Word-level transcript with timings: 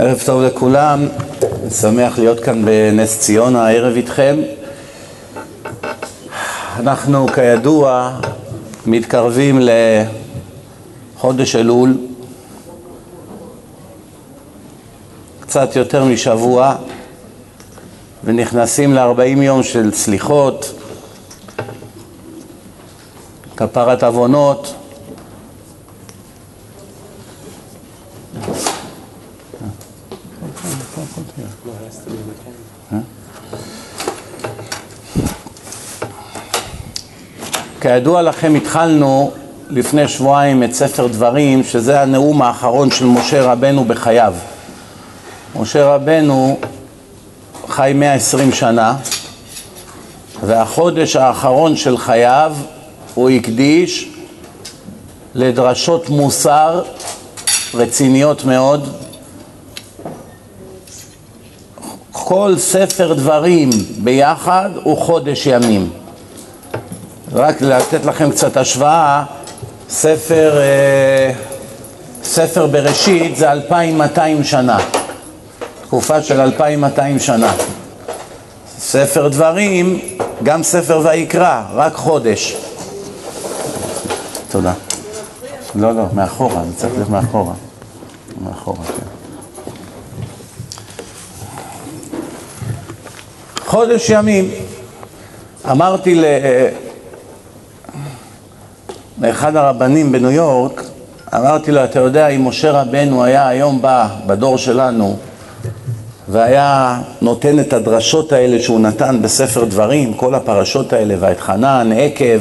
ערב 0.00 0.22
טוב 0.26 0.42
לכולם, 0.42 1.06
שמח 1.80 2.18
להיות 2.18 2.40
כאן 2.40 2.64
בנס 2.64 3.18
ציונה 3.18 3.66
הערב 3.66 3.96
איתכם. 3.96 4.36
אנחנו 6.80 7.26
כידוע 7.26 8.18
מתקרבים 8.86 9.60
לחודש 11.16 11.56
אלול, 11.56 11.96
קצת 15.40 15.76
יותר 15.76 16.04
משבוע, 16.04 16.74
ונכנסים 18.24 18.94
ל-40 18.94 19.42
יום 19.42 19.62
של 19.62 19.92
סליחות, 19.92 20.72
כפרת 23.56 24.02
עוונות, 24.02 24.74
כידוע 37.88 38.22
לכם 38.22 38.54
התחלנו 38.54 39.30
לפני 39.70 40.08
שבועיים 40.08 40.62
את 40.62 40.74
ספר 40.74 41.06
דברים, 41.06 41.64
שזה 41.64 42.00
הנאום 42.00 42.42
האחרון 42.42 42.90
של 42.90 43.04
משה 43.06 43.42
רבנו 43.42 43.84
בחייו. 43.84 44.34
משה 45.60 45.94
רבנו 45.94 46.58
חי 47.68 47.92
120 47.94 48.52
שנה, 48.52 48.96
והחודש 50.46 51.16
האחרון 51.16 51.76
של 51.76 51.98
חייו 51.98 52.52
הוא 53.14 53.30
הקדיש 53.30 54.08
לדרשות 55.34 56.08
מוסר 56.08 56.82
רציניות 57.74 58.44
מאוד. 58.44 58.88
כל 62.12 62.54
ספר 62.58 63.12
דברים 63.12 63.70
ביחד 63.98 64.70
הוא 64.82 64.98
חודש 64.98 65.46
ימים. 65.46 65.90
רק 67.32 67.62
לתת 67.62 68.04
לכם 68.04 68.30
קצת 68.30 68.56
השוואה, 68.56 69.24
ספר, 69.90 70.58
אה, 70.58 71.32
ספר 72.24 72.66
בראשית 72.66 73.36
זה 73.36 73.52
2,200 73.52 74.44
שנה, 74.44 74.78
תקופה 75.82 76.22
של 76.22 76.40
2,200 76.40 77.18
שנה. 77.18 77.52
ספר 78.78 79.28
דברים, 79.28 80.00
גם 80.42 80.62
ספר 80.62 81.00
ויקרא, 81.04 81.62
רק 81.74 81.94
חודש. 81.94 82.56
תודה. 84.50 84.72
לא, 85.74 85.94
לא, 85.94 86.04
מאחורה, 86.12 86.62
אני 86.62 86.72
צריך 86.76 86.92
להיות 86.94 87.10
מאחורה. 87.10 87.54
מאחורה, 88.44 88.84
כן. 88.86 89.06
חודש 93.66 94.10
ימים. 94.10 94.50
אמרתי 95.70 96.14
ל... 96.14 96.24
לאחד 99.20 99.56
הרבנים 99.56 100.12
בניו 100.12 100.30
יורק, 100.30 100.84
אמרתי 101.34 101.72
לו, 101.72 101.84
אתה 101.84 101.98
יודע, 101.98 102.28
אם 102.28 102.48
משה 102.48 102.70
רבנו 102.70 103.24
היה 103.24 103.48
היום 103.48 103.82
בא, 103.82 104.08
בדור 104.26 104.58
שלנו, 104.58 105.16
והיה 106.28 107.00
נותן 107.22 107.60
את 107.60 107.72
הדרשות 107.72 108.32
האלה 108.32 108.62
שהוא 108.62 108.80
נתן 108.80 109.18
בספר 109.22 109.64
דברים, 109.64 110.14
כל 110.14 110.34
הפרשות 110.34 110.92
האלה, 110.92 111.14
ואת 111.20 111.40
חנן, 111.40 111.90
עקב, 111.96 112.40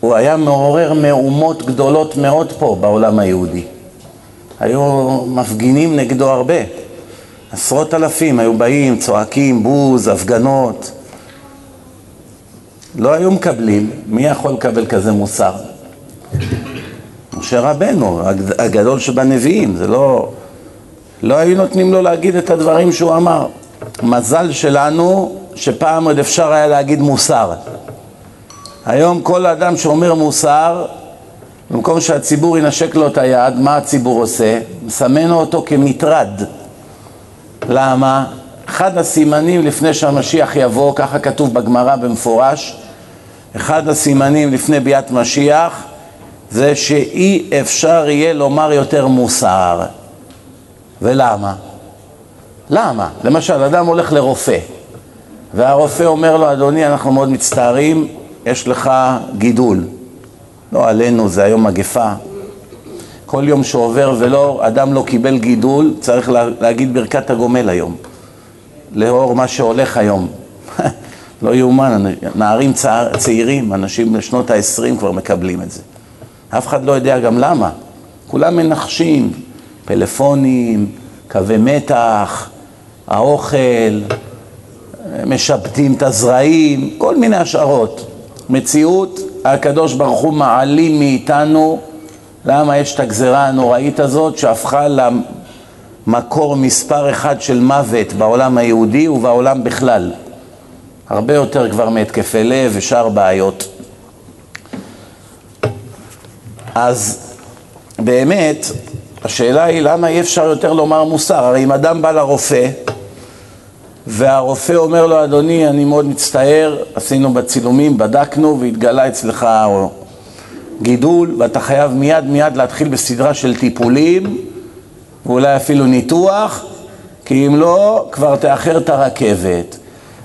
הוא 0.00 0.14
היה 0.14 0.36
מעורר 0.36 0.92
מהומות 0.92 1.62
גדולות 1.62 2.16
מאוד 2.16 2.52
פה 2.58 2.76
בעולם 2.80 3.18
היהודי. 3.18 3.64
היו 4.60 5.08
מפגינים 5.26 5.96
נגדו 5.96 6.30
הרבה. 6.30 6.54
עשרות 7.52 7.94
אלפים 7.94 8.40
היו 8.40 8.54
באים, 8.58 8.98
צועקים, 8.98 9.62
בוז, 9.62 10.08
הפגנות. 10.08 11.01
לא 12.98 13.12
היו 13.12 13.30
מקבלים, 13.30 13.90
מי 14.06 14.26
יכול 14.26 14.52
לקבל 14.52 14.86
כזה 14.86 15.12
מוסר? 15.12 15.52
משה 17.36 17.60
רבנו, 17.60 18.20
הגדול 18.58 18.98
שבנביאים, 18.98 19.76
זה 19.76 19.86
לא... 19.86 20.28
לא 21.22 21.34
היו 21.34 21.56
נותנים 21.56 21.92
לו 21.92 22.02
להגיד 22.02 22.36
את 22.36 22.50
הדברים 22.50 22.92
שהוא 22.92 23.16
אמר. 23.16 23.46
מזל 24.02 24.52
שלנו 24.52 25.36
שפעם 25.54 26.04
עוד 26.04 26.18
אפשר 26.18 26.52
היה 26.52 26.66
להגיד 26.66 27.00
מוסר. 27.00 27.52
היום 28.86 29.20
כל 29.22 29.46
אדם 29.46 29.76
שאומר 29.76 30.14
מוסר, 30.14 30.86
במקום 31.70 32.00
שהציבור 32.00 32.58
ינשק 32.58 32.94
לו 32.94 33.06
את 33.06 33.18
היד, 33.18 33.54
מה 33.56 33.76
הציבור 33.76 34.20
עושה? 34.20 34.60
מסמן 34.86 35.30
אותו 35.30 35.62
כמטרד. 35.66 36.42
למה? 37.68 38.24
אחד 38.68 38.98
הסימנים 38.98 39.66
לפני 39.66 39.94
שהמשיח 39.94 40.56
יבוא, 40.56 40.94
ככה 40.94 41.18
כתוב 41.18 41.54
בגמרא 41.54 41.96
במפורש, 41.96 42.81
אחד 43.56 43.88
הסימנים 43.88 44.52
לפני 44.52 44.80
ביאת 44.80 45.10
משיח 45.10 45.82
זה 46.50 46.76
שאי 46.76 47.50
אפשר 47.60 48.04
יהיה 48.08 48.32
לומר 48.32 48.72
יותר 48.72 49.06
מוסר. 49.06 49.82
ולמה? 51.02 51.54
למה? 52.70 53.08
למשל, 53.24 53.62
אדם 53.62 53.86
הולך 53.86 54.12
לרופא, 54.12 54.58
והרופא 55.54 56.02
אומר 56.02 56.36
לו, 56.36 56.52
אדוני, 56.52 56.86
אנחנו 56.86 57.12
מאוד 57.12 57.28
מצטערים, 57.28 58.08
יש 58.46 58.68
לך 58.68 58.90
גידול. 59.38 59.84
לא 60.72 60.88
עלינו, 60.88 61.28
זה 61.28 61.44
היום 61.44 61.66
מגפה. 61.66 62.12
כל 63.26 63.44
יום 63.46 63.64
שעובר 63.64 64.14
ולא, 64.18 64.60
אדם 64.62 64.94
לא 64.94 65.04
קיבל 65.06 65.38
גידול, 65.38 65.94
צריך 66.00 66.30
לה, 66.30 66.48
להגיד 66.60 66.94
ברכת 66.94 67.30
הגומל 67.30 67.68
היום, 67.68 67.96
לאור 68.92 69.34
מה 69.34 69.48
שהולך 69.48 69.96
היום. 69.96 70.28
לא 71.42 71.54
יאומן, 71.54 72.04
נערים 72.34 72.72
צער, 72.72 73.16
צעירים, 73.16 73.74
אנשים 73.74 74.12
בשנות 74.12 74.50
ה-20 74.50 74.98
כבר 74.98 75.12
מקבלים 75.12 75.62
את 75.62 75.70
זה. 75.70 75.80
אף 76.50 76.66
אחד 76.66 76.84
לא 76.84 76.92
יודע 76.92 77.18
גם 77.18 77.38
למה. 77.38 77.70
כולם 78.26 78.56
מנחשים, 78.56 79.32
פלאפונים, 79.84 80.86
קווי 81.30 81.56
מתח, 81.56 82.50
האוכל, 83.06 84.00
משבטים 85.26 85.94
את 85.94 86.02
הזרעים, 86.02 86.90
כל 86.98 87.16
מיני 87.16 87.36
השערות. 87.36 88.06
מציאות, 88.50 89.20
הקדוש 89.44 89.94
ברוך 89.94 90.20
הוא 90.20 90.32
מעלים 90.32 90.98
מאיתנו 90.98 91.80
למה 92.44 92.78
יש 92.78 92.94
את 92.94 93.00
הגזרה 93.00 93.46
הנוראית 93.46 94.00
הזאת 94.00 94.38
שהפכה 94.38 94.86
למקור 96.06 96.56
מספר 96.56 97.10
אחד 97.10 97.40
של 97.40 97.60
מוות 97.60 98.12
בעולם 98.12 98.58
היהודי 98.58 99.08
ובעולם 99.08 99.64
בכלל. 99.64 100.12
הרבה 101.12 101.34
יותר 101.34 101.70
כבר 101.70 101.88
מהתקפי 101.88 102.44
לב 102.44 102.72
ושאר 102.74 103.08
בעיות. 103.08 103.68
אז 106.74 107.18
באמת, 107.98 108.66
השאלה 109.24 109.64
היא 109.64 109.80
למה 109.80 110.08
אי 110.08 110.20
אפשר 110.20 110.44
יותר 110.44 110.72
לומר 110.72 111.04
מוסר? 111.04 111.44
הרי 111.44 111.64
אם 111.64 111.72
אדם 111.72 112.02
בא 112.02 112.10
לרופא 112.10 112.68
והרופא 114.06 114.72
אומר 114.72 115.06
לו, 115.06 115.24
אדוני, 115.24 115.68
אני 115.68 115.84
מאוד 115.84 116.04
מצטער, 116.04 116.82
עשינו 116.94 117.32
בצילומים, 117.34 117.98
בדקנו 117.98 118.60
והתגלה 118.60 119.08
אצלך 119.08 119.46
גידול 120.82 121.34
ואתה 121.38 121.60
חייב 121.60 121.92
מיד 121.92 122.24
מיד 122.24 122.56
להתחיל 122.56 122.88
בסדרה 122.88 123.34
של 123.34 123.56
טיפולים 123.56 124.38
ואולי 125.26 125.56
אפילו 125.56 125.86
ניתוח, 125.86 126.64
כי 127.24 127.46
אם 127.46 127.56
לא, 127.56 128.08
כבר 128.12 128.36
תאחר 128.36 128.78
את 128.78 128.88
הרכבת. 128.88 129.81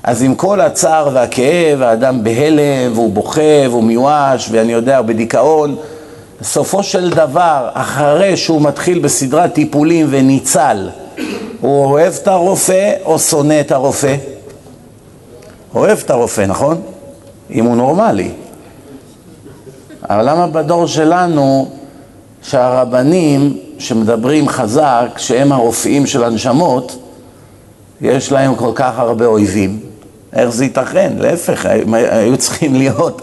אז 0.07 0.23
עם 0.23 0.35
כל 0.35 0.62
הצער 0.62 1.09
והכאב, 1.13 1.81
האדם 1.81 2.23
בהלם, 2.23 2.91
והוא 2.94 3.13
בוכה, 3.13 3.41
והוא 3.69 3.84
מיואש, 3.84 4.50
ואני 4.51 4.73
יודע, 4.73 4.97
הוא 4.97 5.06
בדיכאון, 5.06 5.75
בסופו 6.41 6.84
של 6.84 7.09
דבר, 7.09 7.69
אחרי 7.73 8.37
שהוא 8.37 8.61
מתחיל 8.61 8.99
בסדרת 8.99 9.53
טיפולים 9.53 10.08
וניצל, 10.09 10.90
הוא 11.61 11.85
אוהב 11.85 12.14
את 12.22 12.28
הרופא 12.28 12.93
או 13.05 13.20
שונא 13.20 13.59
את 13.61 13.72
הרופא? 13.72 14.16
אוהב 15.76 15.97
את 16.05 16.09
הרופא, 16.09 16.41
נכון? 16.41 16.81
אם 17.52 17.66
הוא 17.66 17.76
נורמלי. 17.76 18.31
אבל 20.09 20.29
למה 20.29 20.47
בדור 20.47 20.87
שלנו, 20.87 21.70
שהרבנים 22.41 23.58
שמדברים 23.79 24.47
חזק, 24.47 25.08
שהם 25.17 25.52
הרופאים 25.52 26.05
של 26.05 26.23
הנשמות, 26.23 26.97
יש 28.02 28.31
להם 28.31 28.55
כל 28.55 28.72
כך 28.76 28.99
הרבה 28.99 29.26
אויבים? 29.26 29.79
איך 30.34 30.50
זה 30.50 30.64
ייתכן? 30.64 31.14
להפך, 31.18 31.66
הם 31.66 31.94
היו 31.94 32.38
צריכים 32.38 32.76
להיות 32.76 33.22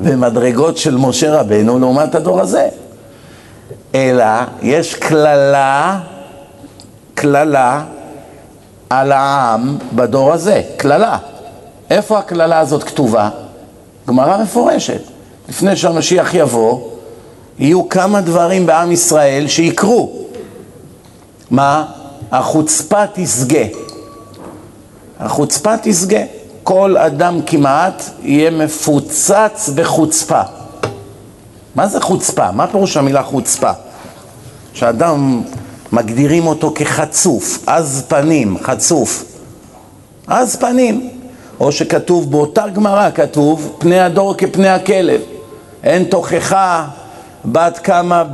במדרגות 0.00 0.76
של 0.76 0.96
משה 0.96 1.40
רבנו 1.40 1.78
לעומת 1.78 2.14
הדור 2.14 2.40
הזה. 2.40 2.68
אלא 3.94 4.24
יש 4.62 4.94
קללה, 4.94 6.00
קללה 7.14 7.82
על 8.90 9.12
העם 9.12 9.78
בדור 9.92 10.32
הזה, 10.32 10.62
קללה. 10.76 11.18
איפה 11.90 12.18
הקללה 12.18 12.58
הזאת 12.58 12.82
כתובה? 12.82 13.30
גמרא 14.08 14.42
מפורשת. 14.42 15.00
לפני 15.48 15.76
שהמשיח 15.76 16.34
יבוא, 16.34 16.80
יהיו 17.58 17.88
כמה 17.88 18.20
דברים 18.20 18.66
בעם 18.66 18.92
ישראל 18.92 19.48
שיקרו. 19.48 20.12
מה? 21.50 21.86
החוצפה 22.32 23.04
תשגה. 23.14 23.64
החוצפה 25.20 25.74
תשגה. 25.82 26.22
כל 26.64 26.96
אדם 26.96 27.40
כמעט 27.46 28.02
יהיה 28.22 28.50
מפוצץ 28.50 29.70
בחוצפה. 29.74 30.40
מה 31.74 31.88
זה 31.88 32.00
חוצפה? 32.00 32.52
מה 32.52 32.66
פירוש 32.66 32.96
המילה 32.96 33.22
חוצפה? 33.22 33.70
שאדם 34.72 35.42
מגדירים 35.92 36.46
אותו 36.46 36.72
כחצוף, 36.74 37.68
עז 37.68 38.04
פנים, 38.08 38.56
חצוף. 38.62 39.24
עז 40.26 40.56
פנים. 40.56 41.10
או 41.60 41.72
שכתוב 41.72 42.30
באותה 42.30 42.68
גמרא, 42.68 43.10
כתוב, 43.14 43.76
פני 43.78 44.00
הדור 44.00 44.34
כפני 44.34 44.68
הכלב. 44.68 45.20
אין 45.84 46.04
תוכחה 46.04 46.86
בת 47.44 47.78
קמה 47.78 48.24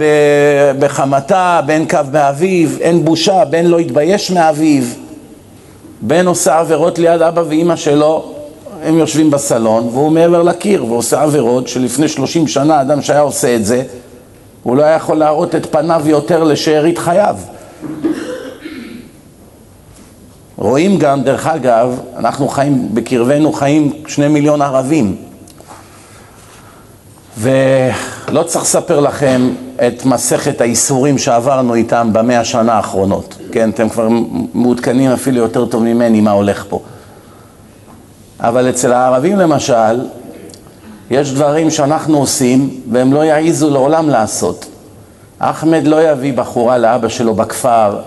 בחמתה, 0.79 1.61
בן 1.67 1.85
קו 1.87 1.99
מאביו, 2.13 2.69
אין 2.81 3.05
בושה, 3.05 3.45
בן 3.45 3.65
לא 3.65 3.81
יתבייש 3.81 4.31
מאביו. 4.31 4.85
בן 6.03 6.27
עושה 6.27 6.59
עבירות 6.59 6.99
ליד 6.99 7.23
אבא 7.23 7.43
ואימא 7.49 7.77
שלו, 7.77 8.33
הם 8.83 8.99
יושבים 8.99 9.31
בסלון, 9.31 9.89
והוא 9.89 10.11
מעבר 10.13 10.43
לקיר 10.43 10.85
ועושה 10.85 11.23
עבירות 11.23 11.69
שלפני 11.69 12.09
שלושים 12.09 12.47
שנה 12.47 12.81
אדם 12.81 13.03
שהיה 13.03 13.21
עושה 13.21 13.57
את 13.57 13.65
זה, 13.65 13.83
הוא 14.63 14.77
לא 14.77 14.83
היה 14.83 14.97
יכול 14.97 15.17
להראות 15.17 15.55
את 15.55 15.67
פניו 15.67 16.03
יותר 16.07 16.45
לשארית 16.45 16.99
חייו. 16.99 17.37
רואים 20.57 20.99
גם, 20.99 21.23
דרך 21.23 21.47
אגב, 21.47 22.01
אנחנו 22.17 22.49
חיים, 22.49 22.89
בקרבנו 22.95 23.53
חיים 23.53 23.93
שני 24.07 24.29
מיליון 24.29 24.63
ערבים. 24.63 25.17
ולא 27.39 28.43
צריך 28.47 28.65
לספר 28.65 29.01
לכם 29.01 29.51
את 29.87 30.05
מסכת 30.05 30.61
האיסורים 30.61 31.19
שעברנו 31.19 31.75
איתם 31.75 32.11
במאה 32.13 32.41
השנה 32.41 32.73
האחרונות. 32.73 33.37
כן, 33.53 33.71
אתם 33.71 33.89
כבר 33.89 34.09
מעודכנים 34.55 35.11
אפילו 35.11 35.39
יותר 35.39 35.67
טוב 35.67 35.83
ממני 35.83 36.21
מה 36.21 36.31
הולך 36.31 36.65
פה. 36.69 36.81
אבל 38.41 38.71
אצל 38.71 38.93
הערבים 38.93 39.39
למשל, 39.39 40.07
יש 41.11 41.33
דברים 41.33 41.71
שאנחנו 41.71 42.19
עושים 42.19 42.81
והם 42.91 43.13
לא 43.13 43.25
יעיזו 43.25 43.71
לעולם 43.71 44.09
לעשות. 44.09 44.67
אחמד 45.39 45.87
לא 45.87 46.11
יביא 46.11 46.33
בחורה 46.33 46.79
לאבא 46.79 47.09
שלו 47.09 47.35
בכפר 47.35 47.99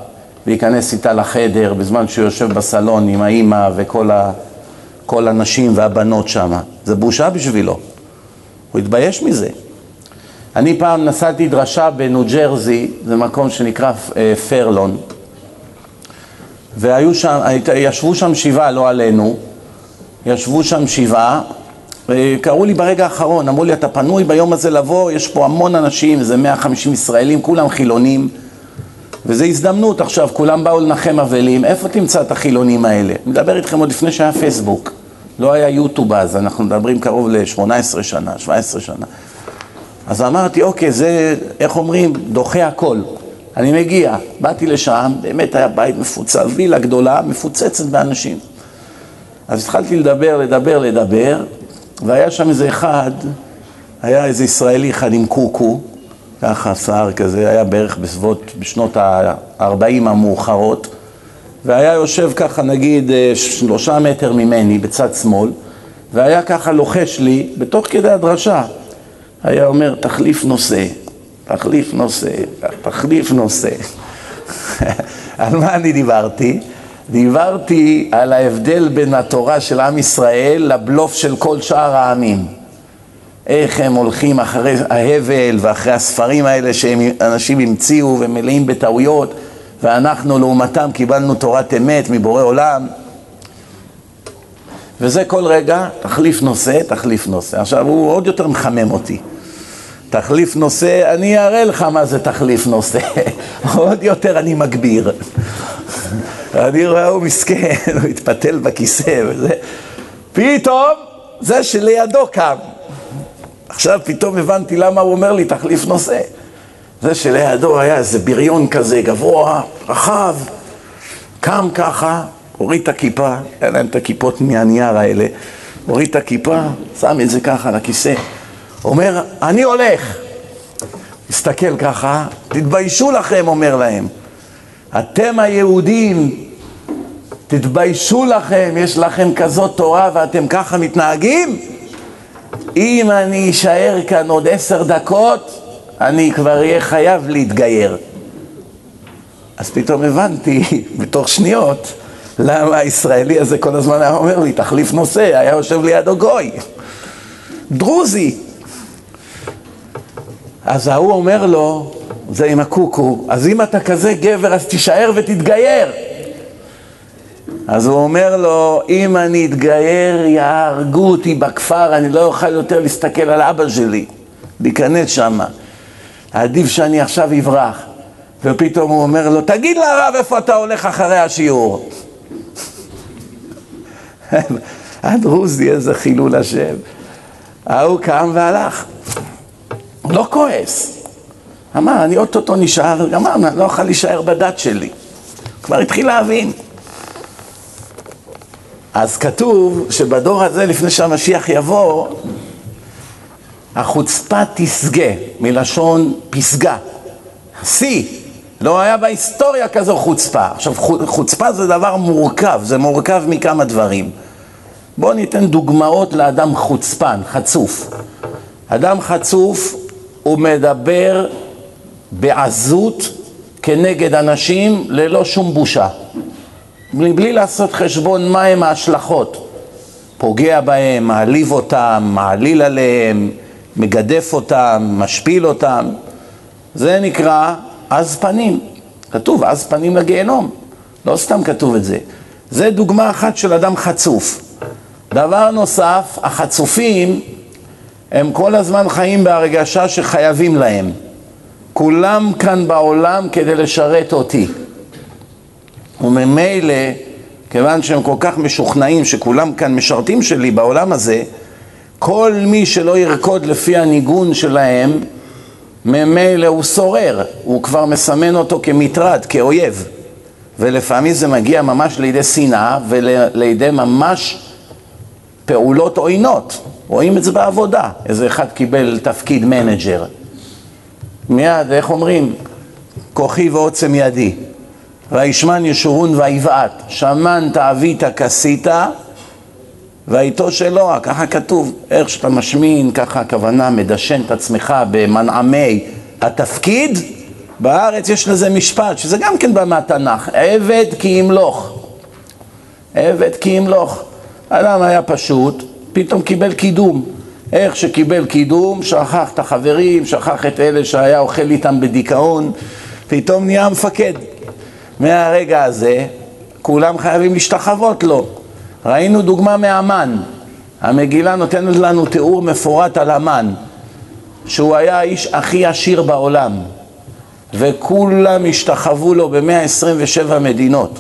וייכנס 0.48 0.94
איתה 0.94 1.14
לחדר 1.14 1.74
בזמן 1.74 2.08
שהוא 2.08 2.26
יושב 2.26 2.54
בסלון 2.54 3.08
עם 3.08 3.22
האימא 3.22 3.70
וכל 3.76 4.12
ה... 4.12 4.32
כל 5.06 5.28
הנשים 5.28 5.72
והבנות 5.76 6.28
שם. 6.28 6.52
זה 6.86 6.96
בושה 6.96 7.30
בשבילו. 7.30 7.80
הוא 8.74 8.80
התבייש 8.80 9.24
מזה. 9.24 9.50
אני 10.56 10.80
פעם 10.80 11.06
נסעתי 11.06 11.48
דרשה 11.48 11.90
בניו 11.90 12.24
ג'רזי, 12.24 12.92
זה 13.06 13.16
מקום 13.16 13.50
שנקרא 13.50 13.92
אה, 14.16 14.34
פרלון, 14.50 14.98
והיו 16.78 17.16
שם, 17.16 17.40
ישבו 17.76 18.16
שם 18.16 18.36
שבעה, 18.36 18.72
לא 18.72 18.90
עלינו, 18.90 19.38
ישבו 20.26 20.64
שם 20.64 20.88
שבעה, 20.88 21.42
קראו 22.42 22.66
לי 22.66 22.74
ברגע 22.74 23.04
האחרון, 23.04 23.50
אמרו 23.50 23.64
לי, 23.64 23.74
אתה 23.74 23.88
פנוי 23.88 24.24
ביום 24.24 24.54
הזה 24.54 24.70
לבוא, 24.70 25.12
יש 25.12 25.28
פה 25.28 25.46
המון 25.46 25.76
אנשים, 25.76 26.24
זה 26.24 26.38
150 26.38 26.94
ישראלים, 26.94 27.42
כולם 27.42 27.70
חילונים, 27.70 28.30
וזו 29.26 29.46
הזדמנות 29.46 30.02
עכשיו, 30.02 30.30
כולם 30.34 30.64
באו 30.64 30.80
לנחם 30.80 31.20
אבלים, 31.20 31.66
איפה 31.66 31.90
תמצא 31.90 32.22
את 32.22 32.32
החילונים 32.32 32.86
האלה? 32.86 33.14
מדבר 33.26 33.58
איתכם 33.58 33.80
עוד 33.80 33.90
לפני 33.90 34.12
שהיה 34.12 34.32
פייסבוק, 34.32 34.92
לא 35.40 35.54
היה 35.54 35.70
יוטיוב 35.70 36.14
אז, 36.14 36.36
אנחנו 36.36 36.64
מדברים 36.64 37.00
קרוב 37.00 37.30
ל-18 37.30 38.04
שנה, 38.04 38.34
17 38.38 38.82
שנה. 38.82 39.06
אז 40.08 40.22
אמרתי, 40.22 40.62
אוקיי, 40.62 40.92
זה, 40.92 41.36
איך 41.60 41.78
אומרים, 41.78 42.14
דוחה 42.32 42.68
הכל. 42.68 43.02
אני 43.58 43.72
מגיע, 43.72 44.16
באתי 44.40 44.66
לשם, 44.66 45.12
באמת 45.22 45.56
היה 45.56 45.68
בית 45.68 45.98
מפוצץ, 45.98 46.46
וילה 46.56 46.80
גדולה, 46.80 47.22
מפוצצת 47.28 47.86
באנשים. 47.86 48.40
אז 49.48 49.64
התחלתי 49.64 49.96
לדבר, 49.96 50.38
לדבר, 50.38 50.80
לדבר, 50.80 51.44
והיה 52.06 52.32
שם 52.32 52.50
איזה 52.50 52.68
אחד, 52.68 53.12
היה 54.02 54.26
איזה 54.26 54.44
ישראלי 54.44 54.90
אחד 54.90 55.14
עם 55.14 55.26
קוקו, 55.26 55.80
ככה 56.42 56.76
שיער 56.76 57.12
כזה, 57.12 57.50
היה 57.50 57.64
בערך 57.64 57.98
בסביבות, 57.98 58.52
בשנות 58.60 58.98
ה-40 58.98 59.86
המאוחרות, 59.86 60.96
והיה 61.66 61.94
יושב 61.94 62.32
ככה 62.36 62.62
נגיד 62.62 63.12
אה, 63.12 63.32
שלושה 63.36 64.00
מטר 64.00 64.34
ממני 64.34 64.78
בצד 64.78 65.14
שמאל, 65.14 65.50
והיה 66.14 66.42
ככה 66.42 66.72
לוחש 66.72 67.20
לי, 67.20 67.48
בתוך 67.58 67.88
כדי 67.90 68.10
הדרשה, 68.10 68.64
היה 69.44 69.66
אומר, 69.66 69.96
תחליף 70.00 70.46
נושא, 70.46 70.86
תחליף 71.46 71.94
נושא, 71.94 72.32
תחליף 72.82 73.32
נושא. 73.32 73.70
על 75.38 75.56
מה 75.58 75.76
אני 75.76 75.92
דיברתי? 75.92 76.60
דיברתי 77.10 78.10
על 78.12 78.34
ההבדל 78.34 78.90
בין 78.90 79.14
התורה 79.14 79.60
של 79.60 79.80
עם 79.80 79.98
ישראל 79.98 80.72
לבלוף 80.74 81.14
של 81.14 81.36
כל 81.36 81.62
שאר 81.62 81.96
העמים. 81.96 82.46
איך 83.48 83.80
הם 83.80 83.94
הולכים 83.94 84.40
אחרי 84.40 84.76
ההבל 84.90 85.58
ואחרי 85.60 85.94
הספרים 85.94 86.46
האלה 86.46 86.74
שאנשים 86.74 87.60
המציאו 87.60 88.18
ומלאים 88.20 88.66
בטעויות, 88.66 89.34
ואנחנו 89.84 90.40
לעומתם 90.40 90.90
קיבלנו 90.94 91.36
תורת 91.36 91.74
אמת 91.74 92.10
מבורא 92.10 92.44
עולם. 92.44 92.88
וזה 95.02 95.26
כל 95.26 95.46
רגע 95.46 95.88
תחליף 96.02 96.42
נושא, 96.42 96.80
תחליף 96.88 97.28
נושא. 97.28 97.62
עכשיו 97.62 97.88
הוא 97.88 98.12
עוד 98.12 98.28
יותר 98.28 98.48
מחמם 98.48 98.92
אותי. 98.92 99.22
תחליף 100.10 100.56
נושא, 100.56 101.14
אני 101.14 101.38
אראה 101.38 101.64
לך 101.66 101.82
מה 101.82 102.06
זה 102.06 102.20
תחליף 102.20 102.68
נושא. 102.68 103.00
עוד 103.76 104.04
יותר 104.04 104.40
אני 104.40 104.54
מגביר. 104.54 105.12
אני 106.56 106.88
רואה, 106.88 107.08
הוא 107.08 107.22
מסכן, 107.22 107.76
הוא 108.02 108.10
התפתל 108.10 108.60
בכיסא 108.60 109.24
וזה. 109.28 109.54
פתאום, 110.34 110.94
זה 111.40 111.64
שלידו 111.64 112.28
קם. 112.32 112.56
עכשיו 113.70 114.00
פתאום 114.04 114.38
הבנתי 114.38 114.76
למה 114.78 115.02
הוא 115.02 115.12
אומר 115.12 115.32
לי, 115.32 115.46
תחליף 115.46 115.86
נושא. 115.86 116.20
זה 117.04 117.16
שלידו 117.16 117.80
היה 117.80 117.98
איזה 117.98 118.20
בריון 118.20 118.68
כזה 118.68 119.02
גבוה, 119.02 119.62
רחב, 119.90 120.36
קם 121.40 121.70
ככה, 121.74 122.24
הוריד 122.58 122.82
את 122.82 122.88
הכיפה, 122.88 123.36
היה 123.62 123.72
להם 123.72 123.86
את 123.86 123.96
הכיפות 123.96 124.42
מהנייר 124.42 124.98
האלה, 124.98 125.26
הוריד 125.86 126.10
את 126.10 126.16
הכיפה, 126.16 126.60
שם 127.00 127.22
את 127.22 127.30
זה 127.30 127.40
ככה 127.40 127.70
על 127.70 127.76
הכיסא. 127.76 128.14
אומר, 128.86 129.24
אני 129.42 129.64
הולך. 129.64 130.18
מסתכל 131.30 131.78
ככה, 131.78 132.28
תתביישו 132.48 133.12
לכם, 133.12 133.48
אומר 133.48 133.76
להם. 133.76 134.08
אתם 135.00 135.40
היהודים, 135.40 136.46
תתביישו 137.48 138.26
לכם, 138.26 138.74
יש 138.78 138.98
לכם 138.98 139.34
כזאת 139.34 139.78
תורה 139.78 140.10
ואתם 140.14 140.48
ככה 140.48 140.78
מתנהגים? 140.78 141.60
אם 142.78 143.12
אני 143.12 143.50
אשאר 143.50 144.00
כאן 144.08 144.30
עוד 144.30 144.48
עשר 144.48 144.84
דקות, 144.84 145.63
אני 146.02 146.32
כבר 146.36 146.58
אהיה 146.58 146.82
חייב 146.82 147.30
להתגייר. 147.30 147.98
אז 149.58 149.70
פתאום 149.70 150.04
הבנתי, 150.04 150.64
בתוך 151.00 151.30
שניות, 151.30 151.94
למה 152.40 152.78
הישראלי 152.78 153.40
הזה 153.40 153.58
כל 153.58 153.76
הזמן 153.76 154.02
היה 154.02 154.14
אומר 154.14 154.40
לי, 154.40 154.54
תחליף 154.54 154.94
נושא, 154.94 155.22
היה 155.22 155.52
יושב 155.52 155.84
לידו 155.84 156.18
גוי, 156.18 156.52
דרוזי. 157.72 158.38
אז 160.66 160.88
ההוא 160.88 161.12
אומר 161.12 161.46
לו, 161.46 161.94
זה 162.32 162.46
עם 162.46 162.60
הקוקו, 162.60 163.26
אז 163.30 163.48
אם 163.48 163.62
אתה 163.62 163.80
כזה 163.80 164.14
גבר 164.14 164.54
אז 164.54 164.66
תישאר 164.66 165.12
ותתגייר. 165.16 165.92
אז 167.68 167.88
הוא 167.88 167.96
אומר 167.96 168.38
לו, 168.38 168.82
אם 168.90 169.18
אני 169.18 169.46
אתגייר 169.46 170.26
יהרגו 170.26 171.12
אותי 171.12 171.36
בכפר, 171.36 171.98
אני 171.98 172.10
לא 172.10 172.26
אוכל 172.26 172.54
יותר 172.54 172.80
להסתכל 172.80 173.30
על 173.30 173.42
אבא 173.42 173.70
שלי, 173.70 174.06
להיכנס 174.60 175.10
שם. 175.10 175.40
עדיף 176.34 176.68
שאני 176.68 177.02
עכשיו 177.02 177.30
אברח. 177.40 177.80
ופתאום 178.44 178.92
הוא 178.92 179.04
אומר 179.04 179.30
לו, 179.30 179.42
תגיד 179.42 179.78
לרב 179.78 180.14
איפה 180.16 180.38
אתה 180.38 180.56
הולך 180.56 180.86
אחרי 180.86 181.18
השיעור. 181.18 181.90
הדרוזי, 185.04 185.72
איזה 185.72 185.94
חילול 185.94 186.36
השם. 186.36 186.76
ההוא 187.66 188.00
קם 188.00 188.32
והלך. 188.34 188.86
לא 190.10 190.28
כועס. 190.30 191.04
אמר, 191.78 192.04
אני 192.06 192.18
אוטוטו 192.18 192.56
נשאר, 192.56 193.10
גמר, 193.10 193.36
אני 193.36 193.58
לא 193.58 193.64
אוכל 193.64 193.84
להישאר 193.84 194.22
בדת 194.22 194.60
שלי. 194.60 194.90
כבר 195.64 195.78
התחיל 195.80 196.08
להבין. 196.08 196.52
אז 198.94 199.18
כתוב 199.18 199.88
שבדור 199.90 200.44
הזה, 200.44 200.66
לפני 200.66 200.90
שהמשיח 200.90 201.50
יבוא, 201.50 202.08
החוצפה 203.76 204.42
תשגה, 204.54 205.12
מלשון 205.40 206.14
פסגה. 206.30 206.78
שיא. 207.64 208.04
לא 208.62 208.80
היה 208.80 208.98
בהיסטוריה 208.98 209.68
כזו 209.68 209.98
חוצפה. 209.98 210.48
עכשיו, 210.48 210.74
חוצפה 211.06 211.52
זה 211.52 211.68
דבר 211.68 211.96
מורכב, 211.96 212.62
זה 212.64 212.78
מורכב 212.78 213.24
מכמה 213.28 213.64
דברים. 213.64 214.12
בואו 214.98 215.14
ניתן 215.14 215.48
דוגמאות 215.48 216.14
לאדם 216.14 216.56
חוצפן, 216.56 217.20
חצוף. 217.28 217.90
אדם 218.68 219.02
חצוף 219.02 219.76
הוא 220.24 220.40
מדבר 220.40 221.28
בעזות 222.12 223.04
כנגד 223.62 224.14
אנשים 224.14 224.86
ללא 224.90 225.26
שום 225.26 225.54
בושה. 225.54 225.88
מבלי 226.94 227.34
לעשות 227.34 227.74
חשבון 227.74 228.30
מהם 228.30 228.64
ההשלכות. 228.64 229.50
פוגע 230.18 230.62
בהם, 230.62 231.08
מעליב 231.08 231.52
אותם, 231.52 232.04
מעליל 232.14 232.62
עליהם, 232.62 233.32
מגדף 233.78 234.30
אותם, 234.34 234.90
משפיל 234.98 235.48
אותם. 235.48 235.86
זה 236.76 237.00
נקרא 237.00 237.56
עז 237.90 238.16
פנים. 238.16 238.60
כתוב 239.12 239.44
עז 239.44 239.64
פנים 239.64 239.96
לגיהנום. 239.96 240.50
לא 241.06 241.18
סתם 241.18 241.44
כתוב 241.44 241.76
את 241.76 241.84
זה. 241.84 241.98
זה 242.52 242.70
דוגמה 242.70 243.10
אחת 243.10 243.38
של 243.38 243.54
אדם 243.54 243.76
חצוף. 243.76 244.42
דבר 245.14 245.52
נוסף, 245.52 246.20
החצופים 246.24 247.22
הם 248.12 248.32
כל 248.32 248.56
הזמן 248.56 248.90
חיים 248.90 249.24
בהרגשה 249.24 249.88
שחייבים 249.88 250.56
להם. 250.56 250.92
כולם 251.74 252.32
כאן 252.40 252.68
בעולם 252.68 253.30
כדי 253.32 253.56
לשרת 253.56 254.14
אותי. 254.14 254.48
וממילא, 256.02 256.74
כיוון 257.50 257.82
שהם 257.82 258.04
כל 258.04 258.16
כך 258.20 258.38
משוכנעים 258.38 259.06
שכולם 259.06 259.54
כאן 259.54 259.76
משרתים 259.76 260.22
שלי 260.22 260.52
בעולם 260.52 260.92
הזה, 260.92 261.24
כל 262.06 262.34
מי 262.46 262.66
שלא 262.66 262.98
ירקוד 262.98 263.46
לפי 263.46 263.78
הניגון 263.78 264.34
שלהם, 264.34 265.00
ממילא 265.86 266.48
הוא 266.48 266.64
סורר, 266.64 267.24
הוא 267.44 267.64
כבר 267.64 267.86
מסמן 267.86 268.36
אותו 268.36 268.60
כמטרד, 268.64 269.26
כאויב. 269.26 269.88
ולפעמים 270.60 271.14
זה 271.14 271.28
מגיע 271.28 271.62
ממש 271.62 272.00
לידי 272.00 272.24
שנאה 272.24 272.80
ולידי 272.90 273.72
ממש 273.72 274.38
פעולות 275.46 275.98
עוינות. 275.98 276.62
רואים 276.88 277.18
את 277.18 277.24
זה 277.24 277.32
בעבודה. 277.32 277.90
איזה 278.06 278.28
אחד 278.28 278.52
קיבל 278.54 279.00
תפקיד 279.04 279.46
manager. 279.46 280.06
מיד, 281.30 281.72
איך 281.72 281.90
אומרים? 281.90 282.34
כוחי 283.14 283.50
ועוצם 283.50 283.96
ידי. 283.96 284.36
וישמן 285.12 285.66
ישורון 285.66 286.20
ויבעט, 286.20 286.84
שמן 286.88 287.50
תעבית 287.54 288.04
כסית, 288.16 288.68
ואיתו 290.08 290.52
שלא, 290.52 290.94
ככה 291.04 291.28
כתוב, 291.28 291.74
איך 291.92 292.10
שאתה 292.10 292.30
משמין, 292.30 292.92
ככה 292.92 293.20
הכוונה 293.20 293.70
מדשן 293.70 294.22
את 294.26 294.32
עצמך 294.32 294.74
במנעמי 294.92 295.84
התפקיד, 296.22 296.98
בארץ 297.60 298.10
יש 298.10 298.28
לזה 298.28 298.50
משפט, 298.50 298.98
שזה 298.98 299.18
גם 299.18 299.38
כן 299.38 299.54
בא 299.54 299.66
מהתנ"ך, 299.66 300.30
עבד 300.34 300.86
כי 301.00 301.08
ימלוך. 301.08 301.80
עבד 302.96 303.36
כי 303.42 303.50
ימלוך. 303.50 304.04
אדם 304.50 304.82
היה 304.82 305.02
פשוט, 305.02 305.64
פתאום 305.94 306.22
קיבל 306.22 306.54
קידום. 306.54 307.06
איך 307.54 307.76
שקיבל 307.76 308.26
קידום, 308.26 308.84
שכח 308.84 309.32
את 309.34 309.40
החברים, 309.40 310.06
שכח 310.06 310.46
את 310.46 310.60
אלה 310.60 310.86
שהיה 310.86 311.20
אוכל 311.20 311.52
איתם 311.52 311.80
בדיכאון, 311.80 312.52
פתאום 313.08 313.46
נהיה 313.46 313.70
מפקד. 313.70 314.14
מהרגע 315.00 315.64
הזה, 315.64 316.06
כולם 316.62 316.98
חייבים 316.98 317.34
להשתחוות 317.34 318.04
לו. 318.04 318.43
ראינו 318.86 319.22
דוגמה 319.22 319.58
מהמן. 319.58 320.18
המגילה 320.82 321.36
נותנת 321.36 321.76
לנו 321.76 322.06
תיאור 322.06 322.42
מפורט 322.42 322.98
על 322.98 323.10
המן, 323.10 323.54
שהוא 324.46 324.76
היה 324.76 325.00
האיש 325.00 325.28
הכי 325.34 325.66
עשיר 325.66 326.04
בעולם. 326.04 326.60
וכולם 327.54 328.46
השתחוו 328.50 329.14
לו 329.14 329.30
ב-127 329.30 330.40
מדינות. 330.40 331.00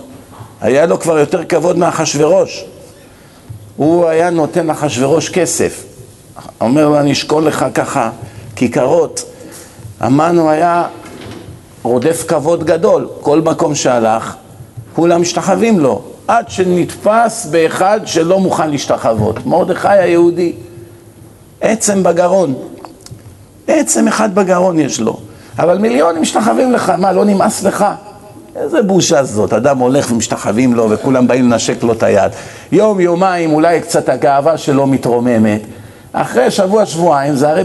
היה 0.62 0.86
לו 0.86 1.00
כבר 1.00 1.18
יותר 1.18 1.44
כבוד 1.44 1.78
מאחשוורוש. 1.78 2.66
הוא 3.76 4.08
היה 4.08 4.30
נותן 4.30 4.68
לאחשוורוש 4.68 5.30
כסף. 5.30 5.84
אומר 6.62 6.90
לו, 6.90 7.00
אני 7.00 7.12
אשקול 7.12 7.48
לך 7.48 7.66
ככה 7.74 8.10
כיכרות. 8.56 9.24
המן 10.00 10.38
הוא 10.38 10.50
היה 10.50 10.86
רודף 11.84 12.24
כבוד 12.28 12.64
גדול. 12.64 13.08
כל 13.22 13.42
מקום 13.42 13.76
שהלך, 13.76 14.36
כולם 14.96 15.22
משתחווים 15.22 15.80
לו. 15.80 16.13
עד 16.28 16.50
שנתפס 16.50 17.46
באחד 17.46 18.00
שלא 18.06 18.40
מוכן 18.40 18.70
להשתחוות. 18.70 19.46
מרדכי 19.46 19.88
היהודי. 19.88 20.54
עצם 21.62 22.04
בגרון. 22.04 22.54
עצם 23.68 24.08
אחד 24.08 24.36
בגרון 24.36 24.80
יש 24.80 25.00
לו. 25.00 25.20
אבל 25.60 25.78
מיליונים 25.78 26.22
משתחווים 26.22 26.72
לך, 26.72 26.90
מה, 26.90 27.12
לא 27.12 27.26
נמאס 27.26 27.64
לך? 27.64 27.86
איזה 28.56 28.82
בושה 28.82 29.24
זאת, 29.24 29.54
אדם 29.54 29.78
הולך 29.78 30.12
ומשתחווים 30.12 30.74
לו 30.74 30.90
וכולם 30.90 31.28
באים 31.28 31.52
לנשק 31.52 31.84
לו 31.84 31.94
את 31.94 32.04
היד. 32.04 32.32
יום, 32.72 33.00
יומיים, 33.00 33.54
אולי 33.54 33.82
קצת 33.82 34.10
הגאווה 34.10 34.58
שלו 34.58 34.88
מתרוממת. 34.88 35.62
אחרי 36.14 36.52
שבוע, 36.52 36.86
שבועיים, 36.86 37.36
זה 37.36 37.50
הרי 37.50 37.64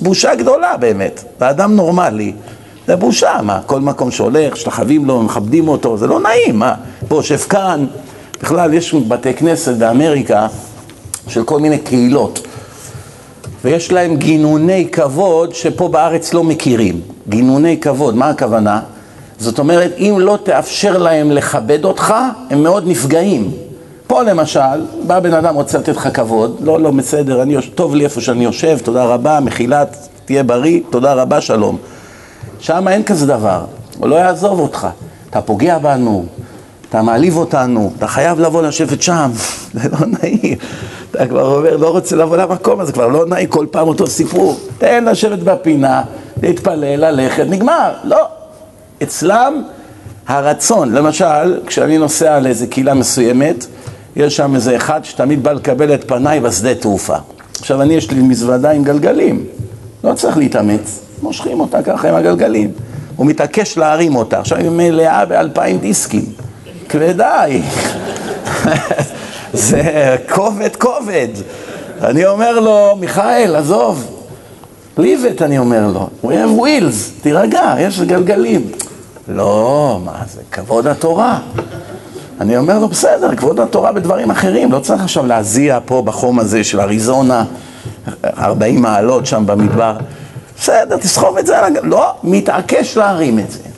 בושה 0.00 0.34
גדולה 0.34 0.76
באמת. 0.76 1.24
לאדם 1.40 1.76
נורמלי, 1.76 2.32
זה 2.86 2.96
בושה, 2.96 3.40
מה, 3.42 3.60
כל 3.66 3.80
מקום 3.80 4.10
שהולך, 4.10 4.52
משתחווים 4.52 5.04
לו, 5.04 5.22
מכבדים 5.22 5.68
אותו, 5.68 5.96
זה 5.96 6.06
לא 6.06 6.20
נעים, 6.20 6.58
מה, 6.58 6.74
פה 7.08 7.16
יושב 7.16 7.36
כאן. 7.36 7.86
בכלל, 8.42 8.74
יש 8.74 8.94
בתי 8.94 9.34
כנסת 9.34 9.74
באמריקה 9.74 10.46
של 11.28 11.44
כל 11.44 11.60
מיני 11.60 11.78
קהילות. 11.78 12.46
ויש 13.64 13.92
להם 13.92 14.16
גינוני 14.16 14.88
כבוד 14.92 15.54
שפה 15.54 15.88
בארץ 15.88 16.34
לא 16.34 16.44
מכירים. 16.44 17.00
גינוני 17.28 17.80
כבוד, 17.80 18.16
מה 18.16 18.28
הכוונה? 18.28 18.80
זאת 19.38 19.58
אומרת, 19.58 19.92
אם 19.98 20.16
לא 20.18 20.38
תאפשר 20.42 20.98
להם 20.98 21.30
לכבד 21.30 21.84
אותך, 21.84 22.14
הם 22.50 22.62
מאוד 22.62 22.88
נפגעים. 22.88 23.50
פה 24.06 24.22
למשל, 24.22 24.86
בא 25.06 25.20
בן 25.20 25.34
אדם 25.34 25.54
רוצה 25.54 25.78
לתת 25.78 25.96
לך 25.96 26.08
כבוד, 26.14 26.60
לא, 26.64 26.80
לא, 26.80 26.90
בסדר, 26.90 27.42
אני, 27.42 27.56
טוב 27.74 27.94
לי 27.94 28.04
איפה 28.04 28.20
שאני 28.20 28.44
יושב, 28.44 28.78
תודה 28.84 29.04
רבה, 29.04 29.40
מחילה, 29.40 29.84
תהיה 30.24 30.42
בריא, 30.42 30.80
תודה 30.90 31.14
רבה, 31.14 31.40
שלום. 31.40 31.76
שם 32.58 32.88
אין 32.88 33.02
כזה 33.02 33.26
דבר, 33.26 33.64
הוא 33.98 34.08
לא 34.08 34.14
יעזוב 34.14 34.60
אותך. 34.60 34.88
אתה 35.30 35.40
פוגע 35.40 35.78
בנו, 35.78 36.24
אתה 36.92 37.02
מעליב 37.02 37.36
אותנו, 37.36 37.92
אתה 37.98 38.06
חייב 38.06 38.40
לבוא 38.40 38.62
לשבת 38.62 39.02
שם, 39.02 39.30
זה 39.74 39.88
לא 39.88 39.98
נעים. 40.06 40.56
אתה 41.10 41.26
כבר 41.26 41.56
אומר, 41.56 41.76
לא 41.76 41.90
רוצה 41.90 42.16
לבוא 42.16 42.36
למקום 42.36 42.80
הזה, 42.80 42.92
כבר 42.92 43.08
לא 43.08 43.26
נעים, 43.26 43.48
כל 43.48 43.66
פעם 43.70 43.88
אותו 43.88 44.06
סיפור. 44.06 44.60
תן 44.78 45.04
לשבת 45.04 45.38
בפינה, 45.38 46.02
להתפלל, 46.42 47.10
ללכת, 47.10 47.44
נגמר. 47.48 47.92
לא. 48.04 48.26
אצלם 49.02 49.62
הרצון, 50.28 50.92
למשל, 50.92 51.60
כשאני 51.66 51.98
נוסע 51.98 52.40
לאיזה 52.40 52.66
קהילה 52.66 52.94
מסוימת, 52.94 53.66
יש 54.16 54.36
שם 54.36 54.54
איזה 54.54 54.76
אחד 54.76 55.04
שתמיד 55.04 55.42
בא 55.42 55.52
לקבל 55.52 55.94
את 55.94 56.08
פניי 56.08 56.40
בשדה 56.40 56.74
תעופה. 56.74 57.16
עכשיו, 57.60 57.82
אני, 57.82 57.94
יש 57.94 58.10
לי 58.10 58.22
מזוודה 58.22 58.70
עם 58.70 58.84
גלגלים, 58.84 59.44
לא 60.04 60.14
צריך 60.14 60.36
להתאמץ, 60.36 61.00
מושכים 61.22 61.60
אותה 61.60 61.82
ככה 61.82 62.08
עם 62.08 62.14
הגלגלים. 62.14 62.70
הוא 63.16 63.26
מתעקש 63.26 63.78
להרים 63.78 64.16
אותה, 64.16 64.38
עכשיו 64.40 64.58
היא 64.58 64.70
מלאה 64.70 65.24
באלפיים 65.26 65.78
דיסקים. 65.78 66.24
כבדה 66.88 67.40
היא. 67.40 67.62
זה 69.52 70.16
כובד 70.28 70.76
כובד. 70.76 71.28
אני 72.02 72.26
אומר 72.26 72.60
לו, 72.60 72.96
מיכאל, 73.00 73.56
עזוב, 73.56 74.24
leave 74.98 75.00
it, 75.38 75.44
אני 75.44 75.58
אומר 75.58 75.86
לו. 75.94 76.08
We 76.24 76.28
have 76.28 76.60
wheels, 76.60 77.22
תירגע, 77.22 77.74
יש 77.78 78.00
גלגלים. 78.00 78.70
לא, 79.28 80.00
מה 80.04 80.22
זה, 80.32 80.40
כבוד 80.52 80.86
התורה. 80.86 81.38
אני 82.40 82.56
אומר 82.56 82.78
לו, 82.78 82.88
בסדר, 82.88 83.36
כבוד 83.36 83.60
התורה 83.60 83.92
בדברים 83.92 84.30
אחרים, 84.30 84.72
לא 84.72 84.78
צריך 84.78 85.02
עכשיו 85.02 85.26
להזיע 85.26 85.78
פה 85.86 86.02
בחום 86.04 86.38
הזה 86.38 86.64
של 86.64 86.80
אריזונה, 86.80 87.44
40 88.38 88.82
מעלות 88.82 89.26
שם 89.26 89.46
במדבר. 89.46 89.96
בסדר, 90.58 90.96
תסחוב 90.96 91.38
את 91.38 91.46
זה 91.46 91.58
על 91.58 91.64
הגל... 91.64 91.80
לא, 91.84 92.14
מתעקש 92.22 92.96
להרים 92.96 93.38
את 93.38 93.50
זה. 93.50 93.71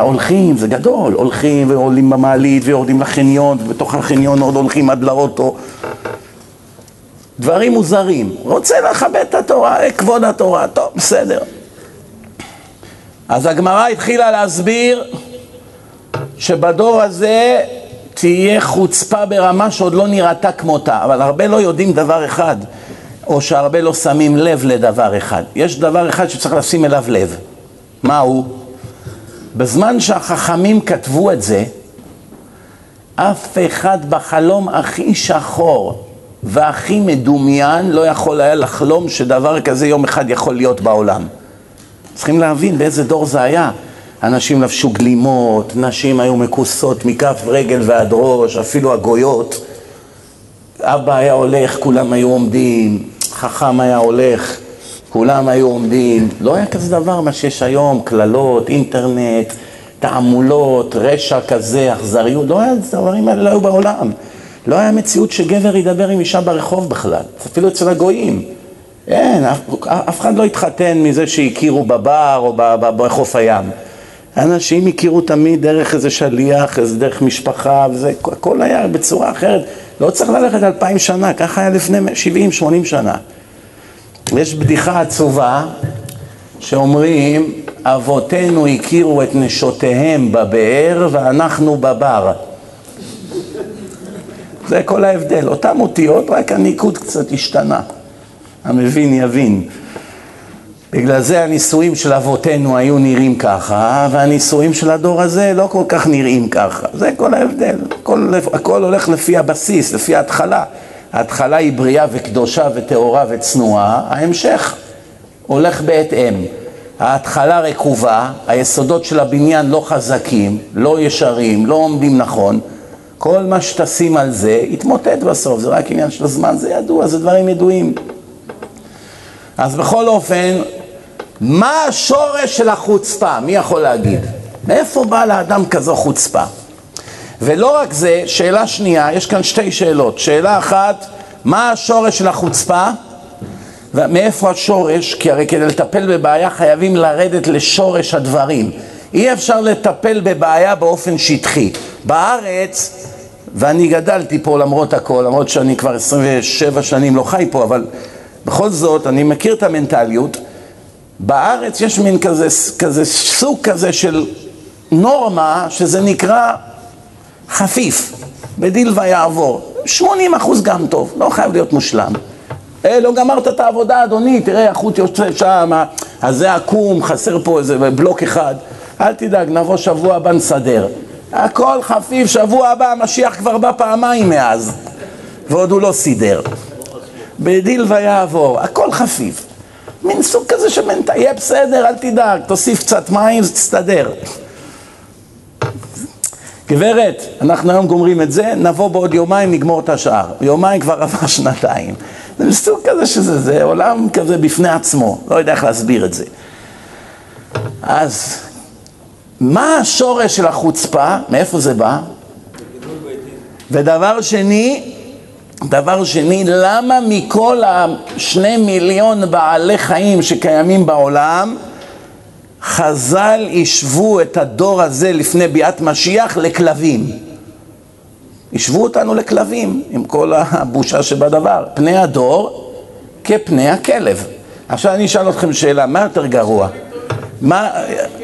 הולכים, 0.00 0.56
זה 0.56 0.66
גדול, 0.66 1.12
הולכים 1.12 1.70
ועולים 1.70 2.10
במעלית 2.10 2.62
ויורדים 2.66 3.00
לחניון, 3.00 3.58
ובתוך 3.60 3.94
החניון 3.94 4.40
עוד 4.40 4.56
הולכים 4.56 4.90
עד 4.90 5.02
לאוטו. 5.02 5.56
דברים 7.40 7.72
מוזרים. 7.72 8.34
רוצה 8.42 8.74
לכבד 8.90 9.24
את 9.28 9.34
התורה, 9.34 9.76
כבוד 9.98 10.24
התורה, 10.24 10.68
טוב, 10.68 10.88
בסדר. 10.96 11.38
אז 13.28 13.46
הגמרא 13.46 13.86
התחילה 13.86 14.30
להסביר 14.30 15.04
שבדור 16.38 17.02
הזה 17.02 17.60
תהיה 18.14 18.60
חוצפה 18.60 19.26
ברמה 19.26 19.70
שעוד 19.70 19.94
לא 19.94 20.06
נראתה 20.06 20.52
כמותה, 20.52 21.04
אבל 21.04 21.22
הרבה 21.22 21.46
לא 21.46 21.56
יודעים 21.56 21.92
דבר 21.92 22.24
אחד, 22.24 22.56
או 23.26 23.40
שהרבה 23.40 23.80
לא 23.80 23.94
שמים 23.94 24.36
לב 24.36 24.64
לדבר 24.64 25.18
אחד. 25.18 25.42
יש 25.54 25.78
דבר 25.78 26.08
אחד 26.08 26.28
שצריך 26.28 26.54
לשים 26.54 26.84
אליו 26.84 27.04
לב. 27.08 27.36
מהו? 28.02 28.63
בזמן 29.56 30.00
שהחכמים 30.00 30.80
כתבו 30.80 31.32
את 31.32 31.42
זה, 31.42 31.64
אף 33.16 33.58
אחד 33.66 33.98
בחלום 34.10 34.68
הכי 34.68 35.14
שחור 35.14 36.04
והכי 36.42 37.00
מדומיין 37.00 37.90
לא 37.90 38.06
יכול 38.06 38.40
היה 38.40 38.54
לחלום 38.54 39.08
שדבר 39.08 39.60
כזה 39.60 39.86
יום 39.86 40.04
אחד 40.04 40.30
יכול 40.30 40.56
להיות 40.56 40.80
בעולם. 40.80 41.26
צריכים 42.14 42.40
להבין 42.40 42.78
באיזה 42.78 43.04
דור 43.04 43.26
זה 43.26 43.42
היה. 43.42 43.70
אנשים 44.22 44.62
לבשו 44.62 44.90
גלימות, 44.90 45.72
נשים 45.76 46.20
היו 46.20 46.36
מכוסות 46.36 47.04
מכף 47.04 47.42
רגל 47.46 47.80
ועד 47.82 48.08
ראש, 48.12 48.56
אפילו 48.56 48.92
הגויות. 48.92 49.66
אבא 50.80 51.14
היה 51.14 51.32
הולך, 51.32 51.76
כולם 51.80 52.12
היו 52.12 52.28
עומדים, 52.28 53.08
חכם 53.30 53.80
היה 53.80 53.96
הולך, 53.96 54.56
כולם 55.14 55.48
היו 55.48 55.66
עומדים, 55.66 56.28
לא 56.40 56.54
היה 56.54 56.66
כזה 56.66 56.90
דבר 56.90 57.20
מה 57.20 57.32
שיש 57.32 57.62
היום, 57.62 58.00
קללות, 58.04 58.68
אינטרנט, 58.68 59.52
תעמולות, 60.00 60.96
רשע 60.96 61.40
כזה, 61.48 61.92
אכזריות, 61.92 62.48
לא 62.48 62.60
היה, 62.60 62.74
דברים 62.74 63.28
האלה 63.28 63.42
לא 63.42 63.48
היו 63.48 63.60
בעולם. 63.60 64.10
לא 64.66 64.76
היה 64.76 64.92
מציאות 64.92 65.32
שגבר 65.32 65.76
ידבר 65.76 66.08
עם 66.08 66.20
אישה 66.20 66.40
ברחוב 66.40 66.88
בכלל, 66.88 67.22
אפילו 67.46 67.68
אצל 67.68 67.88
הגויים. 67.88 68.42
אין, 69.08 69.44
אף, 69.44 69.60
אף 69.88 70.20
אחד 70.20 70.36
לא 70.36 70.44
התחתן 70.44 70.98
מזה 70.98 71.26
שהכירו 71.26 71.84
בבר 71.84 72.40
או 72.42 72.52
בחוף 72.96 73.36
הים. 73.36 73.70
אנשים 74.36 74.86
הכירו 74.86 75.20
תמיד 75.20 75.62
דרך 75.62 75.94
איזה 75.94 76.10
שליח, 76.10 76.78
איזה 76.78 76.98
דרך 76.98 77.22
משפחה, 77.22 77.86
וזה, 77.90 78.12
הכל 78.24 78.62
היה 78.62 78.86
בצורה 78.86 79.30
אחרת. 79.30 79.64
לא 80.00 80.10
צריך 80.10 80.30
ללכת 80.30 80.62
אלפיים 80.62 80.98
שנה, 80.98 81.32
ככה 81.32 81.60
היה 81.60 81.70
לפני 81.70 82.14
שבעים, 82.14 82.52
שמונים 82.52 82.84
שנה. 82.84 83.14
יש 84.32 84.54
בדיחה 84.54 85.00
עצובה 85.00 85.66
שאומרים, 86.60 87.52
אבותינו 87.84 88.66
הכירו 88.66 89.22
את 89.22 89.34
נשותיהם 89.34 90.32
בבאר 90.32 91.08
ואנחנו 91.10 91.76
בבר. 91.76 92.32
זה 94.68 94.82
כל 94.84 95.04
ההבדל, 95.04 95.48
אותם 95.48 95.80
אותיות, 95.80 96.30
רק 96.30 96.52
הניקוד 96.52 96.98
קצת 96.98 97.32
השתנה. 97.32 97.80
המבין 98.64 99.14
יבין. 99.14 99.68
בגלל 100.92 101.20
זה 101.20 101.44
הנישואים 101.44 101.94
של 101.94 102.12
אבותינו 102.12 102.76
היו 102.76 102.98
נראים 102.98 103.38
ככה, 103.38 104.08
והנישואים 104.10 104.74
של 104.74 104.90
הדור 104.90 105.22
הזה 105.22 105.52
לא 105.54 105.68
כל 105.70 105.82
כך 105.88 106.06
נראים 106.06 106.48
ככה. 106.48 106.86
זה 106.94 107.10
כל 107.16 107.34
ההבדל. 107.34 107.76
הכל, 108.00 108.32
הכל 108.52 108.84
הולך 108.84 109.08
לפי 109.08 109.36
הבסיס, 109.36 109.92
לפי 109.92 110.16
ההתחלה. 110.16 110.64
ההתחלה 111.14 111.56
היא 111.56 111.72
בריאה 111.72 112.06
וקדושה 112.12 112.68
וטהורה 112.74 113.24
וצנועה, 113.28 114.02
ההמשך 114.08 114.74
הולך 115.46 115.80
בהתאם. 115.80 116.34
ההתחלה 116.98 117.60
רקובה, 117.60 118.32
היסודות 118.46 119.04
של 119.04 119.20
הבניין 119.20 119.70
לא 119.70 119.84
חזקים, 119.86 120.58
לא 120.74 121.00
ישרים, 121.00 121.66
לא 121.66 121.74
עומדים 121.74 122.18
נכון. 122.18 122.60
כל 123.18 123.38
מה 123.38 123.60
שתשים 123.60 124.16
על 124.16 124.30
זה 124.30 124.50
יתמוטט 124.50 125.18
בסוף, 125.22 125.60
זה 125.60 125.68
רק 125.68 125.90
עניין 125.90 126.10
של 126.10 126.24
הזמן, 126.24 126.56
זה 126.56 126.70
ידוע, 126.70 127.06
זה 127.06 127.18
דברים 127.18 127.48
ידועים. 127.48 127.94
אז 129.58 129.74
בכל 129.74 130.08
אופן, 130.08 130.56
מה 131.40 131.84
השורש 131.88 132.56
של 132.56 132.68
החוצפה? 132.68 133.40
מי 133.40 133.54
יכול 133.54 133.80
להגיד? 133.80 134.20
מאיפה 134.68 135.04
בא 135.04 135.24
לאדם 135.24 135.66
כזו 135.66 135.96
חוצפה? 135.96 136.44
ולא 137.42 137.76
רק 137.76 137.92
זה, 137.92 138.22
שאלה 138.26 138.66
שנייה, 138.66 139.12
יש 139.12 139.26
כאן 139.26 139.42
שתי 139.42 139.72
שאלות. 139.72 140.18
שאלה 140.18 140.58
אחת, 140.58 141.06
מה 141.44 141.70
השורש 141.70 142.18
של 142.18 142.28
החוצפה? 142.28 142.88
ומאיפה 143.94 144.50
השורש? 144.50 145.14
כי 145.14 145.30
הרי 145.30 145.46
כדי 145.46 145.66
לטפל 145.66 146.16
בבעיה 146.16 146.50
חייבים 146.50 146.96
לרדת 146.96 147.46
לשורש 147.46 148.14
הדברים. 148.14 148.70
אי 149.14 149.32
אפשר 149.32 149.60
לטפל 149.60 150.20
בבעיה 150.20 150.74
באופן 150.74 151.18
שטחי. 151.18 151.72
בארץ, 152.04 153.06
ואני 153.54 153.88
גדלתי 153.88 154.38
פה 154.42 154.58
למרות 154.58 154.94
הכל, 154.94 155.24
למרות 155.26 155.48
שאני 155.48 155.76
כבר 155.76 155.94
27 155.94 156.82
שנים 156.82 157.16
לא 157.16 157.22
חי 157.22 157.48
פה, 157.50 157.64
אבל 157.64 157.86
בכל 158.46 158.70
זאת, 158.70 159.06
אני 159.06 159.22
מכיר 159.22 159.54
את 159.54 159.62
המנטליות. 159.62 160.36
בארץ 161.18 161.80
יש 161.80 161.98
מין 161.98 162.18
כזה, 162.18 162.46
כזה 162.78 163.04
סוג 163.04 163.58
כזה 163.62 163.92
של 163.92 164.26
נורמה 164.90 165.66
שזה 165.70 166.00
נקרא 166.00 166.52
חפיף, 167.48 168.12
בדיל 168.58 168.92
ויעבור. 168.94 169.60
80 169.86 170.34
אחוז 170.34 170.62
גם 170.62 170.86
טוב, 170.86 171.14
לא 171.16 171.30
חייב 171.30 171.52
להיות 171.52 171.72
מושלם. 171.72 172.12
אה, 172.84 173.00
לא 173.00 173.12
גמרת 173.12 173.48
את 173.48 173.60
העבודה, 173.60 174.04
אדוני, 174.04 174.40
תראה, 174.40 174.70
החוט 174.70 174.98
יוצא 174.98 175.32
שם, 175.32 175.70
הזה 176.22 176.54
עקום, 176.54 177.02
חסר 177.02 177.38
פה 177.44 177.58
איזה 177.58 177.90
בלוק 177.90 178.22
אחד. 178.22 178.54
אל 179.00 179.14
תדאג, 179.14 179.48
נבוא 179.50 179.76
שבוע 179.76 180.14
הבא 180.14 180.32
נסדר. 180.32 180.88
הכל 181.32 181.82
חפיף, 181.82 182.26
שבוע 182.30 182.68
הבא 182.68 182.92
המשיח 182.92 183.36
כבר 183.38 183.58
בא 183.58 183.72
פעמיים 183.76 184.28
מאז, 184.28 184.72
ועוד 185.50 185.70
הוא 185.70 185.80
לא 185.80 185.92
סידר. 185.92 186.40
בדיל 187.40 187.84
ויעבור, 187.88 188.60
הכל 188.60 188.92
חפיף. 188.92 189.46
מין 190.02 190.22
סוג 190.22 190.44
כזה 190.48 190.70
שמנטה, 190.70 191.12
יהיה 191.16 191.34
בסדר, 191.34 191.86
אל 191.86 191.94
תדאג, 191.94 192.40
תוסיף 192.46 192.80
קצת 192.80 193.10
מים, 193.10 193.42
תסתדר. 193.42 194.12
גברת, 196.68 197.22
אנחנו 197.40 197.70
היום 197.70 197.86
גומרים 197.86 198.20
את 198.22 198.32
זה, 198.32 198.54
נבוא 198.56 198.88
בעוד 198.88 199.14
יומיים, 199.14 199.50
נגמור 199.50 199.80
את 199.80 199.88
השאר. 199.88 200.26
יומיים 200.40 200.80
כבר 200.80 201.02
עבר 201.02 201.26
שנתיים. 201.36 201.94
זה 202.38 202.52
סוג 202.52 202.80
כזה 202.84 203.06
שזה, 203.06 203.40
זה 203.40 203.62
עולם 203.62 204.08
כזה 204.12 204.38
בפני 204.38 204.68
עצמו, 204.68 205.20
לא 205.28 205.36
יודע 205.36 205.52
איך 205.52 205.64
להסביר 205.64 206.04
את 206.04 206.14
זה. 206.14 206.24
אז 207.82 208.38
מה 209.40 209.76
השורש 209.76 210.36
של 210.36 210.46
החוצפה? 210.46 211.16
מאיפה 211.28 211.60
זה 211.60 211.74
בא? 211.74 211.98
ודבר 213.70 214.20
שני, 214.20 214.92
דבר 215.64 216.04
שני, 216.04 216.44
למה 216.46 216.98
מכל 217.08 217.62
השני 217.66 218.56
מיליון 218.56 219.30
בעלי 219.30 219.78
חיים 219.78 220.22
שקיימים 220.22 220.86
בעולם, 220.86 221.56
חז"ל 222.64 223.48
השוו 223.62 224.20
את 224.20 224.36
הדור 224.36 224.82
הזה 224.82 225.12
לפני 225.12 225.48
ביאת 225.48 225.80
משיח 225.80 226.36
לכלבים. 226.36 227.10
השוו 228.52 228.82
אותנו 228.82 229.14
לכלבים, 229.14 229.82
עם 229.90 230.04
כל 230.04 230.32
הבושה 230.34 231.02
שבדבר. 231.02 231.64
פני 231.74 231.96
הדור 231.96 232.70
כפני 233.24 233.70
הכלב. 233.70 234.26
עכשיו 234.68 234.94
אני 234.94 235.04
אשאל 235.04 235.28
אתכם 235.30 235.52
שאלה, 235.52 235.86
מה 235.86 236.00
יותר 236.00 236.26
גרוע? 236.26 236.68
מה, 237.40 237.70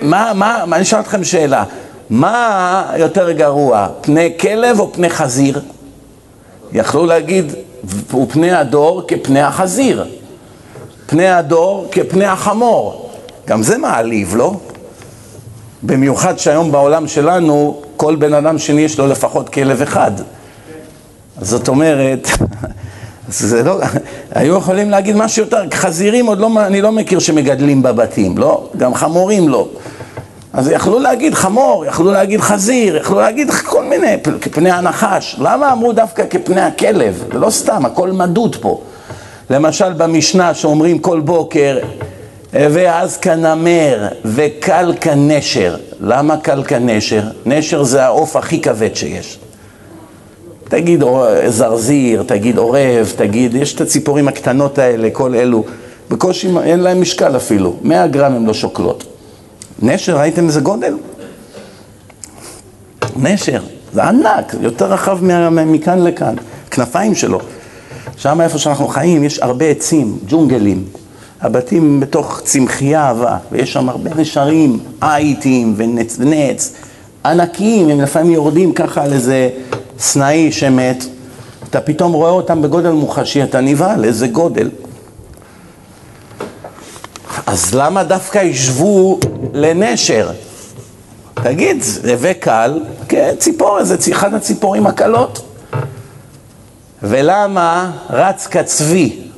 מה, 0.03 0.33
מה, 0.35 0.65
מה, 0.67 0.77
אני 0.77 0.83
אשאל 0.83 1.01
אתכם 1.01 1.25
שאלה, 1.25 1.65
מה 2.11 2.93
יותר 2.97 3.31
גרוע, 3.31 3.89
פני 4.01 4.33
כלב 4.41 4.81
או 4.81 4.93
פני 4.93 5.11
חזיר? 5.11 5.61
יכלו 6.73 7.07
להגיד, 7.07 7.53
הוא 8.13 8.27
פני 8.31 8.53
הדור 8.53 9.03
כפני 9.09 9.43
החזיר, 9.43 10.05
פני 11.07 11.29
הדור 11.29 11.87
כפני 11.93 12.25
החמור. 12.25 13.10
גם 13.51 13.63
זה 13.63 13.79
מעליב, 13.79 14.37
לא? 14.37 14.55
במיוחד 15.83 16.39
שהיום 16.39 16.73
בעולם 16.73 17.09
שלנו, 17.09 17.83
כל 17.97 18.17
בן 18.17 18.35
אדם 18.35 18.59
שני 18.59 18.81
יש 18.81 18.99
לו 18.99 19.07
לפחות 19.07 19.49
כלב 19.49 19.83
אחד. 19.83 20.11
זאת 21.41 21.69
אומרת, 21.69 22.29
זה 23.29 23.63
לא, 23.63 23.81
היו 24.35 24.57
יכולים 24.57 24.91
להגיד 24.91 25.17
משהו 25.17 25.45
יותר, 25.45 25.63
חזירים 25.75 26.27
עוד 26.27 26.39
לא, 26.39 26.51
אני 26.67 26.83
לא 26.83 26.93
מכיר 26.93 27.19
שמגדלים 27.19 27.83
בבתים, 27.83 28.39
לא? 28.39 28.69
גם 28.77 28.95
חמורים 28.95 29.49
לא. 29.49 29.69
אז 30.53 30.71
יכלו 30.71 30.99
להגיד 30.99 31.35
חמור, 31.35 31.85
יכלו 31.87 32.13
להגיד 32.13 32.41
חזיר, 32.41 32.97
יכלו 32.97 33.21
להגיד 33.21 33.51
כל 33.51 33.85
מיני, 33.85 34.17
כפני 34.41 34.71
הנחש. 34.71 35.37
למה 35.39 35.73
אמרו 35.73 35.93
דווקא 35.93 36.25
כפני 36.31 36.61
הכלב? 36.61 37.25
זה 37.33 37.39
לא 37.39 37.51
סתם, 37.51 37.87
הכל 37.87 38.13
מדוד 38.13 38.57
פה. 38.57 38.81
למשל 39.51 39.93
במשנה 39.93 40.55
שאומרים 40.55 40.99
כל 40.99 41.21
בוקר, 41.21 41.79
ואז 42.53 43.17
כנמר 43.17 44.09
וקל 44.25 44.95
כנשר. 45.01 45.77
למה 46.01 46.37
קל 46.37 46.63
כנשר? 46.65 47.23
נשר 47.47 47.83
זה 47.83 48.05
העוף 48.05 48.37
הכי 48.37 48.61
כבד 48.61 48.95
שיש. 48.95 49.39
תגיד 50.69 51.03
זרזיר, 51.49 52.23
תגיד 52.27 52.59
עורב, 52.59 53.13
תגיד, 53.17 53.55
יש 53.55 53.75
את 53.75 53.81
הציפורים 53.81 54.29
הקטנות 54.29 54.79
האלה, 54.79 55.09
כל 55.13 55.35
אלו, 55.35 55.65
בקושי 56.11 56.49
אין 56.63 56.81
להם 56.81 57.01
משקל 57.01 57.37
אפילו, 57.37 57.77
100 57.83 58.07
גרם 58.07 58.35
הן 58.35 58.47
לא 58.47 58.55
שוקלות. 58.55 59.05
נשר, 59.83 60.19
ראיתם 60.19 60.47
איזה 60.47 60.61
גודל? 60.61 60.95
נשר, 63.17 63.63
זה 63.93 64.05
ענק, 64.05 64.55
יותר 64.61 64.93
רחב 64.93 65.19
מכאן 65.51 66.05
לכאן, 66.05 66.35
כנפיים 66.71 67.15
שלו. 67.15 67.41
שם 68.17 68.41
איפה 68.41 68.59
שאנחנו 68.59 68.89
חיים 68.89 69.25
יש 69.25 69.39
הרבה 69.39 69.65
עצים, 69.65 70.19
ג'ונגלים. 70.29 70.85
הבתים 71.41 72.01
בתוך 72.01 72.41
צמחייה 72.45 73.09
עבה, 73.09 73.37
ויש 73.53 73.73
שם 73.73 73.89
הרבה 73.89 74.11
נשרים, 74.15 74.79
אייטים 75.03 75.75
ונץ, 75.77 76.17
ונץ 76.19 76.73
ענקיים, 77.25 77.89
הם 77.89 78.01
לפעמים 78.01 78.33
יורדים 78.33 78.73
ככה 78.73 79.03
על 79.03 79.13
איזה 79.13 79.49
סנאי 79.99 80.53
שמת, 80.53 81.05
אתה 81.71 81.81
פתאום 81.81 82.13
רואה 82.13 82.31
אותם 82.31 82.63
בגודל 82.63 82.91
מוחשי, 82.91 83.43
אתה 83.43 83.61
נבהל, 83.61 84.05
איזה 84.05 84.29
גודל. 84.29 84.71
אז 87.47 87.75
למה 87.75 88.05
דווקא 88.05 88.39
ישבו 88.39 89.19
לנשר? 89.53 90.31
תגיד, 91.35 91.83
הווה 92.11 92.35
קל, 92.35 92.81
כן, 93.09 93.35
ציפור, 93.39 93.85
זה 93.85 93.97
אחד 94.13 94.35
הציפורים 94.35 94.87
הקלות. 94.87 95.43
ולמה 97.03 97.91
רץ 98.11 98.47
כצבי? 98.47 99.30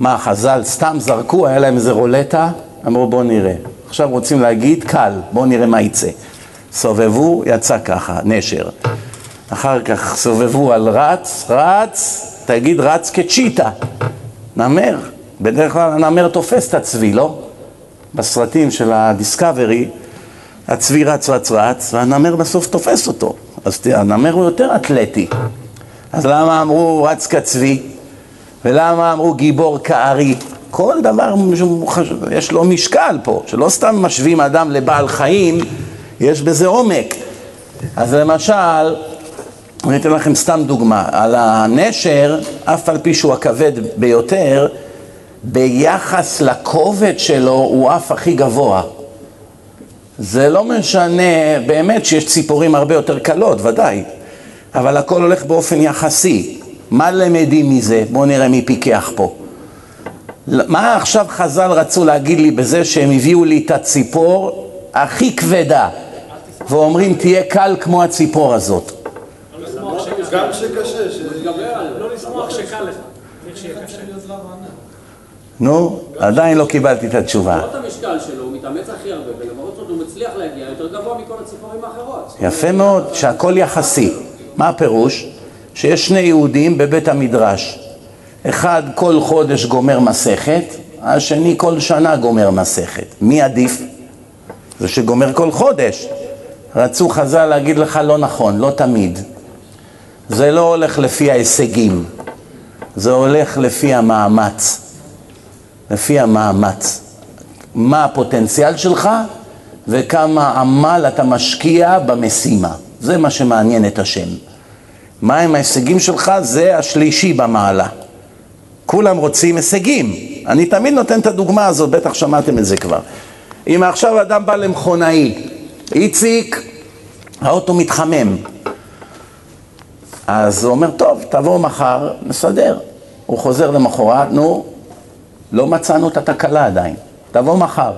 מה, 0.00 0.18
חז"ל 0.18 0.60
סתם 0.64 0.96
זרקו, 1.00 1.46
היה 1.46 1.58
להם 1.58 1.74
איזה 1.74 1.92
רולטה? 1.92 2.48
אמרו 2.86 3.06
בואו 3.06 3.22
נראה. 3.22 3.54
עכשיו 3.88 4.08
רוצים 4.08 4.40
להגיד 4.40 4.84
קל, 4.84 5.12
בואו 5.32 5.46
נראה 5.46 5.66
מה 5.66 5.80
יצא. 5.80 6.08
סובבו, 6.72 7.42
יצא 7.46 7.78
ככה, 7.84 8.18
נשר. 8.24 8.68
אחר 9.50 9.82
כך 9.82 10.16
סובבו 10.16 10.72
על 10.72 10.88
רץ, 10.88 11.46
רץ, 11.50 12.26
תגיד 12.46 12.80
רץ 12.80 13.10
כצ'יטה, 13.10 13.70
נמר, 14.56 14.98
בדרך 15.40 15.72
כלל 15.72 15.92
הנמר 15.92 16.28
תופס 16.28 16.68
את 16.68 16.74
הצבי, 16.74 17.12
לא? 17.12 17.38
בסרטים 18.14 18.70
של 18.70 18.92
הדיסקאברי, 18.92 19.88
הצבי 20.68 21.04
רץ 21.04 21.30
רץ 21.30 21.50
רץ, 21.50 21.94
והנמר 21.94 22.36
בסוף 22.36 22.66
תופס 22.66 23.06
אותו. 23.06 23.34
אז 23.64 23.80
הנמר 23.94 24.32
הוא 24.32 24.44
יותר 24.44 24.76
אתלטי. 24.76 25.26
אז 26.12 26.26
למה 26.26 26.62
אמרו 26.62 27.02
רץ 27.10 27.26
כצבי? 27.26 27.93
ולמה 28.64 29.12
אמרו 29.12 29.34
גיבור 29.34 29.78
כארי? 29.78 30.34
כל 30.70 30.94
דבר 31.02 31.34
יש 32.30 32.52
לו 32.52 32.64
משקל 32.64 33.18
פה, 33.22 33.42
שלא 33.46 33.68
סתם 33.68 33.96
משווים 33.96 34.40
אדם 34.40 34.70
לבעל 34.70 35.08
חיים, 35.08 35.58
יש 36.20 36.42
בזה 36.42 36.66
עומק. 36.66 37.14
אז 37.96 38.14
למשל, 38.14 38.94
אני 39.84 39.96
אתן 39.96 40.10
לכם 40.10 40.34
סתם 40.34 40.62
דוגמה, 40.66 41.04
על 41.12 41.34
הנשר, 41.34 42.40
אף 42.64 42.88
על 42.88 42.98
פי 42.98 43.14
שהוא 43.14 43.32
הכבד 43.32 43.72
ביותר, 43.96 44.68
ביחס 45.42 46.40
לכובד 46.40 47.18
שלו 47.18 47.52
הוא 47.52 47.92
אף 47.92 48.12
הכי 48.12 48.34
גבוה. 48.34 48.82
זה 50.18 50.48
לא 50.48 50.64
משנה, 50.64 51.60
באמת 51.66 52.04
שיש 52.04 52.26
ציפורים 52.26 52.74
הרבה 52.74 52.94
יותר 52.94 53.18
קלות, 53.18 53.58
ודאי, 53.62 54.04
אבל 54.74 54.96
הכל 54.96 55.22
הולך 55.22 55.44
באופן 55.44 55.80
יחסי. 55.80 56.60
מה 56.90 57.10
למדים 57.10 57.70
מזה? 57.70 58.04
בואו 58.10 58.24
נראה 58.24 58.48
מי 58.48 58.62
פיקח 58.62 59.10
פה. 59.14 59.34
מה 60.46 60.96
עכשיו 60.96 61.26
חז"ל 61.28 61.70
רצו 61.70 62.04
להגיד 62.04 62.40
לי 62.40 62.50
בזה 62.50 62.84
שהם 62.84 63.10
הביאו 63.10 63.44
לי 63.44 63.62
את 63.66 63.70
הציפור 63.70 64.70
הכי 64.94 65.36
כבדה 65.36 65.88
ואומרים 66.68 67.14
תהיה 67.14 67.42
קל 67.42 67.76
כמו 67.80 68.02
הציפור 68.02 68.54
הזאת? 68.54 68.92
גם 70.30 70.52
שקשה, 70.52 70.98
לא 71.98 72.14
לשמוח 72.14 72.50
שקל 72.50 72.82
לך. 72.82 72.94
נו, 75.60 76.00
עדיין 76.18 76.58
לא 76.58 76.64
קיבלתי 76.64 77.06
את 77.06 77.14
התשובה. 77.14 77.56
למרות 77.56 77.74
המשקל 77.74 78.18
שלו, 78.26 78.44
הוא 78.44 78.52
מתאמץ 78.52 78.88
הכי 78.88 79.12
הרבה, 79.12 79.30
ולמרות 79.38 79.74
זאת 79.76 79.88
הוא 79.88 79.98
מצליח 79.98 80.30
להגיע 80.36 80.68
יותר 80.68 80.88
גבוה 80.88 81.18
מכל 81.18 81.34
הציפורים 81.42 81.84
האחרות. 81.84 82.36
יפה 82.40 82.72
מאוד, 82.72 83.14
שהכל 83.14 83.54
יחסי. 83.56 84.12
מה 84.56 84.68
הפירוש? 84.68 85.33
שיש 85.74 86.06
שני 86.06 86.20
יהודים 86.20 86.78
בבית 86.78 87.08
המדרש. 87.08 87.78
אחד 88.48 88.82
כל 88.94 89.20
חודש 89.20 89.66
גומר 89.66 90.00
מסכת, 90.00 90.64
השני 91.02 91.54
כל 91.56 91.80
שנה 91.80 92.16
גומר 92.16 92.50
מסכת. 92.50 93.06
מי 93.20 93.42
עדיף? 93.42 93.82
זה 94.80 94.88
שגומר 94.88 95.32
כל 95.32 95.50
חודש. 95.50 96.08
רצו 96.76 97.08
חז"ל 97.08 97.46
להגיד 97.46 97.78
לך 97.78 98.00
לא 98.04 98.18
נכון, 98.18 98.58
לא 98.58 98.70
תמיד. 98.70 99.18
זה 100.28 100.50
לא 100.50 100.68
הולך 100.68 100.98
לפי 100.98 101.30
ההישגים, 101.30 102.04
זה 102.96 103.10
הולך 103.10 103.58
לפי 103.58 103.94
המאמץ. 103.94 104.80
לפי 105.90 106.20
המאמץ. 106.20 107.00
מה 107.74 108.04
הפוטנציאל 108.04 108.76
שלך 108.76 109.08
וכמה 109.88 110.52
עמל 110.52 111.04
אתה 111.08 111.24
משקיע 111.24 111.98
במשימה. 111.98 112.74
זה 113.00 113.18
מה 113.18 113.30
שמעניין 113.30 113.86
את 113.86 113.98
השם. 113.98 114.28
מהם 115.22 115.54
ההישגים 115.54 116.00
שלך? 116.00 116.32
זה 116.40 116.78
השלישי 116.78 117.32
במעלה. 117.32 117.86
כולם 118.86 119.16
רוצים 119.16 119.56
הישגים. 119.56 120.14
אני 120.46 120.66
תמיד 120.66 120.94
נותן 120.94 121.20
את 121.20 121.26
הדוגמה 121.26 121.66
הזאת, 121.66 121.90
בטח 121.90 122.14
שמעתם 122.14 122.58
את 122.58 122.64
זה 122.64 122.76
כבר. 122.76 123.00
אם 123.66 123.82
עכשיו 123.82 124.20
אדם 124.20 124.46
בא 124.46 124.56
למכונאי, 124.56 125.34
איציק, 125.94 126.62
האוטו 127.40 127.74
מתחמם. 127.74 128.36
אז 130.26 130.64
הוא 130.64 130.70
אומר, 130.70 130.90
טוב, 130.90 131.24
תבוא 131.28 131.58
מחר, 131.58 132.12
נסדר. 132.26 132.78
הוא 133.26 133.38
חוזר 133.38 133.70
למחרת, 133.70 134.28
נו, 134.30 134.64
לא 135.52 135.66
מצאנו 135.66 136.08
את 136.08 136.16
התקלה 136.16 136.66
עדיין. 136.66 136.94
תבוא 137.32 137.56
מחר. 137.56 137.92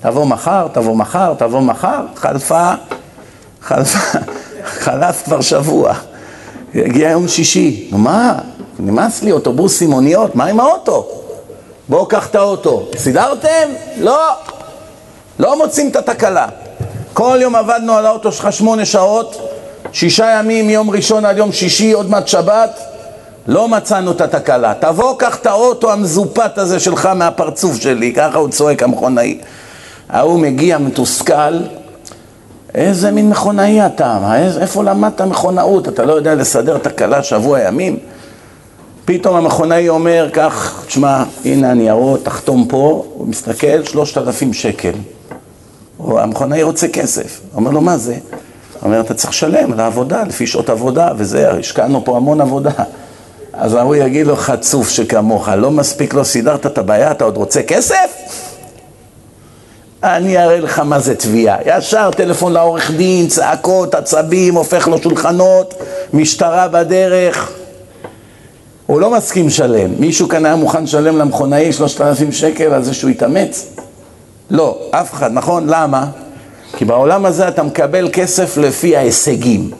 תבוא 0.00 0.26
מחר, 0.26 0.68
תבוא 0.72 0.96
מחר, 0.96 1.34
תבוא 1.38 1.60
מחר, 1.60 2.04
חלפה, 2.16 2.72
חלפה, 3.62 4.18
חלף 4.84 5.22
כבר 5.24 5.40
שבוע. 5.40 5.94
הגיע 6.74 7.10
יום 7.10 7.28
שישי, 7.28 7.88
נו 7.90 7.98
מה? 7.98 8.38
נמאס 8.78 9.22
לי, 9.22 9.32
אוטובוסים, 9.32 9.90
מוניות, 9.90 10.36
מה 10.36 10.44
עם 10.44 10.60
האוטו? 10.60 11.08
בואו 11.88 12.06
קח 12.06 12.26
את 12.26 12.34
האוטו. 12.34 12.86
סידרתם? 12.96 13.68
לא. 13.98 14.28
לא 15.38 15.58
מוצאים 15.58 15.88
את 15.88 15.96
התקלה. 15.96 16.46
כל 17.12 17.38
יום 17.40 17.54
עבדנו 17.54 17.92
על 17.92 18.06
האוטו 18.06 18.32
שלך 18.32 18.52
שמונה 18.52 18.84
שעות, 18.84 19.48
שישה 19.92 20.38
ימים 20.38 20.66
מיום 20.66 20.90
ראשון 20.90 21.24
עד 21.24 21.38
יום 21.38 21.52
שישי, 21.52 21.92
עוד 21.92 22.10
מעט 22.10 22.28
שבת, 22.28 22.80
לא 23.46 23.68
מצאנו 23.68 24.10
את 24.10 24.20
התקלה. 24.20 24.74
תבוא, 24.80 25.18
קח 25.18 25.36
את 25.36 25.46
האוטו 25.46 25.92
המזופת 25.92 26.58
הזה 26.58 26.80
שלך 26.80 27.06
מהפרצוף 27.06 27.80
שלי, 27.80 28.12
ככה 28.12 28.38
הוא 28.38 28.48
צועק 28.48 28.82
המכונאי. 28.82 29.38
ההוא 30.08 30.40
מגיע 30.40 30.78
מתוסכל, 30.78 31.58
איזה 32.74 33.10
מין 33.10 33.30
מכונאי 33.30 33.86
אתה? 33.86 34.18
איפה 34.60 34.84
למדת 34.84 35.20
מכונאות? 35.20 35.88
אתה 35.88 36.04
לא 36.04 36.12
יודע 36.12 36.34
לסדר 36.34 36.78
תקלה 36.78 37.22
שבוע 37.22 37.60
ימים? 37.60 37.98
פתאום 39.04 39.36
המכונאי 39.36 39.88
אומר, 39.88 40.28
קח, 40.32 40.84
תשמע, 40.86 41.24
הנה 41.44 41.70
הניירות, 41.70 42.24
תחתום 42.24 42.66
פה, 42.68 43.04
הוא 43.14 43.28
מסתכל, 43.28 43.84
שלושת 43.84 44.18
אלפים 44.18 44.52
שקל. 44.52 44.92
המכונאי 46.08 46.62
רוצה 46.62 46.88
כסף. 46.88 47.40
אומר 47.54 47.70
לו, 47.70 47.80
מה 47.80 47.96
זה? 47.96 48.16
אומר, 48.82 49.00
אתה 49.00 49.14
צריך 49.14 49.30
לשלם 49.30 49.74
לעבודה, 49.74 50.22
לפי 50.22 50.46
שעות 50.46 50.70
עבודה, 50.70 51.08
וזה, 51.16 51.50
השקענו 51.50 52.04
פה 52.04 52.16
המון 52.16 52.40
עבודה. 52.40 52.70
אז 53.52 53.74
ההוא 53.74 53.96
יגיד 53.96 54.26
לו, 54.26 54.36
חצוף 54.36 54.88
שכמוך, 54.88 55.48
לא 55.48 55.70
מספיק 55.70 56.14
לא 56.14 56.24
סידרת 56.24 56.66
את 56.66 56.78
הבעיה, 56.78 57.10
אתה 57.10 57.24
עוד 57.24 57.36
רוצה 57.36 57.62
כסף? 57.62 58.16
אני 60.04 60.38
אראה 60.38 60.60
לך 60.60 60.78
מה 60.78 60.98
זה 60.98 61.14
תביעה. 61.14 61.56
ישר 61.66 62.10
טלפון 62.16 62.52
לעורך 62.52 62.90
דין, 62.90 63.28
צעקות, 63.28 63.94
עצבים, 63.94 64.54
הופך 64.54 64.88
לו 64.88 64.98
שולחנות, 64.98 65.74
משטרה 66.12 66.68
בדרך. 66.68 67.52
הוא 68.86 69.00
לא 69.00 69.10
מסכים 69.10 69.46
לשלם. 69.46 69.90
מישהו 69.98 70.28
כאן 70.28 70.46
היה 70.46 70.56
מוכן 70.56 70.82
לשלם 70.82 71.18
למכונאי 71.18 71.72
שלושת 71.72 72.00
אלפים 72.00 72.32
שקל 72.32 72.64
על 72.64 72.82
זה 72.82 72.94
שהוא 72.94 73.10
התאמץ? 73.10 73.66
לא, 74.50 74.78
אף 74.90 75.12
אחד, 75.12 75.32
נכון? 75.32 75.66
למה? 75.66 76.06
כי 76.76 76.84
בעולם 76.84 77.26
הזה 77.26 77.48
אתה 77.48 77.62
מקבל 77.62 78.08
כסף 78.12 78.56
לפי 78.56 78.96
ההישגים. 78.96 79.70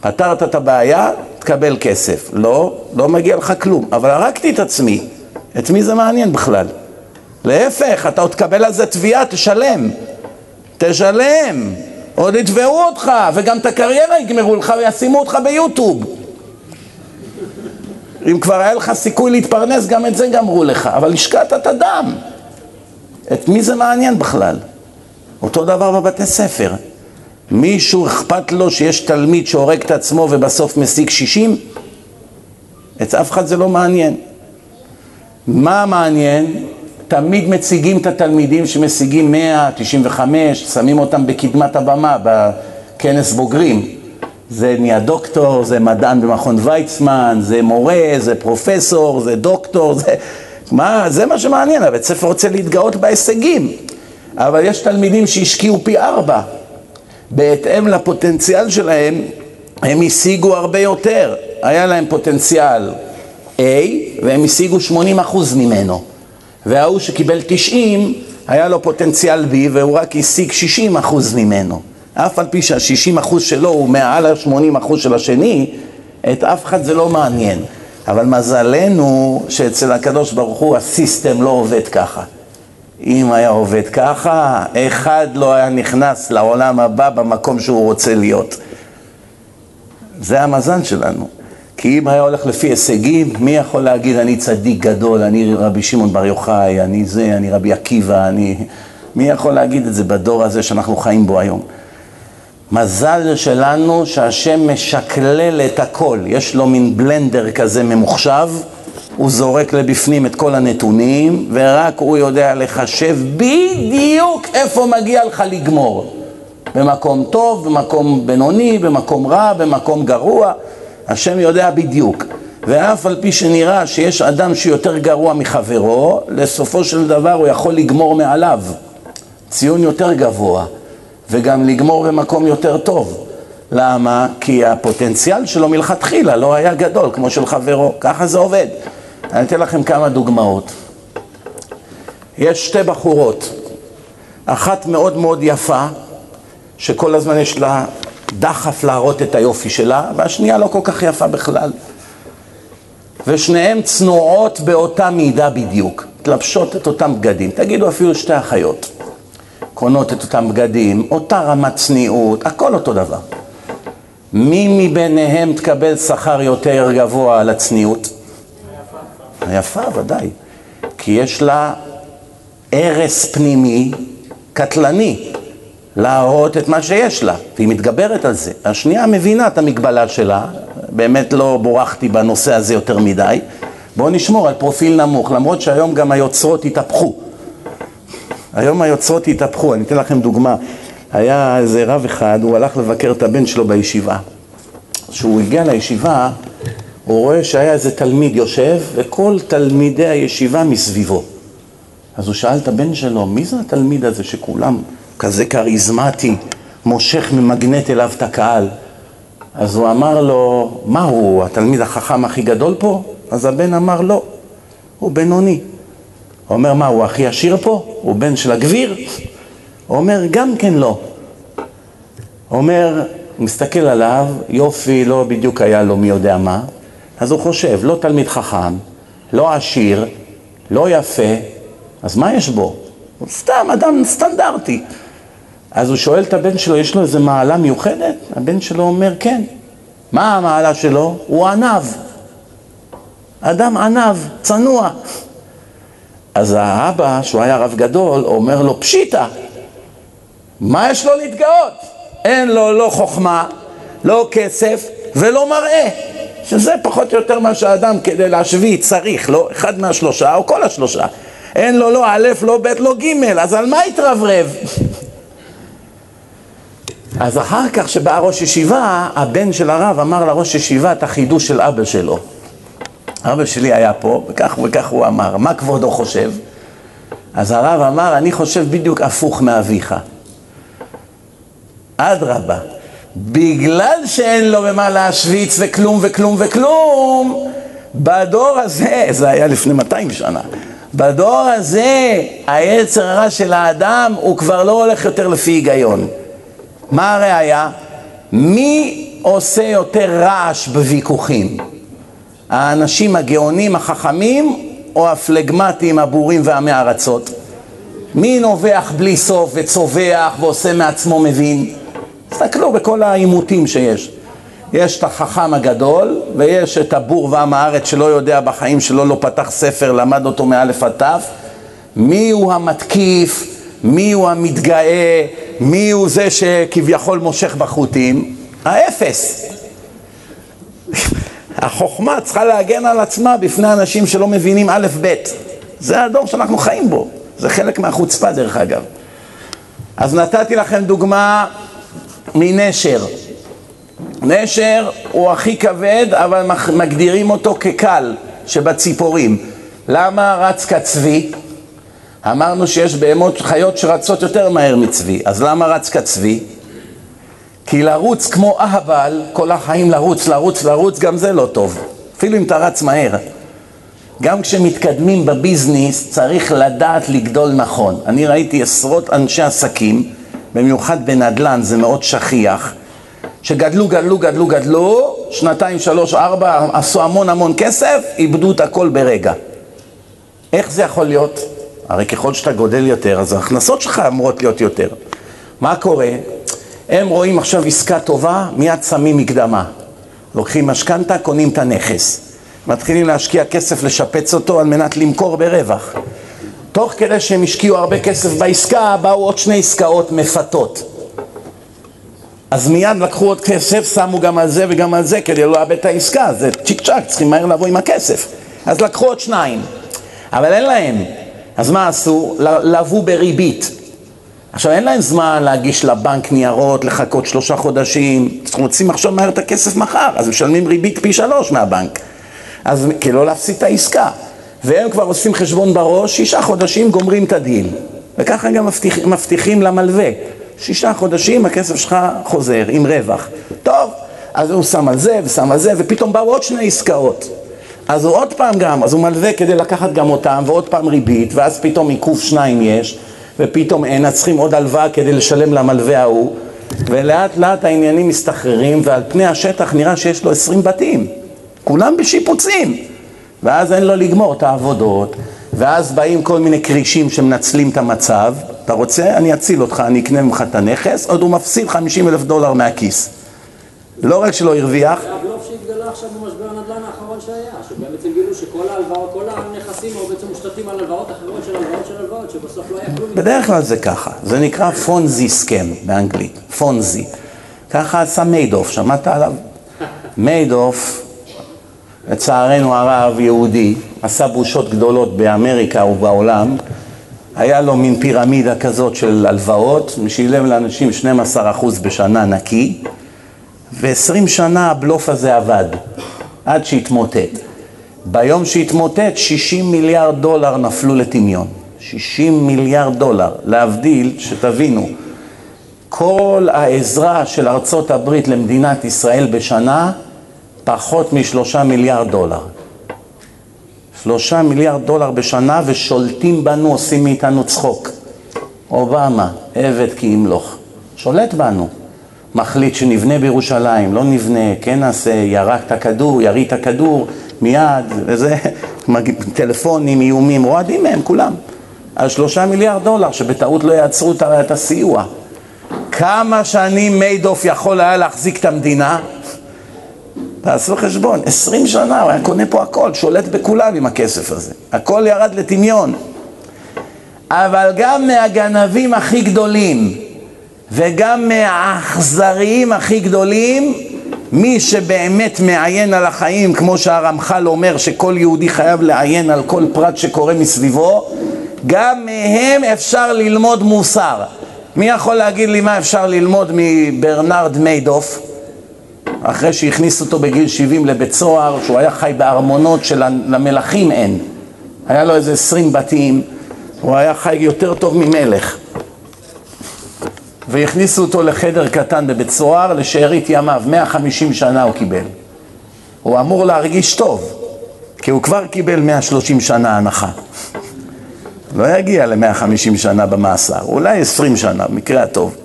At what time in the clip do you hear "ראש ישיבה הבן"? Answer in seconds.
268.18-269.52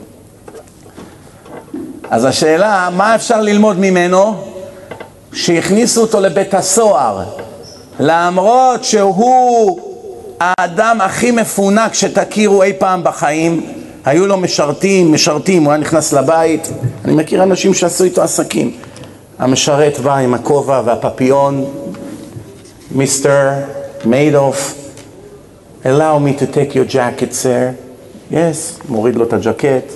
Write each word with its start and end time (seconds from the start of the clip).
אז 2.09 2.25
השאלה, 2.25 2.89
מה 2.97 3.15
אפשר 3.15 3.41
ללמוד 3.41 3.79
ממנו? 3.79 4.35
שהכניסו 5.33 6.01
אותו 6.01 6.19
לבית 6.19 6.53
הסוהר, 6.53 7.23
למרות 7.99 8.83
שהוא 8.83 9.79
האדם 10.39 11.01
הכי 11.01 11.31
מפונק 11.31 11.93
שתכירו 11.93 12.63
אי 12.63 12.73
פעם 12.77 13.03
בחיים, 13.03 13.74
היו 14.05 14.27
לו 14.27 14.37
משרתים, 14.37 15.13
משרתים, 15.13 15.63
הוא 15.63 15.71
היה 15.71 15.81
נכנס 15.81 16.13
לבית, 16.13 16.71
אני 17.05 17.13
מכיר 17.15 17.43
אנשים 17.43 17.73
שעשו 17.73 18.03
איתו 18.03 18.21
עסקים. 18.21 18.71
המשרת 19.39 19.99
בא 19.99 20.17
עם 20.17 20.33
הכובע 20.33 20.81
והפפיון, 20.85 21.65
מיסטר 22.91 23.49
מיידוף, 24.05 24.75
allow 25.83 25.87
me 26.19 26.39
to 26.39 26.43
take 26.43 26.73
your 26.73 26.91
jacket, 26.91 27.31
sir. 27.31 27.71
yes, 28.31 28.89
מוריד 28.89 29.15
לו 29.15 29.23
את 29.23 29.33
הג'קט. 29.33 29.93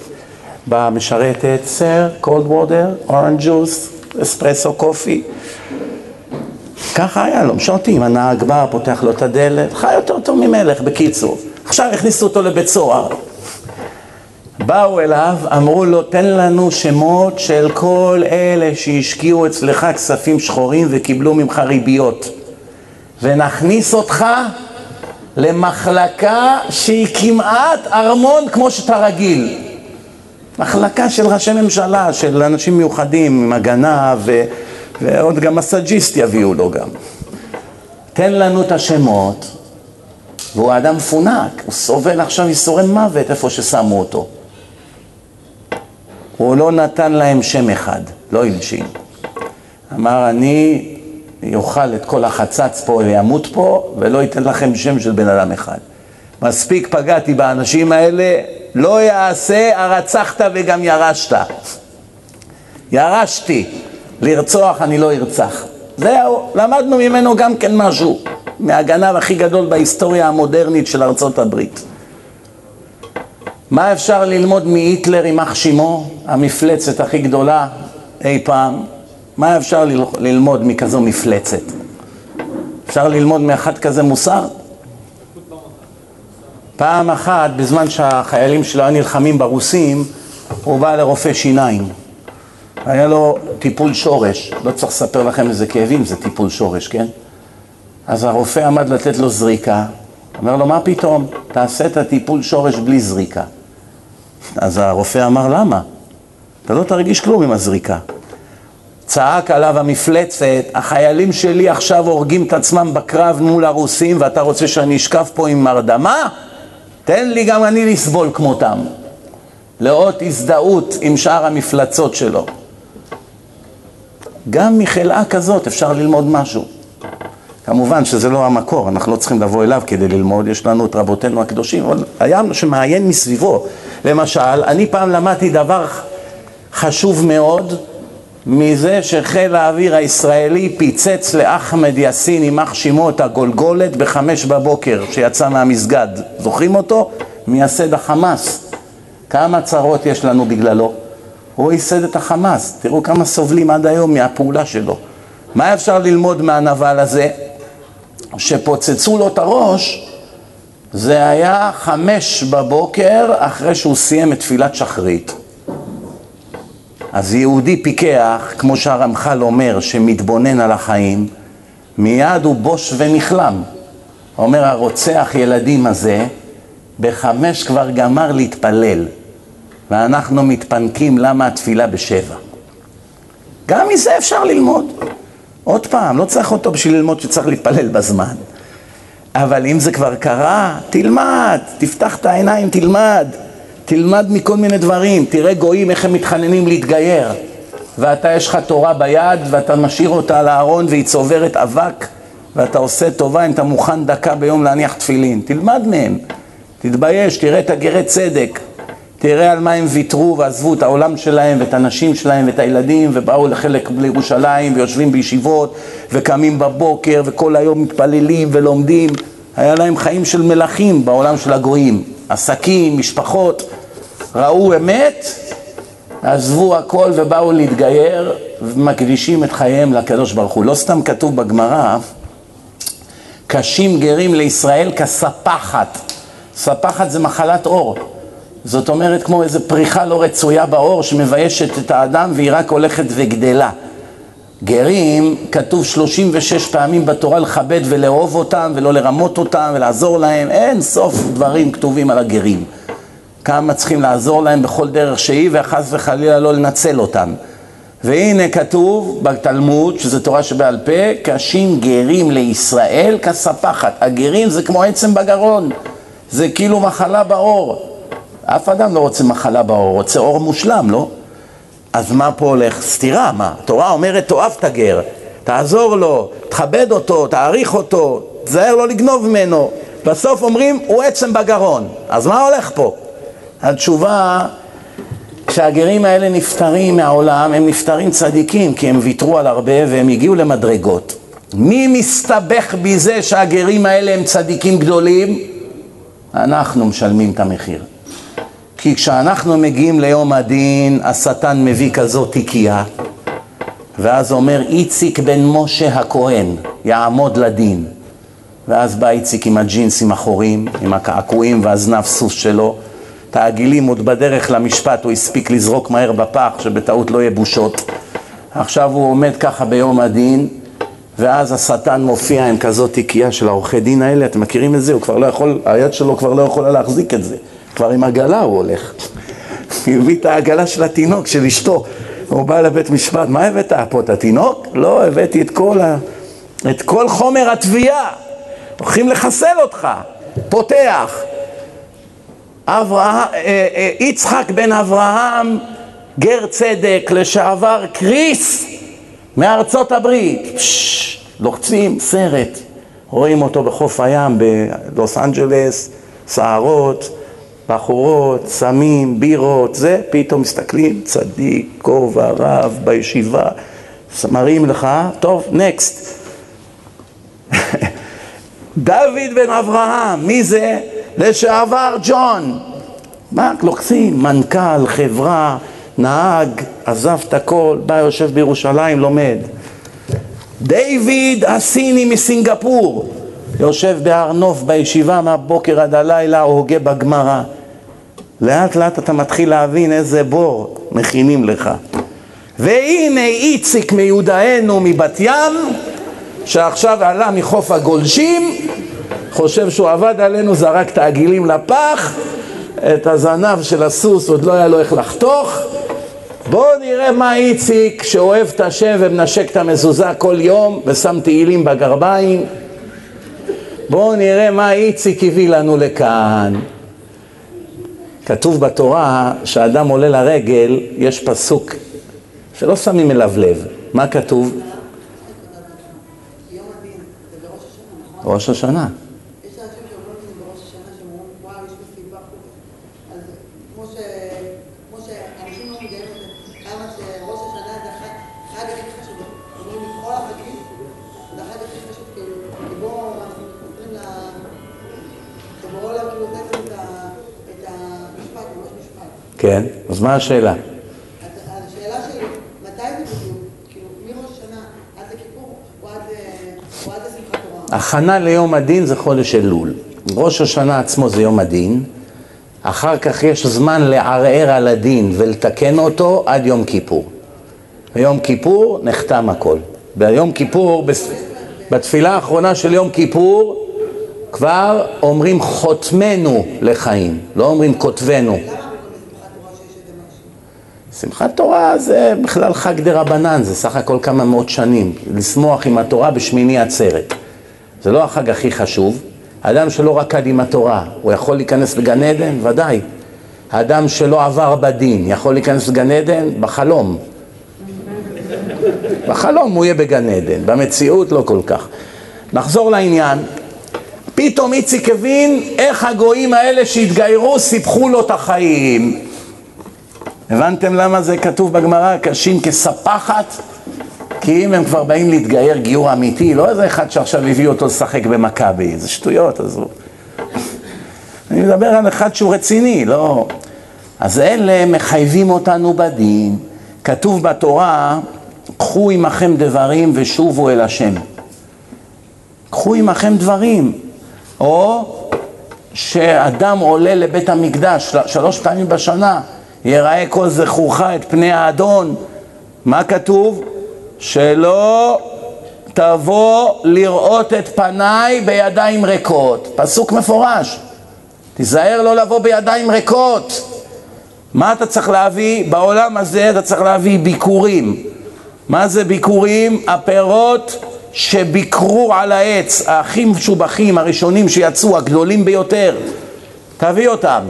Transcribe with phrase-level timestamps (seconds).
[0.67, 5.24] באה המשרתת, סר, cold water, orange juice, אספרסו קופי.
[6.95, 11.38] ככה היה לו, משרתים, הנהג בא, פותח לו את הדלת, חי יותר טוב ממלך, בקיצור.
[11.65, 13.29] עכשיו הכניסו אותו לבית סוהר.
[14.69, 21.34] באו אליו, אמרו לו, תן לנו שמות של כל אלה שהשקיעו אצלך כספים שחורים וקיבלו
[21.34, 22.29] ממך ריביות.
[23.22, 24.26] ונכניס אותך
[25.38, 29.57] למחלקה שהיא כמעט ארמון כמו שאתה רגיל.
[30.59, 34.43] מחלקה של ראשי ממשלה, של אנשים מיוחדים, עם הגנה, ו...
[35.01, 36.89] ועוד גם מסאג'יסט יביאו לו גם.
[38.13, 39.45] תן לנו את השמות,
[40.55, 44.28] והוא אדם מפונק, הוא סובל עכשיו ייסורי מוות איפה ששמו אותו.
[46.40, 48.86] הוא לא נתן להם שם אחד, לא הלשין.
[49.96, 50.88] אמר, אני
[51.44, 55.78] יאכל את כל החצץ פה וימות פה, ולא ייתן לכם שם של בן אדם אחד.
[56.42, 58.42] מספיק פגעתי באנשים האלה,
[58.76, 61.38] לא יעשה הרצחת וגם ירשת.
[62.92, 63.66] ירשתי.
[64.22, 65.66] לרצוח אני לא ארצח.
[65.98, 68.20] זהו, למדנו ממנו גם כן משהו,
[68.60, 71.84] מהגנב הכי גדול בהיסטוריה המודרנית של ארצות הברית.
[73.72, 77.67] מה אפשר ללמוד מהיטלר יימח שמו, המפלצת הכי גדולה
[78.26, 78.84] אי פעם?
[79.38, 79.86] מה אפשר
[80.20, 81.61] ללמוד מכזו מפלצת?
[82.88, 84.47] אפשר ללמוד מאחד כזה מוסר?
[86.76, 90.03] פעם אחת, בזמן שהחיילים שלו היו נלחמים ברוסים,
[90.63, 91.88] הוא בא לרופא שיניים.
[92.86, 97.05] היה לו טיפול שורש, לא צריך לספר לכם איזה כאבים, זה טיפול שורש, כן?
[98.07, 99.86] אז הרופא עמד לתת לו זריקה,
[100.39, 101.28] אומר לו, מה פתאום?
[101.51, 103.43] תעשה את הטיפול שורש בלי זריקה.
[104.56, 105.82] אז הרופא אמר, למה?
[106.66, 107.98] אתה לא תרגיש כלום עם הזריקה.
[109.06, 114.96] צעק עליו המפלצת, החיילים שלי עכשיו הורגים את עצמם בקרב מול הרוסים ואתה רוצה שאני
[114.96, 116.30] אשכב פה עם הרדמה?
[117.06, 118.80] תן לי גם אני לסבול כמותם.
[119.80, 122.46] לאות הזדהות עם שאר המפלצות שלו.
[124.50, 126.66] גם מחלאה כזאת אפשר ללמוד משהו.
[127.66, 131.42] כמובן שזה לא המקור, אנחנו לא צריכים לבוא אליו כדי ללמוד, יש לנו את רבותינו
[131.42, 133.66] הקדושים, אבל היה שמעיין מסביבו.
[134.06, 135.86] למשל, אני פעם למדתי דבר
[136.74, 137.74] חשוב מאוד
[138.45, 146.08] מזה שחיל האוויר הישראלי פיצץ לאחמד יאסין, יימח שמו, את הגולגולת בחמש בבוקר שיצא מהמסגד.
[146.39, 147.12] זוכרים אותו?
[147.47, 148.72] מייסד החמאס.
[149.30, 150.93] כמה צרות יש לנו בגללו?
[151.56, 152.78] הוא ייסד את החמאס.
[152.82, 154.97] תראו כמה סובלים עד היום מהפעולה שלו.
[155.56, 157.30] מה אפשר ללמוד מהנבל הזה?
[158.38, 160.10] שפוצצו לו את הראש,
[160.94, 165.34] זה היה חמש בבוקר אחרי שהוא סיים את תפילת שחרית.
[167.12, 171.28] אז יהודי פיקח, כמו שהרמח"ל אומר, שמתבונן על החיים,
[171.98, 173.62] מיד הוא בוש ונכלם.
[174.38, 176.26] אומר הרוצח ילדים הזה,
[177.00, 179.06] בחמש כבר גמר להתפלל,
[179.92, 182.36] ואנחנו מתפנקים למה התפילה בשבע.
[183.66, 184.86] גם מזה אפשר ללמוד.
[185.64, 188.36] עוד פעם, לא צריך אותו בשביל ללמוד שצריך להתפלל בזמן.
[189.36, 193.27] אבל אם זה כבר קרה, תלמד, תפתח את העיניים, תלמד.
[193.86, 197.27] תלמד מכל מיני דברים, תראה גויים איך הם מתחננים להתגייר.
[197.97, 202.07] ואתה יש לך תורה ביד ואתה משאיר אותה על הארון והיא צוברת אבק
[202.55, 206.17] ואתה עושה טובה אם אתה מוכן דקה ביום להניח תפילין, תלמד מהם,
[206.82, 208.59] תתבייש, תראה את הגרי צדק,
[209.20, 213.47] תראה על מה הם ויתרו ועזבו את העולם שלהם ואת הנשים שלהם ואת הילדים ובאו
[213.47, 215.76] לחלק לירושלים ויושבים בישיבות
[216.11, 219.09] וקמים בבוקר וכל היום מתפללים ולומדים,
[219.57, 223.70] היה להם חיים של מלכים בעולם של הגויים, עסקים, משפחות
[224.36, 225.26] ראו אמת,
[226.22, 230.65] עזבו הכל ובאו להתגייר ומקדישים את חייהם לקדוש ברוך הוא.
[230.65, 231.97] לא סתם כתוב בגמרא,
[233.47, 235.97] קשים גרים לישראל כספחת.
[236.55, 238.18] ספחת זה מחלת עור.
[238.70, 243.70] זאת אומרת כמו איזו פריחה לא רצויה בעור שמביישת את האדם והיא רק הולכת וגדלה.
[244.63, 251.15] גרים, כתוב 36 פעמים בתורה לכבד ולאהוב אותם ולא לרמות אותם ולעזור להם, אין סוף
[251.34, 252.63] דברים כתובים על הגרים.
[253.45, 257.34] כמה צריכים לעזור להם בכל דרך שהיא, וחס וחלילה לא לנצל אותם.
[258.03, 263.93] והנה כתוב בתלמוד, שזו תורה שבעל פה, קשים גרים לישראל כספחת.
[264.01, 265.70] הגרים זה כמו עצם בגרון,
[266.32, 267.89] זה כאילו מחלה בעור.
[268.46, 271.08] אף אדם לא רוצה מחלה בעור, רוצה עור מושלם, לא?
[271.94, 272.82] אז מה פה הולך?
[272.82, 273.54] סתירה, מה?
[273.64, 275.02] התורה אומרת, תאהב את הגר,
[275.44, 279.72] תעזור לו, תכבד אותו, תעריך אותו, תזהר לא לגנוב ממנו.
[280.06, 281.88] בסוף אומרים, הוא עצם בגרון.
[282.10, 282.96] אז מה הולך פה?
[283.62, 284.48] התשובה,
[285.48, 291.16] כשהגרים האלה נפטרים מהעולם, הם נפטרים צדיקים, כי הם ויתרו על הרבה והם הגיעו למדרגות.
[291.54, 295.40] מי מסתבך בזה שהגרים האלה הם צדיקים גדולים?
[296.34, 297.84] אנחנו משלמים את המחיר.
[298.82, 302.84] כי כשאנחנו מגיעים ליום הדין, השטן מביא כזאת תיקייה,
[303.99, 306.55] ואז אומר איציק בן משה הכהן
[306.86, 307.86] יעמוד לדין.
[308.67, 312.75] ואז בא איציק עם הג'ינסים החורים, עם הקעקועים והזנב סוס שלו,
[313.30, 317.91] את העגילים עוד בדרך למשפט הוא הספיק לזרוק מהר בפח, שבטעות לא יהיה בושות.
[318.51, 320.47] עכשיו הוא עומד ככה ביום הדין,
[321.19, 324.93] ואז השטן מופיע עם כזאת תיקייה של העורכי דין האלה, אתם מכירים את זה?
[324.93, 327.36] הוא כבר לא יכול, היד שלו כבר לא יכולה להחזיק את זה,
[327.76, 328.93] כבר עם עגלה הוא הולך.
[329.86, 331.86] הוא הביא את העגלה של התינוק, של אשתו.
[332.30, 334.67] הוא בא לבית משפט, מה הבאת פה, את התינוק?
[334.74, 335.97] לא, הבאתי את כל, ה...
[336.70, 338.09] את כל חומר התביעה.
[338.80, 339.88] הולכים לחסל אותך.
[340.49, 341.22] פותח.
[342.67, 345.57] אברהם, אה, אה, יצחק בן אברהם,
[346.20, 348.65] גר צדק, לשעבר קריס
[349.38, 350.55] מארצות הברית.
[350.55, 352.59] פש, לוחצים סרט,
[353.09, 355.89] רואים אותו בחוף הים בלוס אנג'לס,
[356.28, 357.18] סערות,
[357.70, 363.45] בחורות, סמים, בירות, זה, פתאום מסתכלים, צדיק, כובע, רב, בישיבה,
[364.32, 364.88] מראים לך,
[365.20, 366.20] טוב, נקסט.
[368.78, 370.80] דוד בן אברהם, מי זה?
[371.17, 372.59] לשעבר ג'ון.
[373.32, 374.24] מה לוקחים?
[374.24, 375.57] מנכ"ל, חברה,
[375.97, 379.38] נהג, עזב את הכל, בא, יושב בירושלים, לומד.
[380.61, 383.13] דיוויד הסיני מסינגפור,
[383.59, 387.43] יושב בהר נוף בישיבה מהבוקר עד הלילה, הוגה בגמרא.
[388.42, 391.70] לאט לאט אתה מתחיל להבין איזה בור מכינים לך.
[392.60, 395.54] והנה איציק מיודענו מבת ים,
[396.46, 398.58] שעכשיו עלה מחוף הגולשים,
[399.32, 402.16] חושב שהוא עבד עלינו, זרק את העגילים לפח,
[402.78, 405.60] את הזנב של הסוס עוד לא היה לו איך לחתוך.
[406.50, 412.46] בואו נראה מה איציק, שאוהב את השם ומנשק את המזוזה כל יום ושם תהילים בגרביים.
[413.90, 416.54] בואו נראה מה איציק הביא לנו לכאן.
[418.30, 421.73] כתוב בתורה שאדם עולה לרגל, יש פסוק
[422.53, 423.65] שלא שמים אליו לב.
[423.93, 424.59] מה כתוב?
[428.23, 428.88] ראש השנה.
[450.00, 450.54] אז מה השאלה?
[450.54, 452.26] השאלה שלי,
[452.64, 453.38] מתי זה בדיוק?
[453.70, 454.62] כאילו, מראש השנה
[454.97, 457.78] עד לכיפור או עד לשמחת תורה?
[457.78, 459.74] הכנה ליום הדין זה חודש אלול.
[460.16, 461.84] ראש השנה עצמו זה יום הדין,
[462.64, 467.06] אחר כך יש זמן לערער על הדין ולתקן אותו עד יום כיפור.
[467.95, 469.58] ביום כיפור נחתם הכל.
[469.95, 470.86] ביום כיפור,
[471.72, 473.68] בתפילה האחרונה של יום כיפור,
[474.32, 478.38] כבר אומרים חותמנו לחיים, לא אומרים כותבנו.
[481.02, 485.78] שמחת תורה זה בכלל חג דה רבנן, זה סך הכל כמה מאות שנים, לשמוח עם
[485.78, 487.14] התורה בשמיני עצרת.
[487.84, 489.02] זה לא החג הכי חשוב.
[489.43, 492.38] האדם שלא רקד עם התורה, הוא יכול להיכנס לגן עדן?
[492.43, 492.82] ודאי.
[493.52, 496.30] האדם שלא עבר בדין, יכול להיכנס לגן עדן?
[496.39, 496.97] בחלום.
[499.08, 501.68] בחלום הוא יהיה בגן עדן, במציאות לא כל כך.
[502.34, 503.20] נחזור לעניין.
[504.16, 509.09] פתאום איציק הבין איך הגויים האלה שהתגיירו סיפחו לו את החיים.
[510.30, 513.34] הבנתם למה זה כתוב בגמרא, קשים כספחת?
[514.21, 518.05] כי אם הם כבר באים להתגייר גיור אמיתי, לא איזה אחד שעכשיו הביא אותו לשחק
[518.05, 519.65] במכבי, זה שטויות, אז הוא...
[521.32, 523.27] אני מדבר על אחד שהוא רציני, לא...
[523.99, 526.38] אז אלה מחייבים אותנו בדין.
[526.84, 527.99] כתוב בתורה,
[528.57, 530.93] קחו עמכם דברים ושובו אל השם.
[532.49, 533.80] קחו עמכם דברים.
[534.39, 534.86] או
[535.73, 539.21] שאדם עולה לבית המקדש שלוש פעמים בשנה,
[539.66, 541.95] יראה כל זכורך את פני האדון.
[542.66, 543.43] מה כתוב?
[543.99, 544.99] שלא
[545.74, 549.47] תבוא לראות את פניי בידיים ריקות.
[549.55, 550.60] פסוק מפורש.
[551.34, 553.51] תיזהר לא לבוא בידיים ריקות.
[554.34, 555.51] מה אתה צריך להביא?
[555.51, 557.84] בעולם הזה אתה צריך להביא ביקורים.
[558.49, 559.64] מה זה ביקורים?
[559.68, 565.76] הפירות שביקרו על העץ, הכי משובחים, הראשונים שיצאו, הגדולים ביותר.
[566.57, 567.22] תביא אותם.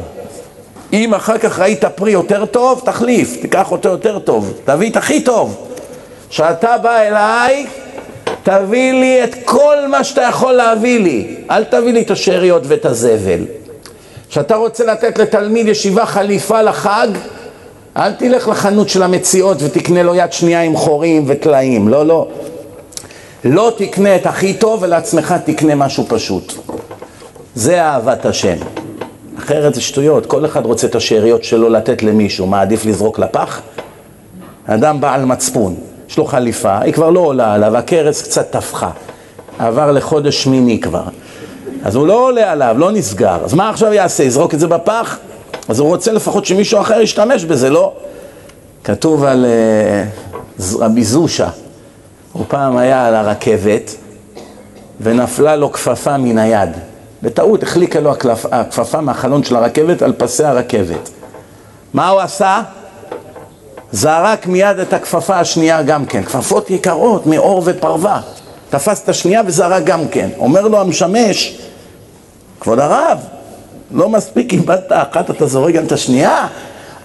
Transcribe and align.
אם 0.94 1.14
אחר 1.14 1.38
כך 1.38 1.60
ראית 1.60 1.86
פרי 1.86 2.12
יותר 2.12 2.46
טוב, 2.46 2.82
תחליף, 2.86 3.38
תיקח 3.42 3.72
אותו 3.72 3.90
יותר 3.90 4.20
טוב, 4.20 4.54
תביא 4.66 4.90
את 4.90 4.98
הכי 4.98 5.22
טוב. 5.22 5.68
כשאתה 6.30 6.78
בא 6.78 7.02
אליי, 7.02 7.66
תביא 8.44 8.94
לי 8.94 9.24
את 9.24 9.36
כל 9.46 9.88
מה 9.88 10.04
שאתה 10.04 10.22
יכול 10.22 10.54
להביא 10.54 11.00
לי, 11.00 11.36
אל 11.52 11.64
תביא 11.64 11.94
לי 11.94 12.02
את 12.02 12.12
השאריות 12.12 12.64
ואת 12.66 12.86
הזבל. 12.86 13.46
כשאתה 14.30 14.56
רוצה 14.56 14.86
לתת 14.86 15.18
לתלמיד 15.18 15.68
ישיבה 15.68 16.06
חליפה 16.06 16.62
לחג, 16.62 17.08
אל 17.98 18.12
תלך 18.12 18.48
לחנות 18.48 18.90
של 18.90 19.04
המציאות 19.04 19.58
ותקנה 19.60 20.04
לו 20.04 20.16
יד 20.16 20.34
שנייה 20.34 20.62
עם 20.62 20.76
חורים 20.76 21.24
וטלאים, 21.28 21.88
לא, 21.88 22.06
לא. 22.06 22.28
לא 23.44 23.74
תקנה 23.78 24.16
את 24.16 24.26
הכי 24.26 24.54
טוב 24.54 24.84
ולעצמך 24.84 25.36
תקנה 25.46 25.76
משהו 25.76 26.06
פשוט. 26.08 26.54
זה 27.56 27.82
אהבת 27.82 28.26
השם. 28.26 28.56
אחרת 29.40 29.74
זה 29.74 29.82
שטויות, 29.82 30.26
כל 30.26 30.46
אחד 30.46 30.66
רוצה 30.66 30.88
את 30.88 30.96
השאריות 30.96 31.44
שלו 31.44 31.70
לתת 31.70 32.04
למישהו, 32.04 32.48
מה 32.48 32.62
עדיף 32.62 32.86
לזרוק 32.86 33.20
לפח? 33.20 33.62
אדם 34.66 35.02
בעל 35.02 35.26
מצפון, 35.26 35.76
יש 36.10 36.18
לו 36.18 36.26
חליפה, 36.26 36.80
היא 36.80 36.94
כבר 36.94 37.10
לא 37.10 37.20
עולה 37.20 37.54
עליו, 37.54 37.78
הכרס 37.78 38.22
קצת 38.22 38.52
טפחה, 38.52 38.90
עבר 39.60 39.92
לחודש 39.92 40.44
שמיני 40.44 40.80
כבר, 40.80 41.04
אז 41.84 41.96
הוא 41.96 42.08
לא 42.08 42.28
עולה 42.28 42.52
עליו, 42.52 42.76
לא 42.78 42.92
נסגר, 42.92 43.38
אז 43.44 43.54
מה 43.54 43.70
עכשיו 43.70 43.94
יעשה, 43.94 44.24
יזרוק 44.24 44.54
את 44.54 44.60
זה 44.60 44.68
בפח? 44.68 45.18
אז 45.70 45.80
הוא 45.80 45.88
רוצה 45.88 46.12
לפחות 46.12 46.46
שמישהו 46.46 46.82
אחר 46.82 47.02
ישתמש 47.02 47.46
בזה, 47.46 47.70
לא? 47.70 47.94
כתוב 48.84 49.24
על 49.24 49.46
uh, 50.60 50.64
רבי 50.80 51.04
זושה, 51.04 51.50
הוא 52.34 52.46
פעם 52.48 52.78
היה 52.78 53.08
על 53.08 53.16
הרכבת 53.16 53.96
ונפלה 55.02 55.56
לו 55.56 55.72
כפפה 55.72 56.18
מן 56.18 56.38
היד. 56.38 56.70
בטעות 57.24 57.64
החליקה 57.64 58.00
לו 58.00 58.14
הכפפה 58.52 59.02
מהחלון 59.02 59.44
של 59.44 59.56
הרכבת 59.56 60.02
על 60.02 60.14
פסי 60.18 60.44
הרכבת. 60.44 61.10
מה 61.94 62.10
הוא 62.10 62.20
עשה? 62.20 62.62
זרק 63.92 64.48
מיד 64.48 64.80
את 64.80 64.94
הכפפה 64.94 65.40
השנייה 65.40 65.82
גם 65.82 66.06
כן. 66.06 66.24
כפפות 66.24 66.70
יקרות 66.70 67.26
מאור 67.26 67.64
ופרווה. 67.66 68.22
תפס 68.70 69.04
את 69.04 69.10
השנייה 69.10 69.42
וזרק 69.46 69.84
גם 69.84 70.08
כן. 70.08 70.30
אומר 70.38 70.68
לו 70.68 70.82
המשמש, 70.82 71.60
כבוד 72.60 72.80
הרב, 72.80 73.20
לא 73.92 74.10
מספיק 74.10 74.54
איבדת 74.54 74.92
אחת, 74.92 75.30
אתה 75.30 75.46
זורק 75.46 75.74
גם 75.74 75.86
את 75.86 75.92
השנייה? 75.92 76.48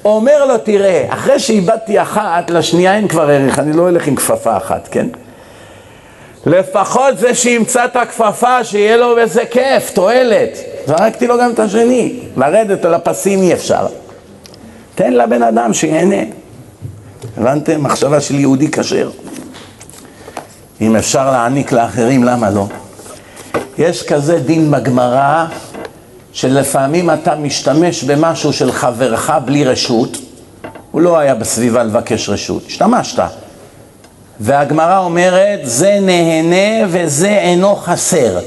אומר 0.05 0.47
לו, 0.47 0.59
תראה, 0.59 1.07
אחרי 1.09 1.39
שאיבדתי 1.39 2.03
אחת, 2.03 2.51
לשנייה 2.51 2.97
אין 2.97 3.09
כבר 3.09 3.31
ערך, 3.31 3.59
אני 3.59 3.73
לא 3.73 3.89
אלך 3.89 4.07
עם 4.07 4.17
כפפה 4.17 4.57
אחת, 4.57 4.89
כן? 4.91 5.07
לפחות 6.47 7.19
זה 7.19 7.35
שימצא 7.35 7.85
את 7.85 7.97
הכפפה, 7.97 8.65
שיהיה 8.65 8.97
לו 8.97 9.17
בזה 9.17 9.43
כיף, 9.51 9.91
תועלת. 9.95 10.59
זרקתי 10.87 11.27
לו 11.27 11.39
גם 11.39 11.51
את 11.51 11.59
השני, 11.59 12.19
לרדת 12.37 12.85
על 12.85 12.95
הפסים 12.95 13.43
אי 13.43 13.53
אפשר. 13.53 13.87
תן 14.95 15.13
לבן 15.13 15.43
אדם 15.43 15.75
שיהנה. 15.75 16.23
הבנתם? 17.37 17.83
מחשבה 17.83 18.21
של 18.21 18.35
יהודי 18.35 18.71
כשר. 18.71 19.11
אם 20.81 20.97
אפשר 20.97 21.31
להעניק 21.31 21.73
לאחרים, 21.73 22.25
למה 22.25 22.51
לא? 22.51 22.67
יש 23.79 24.03
כזה 24.03 24.39
דין 24.39 24.71
בגמרא, 24.71 25.47
שלפעמים 26.33 27.11
אתה 27.11 27.35
משתמש 27.35 28.05
במשהו 28.05 28.53
של 28.53 28.73
חברך 28.73 29.31
בלי 29.45 29.65
רשות, 29.65 30.17
הוא 30.91 31.01
לא 31.01 31.19
היה 31.19 31.35
בסביבה 31.35 31.83
לבקש 31.83 32.29
רשות, 32.29 32.63
השתמשת. 32.67 33.23
והגמרא 34.45 34.99
אומרת, 34.99 35.61
זה 35.63 35.99
נהנה 36.01 36.87
וזה 36.89 37.29
אינו 37.29 37.77
חסר. 37.77 38.39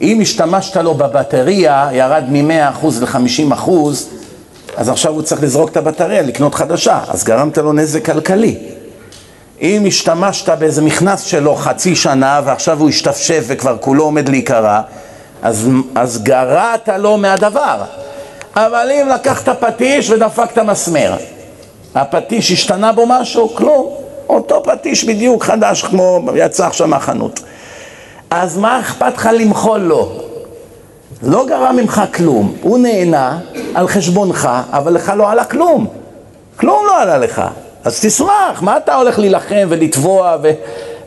אם 0.00 0.18
השתמשת 0.22 0.76
לו 0.76 0.94
בבטריה, 0.94 1.88
ירד 1.92 2.24
מ-100% 2.28 2.86
ל-50%, 3.00 3.70
אז 4.76 4.88
עכשיו 4.88 5.12
הוא 5.12 5.22
צריך 5.22 5.42
לזרוק 5.42 5.70
את 5.70 5.76
הבטריה, 5.76 6.22
לקנות 6.22 6.54
חדשה, 6.54 7.00
אז 7.08 7.24
גרמת 7.24 7.58
לו 7.58 7.72
נזק 7.72 8.04
כלכלי. 8.04 8.58
אם 9.60 9.84
השתמשת 9.86 10.48
באיזה 10.48 10.82
מכנס 10.82 11.22
שלו 11.22 11.54
חצי 11.54 11.96
שנה 11.96 12.40
ועכשיו 12.44 12.80
הוא 12.80 12.88
השתפשף 12.88 13.44
וכבר 13.46 13.76
כולו 13.80 14.04
עומד 14.04 14.28
להיקרע, 14.28 14.80
אז, 15.42 15.68
אז 15.94 16.22
גרעת 16.22 16.88
לו 16.98 17.16
מהדבר. 17.16 17.82
אבל 18.56 18.88
אם 18.90 19.08
לקחת 19.08 19.48
פטיש 19.48 20.10
ודפקת 20.10 20.58
מסמר, 20.58 21.16
הפטיש 21.94 22.52
השתנה 22.52 22.92
בו 22.92 23.04
משהו? 23.08 23.48
כלום. 23.48 24.05
אותו 24.28 24.62
פטיש 24.62 25.04
בדיוק 25.04 25.44
חדש 25.44 25.82
כמו 25.82 26.20
יצא 26.34 26.66
עכשיו 26.66 26.88
מהחנות. 26.88 27.40
אז 28.30 28.58
מה 28.58 28.80
אכפת 28.80 29.14
לך 29.16 29.28
למחול 29.32 29.80
לו? 29.80 30.12
לא 31.22 31.46
גרם 31.46 31.76
ממך 31.76 32.02
כלום, 32.14 32.54
הוא 32.62 32.78
נהנה 32.78 33.38
על 33.74 33.88
חשבונך, 33.88 34.48
אבל 34.70 34.92
לך 34.92 35.12
לא 35.16 35.30
עלה 35.30 35.44
כלום. 35.44 35.86
כלום 36.56 36.86
לא 36.86 37.02
עלה 37.02 37.18
לך. 37.18 37.42
אז 37.84 38.00
תשמח, 38.00 38.62
מה 38.62 38.76
אתה 38.76 38.94
הולך 38.94 39.18
להילחם 39.18 39.66
ולתבוע 39.68 40.36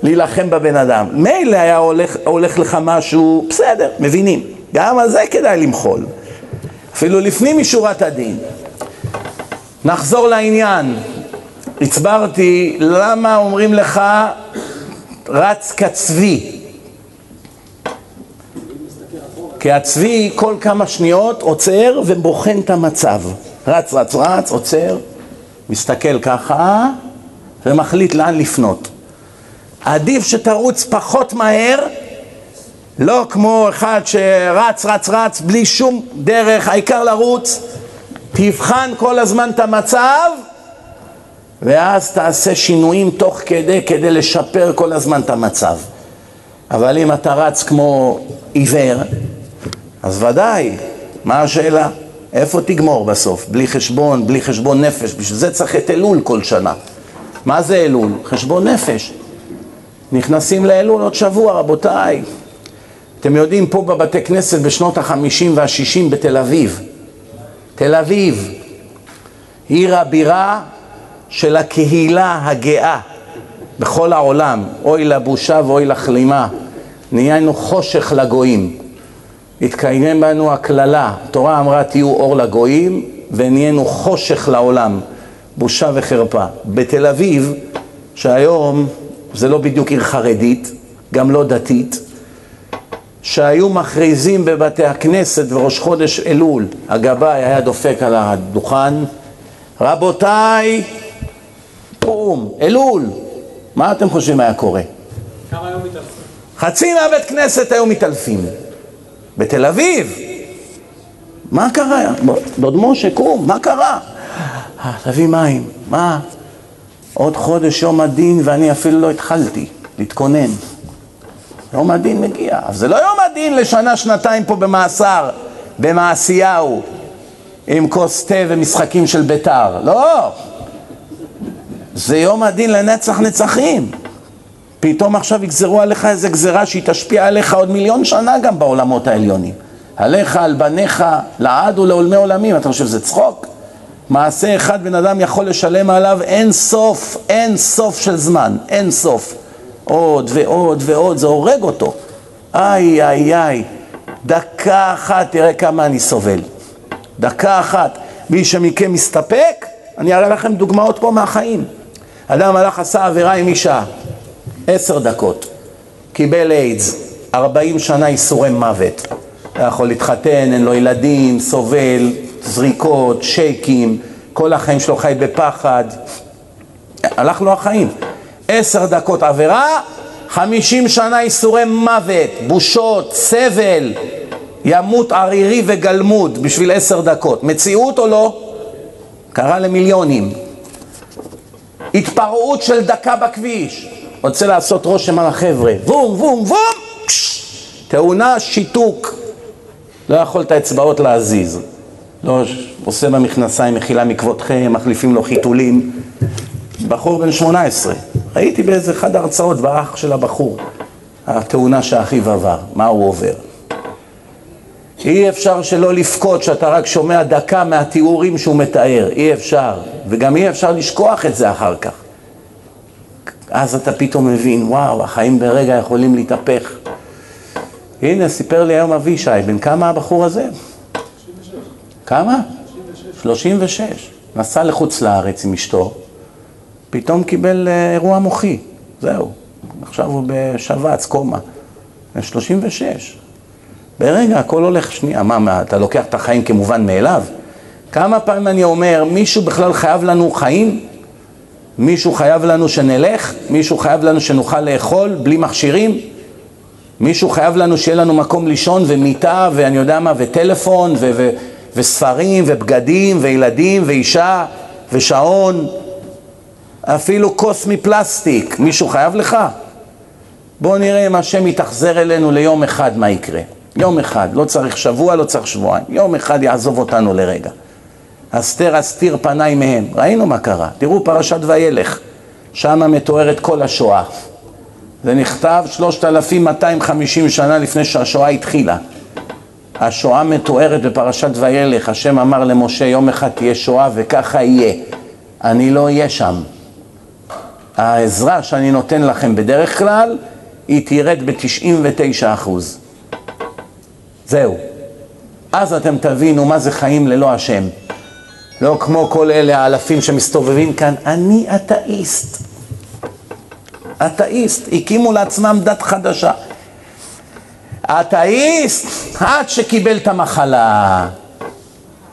ולהילחם 0.03 0.49
בבן 0.49 0.75
אדם? 0.75 1.07
מילא 1.11 1.57
היה 1.57 1.77
הולך, 1.77 2.17
הולך 2.25 2.59
לך 2.59 2.77
משהו, 2.81 3.45
בסדר, 3.49 3.89
מבינים. 3.99 4.43
גם 4.73 4.99
על 4.99 5.09
זה 5.09 5.21
כדאי 5.31 5.61
למחול. 5.61 6.05
אפילו 6.93 7.19
לפנים 7.19 7.57
משורת 7.57 8.01
הדין. 8.01 8.37
נחזור 9.85 10.27
לעניין. 10.27 10.95
הצברתי 11.81 12.77
למה 12.79 13.37
אומרים 13.37 13.73
לך 13.73 14.01
רץ 15.27 15.73
כצבי. 15.77 16.59
כי 19.59 19.71
הצבי 19.71 20.31
כל 20.35 20.55
כמה 20.61 20.87
שניות 20.87 21.41
עוצר 21.41 22.01
ובוחן 22.05 22.59
את 22.59 22.69
המצב. 22.69 23.21
רץ, 23.67 23.93
רץ, 23.93 24.15
רץ, 24.15 24.51
עוצר, 24.51 24.97
מסתכל 25.69 26.19
ככה 26.19 26.89
ומחליט 27.65 28.15
לאן 28.15 28.37
לפנות. 28.37 28.87
עדיף 29.85 30.27
שתרוץ 30.27 30.83
פחות 30.83 31.33
מהר, 31.33 31.87
לא 32.99 33.25
כמו 33.29 33.67
אחד 33.69 34.01
שרץ, 34.05 34.85
רץ, 34.85 35.09
רץ, 35.09 35.41
בלי 35.41 35.65
שום 35.65 36.05
דרך, 36.15 36.67
העיקר 36.67 37.03
לרוץ. 37.03 37.61
תבחן 38.31 38.91
כל 38.97 39.19
הזמן 39.19 39.49
את 39.49 39.59
המצב 39.59 40.29
ואז 41.61 42.11
תעשה 42.11 42.55
שינויים 42.55 43.11
תוך 43.11 43.41
כדי, 43.45 43.81
כדי 43.85 44.11
לשפר 44.11 44.71
כל 44.75 44.93
הזמן 44.93 45.21
את 45.21 45.29
המצב. 45.29 45.77
אבל 46.71 46.97
אם 46.97 47.11
אתה 47.11 47.33
רץ 47.33 47.63
כמו 47.63 48.19
עיוור, 48.53 48.97
אז 50.03 50.23
ודאי, 50.23 50.77
מה 51.25 51.41
השאלה? 51.41 51.89
איפה 52.33 52.61
תגמור 52.61 53.05
בסוף? 53.05 53.47
בלי 53.47 53.67
חשבון, 53.67 54.27
בלי 54.27 54.41
חשבון 54.41 54.81
נפש. 54.81 55.13
בשביל 55.13 55.37
זה 55.37 55.51
צריך 55.51 55.75
את 55.75 55.89
אלול 55.89 56.21
כל 56.23 56.43
שנה. 56.43 56.73
מה 57.45 57.61
זה 57.61 57.75
אלול? 57.75 58.11
חשבון 58.25 58.67
נפש. 58.67 59.13
נכנסים 60.11 60.65
לאלול 60.65 61.01
עוד 61.01 61.13
שבוע, 61.13 61.53
רבותיי. 61.53 62.21
אתם 63.19 63.35
יודעים, 63.35 63.67
פה 63.67 63.81
בבתי 63.81 64.23
כנסת 64.23 64.59
בשנות 64.59 64.97
החמישים 64.97 65.57
והשישים 65.57 66.09
בתל 66.09 66.37
אביב, 66.37 66.81
תל 67.75 67.95
אביב, 67.95 68.53
עיר 69.69 69.95
הבירה 69.95 70.61
של 71.29 71.55
הקהילה 71.55 72.41
הגאה 72.43 72.99
בכל 73.79 74.13
העולם, 74.13 74.63
אוי 74.83 75.05
לבושה 75.05 75.61
ואוי 75.65 75.85
לכלימה, 75.85 76.47
נהיינו 77.11 77.53
חושך 77.53 78.13
לגויים. 78.15 78.77
התקיים 79.61 80.21
בנו 80.21 80.51
הקללה, 80.53 81.13
התורה 81.23 81.59
אמרה 81.59 81.83
תהיו 81.83 82.09
אור 82.09 82.35
לגויים 82.35 83.05
ונהיינו 83.31 83.85
חושך 83.85 84.49
לעולם, 84.51 84.99
בושה 85.57 85.91
וחרפה. 85.93 86.45
בתל 86.65 87.05
אביב, 87.05 87.53
שהיום 88.15 88.87
זה 89.33 89.47
לא 89.47 89.57
בדיוק 89.57 89.91
עיר 89.91 89.99
חרדית, 89.99 90.71
גם 91.13 91.31
לא 91.31 91.43
דתית, 91.43 91.99
שהיו 93.21 93.69
מכריזים 93.69 94.45
בבתי 94.45 94.85
הכנסת 94.85 95.51
וראש 95.51 95.79
חודש 95.79 96.19
אלול, 96.19 96.65
הגבאי 96.89 97.43
היה 97.43 97.61
דופק 97.61 97.97
על 98.01 98.15
הדוכן, 98.15 98.93
רבותיי, 99.81 100.83
פום, 102.09 102.51
אלול, 102.61 103.05
מה 103.75 103.91
אתם 103.91 104.09
חושבים 104.09 104.39
היה 104.39 104.53
קורה? 104.53 104.81
כמה 105.51 105.67
היו 105.67 105.77
מתאלפים? 105.79 106.23
חצי 106.57 106.93
מהבית 106.93 107.25
כנסת 107.25 107.71
היו 107.71 107.85
מתעלפים. 107.85 108.45
בתל 109.37 109.65
אביב. 109.65 110.17
מה 111.51 111.69
קרה? 111.73 112.13
דוד 112.59 112.75
משה, 112.75 113.09
קום, 113.13 113.47
מה 113.47 113.59
קרה? 113.59 113.99
אה, 114.79 114.93
תביא 115.03 115.27
מים. 115.27 115.69
מה? 115.89 116.19
עוד 117.13 117.37
חודש 117.37 117.83
יום 117.83 118.01
הדין 118.01 118.41
ואני 118.43 118.71
אפילו 118.71 118.99
לא 118.99 119.11
התחלתי 119.11 119.65
להתכונן. 119.99 120.49
יום 121.73 121.91
הדין 121.91 122.21
מגיע. 122.21 122.59
אז 122.65 122.77
זה 122.77 122.87
לא 122.87 122.95
יום 122.95 123.17
הדין 123.31 123.55
לשנה, 123.55 123.97
שנתיים 123.97 124.45
פה 124.45 124.55
במאסר, 124.55 125.29
במעשיהו, 125.79 126.81
עם 127.67 127.89
כוס 127.89 128.25
תה 128.25 128.35
ומשחקים 128.47 129.07
של 129.07 129.21
ביתר. 129.21 129.81
לא. 129.83 130.31
זה 131.99 132.17
יום 132.17 132.43
הדין 132.43 132.71
לנצח 132.71 133.19
נצחים. 133.19 133.91
פתאום 134.79 135.15
עכשיו 135.15 135.43
יגזרו 135.43 135.81
עליך 135.81 136.05
איזה 136.05 136.29
גזרה 136.29 136.65
שהיא 136.65 136.83
תשפיע 136.85 137.27
עליך 137.27 137.53
עוד 137.53 137.71
מיליון 137.71 138.05
שנה 138.05 138.39
גם 138.39 138.59
בעולמות 138.59 139.07
העליונים. 139.07 139.53
עליך, 139.97 140.37
על 140.37 140.53
בניך, 140.53 141.05
לעד 141.39 141.79
ולעולמי 141.79 142.15
עולמים. 142.15 142.55
אתה 142.55 142.69
חושב 142.69 142.85
שזה 142.85 143.01
צחוק? 143.01 143.45
מעשה 144.09 144.55
אחד 144.55 144.83
בן 144.83 144.95
אדם 144.95 145.21
יכול 145.21 145.45
לשלם 145.45 145.89
עליו 145.89 146.19
אין 146.21 146.51
סוף, 146.51 147.17
אין 147.29 147.57
סוף 147.57 147.99
של 147.99 148.17
זמן, 148.17 148.57
אין 148.69 148.91
סוף. 148.91 149.35
עוד 149.83 150.29
ועוד 150.33 150.83
ועוד, 150.85 151.17
זה 151.17 151.27
הורג 151.27 151.63
אותו. 151.63 151.93
איי, 152.55 153.03
איי, 153.03 153.35
איי, 153.35 153.63
דקה 154.25 154.93
אחת, 154.93 155.31
תראה 155.31 155.53
כמה 155.53 155.85
אני 155.85 155.99
סובל. 155.99 156.39
דקה 157.19 157.59
אחת. 157.59 157.97
מי 158.29 158.45
שמכם 158.45 158.93
מסתפק, 158.93 159.65
אני 159.97 160.13
אראה 160.13 160.29
לכם 160.29 160.53
דוגמאות 160.55 160.99
פה 160.99 161.11
מהחיים. 161.11 161.78
אדם 162.31 162.55
הלך, 162.55 162.79
עשה 162.79 163.05
עבירה 163.05 163.33
עם 163.33 163.47
אישה, 163.47 163.83
עשר 164.67 164.99
דקות, 164.99 165.45
קיבל 166.13 166.51
איידס, 166.51 166.95
ארבעים 167.35 167.79
שנה 167.79 168.07
איסורי 168.07 168.49
מוות. 168.49 169.07
לא 169.59 169.63
יכול 169.63 169.87
להתחתן, 169.87 170.53
אין 170.53 170.65
לו 170.65 170.73
ילדים, 170.73 171.39
סובל, 171.39 172.11
זריקות, 172.43 173.23
שייקים, 173.23 173.97
כל 174.33 174.53
החיים 174.53 174.79
שלו 174.79 174.95
חי 174.95 175.13
בפחד. 175.19 175.83
הלך 177.03 177.41
לו 177.41 177.53
החיים. 177.53 177.89
עשר 178.47 178.85
דקות 178.85 179.23
עבירה, 179.23 179.81
חמישים 180.29 180.87
שנה 180.87 181.21
איסורי 181.21 181.65
מוות, 181.65 182.29
בושות, 182.47 183.13
סבל, 183.13 183.93
ימות 184.65 185.11
ערירי 185.11 185.63
וגלמוד 185.65 186.43
בשביל 186.43 186.71
עשר 186.71 187.01
דקות. 187.01 187.43
מציאות 187.43 187.99
או 187.99 188.07
לא? 188.07 188.41
קרה 189.33 189.59
למיליונים. 189.59 190.48
התפרעות 191.93 192.61
של 192.61 192.85
דקה 192.85 193.15
בכביש. 193.15 193.87
רוצה 194.21 194.47
לעשות 194.47 194.85
רושם 194.85 195.19
על 195.19 195.25
החבר'ה. 195.25 195.73
וום, 195.85 196.21
וום, 196.21 196.39
וום! 196.39 196.57
תאונה, 197.87 198.39
שיתוק. 198.39 199.15
לא 200.09 200.15
יכול 200.15 200.41
את 200.41 200.51
האצבעות 200.51 200.99
להזיז. 200.99 201.59
לא 202.23 202.43
עושה 202.85 203.09
במכנסיים 203.09 203.75
מחילה 203.75 204.03
מכבודכם, 204.03 204.73
מחליפים 204.73 205.15
לו 205.15 205.23
חיתולים. 205.23 205.91
בחור 206.87 207.19
בן 207.19 207.31
18. 207.31 207.93
הייתי 208.35 208.63
באיזה 208.63 208.91
אחד 208.91 209.15
ההרצאות 209.15 209.61
באח 209.61 209.95
של 209.95 210.13
הבחור. 210.13 210.57
התאונה 211.27 211.83
שאחיו 211.83 212.31
עבר, 212.31 212.57
מה 212.75 212.85
הוא 212.85 213.07
עובר. 213.07 213.33
אי 215.05 215.29
אפשר 215.29 215.61
שלא 215.61 215.93
לבכות 215.93 216.43
שאתה 216.43 216.69
רק 216.69 216.85
שומע 216.85 217.23
דקה 217.23 217.63
מהתיאורים 217.63 218.37
שהוא 218.37 218.55
מתאר, 218.55 219.09
אי 219.11 219.33
אפשר. 219.33 219.79
וגם 220.07 220.37
אי 220.37 220.49
אפשר 220.49 220.71
לשכוח 220.71 221.25
את 221.25 221.35
זה 221.35 221.51
אחר 221.51 221.75
כך. 221.75 221.91
אז 223.49 223.75
אתה 223.75 223.91
פתאום 223.91 224.27
מבין, 224.27 224.63
וואו, 224.63 225.03
החיים 225.03 225.39
ברגע 225.39 225.75
יכולים 225.75 226.15
להתהפך. 226.15 226.71
הנה, 228.01 228.29
סיפר 228.29 228.63
לי 228.63 228.73
היום 228.73 228.91
אבישי, 228.91 229.31
בן 229.45 229.59
כמה 229.59 229.89
הבחור 229.89 230.25
הזה? 230.25 230.47
36. 230.93 231.53
כמה? 232.05 232.41
36. 233.21 233.23
36. 233.23 234.09
נסע 234.35 234.63
לחוץ 234.63 235.01
לארץ 235.01 235.45
עם 235.45 235.53
אשתו, 235.53 235.93
פתאום 236.89 237.23
קיבל 237.23 237.67
אירוע 237.93 238.19
מוחי, 238.19 238.59
זהו. 239.01 239.31
עכשיו 239.81 240.05
הוא 240.05 240.23
בשבץ, 240.27 241.05
קומה. 241.05 241.39
בן 242.15 242.21
36. 242.21 243.17
ברגע 243.99 244.39
הכל 244.39 244.63
הולך, 244.63 244.91
שנייה, 244.91 245.23
מה, 245.23 245.39
מה, 245.39 245.61
אתה 245.61 245.77
לוקח 245.77 246.05
את 246.05 246.13
החיים 246.13 246.43
כמובן 246.43 246.85
מאליו? 246.85 247.23
כמה 247.91 248.19
פעמים 248.19 248.47
אני 248.47 248.63
אומר, 248.63 249.03
מישהו 249.11 249.41
בכלל 249.41 249.73
חייב 249.73 250.03
לנו 250.03 250.31
חיים? 250.31 250.85
מישהו 251.77 252.13
חייב 252.13 252.45
לנו 252.45 252.69
שנלך? 252.69 253.33
מישהו 253.49 253.77
חייב 253.77 254.03
לנו 254.03 254.21
שנוכל 254.21 254.61
לאכול 254.61 255.15
בלי 255.23 255.37
מכשירים? 255.37 255.99
מישהו 256.99 257.29
חייב 257.29 257.55
לנו 257.55 257.77
שיהיה 257.77 257.95
לנו 257.95 258.13
מקום 258.13 258.47
לישון 258.47 258.83
ומיטה 258.87 259.49
ואני 259.53 259.77
יודע 259.77 259.99
מה, 259.99 260.13
וטלפון 260.17 260.91
ו- 260.91 261.11
ו- 261.15 261.29
וספרים 261.75 262.43
ובגדים 262.47 263.17
וילדים 263.21 263.83
ואישה 263.85 264.45
ושעון, 264.93 265.67
אפילו 266.81 267.37
כוס 267.37 267.65
מפלסטיק, 267.65 268.59
מישהו 268.59 268.87
חייב 268.87 269.15
לך? 269.15 269.37
בואו 270.61 270.77
נראה 270.77 271.07
אם 271.07 271.15
השם 271.15 271.47
יתאכזר 271.47 272.01
אלינו 272.01 272.31
ליום 272.31 272.63
אחד 272.63 272.97
מה 272.97 273.09
יקרה. 273.09 273.41
יום 273.79 273.99
אחד, 273.99 274.29
לא 274.33 274.45
צריך 274.45 274.77
שבוע, 274.77 275.15
לא 275.15 275.23
צריך 275.23 275.47
שבועיים, 275.47 275.85
יום 275.89 276.15
אחד 276.15 276.43
יעזוב 276.43 276.77
אותנו 276.77 277.13
לרגע. 277.13 277.49
אסתר 278.31 278.79
אסתיר 278.79 279.17
פניי 279.21 279.55
מהם. 279.55 279.87
ראינו 279.95 280.25
מה 280.25 280.37
קרה, 280.37 280.69
תראו 280.77 281.03
פרשת 281.03 281.39
וילך, 281.41 281.99
שם 282.53 282.91
מתוארת 282.91 283.39
כל 283.39 283.61
השואה. 283.61 284.03
זה 285.03 285.13
נכתב 285.13 285.63
3,250 285.71 287.29
שנה 287.29 287.57
לפני 287.57 287.85
שהשואה 287.85 288.27
התחילה. 288.27 288.77
השואה 289.79 290.23
מתוארת 290.23 290.81
בפרשת 290.81 291.31
וילך, 291.33 291.89
השם 291.89 292.19
אמר 292.19 292.43
למשה 292.43 292.85
יום 292.85 293.09
אחד 293.09 293.29
תהיה 293.29 293.55
שואה 293.55 293.89
וככה 293.93 294.43
יהיה. 294.43 294.73
אני 295.43 295.69
לא 295.69 295.83
אהיה 295.83 296.09
שם. 296.09 296.35
העזרה 297.77 298.43
שאני 298.43 298.71
נותן 298.71 299.01
לכם 299.01 299.35
בדרך 299.35 299.77
כלל, 299.77 300.17
היא 300.67 300.87
תרד 300.87 301.19
ב-99 301.25 302.25
אחוז. 302.25 302.78
זהו. 304.29 304.57
אז 305.51 305.73
אתם 305.73 305.97
תבינו 305.97 306.45
מה 306.45 306.59
זה 306.59 306.71
חיים 306.71 307.07
ללא 307.07 307.31
השם. 307.31 307.63
לא 308.61 308.77
כמו 308.79 309.09
כל 309.09 309.31
אלה 309.31 309.57
האלפים 309.57 310.01
שמסתובבים 310.01 310.73
כאן, 310.73 310.95
אני 311.05 311.47
אתאיסט. 311.55 312.37
אתאיסט, 314.05 314.69
הקימו 314.71 315.11
לעצמם 315.11 315.59
דת 315.63 315.81
חדשה. 315.81 316.31
אתאיסט, 317.85 318.87
עד 319.19 319.49
שקיבל 319.49 319.97
את 319.97 320.07
המחלה. 320.07 321.07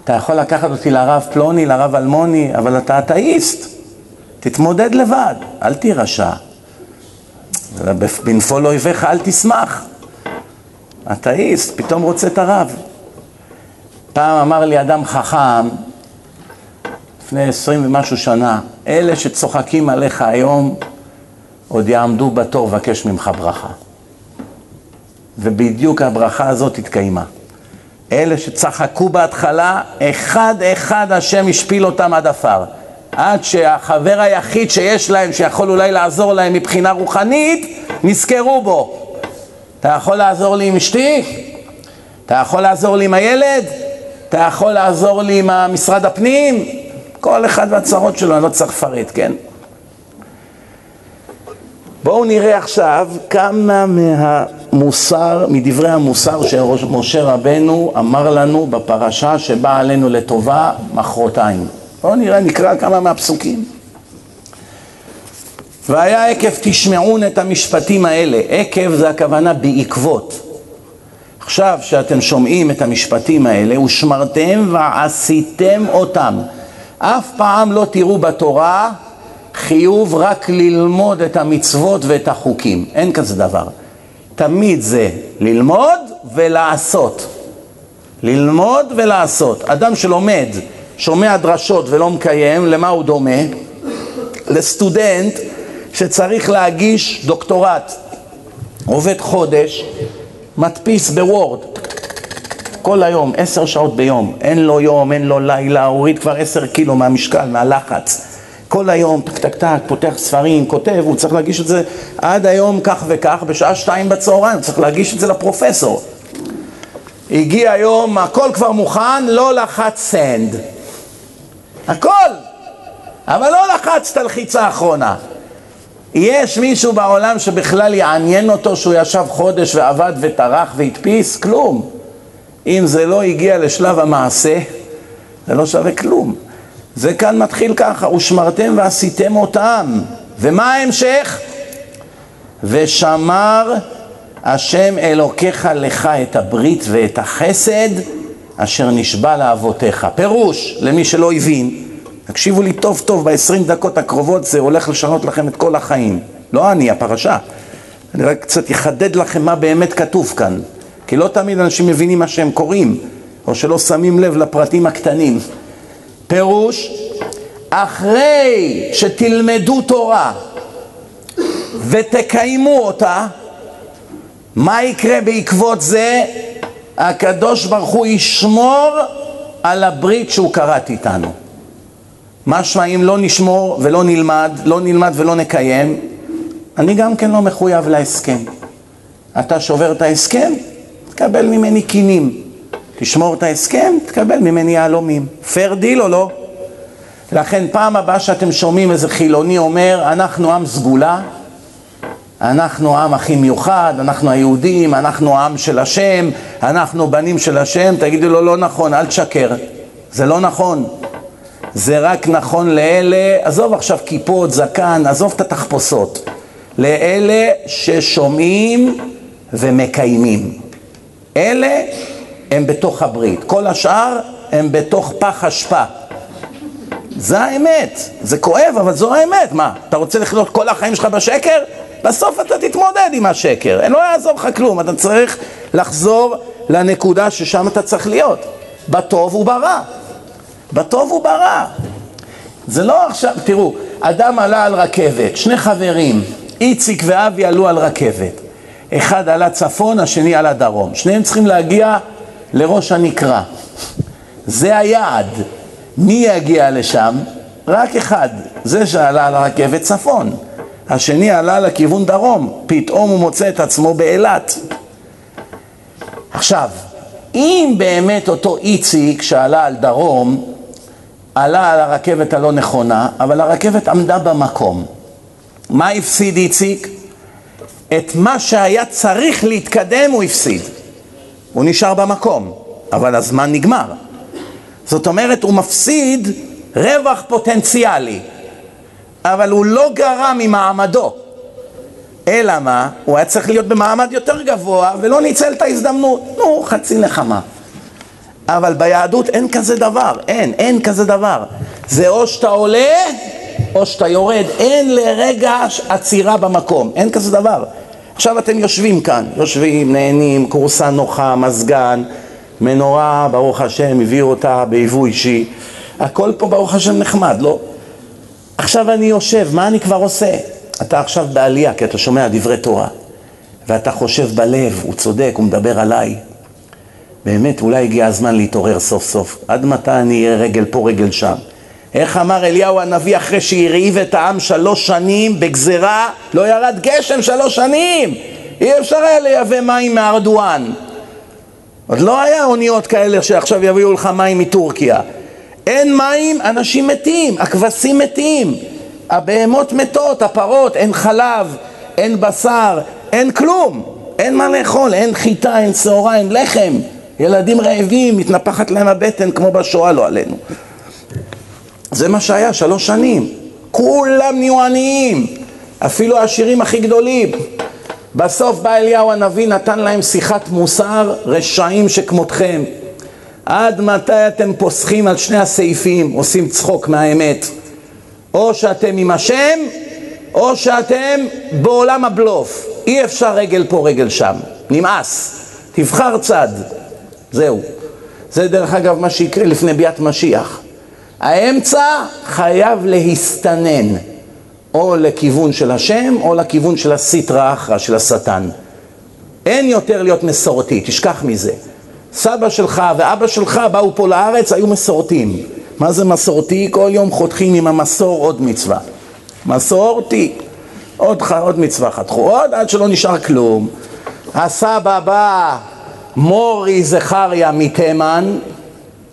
אתה 0.05 0.13
יכול 0.13 0.35
לקחת 0.35 0.71
אותי 0.71 0.91
לרב 0.91 1.27
פלוני, 1.33 1.67
לרב 1.67 1.95
אלמוני, 1.95 2.57
אבל 2.57 2.79
אתה 2.79 2.99
אתאיסט. 2.99 3.67
תתמודד 4.41 4.95
לבד, 4.95 5.35
אל 5.63 5.75
תירשע. 5.75 6.31
בנפול 8.25 8.67
אויביך 8.67 9.05
אל 9.05 9.19
תשמח. 9.19 9.85
אתאיסט, 11.13 11.77
פתאום 11.77 12.03
רוצה 12.03 12.27
את 12.27 12.39
הרב. 12.39 12.77
פעם 14.13 14.39
אמר 14.39 14.65
לי 14.65 14.81
אדם 14.81 15.05
חכם, 15.05 15.69
לפני 17.25 17.49
עשרים 17.49 17.87
ומשהו 17.87 18.17
שנה, 18.17 18.61
אלה 18.87 19.17
שצוחקים 19.17 19.89
עליך 19.89 20.23
היום, 20.23 20.75
עוד 21.69 21.89
יעמדו 21.89 22.31
בתור 22.31 22.69
לבקש 22.69 23.05
ממך 23.05 23.31
ברכה. 23.39 23.69
ובדיוק 25.39 26.03
הברכה 26.03 26.49
הזאת 26.49 26.79
התקיימה. 26.79 27.25
אלה 28.13 28.39
שצחקו 28.39 29.09
בהתחלה, 29.09 29.83
אחד 30.03 30.55
אחד 30.73 31.13
השם 31.13 31.47
השפיל 31.49 31.87
אותם 31.87 32.15
עד 32.15 32.27
עפר. 32.27 32.65
עד 33.13 33.45
שהחבר 33.45 34.21
היחיד 34.21 34.71
שיש 34.71 35.11
להם, 35.11 35.33
שיכול 35.33 35.71
אולי 35.71 35.93
לעזור 35.93 36.33
להם 36.33 36.53
מבחינה 36.53 36.91
רוחנית, 36.91 37.87
נזכרו 38.03 38.63
בו. 38.63 39.06
אתה 39.87 39.95
יכול 39.95 40.17
לעזור 40.17 40.57
לי 40.57 40.69
עם 40.69 40.77
אשתי? 40.77 41.23
אתה 42.27 42.35
יכול 42.35 42.61
לעזור 42.61 42.97
לי 42.97 43.05
עם 43.05 43.15
הילד? 43.15 43.65
אתה 44.29 44.39
יכול 44.39 44.73
לעזור 44.73 45.23
לי 45.23 45.39
עם 45.39 45.51
משרד 45.73 46.05
הפנים? 46.05 46.65
כל 47.21 47.47
אחד 47.47 47.67
והצרות 47.71 48.19
שלו, 48.19 48.35
אני 48.35 48.43
לא 48.43 48.49
צריך 48.49 48.71
לפרט, 48.71 49.11
כן? 49.15 49.33
בואו 52.05 52.25
נראה 52.25 52.59
עכשיו 52.59 53.09
כמה 53.31 53.87
מהמוסר, 53.87 55.47
מדברי 55.49 55.89
המוסר 55.89 56.43
שמשה 56.43 57.23
רבנו 57.23 57.93
אמר 57.99 58.31
לנו 58.31 58.67
בפרשה 58.67 59.39
שבאה 59.39 59.79
עלינו 59.79 60.09
לטובה 60.09 60.73
מחרתיים. 60.95 61.67
בואו 62.03 62.15
נראה, 62.15 62.41
נקרא 62.41 62.77
כמה 62.77 63.01
מהפסוקים. 63.01 63.76
והיה 65.89 66.27
עקב 66.31 66.51
תשמעון 66.61 67.25
את 67.27 67.39
המשפטים 67.39 68.07
האלה, 68.07 68.41
עקב 68.49 68.95
זה 68.95 69.09
הכוונה 69.09 69.53
בעקבות. 69.53 70.43
עכשיו 71.41 71.79
שאתם 71.83 72.21
שומעים 72.21 72.71
את 72.71 72.83
המשפטים 72.83 73.47
האלה, 73.47 73.81
ושמרתם 73.81 74.69
ועשיתם 74.73 75.85
אותם. 75.93 76.39
אף 76.99 77.31
פעם 77.37 77.73
לא 77.73 77.87
תראו 77.91 78.19
בתורה 78.19 78.91
חיוב 79.55 80.15
רק 80.15 80.49
ללמוד 80.49 81.23
את 81.23 81.37
המצוות 81.37 82.05
ואת 82.05 82.29
החוקים, 82.29 82.85
אין 82.95 83.13
כזה 83.13 83.35
דבר. 83.35 83.67
תמיד 84.35 84.81
זה 84.81 85.11
ללמוד 85.41 86.01
ולעשות. 86.35 87.27
ללמוד 88.23 88.87
ולעשות. 88.97 89.65
אדם 89.65 89.95
שלומד, 89.95 90.47
שומע 90.97 91.37
דרשות 91.37 91.87
ולא 91.91 92.11
מקיים, 92.11 92.67
למה 92.67 92.89
הוא 92.89 93.05
דומה? 93.05 93.41
לסטודנט 94.49 95.39
שצריך 95.97 96.51
להגיש 96.51 97.27
דוקטורט, 97.27 97.93
עובד 98.87 99.21
חודש, 99.21 99.85
מדפיס 100.59 101.11
בוורד, 101.11 101.61
כל 102.83 103.03
היום, 103.03 103.33
עשר 103.37 103.67
שעות 103.67 103.97
ביום, 103.97 104.37
אין 104.41 104.59
לו 104.59 104.81
יום, 104.81 105.13
אין 105.13 105.23
לו 105.23 105.41
לילה, 105.41 105.85
הוריד 105.85 106.19
כבר 106.19 106.37
עשר 106.37 106.67
קילו 106.67 106.97
מהמשקל, 106.97 107.45
מהלחץ. 107.45 108.27
כל 108.69 108.91
היום, 108.91 109.21
טק 109.21 109.39
טק 109.39 109.55
טק, 109.55 109.79
פותח 109.87 110.13
ספרים, 110.17 110.67
כותב, 110.67 111.03
הוא 111.05 111.17
צריך 111.17 111.35
להגיש 111.35 111.61
את 111.61 111.67
זה 111.67 111.83
עד 112.19 112.47
היום 112.47 112.81
כך 112.85 113.05
וכך, 113.09 113.43
בשעה 113.47 113.75
שתיים 113.75 114.09
בצהריים, 114.09 114.61
צריך 114.61 114.79
להגיש 114.79 115.15
את 115.15 115.21
זה 115.21 115.27
לפרופסור. 115.27 116.03
הגיע 117.31 117.73
היום, 117.73 118.19
הכל 118.19 118.51
כבר 118.55 118.73
מוכן, 118.73 119.27
לא 119.27 119.55
לחץ 119.55 119.99
send. 120.01 120.57
הכל! 121.89 122.31
אבל 123.29 123.51
לא 123.51 123.75
לחץ 123.75 124.11
את 124.13 124.17
הלחיצה 124.17 124.61
האחרונה. 124.61 125.17
יש 126.17 126.59
מישהו 126.59 126.93
בעולם 126.93 127.39
שבכלל 127.39 127.95
יעניין 127.95 128.51
אותו 128.51 128.77
שהוא 128.77 128.95
ישב 128.95 129.25
חודש 129.29 129.75
ועבד 129.75 130.13
וטרח 130.21 130.73
והדפיס? 130.77 131.37
כלום. 131.37 131.91
אם 132.67 132.83
זה 132.87 133.07
לא 133.07 133.23
הגיע 133.23 133.59
לשלב 133.59 133.99
המעשה, 133.99 134.59
זה 135.47 135.55
לא 135.55 135.67
שווה 135.67 135.93
כלום. 135.93 136.35
זה 136.95 137.15
כאן 137.15 137.39
מתחיל 137.39 137.75
ככה, 137.75 138.09
ושמרתם 138.09 138.75
ועשיתם 138.77 139.37
אותם. 139.37 140.01
ומה 140.39 140.75
ההמשך? 140.75 141.39
ושמר 142.65 143.75
השם 144.45 144.99
אלוקיך 144.99 145.69
לך 145.75 146.09
את 146.23 146.37
הברית 146.37 146.85
ואת 146.91 147.19
החסד 147.19 147.89
אשר 148.57 148.91
נשבע 148.91 149.37
לאבותיך. 149.37 150.07
פירוש, 150.15 150.77
למי 150.81 151.05
שלא 151.05 151.33
הבין, 151.33 151.86
תקשיבו 152.27 152.63
לי 152.63 152.73
טוב 152.73 153.03
טוב, 153.05 153.31
ב-20 153.31 153.63
דקות 153.67 153.99
הקרובות 153.99 154.45
זה 154.45 154.59
הולך 154.59 154.89
לשנות 154.89 155.25
לכם 155.25 155.49
את 155.49 155.57
כל 155.57 155.75
החיים. 155.75 156.21
לא 156.53 156.73
אני, 156.73 156.91
הפרשה. 156.91 157.39
אני 158.15 158.25
רק 158.25 158.41
קצת 158.41 158.71
אחדד 158.71 159.17
לכם 159.17 159.43
מה 159.43 159.55
באמת 159.55 159.93
כתוב 159.93 160.35
כאן. 160.37 160.61
כי 161.07 161.17
לא 161.17 161.29
תמיד 161.29 161.59
אנשים 161.59 161.87
מבינים 161.87 162.19
מה 162.19 162.29
שהם 162.29 162.51
קוראים, 162.51 162.99
או 163.47 163.55
שלא 163.55 163.79
שמים 163.79 164.19
לב 164.19 164.37
לפרטים 164.37 164.87
הקטנים. 164.87 165.39
פירוש, 166.27 166.91
אחרי 167.71 168.89
שתלמדו 168.93 169.83
תורה 169.83 170.33
ותקיימו 171.89 172.79
אותה, 172.79 173.27
מה 174.57 174.85
יקרה 174.85 175.21
בעקבות 175.21 175.81
זה? 175.81 176.25
הקדוש 176.99 177.67
ברוך 177.67 177.91
הוא 177.91 178.07
ישמור 178.07 178.91
על 179.63 179.85
הברית 179.85 180.31
שהוא 180.31 180.53
כרת 180.53 180.91
איתנו. 180.91 181.46
משמע 182.47 182.85
אם 182.85 183.05
לא 183.05 183.19
נשמור 183.19 183.79
ולא 183.83 184.05
נלמד, 184.05 184.51
לא 184.65 184.81
נלמד 184.81 185.13
ולא 185.15 185.35
נקיים, 185.35 186.01
אני 186.79 186.95
גם 186.95 187.17
כן 187.17 187.31
לא 187.31 187.43
מחויב 187.43 187.89
להסכם. 187.89 188.39
אתה 189.39 189.61
שובר 189.61 189.93
את 189.93 190.03
ההסכם, 190.03 190.53
תקבל 191.11 191.47
ממני 191.47 191.83
כינים. 191.83 192.43
תשמור 192.99 193.35
את 193.35 193.43
ההסכם, 193.43 193.95
תקבל 194.07 194.39
ממני 194.39 194.73
יהלומים. 194.73 195.27
fair 195.53 195.75
deal 195.75 196.03
או 196.03 196.09
לא? 196.09 196.31
לכן 197.33 197.67
פעם 197.73 197.97
הבאה 197.97 198.21
שאתם 198.21 198.53
שומעים 198.53 198.91
איזה 198.91 199.09
חילוני 199.09 199.59
אומר, 199.59 200.03
אנחנו 200.13 200.53
עם 200.53 200.67
סגולה, 200.67 201.21
אנחנו 202.41 202.99
עם 202.99 203.15
הכי 203.15 203.37
מיוחד, 203.37 203.95
אנחנו 203.99 204.31
היהודים, 204.31 204.95
אנחנו 204.95 205.39
עם 205.39 205.59
של 205.59 205.79
השם, 205.79 206.31
אנחנו 206.63 207.11
בנים 207.11 207.39
של 207.39 207.59
השם, 207.59 207.95
תגידו 207.99 208.29
לו 208.29 208.41
לא 208.41 208.57
נכון, 208.57 208.95
אל 208.95 209.07
תשקר, 209.07 209.51
זה 210.13 210.27
לא 210.27 210.41
נכון. 210.41 210.85
זה 211.77 211.99
רק 211.99 212.29
נכון 212.29 212.71
לאלה, 212.71 213.39
עזוב 213.43 213.75
עכשיו 213.75 213.99
כיפות, 214.07 214.51
זקן, 214.51 215.03
עזוב 215.07 215.33
את 215.37 215.41
התחפושות. 215.41 216.29
לאלה 216.79 217.51
ששומעים 217.67 218.99
ומקיימים. 219.53 220.59
אלה 221.37 221.83
הם 222.51 222.67
בתוך 222.67 223.03
הברית, 223.03 223.45
כל 223.45 223.67
השאר 223.67 224.19
הם 224.53 224.73
בתוך 224.73 225.13
פח 225.19 225.45
אשפה. 225.45 225.83
זה 227.17 227.39
האמת, 227.39 228.01
זה 228.23 228.39
כואב, 228.39 228.75
אבל 228.81 228.93
זו 228.93 229.15
האמת. 229.15 229.53
מה, 229.53 229.73
אתה 229.89 229.97
רוצה 229.97 230.19
לחיות 230.19 230.49
כל 230.49 230.69
החיים 230.69 230.95
שלך 230.95 231.05
בשקר? 231.05 231.59
בסוף 232.05 232.41
אתה 232.41 232.59
תתמודד 232.59 233.11
עם 233.13 233.27
השקר, 233.27 233.89
לא 233.89 233.99
יעזור 233.99 234.33
לך 234.33 234.49
כלום, 234.57 234.81
אתה 234.81 234.95
צריך 234.95 235.39
לחזור 235.75 236.37
לנקודה 236.69 237.31
ששם 237.31 237.69
אתה 237.69 237.83
צריך 237.83 238.07
להיות, 238.07 238.39
בטוב 238.89 239.35
וברע. 239.35 239.83
בטוב 240.73 241.13
וברע. 241.13 241.67
זה 242.67 242.85
לא 242.85 243.07
עכשיו, 243.07 243.35
תראו, 243.45 243.75
אדם 244.01 244.39
עלה 244.39 244.65
על 244.65 244.75
רכבת, 244.75 245.37
שני 245.37 245.57
חברים, 245.57 246.25
איציק 246.61 247.03
ואבי 247.07 247.45
עלו 247.45 247.69
על 247.69 247.79
רכבת. 247.79 248.41
אחד 248.93 249.29
עלה 249.29 249.51
צפון, 249.51 249.99
השני 249.99 250.35
עלה 250.35 250.53
דרום. 250.53 250.95
שניהם 250.95 251.23
צריכים 251.23 251.47
להגיע 251.47 251.99
לראש 252.53 252.93
הנקרה. 252.93 253.43
זה 254.47 254.79
היעד. 254.79 255.27
מי 255.99 256.27
יגיע 256.29 256.71
לשם? 256.71 257.17
רק 257.69 257.97
אחד. 257.97 258.29
זה 258.65 258.87
שעלה 258.87 259.27
על 259.27 259.35
הרכבת 259.35 259.81
צפון. 259.81 260.37
השני 260.89 261.31
עלה 261.31 261.61
לכיוון 261.61 262.07
דרום. 262.07 262.63
פתאום 262.67 263.11
הוא 263.11 263.19
מוצא 263.19 263.49
את 263.49 263.61
עצמו 263.61 263.95
באילת. 263.95 264.59
עכשיו, 266.33 266.71
אם 267.35 267.75
באמת 267.79 268.29
אותו 268.29 268.57
איציק 268.57 269.23
שעלה 269.23 269.65
על 269.65 269.75
דרום, 269.75 270.56
עלה 271.37 271.73
על 271.73 271.81
הרכבת 271.81 272.33
הלא 272.33 272.53
נכונה, 272.53 273.09
אבל 273.21 273.41
הרכבת 273.41 273.89
עמדה 273.89 274.19
במקום. 274.19 274.85
מה 275.71 275.89
הפסיד 275.89 276.37
איציק? 276.37 276.89
את 277.99 278.13
מה 278.15 278.39
שהיה 278.39 278.87
צריך 278.87 279.45
להתקדם 279.45 280.11
הוא 280.11 280.23
הפסיד. 280.23 280.63
הוא 281.53 281.65
נשאר 281.65 281.95
במקום, 281.95 282.53
אבל 282.93 283.15
הזמן 283.15 283.53
נגמר. 283.53 283.93
זאת 284.87 285.07
אומרת, 285.07 285.43
הוא 285.43 285.55
מפסיד 285.55 286.29
רווח 286.77 287.23
פוטנציאלי, 287.29 288.21
אבל 289.25 289.51
הוא 289.51 289.67
לא 289.67 289.91
גרע 289.95 290.33
ממעמדו. 290.39 291.15
אלא 292.29 292.59
מה? 292.59 292.89
הוא 293.05 293.17
היה 293.17 293.25
צריך 293.25 293.49
להיות 293.49 293.67
במעמד 293.67 294.09
יותר 294.13 294.43
גבוה 294.43 294.93
ולא 295.01 295.21
ניצל 295.21 295.53
את 295.53 295.63
ההזדמנות. 295.63 296.23
נו, 296.39 296.63
חצי 296.67 296.99
נחמה. 296.99 297.41
אבל 298.49 298.75
ביהדות 298.75 299.29
אין 299.29 299.49
כזה 299.49 299.77
דבר, 299.77 300.13
אין, 300.29 300.53
אין 300.59 300.83
כזה 300.83 301.05
דבר. 301.05 301.43
זה 301.89 302.09
או 302.09 302.27
שאתה 302.27 302.49
עולה 302.49 302.95
או 303.75 303.87
שאתה 303.87 304.09
יורד, 304.09 304.45
אין 304.59 304.95
לרגע 304.95 305.67
עצירה 305.89 306.37
במקום, 306.37 306.93
אין 306.97 307.11
כזה 307.11 307.31
דבר. 307.31 307.65
עכשיו 308.15 308.39
אתם 308.39 308.59
יושבים 308.59 309.01
כאן, 309.01 309.25
יושבים, 309.37 309.93
נהנים, 309.93 310.49
כורסה 310.51 310.91
נוחה, 310.91 311.37
מזגן, 311.37 312.03
מנורה, 312.61 313.29
ברוך 313.31 313.61
השם, 313.61 314.01
הביאו 314.01 314.31
אותה 314.31 314.65
ביבוא 314.65 315.07
אישי, 315.07 315.49
הכל 316.01 316.33
פה 316.39 316.47
ברוך 316.47 316.75
השם 316.75 316.99
נחמד, 316.99 317.37
לא? 317.41 317.59
עכשיו 318.59 318.91
אני 318.91 319.07
יושב, 319.07 319.49
מה 319.53 319.69
אני 319.69 319.81
כבר 319.81 319.97
עושה? 319.97 320.37
אתה 320.83 321.01
עכשיו 321.01 321.27
בעלייה, 321.33 321.75
כי 321.75 321.85
אתה 321.85 321.99
שומע 321.99 322.29
דברי 322.29 322.57
תורה, 322.57 322.89
ואתה 323.69 323.91
חושב 323.91 324.29
בלב, 324.35 324.83
הוא 324.83 324.95
צודק, 324.95 325.33
הוא 325.35 325.45
מדבר 325.45 325.81
עליי. 325.81 326.17
באמת, 327.27 327.61
אולי 327.61 327.85
הגיע 327.85 328.07
הזמן 328.07 328.35
להתעורר 328.35 328.81
סוף 328.81 329.05
סוף. 329.05 329.39
עד 329.49 329.65
מתי 329.65 329.91
אני 329.91 330.25
אהיה 330.25 330.37
רגל 330.37 330.65
פה, 330.65 330.89
רגל 330.89 331.11
שם? 331.11 331.35
איך 331.95 332.17
אמר 332.17 332.47
אליהו 332.47 332.81
הנביא 332.81 333.17
אחרי 333.17 333.41
שהרעיב 333.41 333.99
את 333.99 334.15
העם 334.15 334.41
שלוש 334.41 334.87
שנים 334.87 335.41
בגזרה, 335.41 336.09
לא 336.35 336.49
ירד 336.49 336.79
גשם 336.83 337.23
שלוש 337.23 337.55
שנים, 337.55 338.15
אי 338.61 338.79
אפשר 338.79 338.97
היה 338.97 339.21
לייבא 339.21 339.61
מים 339.61 339.95
מארדואן. 339.95 340.71
עוד 341.87 342.01
לא 342.01 342.21
היה 342.21 342.45
אוניות 342.45 342.87
כאלה 342.87 343.23
שעכשיו 343.23 343.65
יביאו 343.65 343.93
לך 343.93 344.09
מים 344.15 344.39
מטורקיה. 344.39 345.01
אין 345.67 345.97
מים, 345.97 346.41
אנשים 346.41 346.87
מתים, 346.87 347.35
הכבשים 347.39 347.99
מתים, 347.99 348.55
הבהמות 349.11 349.73
מתות, 349.73 350.23
הפרות, 350.23 350.77
אין 350.77 350.93
חלב, 350.93 351.57
אין 351.99 352.21
בשר, 352.21 352.81
אין 353.13 353.31
כלום, 353.31 353.83
אין 354.19 354.37
מה 354.37 354.49
לאכול, 354.49 354.95
אין 354.95 355.15
חיטה, 355.15 355.59
אין 355.59 355.75
שעורה, 355.75 356.17
אין 356.17 356.33
לחם. 356.33 356.73
ילדים 357.21 357.61
רעבים, 357.61 358.17
מתנפחת 358.17 358.71
להם 358.71 358.89
הבטן 358.89 359.31
כמו 359.31 359.53
בשואה, 359.53 359.93
לא 359.93 360.07
עלינו. 360.07 360.37
זה 361.91 362.09
מה 362.09 362.21
שהיה 362.21 362.53
שלוש 362.53 362.87
שנים. 362.87 363.29
כולם 363.71 364.35
נהיו 364.39 364.61
עניים, 364.61 365.27
אפילו 365.79 366.19
העשירים 366.19 366.61
הכי 366.61 366.81
גדולים. 366.81 367.31
בסוף 368.15 368.59
בא 368.59 368.77
אליהו 368.77 369.13
הנביא, 369.13 369.49
נתן 369.49 369.79
להם 369.79 370.03
שיחת 370.03 370.49
מוסר, 370.49 371.15
רשעים 371.27 371.89
שכמותכם. 371.89 372.65
עד 373.47 373.81
מתי 373.81 374.13
אתם 374.29 374.53
פוסחים 374.59 375.09
על 375.09 375.17
שני 375.17 375.39
הסעיפים, 375.39 376.11
עושים 376.11 376.49
צחוק 376.49 376.89
מהאמת? 376.89 377.47
או 378.35 378.55
שאתם 378.55 378.97
עם 378.97 379.11
השם, 379.11 379.59
או 380.35 380.57
שאתם 380.57 381.21
בעולם 381.63 382.05
הבלוף. 382.05 382.67
אי 382.87 383.05
אפשר 383.05 383.35
רגל 383.35 383.67
פה, 383.69 383.89
רגל 383.89 384.09
שם. 384.09 384.35
נמאס. 384.71 385.41
תבחר 385.73 386.19
צד. 386.19 386.49
זהו. 387.33 387.61
זה 388.33 388.49
דרך 388.49 388.75
אגב 388.75 388.99
מה 388.99 389.11
שיקרה 389.11 389.45
לפני 389.45 389.75
ביאת 389.75 390.01
משיח. 390.01 390.61
האמצע 391.21 392.05
חייב 392.25 392.87
להסתנן, 392.87 393.97
או 394.75 394.97
לכיוון 394.97 395.53
של 395.53 395.71
השם, 395.71 396.17
או 396.23 396.35
לכיוון 396.35 396.77
של 396.77 396.93
הסטרא 396.93 397.53
אחרא, 397.53 397.79
של 397.79 397.95
השטן. 397.95 398.49
אין 399.47 399.67
יותר 399.67 400.03
להיות 400.03 400.23
מסורתי, 400.23 400.83
תשכח 400.87 401.25
מזה. 401.25 401.53
סבא 402.13 402.49
שלך 402.49 402.83
ואבא 402.97 403.27
שלך 403.27 403.61
באו 403.73 403.95
פה 403.95 404.09
לארץ, 404.09 404.53
היו 404.53 404.67
מסורתיים. 404.67 405.43
מה 405.79 405.93
זה 405.93 406.05
מסורתי? 406.05 406.69
כל 406.71 406.91
יום 406.93 407.11
חותכים 407.11 407.55
עם 407.55 407.67
המסור 407.67 408.25
עוד 408.25 408.43
מצווה. 408.43 408.79
מסורתי. 409.47 410.33
עוד, 410.97 411.23
עוד 411.41 411.59
מצווה 411.59 411.91
חתכו, 411.91 412.31
עוד 412.31 412.55
עד 412.55 412.69
שלא 412.69 412.89
נשאר 412.89 413.19
כלום. 413.19 413.69
הסבא 414.35 415.01
בא, 415.01 415.59
מורי 416.17 416.83
זכריה 416.83 417.53
מתימן, 417.53 418.39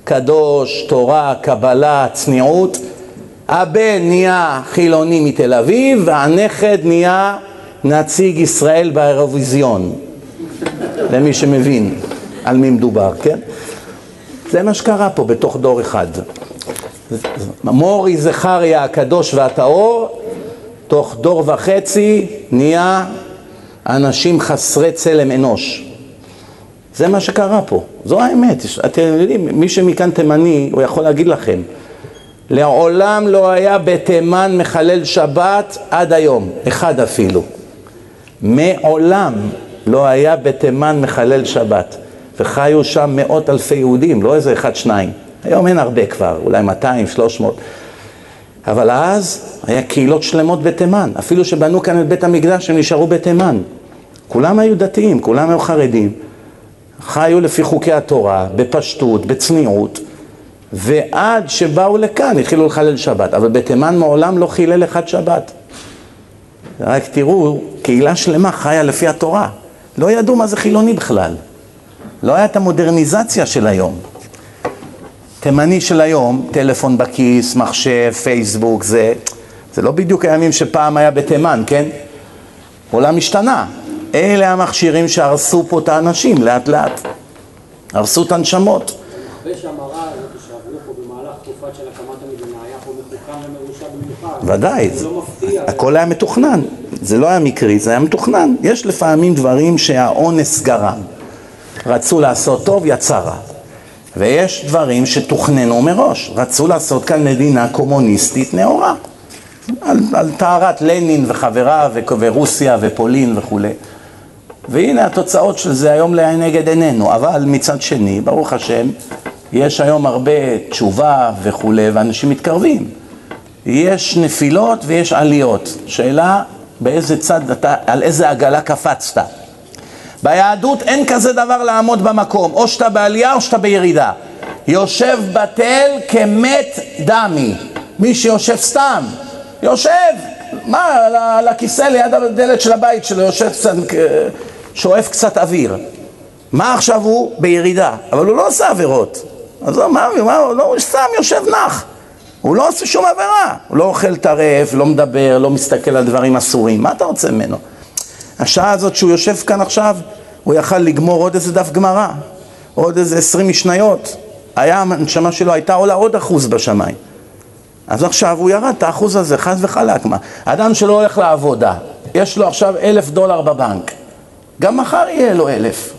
קדוש, 0.03 0.85
תורה, 0.89 1.33
קבלה, 1.41 2.07
צניעות. 2.13 2.77
הבן 3.47 3.99
נהיה 4.01 4.61
חילוני 4.71 5.19
מתל 5.19 5.53
אביב, 5.53 6.01
והנכד 6.05 6.77
נהיה 6.83 7.37
נציג 7.83 8.39
ישראל 8.39 8.89
באירוויזיון. 8.89 9.95
למי 11.11 11.33
שמבין 11.33 11.95
על 12.43 12.57
מי 12.57 12.69
מדובר, 12.69 13.13
כן? 13.21 13.39
זה 14.51 14.63
מה 14.63 14.73
שקרה 14.73 15.09
פה 15.09 15.23
בתוך 15.23 15.57
דור 15.57 15.81
אחד. 15.81 16.07
מורי 17.63 18.17
זכריה 18.17 18.83
הקדוש 18.83 19.33
והטהור, 19.33 20.21
תוך 20.87 21.15
דור 21.21 21.43
וחצי 21.45 22.27
נהיה 22.51 23.05
אנשים 23.87 24.39
חסרי 24.39 24.91
צלם 24.91 25.31
אנוש. 25.31 25.92
זה 26.95 27.07
מה 27.07 27.19
שקרה 27.19 27.61
פה, 27.61 27.83
זו 28.05 28.21
האמת. 28.21 28.63
אתם 28.85 29.01
יודעים, 29.01 29.45
מי 29.59 29.69
שמכאן 29.69 30.11
תימני, 30.11 30.69
הוא 30.73 30.81
יכול 30.81 31.03
להגיד 31.03 31.27
לכם, 31.27 31.61
לעולם 32.49 33.27
לא 33.27 33.49
היה 33.49 33.77
בתימן 33.77 34.57
מחלל 34.57 35.03
שבת 35.03 35.77
עד 35.89 36.13
היום, 36.13 36.49
אחד 36.67 36.99
אפילו. 36.99 37.43
מעולם 38.41 39.33
לא 39.87 40.05
היה 40.05 40.35
בתימן 40.35 41.01
מחלל 41.01 41.45
שבת, 41.45 41.97
וחיו 42.39 42.83
שם 42.83 43.09
מאות 43.15 43.49
אלפי 43.49 43.75
יהודים, 43.75 44.23
לא 44.23 44.35
איזה 44.35 44.53
אחד, 44.53 44.75
שניים. 44.75 45.11
היום 45.43 45.67
אין 45.67 45.79
הרבה 45.79 46.05
כבר, 46.05 46.39
אולי 46.45 46.61
200, 46.61 47.07
300. 47.07 47.55
אבל 48.67 48.91
אז 48.91 49.59
היה 49.67 49.83
קהילות 49.83 50.23
שלמות 50.23 50.63
בתימן, 50.63 51.11
אפילו 51.19 51.45
שבנו 51.45 51.81
כאן 51.81 52.01
את 52.01 52.07
בית 52.07 52.23
המקדש, 52.23 52.69
הם 52.69 52.77
נשארו 52.77 53.07
בתימן. 53.07 53.57
כולם 54.27 54.59
היו 54.59 54.77
דתיים, 54.77 55.19
כולם 55.19 55.49
היו 55.49 55.59
חרדים. 55.59 56.11
חיו 57.05 57.41
לפי 57.41 57.63
חוקי 57.63 57.93
התורה, 57.93 58.47
בפשטות, 58.55 59.25
בצניעות, 59.25 59.99
ועד 60.73 61.49
שבאו 61.49 61.97
לכאן 61.97 62.37
התחילו 62.37 62.65
לחלל 62.65 62.97
שבת, 62.97 63.33
אבל 63.33 63.49
בתימן 63.49 63.97
מעולם 63.97 64.37
לא 64.37 64.47
חילל 64.47 64.83
אחד 64.83 65.07
שבת. 65.07 65.51
רק 66.79 67.03
תראו, 67.11 67.61
קהילה 67.81 68.15
שלמה 68.15 68.51
חיה 68.51 68.83
לפי 68.83 69.07
התורה. 69.07 69.49
לא 69.97 70.11
ידעו 70.11 70.35
מה 70.35 70.47
זה 70.47 70.57
חילוני 70.57 70.93
בכלל. 70.93 71.35
לא 72.23 72.33
הייתה 72.33 72.59
המודרניזציה 72.59 73.45
של 73.45 73.67
היום. 73.67 73.99
תימני 75.39 75.81
של 75.81 76.01
היום, 76.01 76.47
טלפון 76.51 76.97
בכיס, 76.97 77.55
מחשב, 77.55 78.11
פייסבוק, 78.23 78.83
זה, 78.83 79.13
זה 79.73 79.81
לא 79.81 79.91
בדיוק 79.91 80.25
הימים 80.25 80.51
שפעם 80.51 80.97
היה 80.97 81.11
בתימן, 81.11 81.63
כן? 81.67 81.85
עולם 82.91 83.17
השתנה. 83.17 83.65
אלה 84.13 84.51
המכשירים 84.51 85.07
שהרסו 85.07 85.65
פה 85.69 85.79
את 85.79 85.89
האנשים 85.89 86.43
לאט 86.43 86.67
לאט. 86.67 87.01
הרסו 87.93 88.23
את 88.23 88.31
הנשמות. 88.31 88.97
ודאי, 94.43 94.89
זה 94.89 95.05
לא 95.05 95.21
מפתיע. 95.21 95.63
הכל 95.67 95.95
היה 95.95 96.05
מתוכנן. 96.05 96.61
זה 97.01 97.17
לא 97.17 97.27
היה 97.27 97.39
מקרי, 97.39 97.79
זה 97.79 97.89
היה 97.89 97.99
מתוכנן. 97.99 98.55
יש 98.61 98.85
לפעמים 98.85 99.33
דברים 99.33 99.77
שהאונס 99.77 100.61
גרם. 100.61 101.01
רצו 101.85 102.19
לעשות 102.19 102.65
טוב, 102.65 102.83
יצא 102.85 103.17
רע. 103.17 103.35
ויש 104.17 104.65
דברים 104.65 105.05
שתוכננו 105.05 105.81
מראש. 105.81 106.31
רצו 106.35 106.67
לעשות 106.67 107.05
כאן 107.05 107.23
מדינה 107.23 107.67
קומוניסטית 107.71 108.53
נאורה. 108.53 108.95
על, 109.81 109.99
על 110.13 110.31
טהרת 110.37 110.81
לנין 110.81 111.25
וחבריו 111.27 111.91
ורוסיה 112.19 112.77
ופולין 112.81 113.37
וכולי. 113.37 113.73
והנה 114.67 115.05
התוצאות 115.05 115.57
של 115.57 115.73
זה 115.73 115.91
היום 115.91 116.15
לנגד 116.15 116.69
עינינו. 116.69 117.15
אבל 117.15 117.43
מצד 117.47 117.81
שני, 117.81 118.21
ברוך 118.21 118.53
השם, 118.53 118.87
יש 119.53 119.81
היום 119.81 120.05
הרבה 120.05 120.31
תשובה 120.69 121.31
וכולי, 121.41 121.89
ואנשים 121.89 122.29
מתקרבים. 122.29 122.89
יש 123.65 124.17
נפילות 124.17 124.79
ויש 124.85 125.13
עליות. 125.13 125.77
שאלה, 125.85 126.43
באיזה 126.79 127.17
צד 127.17 127.51
אתה, 127.51 127.75
על 127.87 128.03
איזה 128.03 128.29
עגלה 128.29 128.61
קפצת. 128.61 129.25
ביהדות 130.23 130.81
אין 130.81 131.05
כזה 131.05 131.33
דבר 131.33 131.63
לעמוד 131.63 132.03
במקום, 132.03 132.53
או 132.53 132.67
שאתה 132.67 132.89
בעלייה 132.89 133.33
או 133.33 133.41
שאתה 133.41 133.57
בירידה. 133.57 134.11
יושב 134.67 135.19
בתל 135.33 135.91
כמת 136.07 136.79
דמי, 137.05 137.55
מי 137.99 138.15
שיושב 138.15 138.55
סתם, 138.55 139.03
יושב, 139.63 140.13
מה, 140.65 140.85
על 141.37 141.47
הכיסא 141.47 141.81
ליד 141.81 142.13
הדלת 142.13 142.61
של 142.61 142.71
הבית 142.71 143.05
שלו, 143.05 143.21
יושב 143.21 143.49
קצת, 143.49 143.75
שואף 144.73 145.09
קצת 145.09 145.37
אוויר. 145.37 145.77
מה 146.51 146.73
עכשיו 146.73 147.01
הוא? 147.01 147.31
בירידה, 147.39 147.95
אבל 148.11 148.25
הוא 148.25 148.35
לא 148.35 148.47
עושה 148.47 148.69
עבירות. 148.69 149.23
אז 149.65 149.77
הוא 149.77 149.85
אמר, 149.85 150.09
הוא, 150.19 150.53
לא, 150.55 150.63
הוא 150.63 150.79
סתם 150.79 151.05
יושב 151.17 151.41
נח. 151.49 151.85
הוא 152.41 152.55
לא 152.55 152.67
עושה 152.67 152.85
שום 152.85 153.05
עבירה. 153.05 153.55
הוא 153.67 153.77
לא 153.77 153.83
אוכל 153.83 154.15
טרף, 154.15 154.73
לא 154.73 154.85
מדבר, 154.85 155.37
לא 155.37 155.49
מסתכל 155.49 155.97
על 155.97 156.05
דברים 156.05 156.35
אסורים. 156.35 156.81
מה 156.81 156.91
אתה 156.91 157.05
רוצה 157.05 157.31
ממנו? 157.31 157.57
השעה 158.39 158.71
הזאת 158.71 158.95
שהוא 158.95 159.11
יושב 159.11 159.35
כאן 159.35 159.61
עכשיו, 159.61 159.97
הוא 160.43 160.53
יכל 160.53 160.77
לגמור 160.77 161.23
עוד 161.23 161.35
איזה 161.35 161.53
דף 161.53 161.71
גמרא, 161.71 162.07
עוד 162.75 162.97
איזה 162.97 163.17
עשרים 163.17 163.47
משניות. 163.47 164.15
היה, 164.55 164.81
הנשמה 164.81 165.31
שלו 165.31 165.53
הייתה 165.53 165.73
עולה 165.73 165.93
עוד 165.93 166.15
אחוז 166.15 166.47
בשמיים. 166.47 166.95
אז 167.87 168.03
עכשיו 168.03 168.37
הוא 168.39 168.49
ירד 168.49 168.73
את 168.77 168.83
האחוז 168.83 169.15
הזה, 169.15 169.37
חד 169.37 169.55
וחלק. 169.59 170.05
מה? 170.05 170.17
אדם 170.45 170.73
שלא 170.73 170.99
הולך 170.99 171.17
לעבודה, 171.17 171.73
יש 172.15 172.37
לו 172.37 172.47
עכשיו 172.47 172.77
אלף 172.77 173.09
דולר 173.09 173.41
בבנק, 173.41 173.91
גם 174.61 174.77
מחר 174.77 175.05
יהיה 175.09 175.33
לו 175.33 175.49
אלף. 175.49 175.93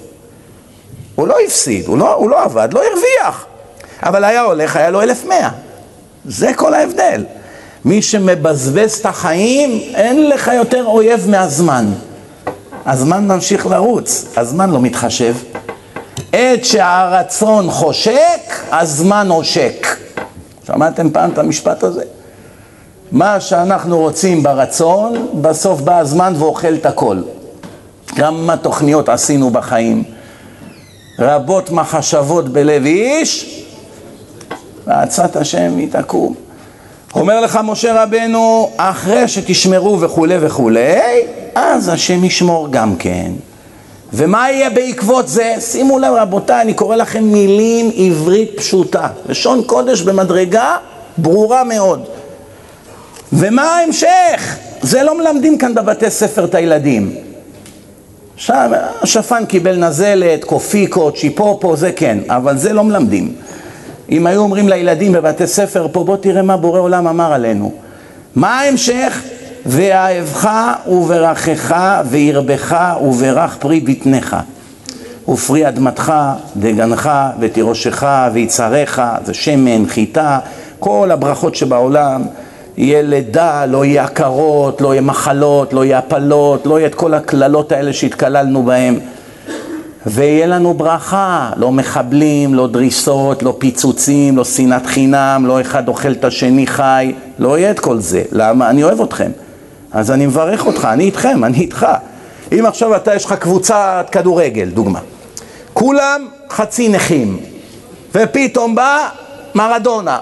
הוא 1.15 1.29
לא 1.29 1.37
הפסיד, 1.47 1.87
הוא 1.87 1.99
לא, 1.99 2.15
הוא 2.15 2.31
לא 2.31 2.45
עבד, 2.45 2.69
לא 2.73 2.81
הרוויח. 2.81 3.47
אבל 4.03 4.25
היה 4.25 4.43
הולך, 4.43 4.77
היה 4.77 4.91
לו 4.91 5.03
אלף 5.03 5.25
מאה. 5.25 5.51
זה 6.25 6.55
כל 6.57 6.75
ההבדל. 6.75 7.25
מי 7.85 8.03
שמבזבז 8.03 8.93
את 8.93 9.07
החיים, 9.07 9.71
אין 9.95 10.29
לך 10.29 10.51
יותר 10.55 10.85
אויב 10.85 11.31
מהזמן. 11.31 11.87
הזמן 12.87 13.29
ממשיך 13.29 13.67
לרוץ, 13.67 14.25
הזמן 14.37 14.71
לא 14.71 14.81
מתחשב. 14.81 15.35
עת 16.33 16.65
שהרצון 16.65 17.71
חושק, 17.71 18.41
הזמן 18.73 19.29
עושק. 19.31 19.87
שמעתם 20.67 21.11
פעם 21.11 21.31
את 21.31 21.39
המשפט 21.39 21.83
הזה? 21.83 22.03
מה 23.13 23.41
שאנחנו 23.41 23.99
רוצים 23.99 24.43
ברצון, 24.43 25.29
בסוף 25.41 25.81
בא 25.81 25.99
הזמן 25.99 26.35
ואוכל 26.39 26.75
את 26.75 26.87
הכל. 26.87 27.17
כמה 28.07 28.57
תוכניות 28.57 29.09
עשינו 29.09 29.51
בחיים, 29.51 30.05
רבות 31.19 31.71
מחשבות 31.71 32.49
בלב 32.49 32.85
איש, 32.85 33.65
ועצת 34.87 35.37
השם 35.37 35.77
היא 35.77 35.89
תקום. 35.91 36.35
אומר 37.15 37.41
לך 37.41 37.59
משה 37.65 38.03
רבנו, 38.03 38.71
אחרי 38.77 39.29
שתשמרו 39.29 40.01
וכולי 40.01 40.37
וכולי, 40.41 41.01
אז 41.55 41.89
השם 41.89 42.25
ישמור 42.25 42.69
גם 42.71 42.97
כן. 42.97 43.33
ומה 44.13 44.51
יהיה 44.51 44.71
בעקבות 44.71 45.29
זה? 45.29 45.55
שימו 45.61 45.99
לב 45.99 46.13
רבותיי, 46.13 46.61
אני 46.63 46.75
קורא 46.75 46.97
לכם 46.97 47.25
מילים 47.25 47.91
עברית 47.97 48.51
פשוטה. 48.57 49.09
לשון 49.29 49.63
קודש 49.67 50.01
במדרגה 50.01 50.77
ברורה 51.19 51.65
מאוד. 51.65 52.05
ומה 53.33 53.63
ההמשך? 53.63 54.57
זה 54.83 55.03
לא 55.03 55.19
מלמדים 55.19 55.59
כאן 55.59 55.75
בבתי 55.75 56.11
ספר 56.11 56.45
את 56.45 56.55
הילדים. 56.55 57.15
עכשיו, 58.35 58.71
השפן 59.03 59.45
קיבל 59.47 59.77
נזלת, 59.77 60.45
קופיקות, 60.45 61.17
צ'יפופו, 61.17 61.77
זה 61.77 61.93
כן, 61.93 62.19
אבל 62.29 62.57
זה 62.59 62.73
לא 62.73 62.85
מלמדים. 62.85 63.33
אם 64.11 64.27
היו 64.27 64.41
אומרים 64.41 64.69
לילדים 64.69 65.13
בבתי 65.13 65.47
ספר 65.47 65.87
פה, 65.93 66.05
בוא 66.05 66.17
תראה 66.17 66.43
מה 66.43 66.57
בורא 66.57 66.81
עולם 66.81 67.07
אמר 67.07 67.33
עלינו. 67.33 67.73
מה 68.35 68.61
ההמשך? 68.61 69.23
ואהבך 69.67 70.51
וברכך 70.87 71.75
וירבך 72.07 72.77
וברך 73.03 73.57
פרי 73.57 73.81
בטנך 73.81 74.37
ופרי 75.29 75.69
אדמתך 75.69 76.13
דגנך 76.57 77.11
ותירושך 77.41 78.05
ויצריך 78.33 79.03
זה 79.25 79.35
שמן, 79.35 79.87
חיטה, 79.87 80.39
כל 80.79 81.11
הברכות 81.11 81.55
שבעולם 81.55 82.23
יהיה 82.77 83.03
לידה, 83.03 83.67
לא 83.67 83.85
יהיה 83.85 84.05
עקרות, 84.05 84.81
לא 84.81 84.95
יהיה 84.95 85.03
מחלות, 85.03 85.73
לא 85.73 85.85
יהיה 85.85 85.99
הפלות, 85.99 86.67
לא 86.67 86.79
יהיה 86.79 86.89
את 86.89 86.95
כל 86.95 87.15
הקללות 87.15 87.73
האלה 87.73 87.93
שהתקללנו 87.93 88.63
בהן 88.63 89.01
ויהיה 90.07 90.47
לנו 90.47 90.75
ברכה, 90.75 91.51
לא 91.57 91.73
מחבלים, 91.73 92.55
לא 92.55 92.67
דריסות, 92.67 93.43
לא 93.43 93.57
פיצוצים, 93.59 94.37
לא 94.37 94.45
שנאת 94.45 94.87
חינם, 94.87 95.45
לא 95.47 95.61
אחד 95.61 95.89
אוכל 95.89 96.13
את 96.13 96.25
השני 96.25 96.67
חי, 96.67 97.15
לא 97.39 97.59
יהיה 97.59 97.71
את 97.71 97.81
כל 97.81 97.99
זה. 97.99 98.23
למה? 98.33 98.71
אני 98.71 98.85
אוהב 98.85 99.01
אתכם. 99.01 99.31
אז 99.93 100.11
אני 100.11 100.27
מברך 100.27 100.67
אותך, 100.67 100.89
אני 100.93 101.05
איתכם, 101.05 101.45
אני 101.45 101.59
איתך. 101.59 101.87
אם 102.53 102.67
עכשיו 102.67 102.97
אתה, 102.97 103.15
יש 103.15 103.25
לך 103.25 103.33
קבוצת 103.33 104.07
כדורגל, 104.13 104.69
דוגמה. 104.69 104.99
כולם 105.73 106.27
חצי 106.51 106.89
נכים, 106.89 107.41
ופתאום 108.15 108.75
בא 108.75 109.09
מרדונה 109.55 110.19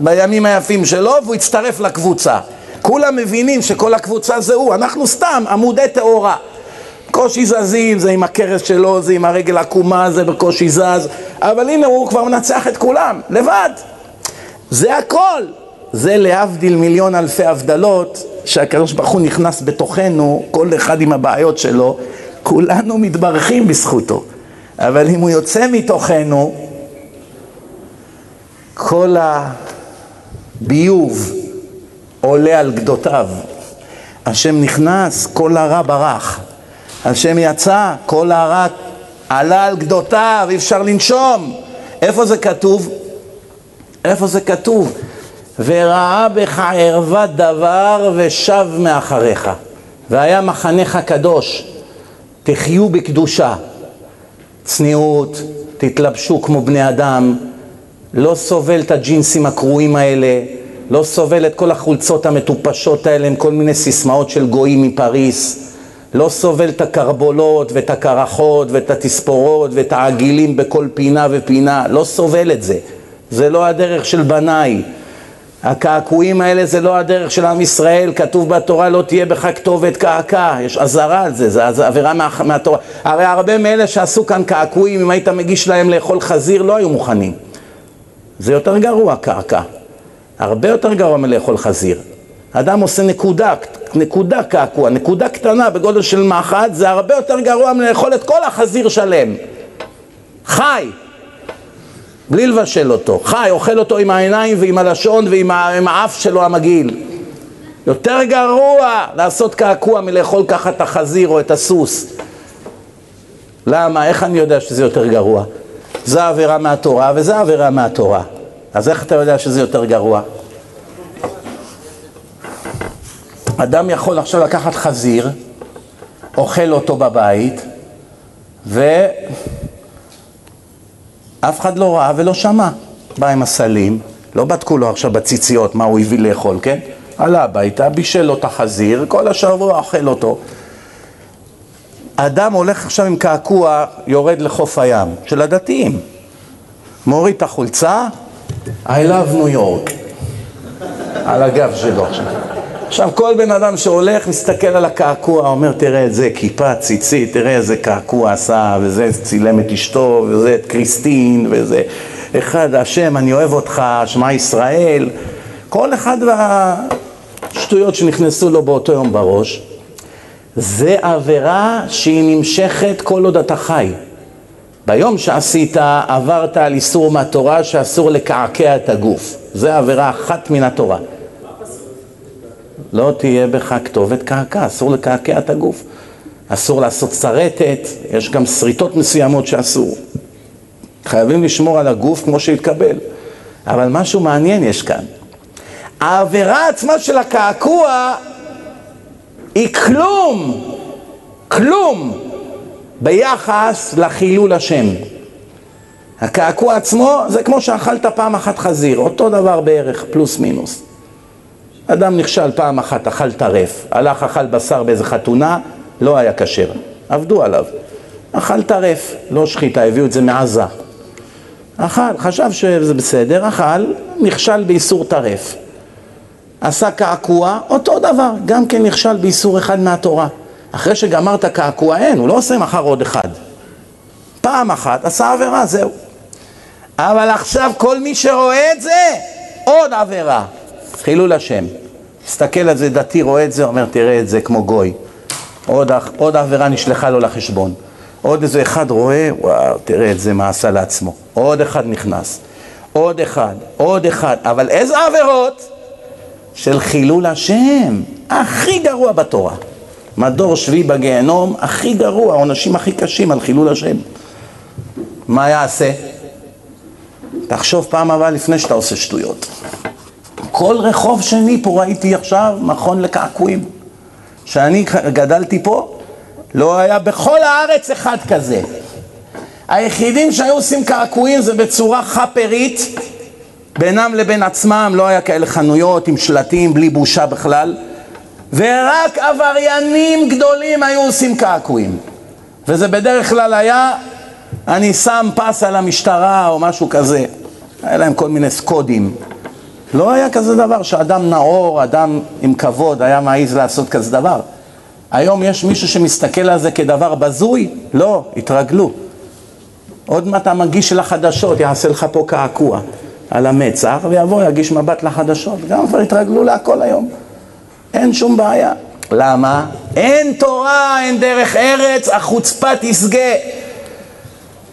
בימים 0.00 0.46
היפים 0.46 0.84
שלו, 0.84 1.12
והוא 1.24 1.34
הצטרף 1.34 1.80
לקבוצה. 1.80 2.38
כולם 2.82 3.16
מבינים 3.16 3.62
שכל 3.62 3.94
הקבוצה 3.94 4.40
זה 4.40 4.54
הוא, 4.54 4.74
אנחנו 4.74 5.06
סתם 5.06 5.44
עמודי 5.50 5.88
טהורה. 5.92 6.36
בקושי 7.08 7.46
זזים, 7.46 7.98
זה 7.98 8.10
עם 8.10 8.22
הכרס 8.22 8.62
שלו, 8.62 9.02
זה 9.02 9.12
עם 9.12 9.24
הרגל 9.24 9.56
עקומה, 9.58 10.10
זה 10.10 10.24
בקושי 10.24 10.68
זז, 10.68 11.08
אבל 11.42 11.68
הנה 11.68 11.86
הוא 11.86 12.08
כבר 12.08 12.24
מנצח 12.24 12.68
את 12.68 12.76
כולם, 12.76 13.20
לבד. 13.30 13.70
זה 14.70 14.98
הכל. 14.98 15.42
זה 15.92 16.16
להבדיל 16.16 16.76
מיליון 16.76 17.14
אלפי 17.14 17.44
הבדלות, 17.44 18.22
שהקדוש 18.44 18.92
ברוך 18.92 19.08
הוא 19.08 19.20
נכנס 19.20 19.62
בתוכנו, 19.62 20.44
כל 20.50 20.70
אחד 20.76 21.00
עם 21.00 21.12
הבעיות 21.12 21.58
שלו, 21.58 21.96
כולנו 22.42 22.98
מתברכים 22.98 23.68
בזכותו. 23.68 24.24
אבל 24.78 25.08
אם 25.08 25.20
הוא 25.20 25.30
יוצא 25.30 25.66
מתוכנו, 25.72 26.54
כל 28.74 29.16
הביוב 30.62 31.32
עולה 32.20 32.60
על 32.60 32.70
גדותיו. 32.70 33.28
השם 34.26 34.60
נכנס, 34.60 35.26
כל 35.26 35.56
הרע 35.56 35.82
ברח. 35.82 36.40
השם 37.04 37.38
יצא, 37.38 37.94
כל 38.06 38.32
הרע 38.32 38.66
עלה 39.28 39.66
על 39.66 39.76
גדותיו, 39.76 40.46
אי 40.50 40.56
אפשר 40.56 40.82
לנשום. 40.82 41.54
איפה 42.02 42.26
זה 42.26 42.38
כתוב? 42.38 42.88
איפה 44.04 44.26
זה 44.26 44.40
כתוב? 44.40 44.92
וראה 45.58 46.28
בך 46.28 46.62
ערוות 46.74 47.36
דבר 47.36 48.12
ושב 48.16 48.66
מאחריך. 48.78 49.50
והיה 50.10 50.40
מחנך 50.40 50.98
קדוש, 51.06 51.64
תחיו 52.42 52.88
בקדושה. 52.88 53.54
צניעות, 54.64 55.42
תתלבשו 55.78 56.42
כמו 56.42 56.62
בני 56.62 56.88
אדם, 56.88 57.36
לא 58.14 58.34
סובל 58.34 58.80
את 58.80 58.90
הג'ינסים 58.90 59.46
הקרועים 59.46 59.96
האלה, 59.96 60.42
לא 60.90 61.02
סובל 61.02 61.46
את 61.46 61.54
כל 61.54 61.70
החולצות 61.70 62.26
המטופשות 62.26 63.06
האלה 63.06 63.26
עם 63.26 63.36
כל 63.36 63.52
מיני 63.52 63.74
סיסמאות 63.74 64.30
של 64.30 64.46
גויים 64.46 64.82
מפריס, 64.82 65.72
לא 66.14 66.28
סובל 66.28 66.68
את 66.68 66.80
הקרבולות 66.80 67.72
ואת 67.72 67.90
הקרחות 67.90 68.68
ואת 68.70 68.90
התספורות 68.90 69.70
ואת 69.74 69.92
העגילים 69.92 70.56
בכל 70.56 70.88
פינה 70.94 71.26
ופינה, 71.30 71.88
לא 71.88 72.04
סובל 72.04 72.52
את 72.52 72.62
זה. 72.62 72.78
זה 73.30 73.50
לא 73.50 73.64
הדרך 73.64 74.04
של 74.04 74.22
בניי. 74.22 74.82
הקעקועים 75.62 76.40
האלה 76.40 76.66
זה 76.66 76.80
לא 76.80 76.96
הדרך 76.96 77.30
של 77.30 77.44
עם 77.46 77.60
ישראל, 77.60 78.12
כתוב 78.16 78.48
בתורה 78.48 78.88
לא 78.88 79.02
תהיה 79.02 79.26
בך 79.26 79.48
כתובת 79.54 79.96
קעקע, 79.96 80.56
יש 80.60 80.78
אזהרה 80.78 81.22
על 81.22 81.34
זה, 81.34 81.72
זה 81.72 81.86
עבירה 81.86 82.14
מה, 82.14 82.28
מהתורה. 82.44 82.78
הרי 83.04 83.24
הרבה 83.24 83.58
מאלה 83.58 83.86
שעשו 83.86 84.26
כאן 84.26 84.42
קעקועים, 84.46 85.00
אם 85.00 85.10
היית 85.10 85.28
מגיש 85.28 85.68
להם 85.68 85.90
לאכול 85.90 86.20
חזיר, 86.20 86.62
לא 86.62 86.76
היו 86.76 86.88
מוכנים. 86.88 87.49
זה 88.40 88.52
יותר 88.52 88.78
גרוע 88.78 89.16
קעקע, 89.16 89.60
הרבה 90.38 90.68
יותר 90.68 90.94
גרוע 90.94 91.16
מלאכול 91.16 91.56
חזיר. 91.56 92.00
אדם 92.52 92.80
עושה 92.80 93.02
נקודה, 93.02 93.54
נקודה 93.94 94.42
קעקוע, 94.42 94.90
נקודה 94.90 95.28
קטנה 95.28 95.70
בגודל 95.70 96.02
של 96.02 96.22
מחט, 96.22 96.70
זה 96.72 96.90
הרבה 96.90 97.14
יותר 97.14 97.40
גרוע 97.40 97.72
מלאכול 97.72 98.14
את 98.14 98.24
כל 98.24 98.44
החזיר 98.46 98.88
שלם. 98.88 99.34
חי. 100.46 100.90
בלי 102.30 102.46
לבשל 102.46 102.92
אותו, 102.92 103.20
חי, 103.24 103.46
אוכל 103.50 103.78
אותו 103.78 103.98
עם 103.98 104.10
העיניים 104.10 104.56
ועם 104.60 104.78
הלשון 104.78 105.28
ועם 105.28 105.88
האף 105.88 106.20
שלו 106.20 106.42
המגעיל. 106.42 107.04
יותר 107.86 108.18
גרוע 108.28 109.06
לעשות 109.16 109.54
קעקוע 109.54 110.00
מלאכול 110.00 110.44
ככה 110.48 110.70
את 110.70 110.80
החזיר 110.80 111.28
או 111.28 111.40
את 111.40 111.50
הסוס. 111.50 112.06
למה? 113.66 114.08
איך 114.08 114.22
אני 114.22 114.38
יודע 114.38 114.60
שזה 114.60 114.82
יותר 114.82 115.06
גרוע? 115.06 115.44
זה 116.04 116.26
עבירה 116.26 116.58
מהתורה 116.58 117.12
וזה 117.14 117.38
עבירה 117.38 117.70
מהתורה. 117.70 118.22
אז 118.74 118.88
איך 118.88 119.02
אתה 119.02 119.14
יודע 119.14 119.38
שזה 119.38 119.60
יותר 119.60 119.84
גרוע? 119.84 120.22
אדם 123.56 123.90
יכול 123.90 124.18
עכשיו 124.18 124.40
לקחת 124.40 124.74
חזיר, 124.74 125.30
אוכל 126.36 126.72
אותו 126.72 126.96
בבית, 126.96 127.60
ואף 128.66 128.90
אחד 131.42 131.78
לא 131.78 131.96
ראה 131.96 132.12
ולא 132.16 132.34
שמע. 132.34 132.68
בא 133.18 133.28
עם 133.28 133.42
הסלים, 133.42 133.98
לא 134.34 134.44
בדקו 134.44 134.78
לו 134.78 134.90
עכשיו 134.90 135.12
בציציות 135.12 135.74
מה 135.74 135.84
הוא 135.84 136.00
הביא 136.00 136.18
לאכול, 136.18 136.58
כן? 136.62 136.78
עלה 137.18 137.44
הביתה, 137.44 137.88
בישל 137.88 138.22
לו 138.22 138.34
את 138.34 138.44
החזיר, 138.44 139.04
כל 139.08 139.28
השבוע 139.28 139.78
אוכל 139.78 140.08
אותו. 140.08 140.38
אדם 142.26 142.52
הולך 142.52 142.84
עכשיו 142.84 143.06
עם 143.06 143.16
קעקוע, 143.16 143.84
יורד 144.06 144.42
לחוף 144.42 144.78
הים, 144.78 145.08
של 145.24 145.42
הדתיים. 145.42 146.00
מוריד 147.06 147.34
את 147.34 147.42
החולצה, 147.42 148.06
I 148.86 148.88
love 148.88 149.32
New 149.32 149.54
York, 149.54 149.92
על 151.24 151.42
הגב 151.42 151.74
שלו 151.74 152.06
עכשיו. 152.06 152.24
עכשיו 152.86 153.10
כל 153.14 153.34
בן 153.38 153.50
אדם 153.50 153.76
שהולך 153.76 154.28
מסתכל 154.28 154.66
על 154.66 154.84
הקעקוע, 154.84 155.48
אומר 155.48 155.72
תראה 155.72 156.06
את 156.06 156.14
זה, 156.14 156.30
כיפה, 156.34 156.74
ציצית, 156.74 157.32
תראה 157.32 157.56
איזה 157.56 157.76
קעקוע 157.76 158.32
עשה, 158.32 158.78
וזה 158.80 159.10
צילם 159.22 159.60
את 159.60 159.72
אשתו, 159.72 160.26
וזה 160.28 160.54
את 160.54 160.66
קריסטין, 160.66 161.46
וזה 161.50 161.82
אחד, 162.38 162.74
השם, 162.74 163.16
אני 163.16 163.32
אוהב 163.32 163.52
אותך, 163.52 163.82
שמע 164.06 164.32
ישראל, 164.32 165.10
כל 165.68 165.94
אחד 165.94 166.16
והשטויות 167.52 167.94
שנכנסו 167.94 168.50
לו 168.50 168.62
באותו 168.62 168.92
יום 168.92 169.12
בראש, 169.12 169.62
זה 170.60 170.96
עבירה 171.02 171.84
שהיא 171.88 172.36
נמשכת 172.36 173.00
כל 173.00 173.24
עוד 173.24 173.36
אתה 173.36 173.56
חי. 173.56 173.92
ביום 174.86 175.18
שעשית, 175.18 175.76
עברת 176.08 176.56
על 176.56 176.74
איסור 176.74 177.10
מהתורה 177.10 177.64
שאסור 177.64 178.10
לקעקע 178.10 178.76
את 178.76 178.88
הגוף. 178.88 179.36
זה 179.54 179.76
עבירה 179.76 180.10
אחת 180.10 180.50
מן 180.50 180.62
התורה. 180.62 180.98
לא 182.92 183.12
תהיה 183.18 183.46
בך 183.46 183.74
כתובת 183.84 184.22
קעקע, 184.22 184.66
אסור 184.66 184.90
לקעקע 184.90 185.38
את 185.38 185.50
הגוף. 185.50 185.84
אסור 186.48 186.80
לעשות 186.80 187.12
שרטת, 187.12 187.88
יש 188.10 188.30
גם 188.30 188.46
שריטות 188.46 188.96
מסוימות 188.96 189.46
שאסור. 189.46 189.96
חייבים 191.04 191.44
לשמור 191.44 191.78
על 191.78 191.88
הגוף 191.88 192.24
כמו 192.24 192.40
שהתקבל. 192.40 192.96
אבל 193.66 193.88
משהו 193.88 194.20
מעניין 194.20 194.64
יש 194.64 194.82
כאן. 194.82 195.04
העבירה 196.00 196.68
עצמה 196.68 196.98
של 196.98 197.18
הקעקוע 197.18 198.14
היא 199.54 199.74
כלום, 199.74 200.64
כלום, 201.48 202.18
ביחס 203.00 203.94
לחילול 203.98 204.52
השם. 204.52 204.86
הקעקוע 206.20 206.76
עצמו 206.76 207.22
זה 207.28 207.42
כמו 207.42 207.60
שאכלת 207.60 208.06
פעם 208.06 208.34
אחת 208.34 208.58
חזיר, 208.58 208.98
אותו 208.98 209.30
דבר 209.30 209.60
בערך, 209.60 210.04
פלוס 210.10 210.38
מינוס. 210.38 210.82
אדם 211.86 212.16
נכשל 212.16 212.50
פעם 212.50 212.78
אחת, 212.78 213.06
אכל 213.06 213.32
טרף, 213.32 213.86
הלך 213.90 214.22
אכל 214.22 214.46
בשר 214.46 214.82
באיזה 214.82 215.04
חתונה, 215.04 215.58
לא 216.00 216.16
היה 216.16 216.32
כשר, 216.32 216.70
עבדו 217.08 217.42
עליו. 217.42 217.64
אכל 218.32 218.62
טרף, 218.62 219.14
לא 219.30 219.46
שחיטה, 219.46 219.82
הביאו 219.82 220.06
את 220.06 220.12
זה 220.12 220.20
מעזה. 220.20 220.62
אכל, 221.76 222.18
חשב 222.18 222.52
שזה 222.52 222.94
בסדר, 222.94 223.48
אכל, 223.48 223.84
נכשל 224.20 224.64
באיסור 224.64 225.04
טרף. 225.04 225.56
עשה 226.60 226.90
קעקוע, 226.90 227.58
אותו 227.70 227.98
דבר, 227.98 228.30
גם 228.44 228.66
כן 228.66 228.82
נכשל 228.82 229.16
באיסור 229.16 229.58
אחד 229.58 229.80
מהתורה. 229.80 230.28
אחרי 230.72 230.94
שגמרת 230.94 231.44
קעקוע, 231.44 231.98
אין, 231.98 232.18
הוא 232.18 232.28
לא 232.28 232.34
עושה 232.34 232.58
מחר 232.58 232.82
עוד 232.82 233.02
אחד. 233.02 233.28
פעם 234.40 234.70
אחת 234.70 235.04
עשה 235.04 235.32
עבירה, 235.32 235.66
זהו. 235.66 235.90
אבל 236.98 237.30
עכשיו 237.30 237.70
כל 237.78 238.00
מי 238.00 238.14
שרואה 238.14 238.72
את 238.72 238.82
זה, 238.82 239.14
עוד 239.64 239.92
עבירה. 239.92 240.44
חילול 241.02 241.32
השם. 241.32 241.64
מסתכל 242.26 242.68
על 242.68 242.76
זה 242.76 242.88
דתי, 242.88 243.22
רואה 243.22 243.44
את 243.44 243.52
זה, 243.52 243.64
אומר, 243.64 243.86
תראה 243.90 244.20
את 244.20 244.28
זה 244.28 244.40
כמו 244.40 244.64
גוי. 244.64 244.92
עוד, 245.66 245.92
עוד 246.16 246.36
עבירה 246.36 246.68
נשלחה 246.68 247.10
לו 247.10 247.20
לחשבון. 247.20 247.74
עוד 248.22 248.42
איזה 248.42 248.62
אחד 248.62 248.90
רואה, 248.90 249.30
וואו, 249.40 249.78
תראה 249.84 250.10
את 250.10 250.20
זה 250.20 250.32
מה 250.32 250.48
עשה 250.48 250.70
לעצמו. 250.70 251.14
עוד 251.34 251.60
אחד 251.60 251.86
נכנס. 251.86 252.40
עוד 252.92 253.20
אחד, 253.20 253.54
עוד 253.76 254.06
אחד. 254.06 254.36
אבל 254.42 254.68
איזה 254.68 254.94
עבירות? 255.06 255.79
של 256.54 256.80
חילול 256.80 257.26
השם. 257.26 258.02
הכי 258.30 258.78
גרוע 258.78 259.12
בתורה. 259.12 259.54
מדור 260.16 260.56
שביעי 260.56 260.82
בגיהנום, 260.82 261.54
הכי 261.58 261.94
גרוע, 261.94 262.34
העונשים 262.34 262.76
הכי 262.76 262.92
קשים 262.92 263.30
על 263.30 263.40
חילול 263.40 263.68
השם. 263.68 263.96
מה 265.28 265.48
יעשה? 265.48 265.92
תחשוב 267.46 267.86
פעם 267.90 268.10
הבאה 268.10 268.30
לפני 268.30 268.58
שאתה 268.58 268.74
עושה 268.74 268.96
שטויות. 268.96 269.46
כל 270.50 270.76
רחוב 270.78 271.22
שני 271.22 271.62
פה 271.62 271.80
ראיתי 271.80 272.14
עכשיו 272.14 272.58
מכון 272.60 273.02
לקעקועים. 273.02 273.64
כשאני 274.44 274.84
גדלתי 275.12 275.62
פה, 275.62 275.98
לא 276.54 276.78
היה 276.78 276.98
בכל 276.98 277.42
הארץ 277.42 277.90
אחד 277.90 278.16
כזה. 278.28 278.62
היחידים 279.68 280.32
שהיו 280.32 280.54
עושים 280.54 280.84
קעקועים 280.84 281.40
זה 281.40 281.54
בצורה 281.54 282.02
חפרית, 282.02 282.80
בינם 283.78 284.14
לבין 284.14 284.42
עצמם, 284.42 284.92
לא 284.96 285.06
היה 285.06 285.20
כאלה 285.20 285.46
חנויות 285.46 286.08
עם 286.08 286.16
שלטים, 286.16 286.74
בלי 286.74 286.90
בושה 286.90 287.26
בכלל, 287.26 287.76
ורק 288.52 289.18
עבריינים 289.18 290.28
גדולים 290.28 290.82
היו 290.82 291.00
עושים 291.00 291.36
קעקועים. 291.36 291.98
וזה 292.68 292.88
בדרך 292.88 293.28
כלל 293.28 293.54
היה, 293.54 293.92
אני 294.68 294.94
שם 294.94 295.28
פס 295.34 295.62
על 295.62 295.76
המשטרה 295.76 296.48
או 296.48 296.58
משהו 296.58 296.88
כזה. 296.88 297.24
היה 297.82 297.96
להם 297.96 298.14
כל 298.14 298.28
מיני 298.28 298.50
סקודים. 298.50 299.14
לא 299.94 300.10
היה 300.10 300.30
כזה 300.30 300.56
דבר 300.56 300.82
שאדם 300.82 301.30
נאור, 301.30 301.84
אדם 301.84 302.20
עם 302.42 302.54
כבוד, 302.54 303.02
היה 303.02 303.20
מעז 303.20 303.56
לעשות 303.56 303.88
כזה 303.88 304.10
דבר. 304.10 304.40
היום 305.10 305.42
יש 305.42 305.64
מישהו 305.64 305.88
שמסתכל 305.88 306.48
על 306.48 306.58
זה 306.58 306.70
כדבר 306.70 307.14
בזוי? 307.14 307.70
לא, 307.94 308.24
התרגלו. 308.36 308.90
עוד 310.06 310.28
מעט 310.28 310.46
המגיש 310.46 310.88
של 310.88 310.98
החדשות 311.00 311.60
יעשה 311.60 311.88
לך 311.88 312.06
פה 312.12 312.24
קעקוע 312.26 312.80
על 313.30 313.46
המצח 313.46 313.98
ויבוא, 314.10 314.42
יגיש 314.44 314.72
מבט 314.72 315.02
לחדשות. 315.02 315.68
גם 315.68 315.86
כבר 315.86 315.98
התרגלו 315.98 316.44
להכל 316.44 316.82
היום. 316.82 317.08
אין 317.94 318.12
שום 318.12 318.36
בעיה. 318.36 318.72
למה? 319.12 319.66
אין 319.96 320.32
תורה, 320.32 321.04
אין 321.04 321.20
דרך 321.20 321.56
ארץ, 321.56 322.08
החוצפה 322.08 322.68
תשגה. 322.80 323.34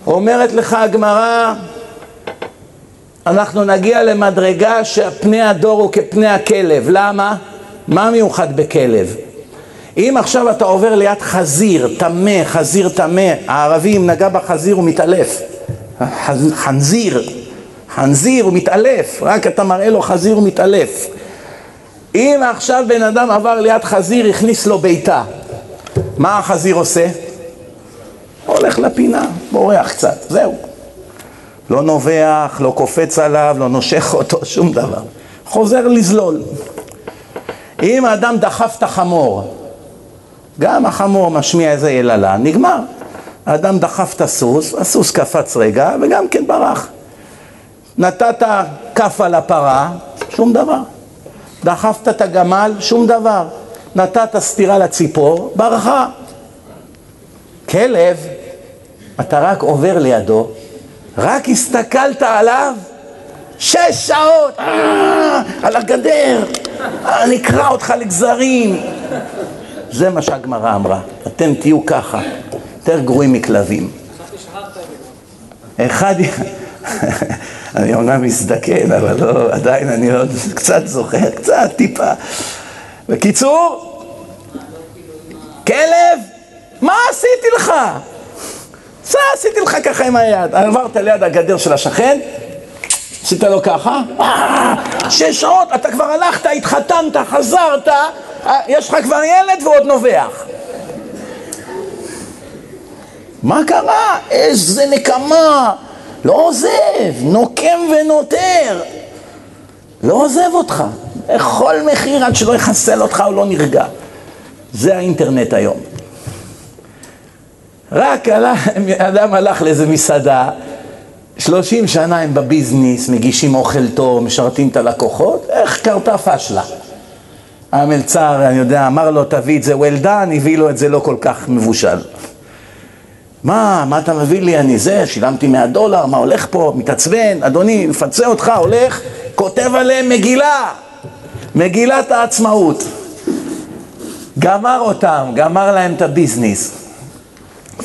אומרת 0.07 0.53
לך 0.53 0.73
הגמרא, 0.73 1.53
אנחנו 3.27 3.63
נגיע 3.63 4.03
למדרגה 4.03 4.85
שפני 4.85 5.41
הדור 5.41 5.81
הוא 5.81 5.91
כפני 5.91 6.27
הכלב. 6.27 6.87
למה? 6.89 7.35
מה 7.87 8.11
מיוחד 8.11 8.55
בכלב? 8.55 9.15
אם 9.97 10.15
עכשיו 10.19 10.49
אתה 10.49 10.65
עובר 10.65 10.95
ליד 10.95 11.21
חזיר, 11.21 11.89
טמא, 11.97 12.43
חזיר 12.43 12.89
טמא, 12.89 13.33
הערבי 13.47 13.97
אם 13.97 14.09
נגע 14.09 14.29
בחזיר 14.29 14.75
הוא 14.75 14.83
מתעלף. 14.83 15.41
חנזיר, 16.53 17.29
חנזיר 17.95 18.45
הוא 18.45 18.53
מתעלף, 18.53 19.19
רק 19.21 19.47
אתה 19.47 19.63
מראה 19.63 19.89
לו 19.89 20.01
חזיר 20.01 20.35
הוא 20.35 20.47
מתעלף. 20.47 21.07
אם 22.15 22.39
עכשיו 22.51 22.83
בן 22.87 23.03
אדם 23.03 23.31
עבר 23.31 23.59
ליד 23.59 23.83
חזיר, 23.83 24.29
הכניס 24.29 24.67
לו 24.67 24.77
ביתה, 24.79 25.23
מה 26.17 26.37
החזיר 26.37 26.75
עושה? 26.75 27.07
הולך 28.45 28.79
לפינה, 28.79 29.25
בורח 29.51 29.91
קצת, 29.91 30.17
זהו. 30.29 30.55
לא 31.69 31.81
נובח, 31.81 32.57
לא 32.59 32.73
קופץ 32.75 33.19
עליו, 33.19 33.55
לא 33.59 33.69
נושך 33.69 34.13
אותו, 34.13 34.45
שום 34.55 34.71
דבר. 34.71 35.01
חוזר 35.45 35.87
לזלול. 35.87 36.41
אם 37.83 38.05
האדם 38.05 38.35
דחף 38.39 38.75
את 38.77 38.83
החמור, 38.83 39.53
גם 40.59 40.85
החמור 40.85 41.31
משמיע 41.31 41.71
איזה 41.71 41.91
יללה, 41.91 42.37
נגמר. 42.37 42.79
האדם 43.45 43.79
דחף 43.79 44.13
את 44.15 44.21
הסוס, 44.21 44.73
הסוס 44.73 45.11
קפץ 45.11 45.57
רגע 45.57 45.95
וגם 46.01 46.27
כן 46.27 46.47
ברח. 46.47 46.87
נתת 47.97 48.43
כף 48.95 49.21
על 49.21 49.35
הפרה, 49.35 49.91
שום 50.29 50.53
דבר. 50.53 50.79
דחפת 51.63 52.07
את 52.07 52.21
הגמל, 52.21 52.73
שום 52.79 53.07
דבר. 53.07 53.47
נתת 53.95 54.39
סטירה 54.39 54.77
לציפור, 54.77 55.53
ברחה. 55.55 56.07
כלב, 57.69 58.17
אתה 59.19 59.39
רק 59.39 59.61
עובר 59.61 59.99
לידו, 59.99 60.47
רק 61.17 61.49
הסתכלת 61.49 62.21
עליו, 62.21 62.73
שש 63.59 63.77
שעות, 63.91 64.59
אה, 64.59 65.41
על 65.63 65.75
הגדר, 65.75 66.43
אה, 67.05 67.25
נקרע 67.25 67.67
אותך 67.67 67.93
לגזרים. 67.99 68.81
זה 69.91 70.09
מה 70.09 70.21
שהגמרא 70.21 70.75
אמרה, 70.75 70.99
אתם 71.27 71.53
תהיו 71.53 71.85
ככה, 71.85 72.21
יותר 72.77 72.99
גרועים 72.99 73.33
מכלבים. 73.33 73.91
אחד, 75.77 76.15
אני 77.75 77.93
אומנם 77.93 78.21
מזדקן, 78.21 78.91
אבל 78.91 79.25
לא, 79.25 79.51
עדיין 79.51 79.89
אני 79.89 80.11
עוד 80.11 80.31
קצת 80.55 80.87
זוכר, 80.87 81.29
קצת, 81.35 81.69
טיפה. 81.75 82.11
בקיצור, 83.09 83.93
כלב, 85.67 86.19
מה 86.81 86.93
עשיתי 87.09 87.47
לך? 87.57 87.71
זה 89.05 89.17
עשיתי 89.33 89.59
לך 89.59 89.77
ככה 89.83 90.05
עם 90.05 90.15
היד. 90.15 90.55
עברת 90.55 90.95
ליד 90.95 91.23
הגדר 91.23 91.57
של 91.57 91.73
השכן, 91.73 92.19
עשית 93.23 93.43
לו 93.43 93.61
ככה, 93.61 94.01
אה, 94.19 94.75
שש 95.09 95.41
שעות, 95.41 95.67
אתה 95.75 95.91
כבר 95.91 96.03
הלכת, 96.03 96.45
התחתנת, 96.57 97.17
חזרת, 97.29 97.87
אה, 97.87 98.59
יש 98.67 98.89
לך 98.89 99.03
כבר 99.03 99.21
ילד 99.23 99.63
ועוד 99.63 99.83
נובח. 99.85 100.45
מה 103.43 103.61
קרה? 103.67 104.19
איזה 104.31 104.85
נקמה! 104.85 105.75
לא 106.25 106.47
עוזב, 106.47 107.13
נוקם 107.23 107.79
ונותר. 107.91 108.81
לא 110.03 110.13
עוזב 110.13 110.49
אותך, 110.53 110.83
בכל 111.27 111.75
מחיר 111.91 112.25
עד 112.25 112.35
שלא 112.35 112.55
יחסל 112.55 113.01
אותך 113.01 113.23
או 113.25 113.31
לא 113.31 113.45
נרגע. 113.45 113.85
זה 114.73 114.97
האינטרנט 114.97 115.53
היום. 115.53 115.77
רק 117.91 118.29
אדם 118.97 119.33
הלך 119.33 119.61
לאיזה 119.61 119.85
מסעדה, 119.85 120.49
30 121.37 121.87
שנה 121.87 122.19
הם 122.21 122.33
בביזנס, 122.33 123.09
מגישים 123.09 123.55
אוכל 123.55 123.87
טוב, 123.87 124.23
משרתים 124.23 124.67
את 124.67 124.77
הלקוחות, 124.77 125.47
איך 125.49 125.81
קרתה 125.81 126.17
פשלה? 126.17 126.63
המלצר, 127.71 128.47
אני 128.47 128.57
יודע, 128.57 128.87
אמר 128.87 129.11
לו 129.11 129.23
תביא 129.23 129.57
את 129.57 129.63
זה 129.63 129.73
well 129.73 130.03
done, 130.03 130.35
הביא 130.35 130.57
לו 130.57 130.69
את 130.69 130.77
זה 130.77 130.89
לא 130.89 130.99
כל 130.99 131.15
כך 131.21 131.49
מבושל. 131.49 131.97
מה, 133.43 133.85
מה 133.87 133.99
אתה 133.99 134.13
מביא 134.13 134.41
לי? 134.41 134.59
אני 134.59 134.77
זה, 134.77 135.07
שילמתי 135.07 135.47
100 135.47 135.67
דולר, 135.67 136.05
מה 136.05 136.17
הולך 136.17 136.47
פה? 136.49 136.73
מתעצבן, 136.75 137.43
אדוני, 137.43 137.85
מפצה 137.85 138.27
אותך, 138.27 138.51
הולך, 138.57 139.01
כותב 139.35 139.71
עליהם 139.75 140.09
מגילה, 140.09 140.73
מגילת 141.55 142.11
העצמאות. 142.11 142.83
גמר 144.39 144.79
אותם, 144.79 145.31
גמר 145.35 145.71
להם 145.71 145.93
את 145.93 146.01
הביזנס. 146.01 146.71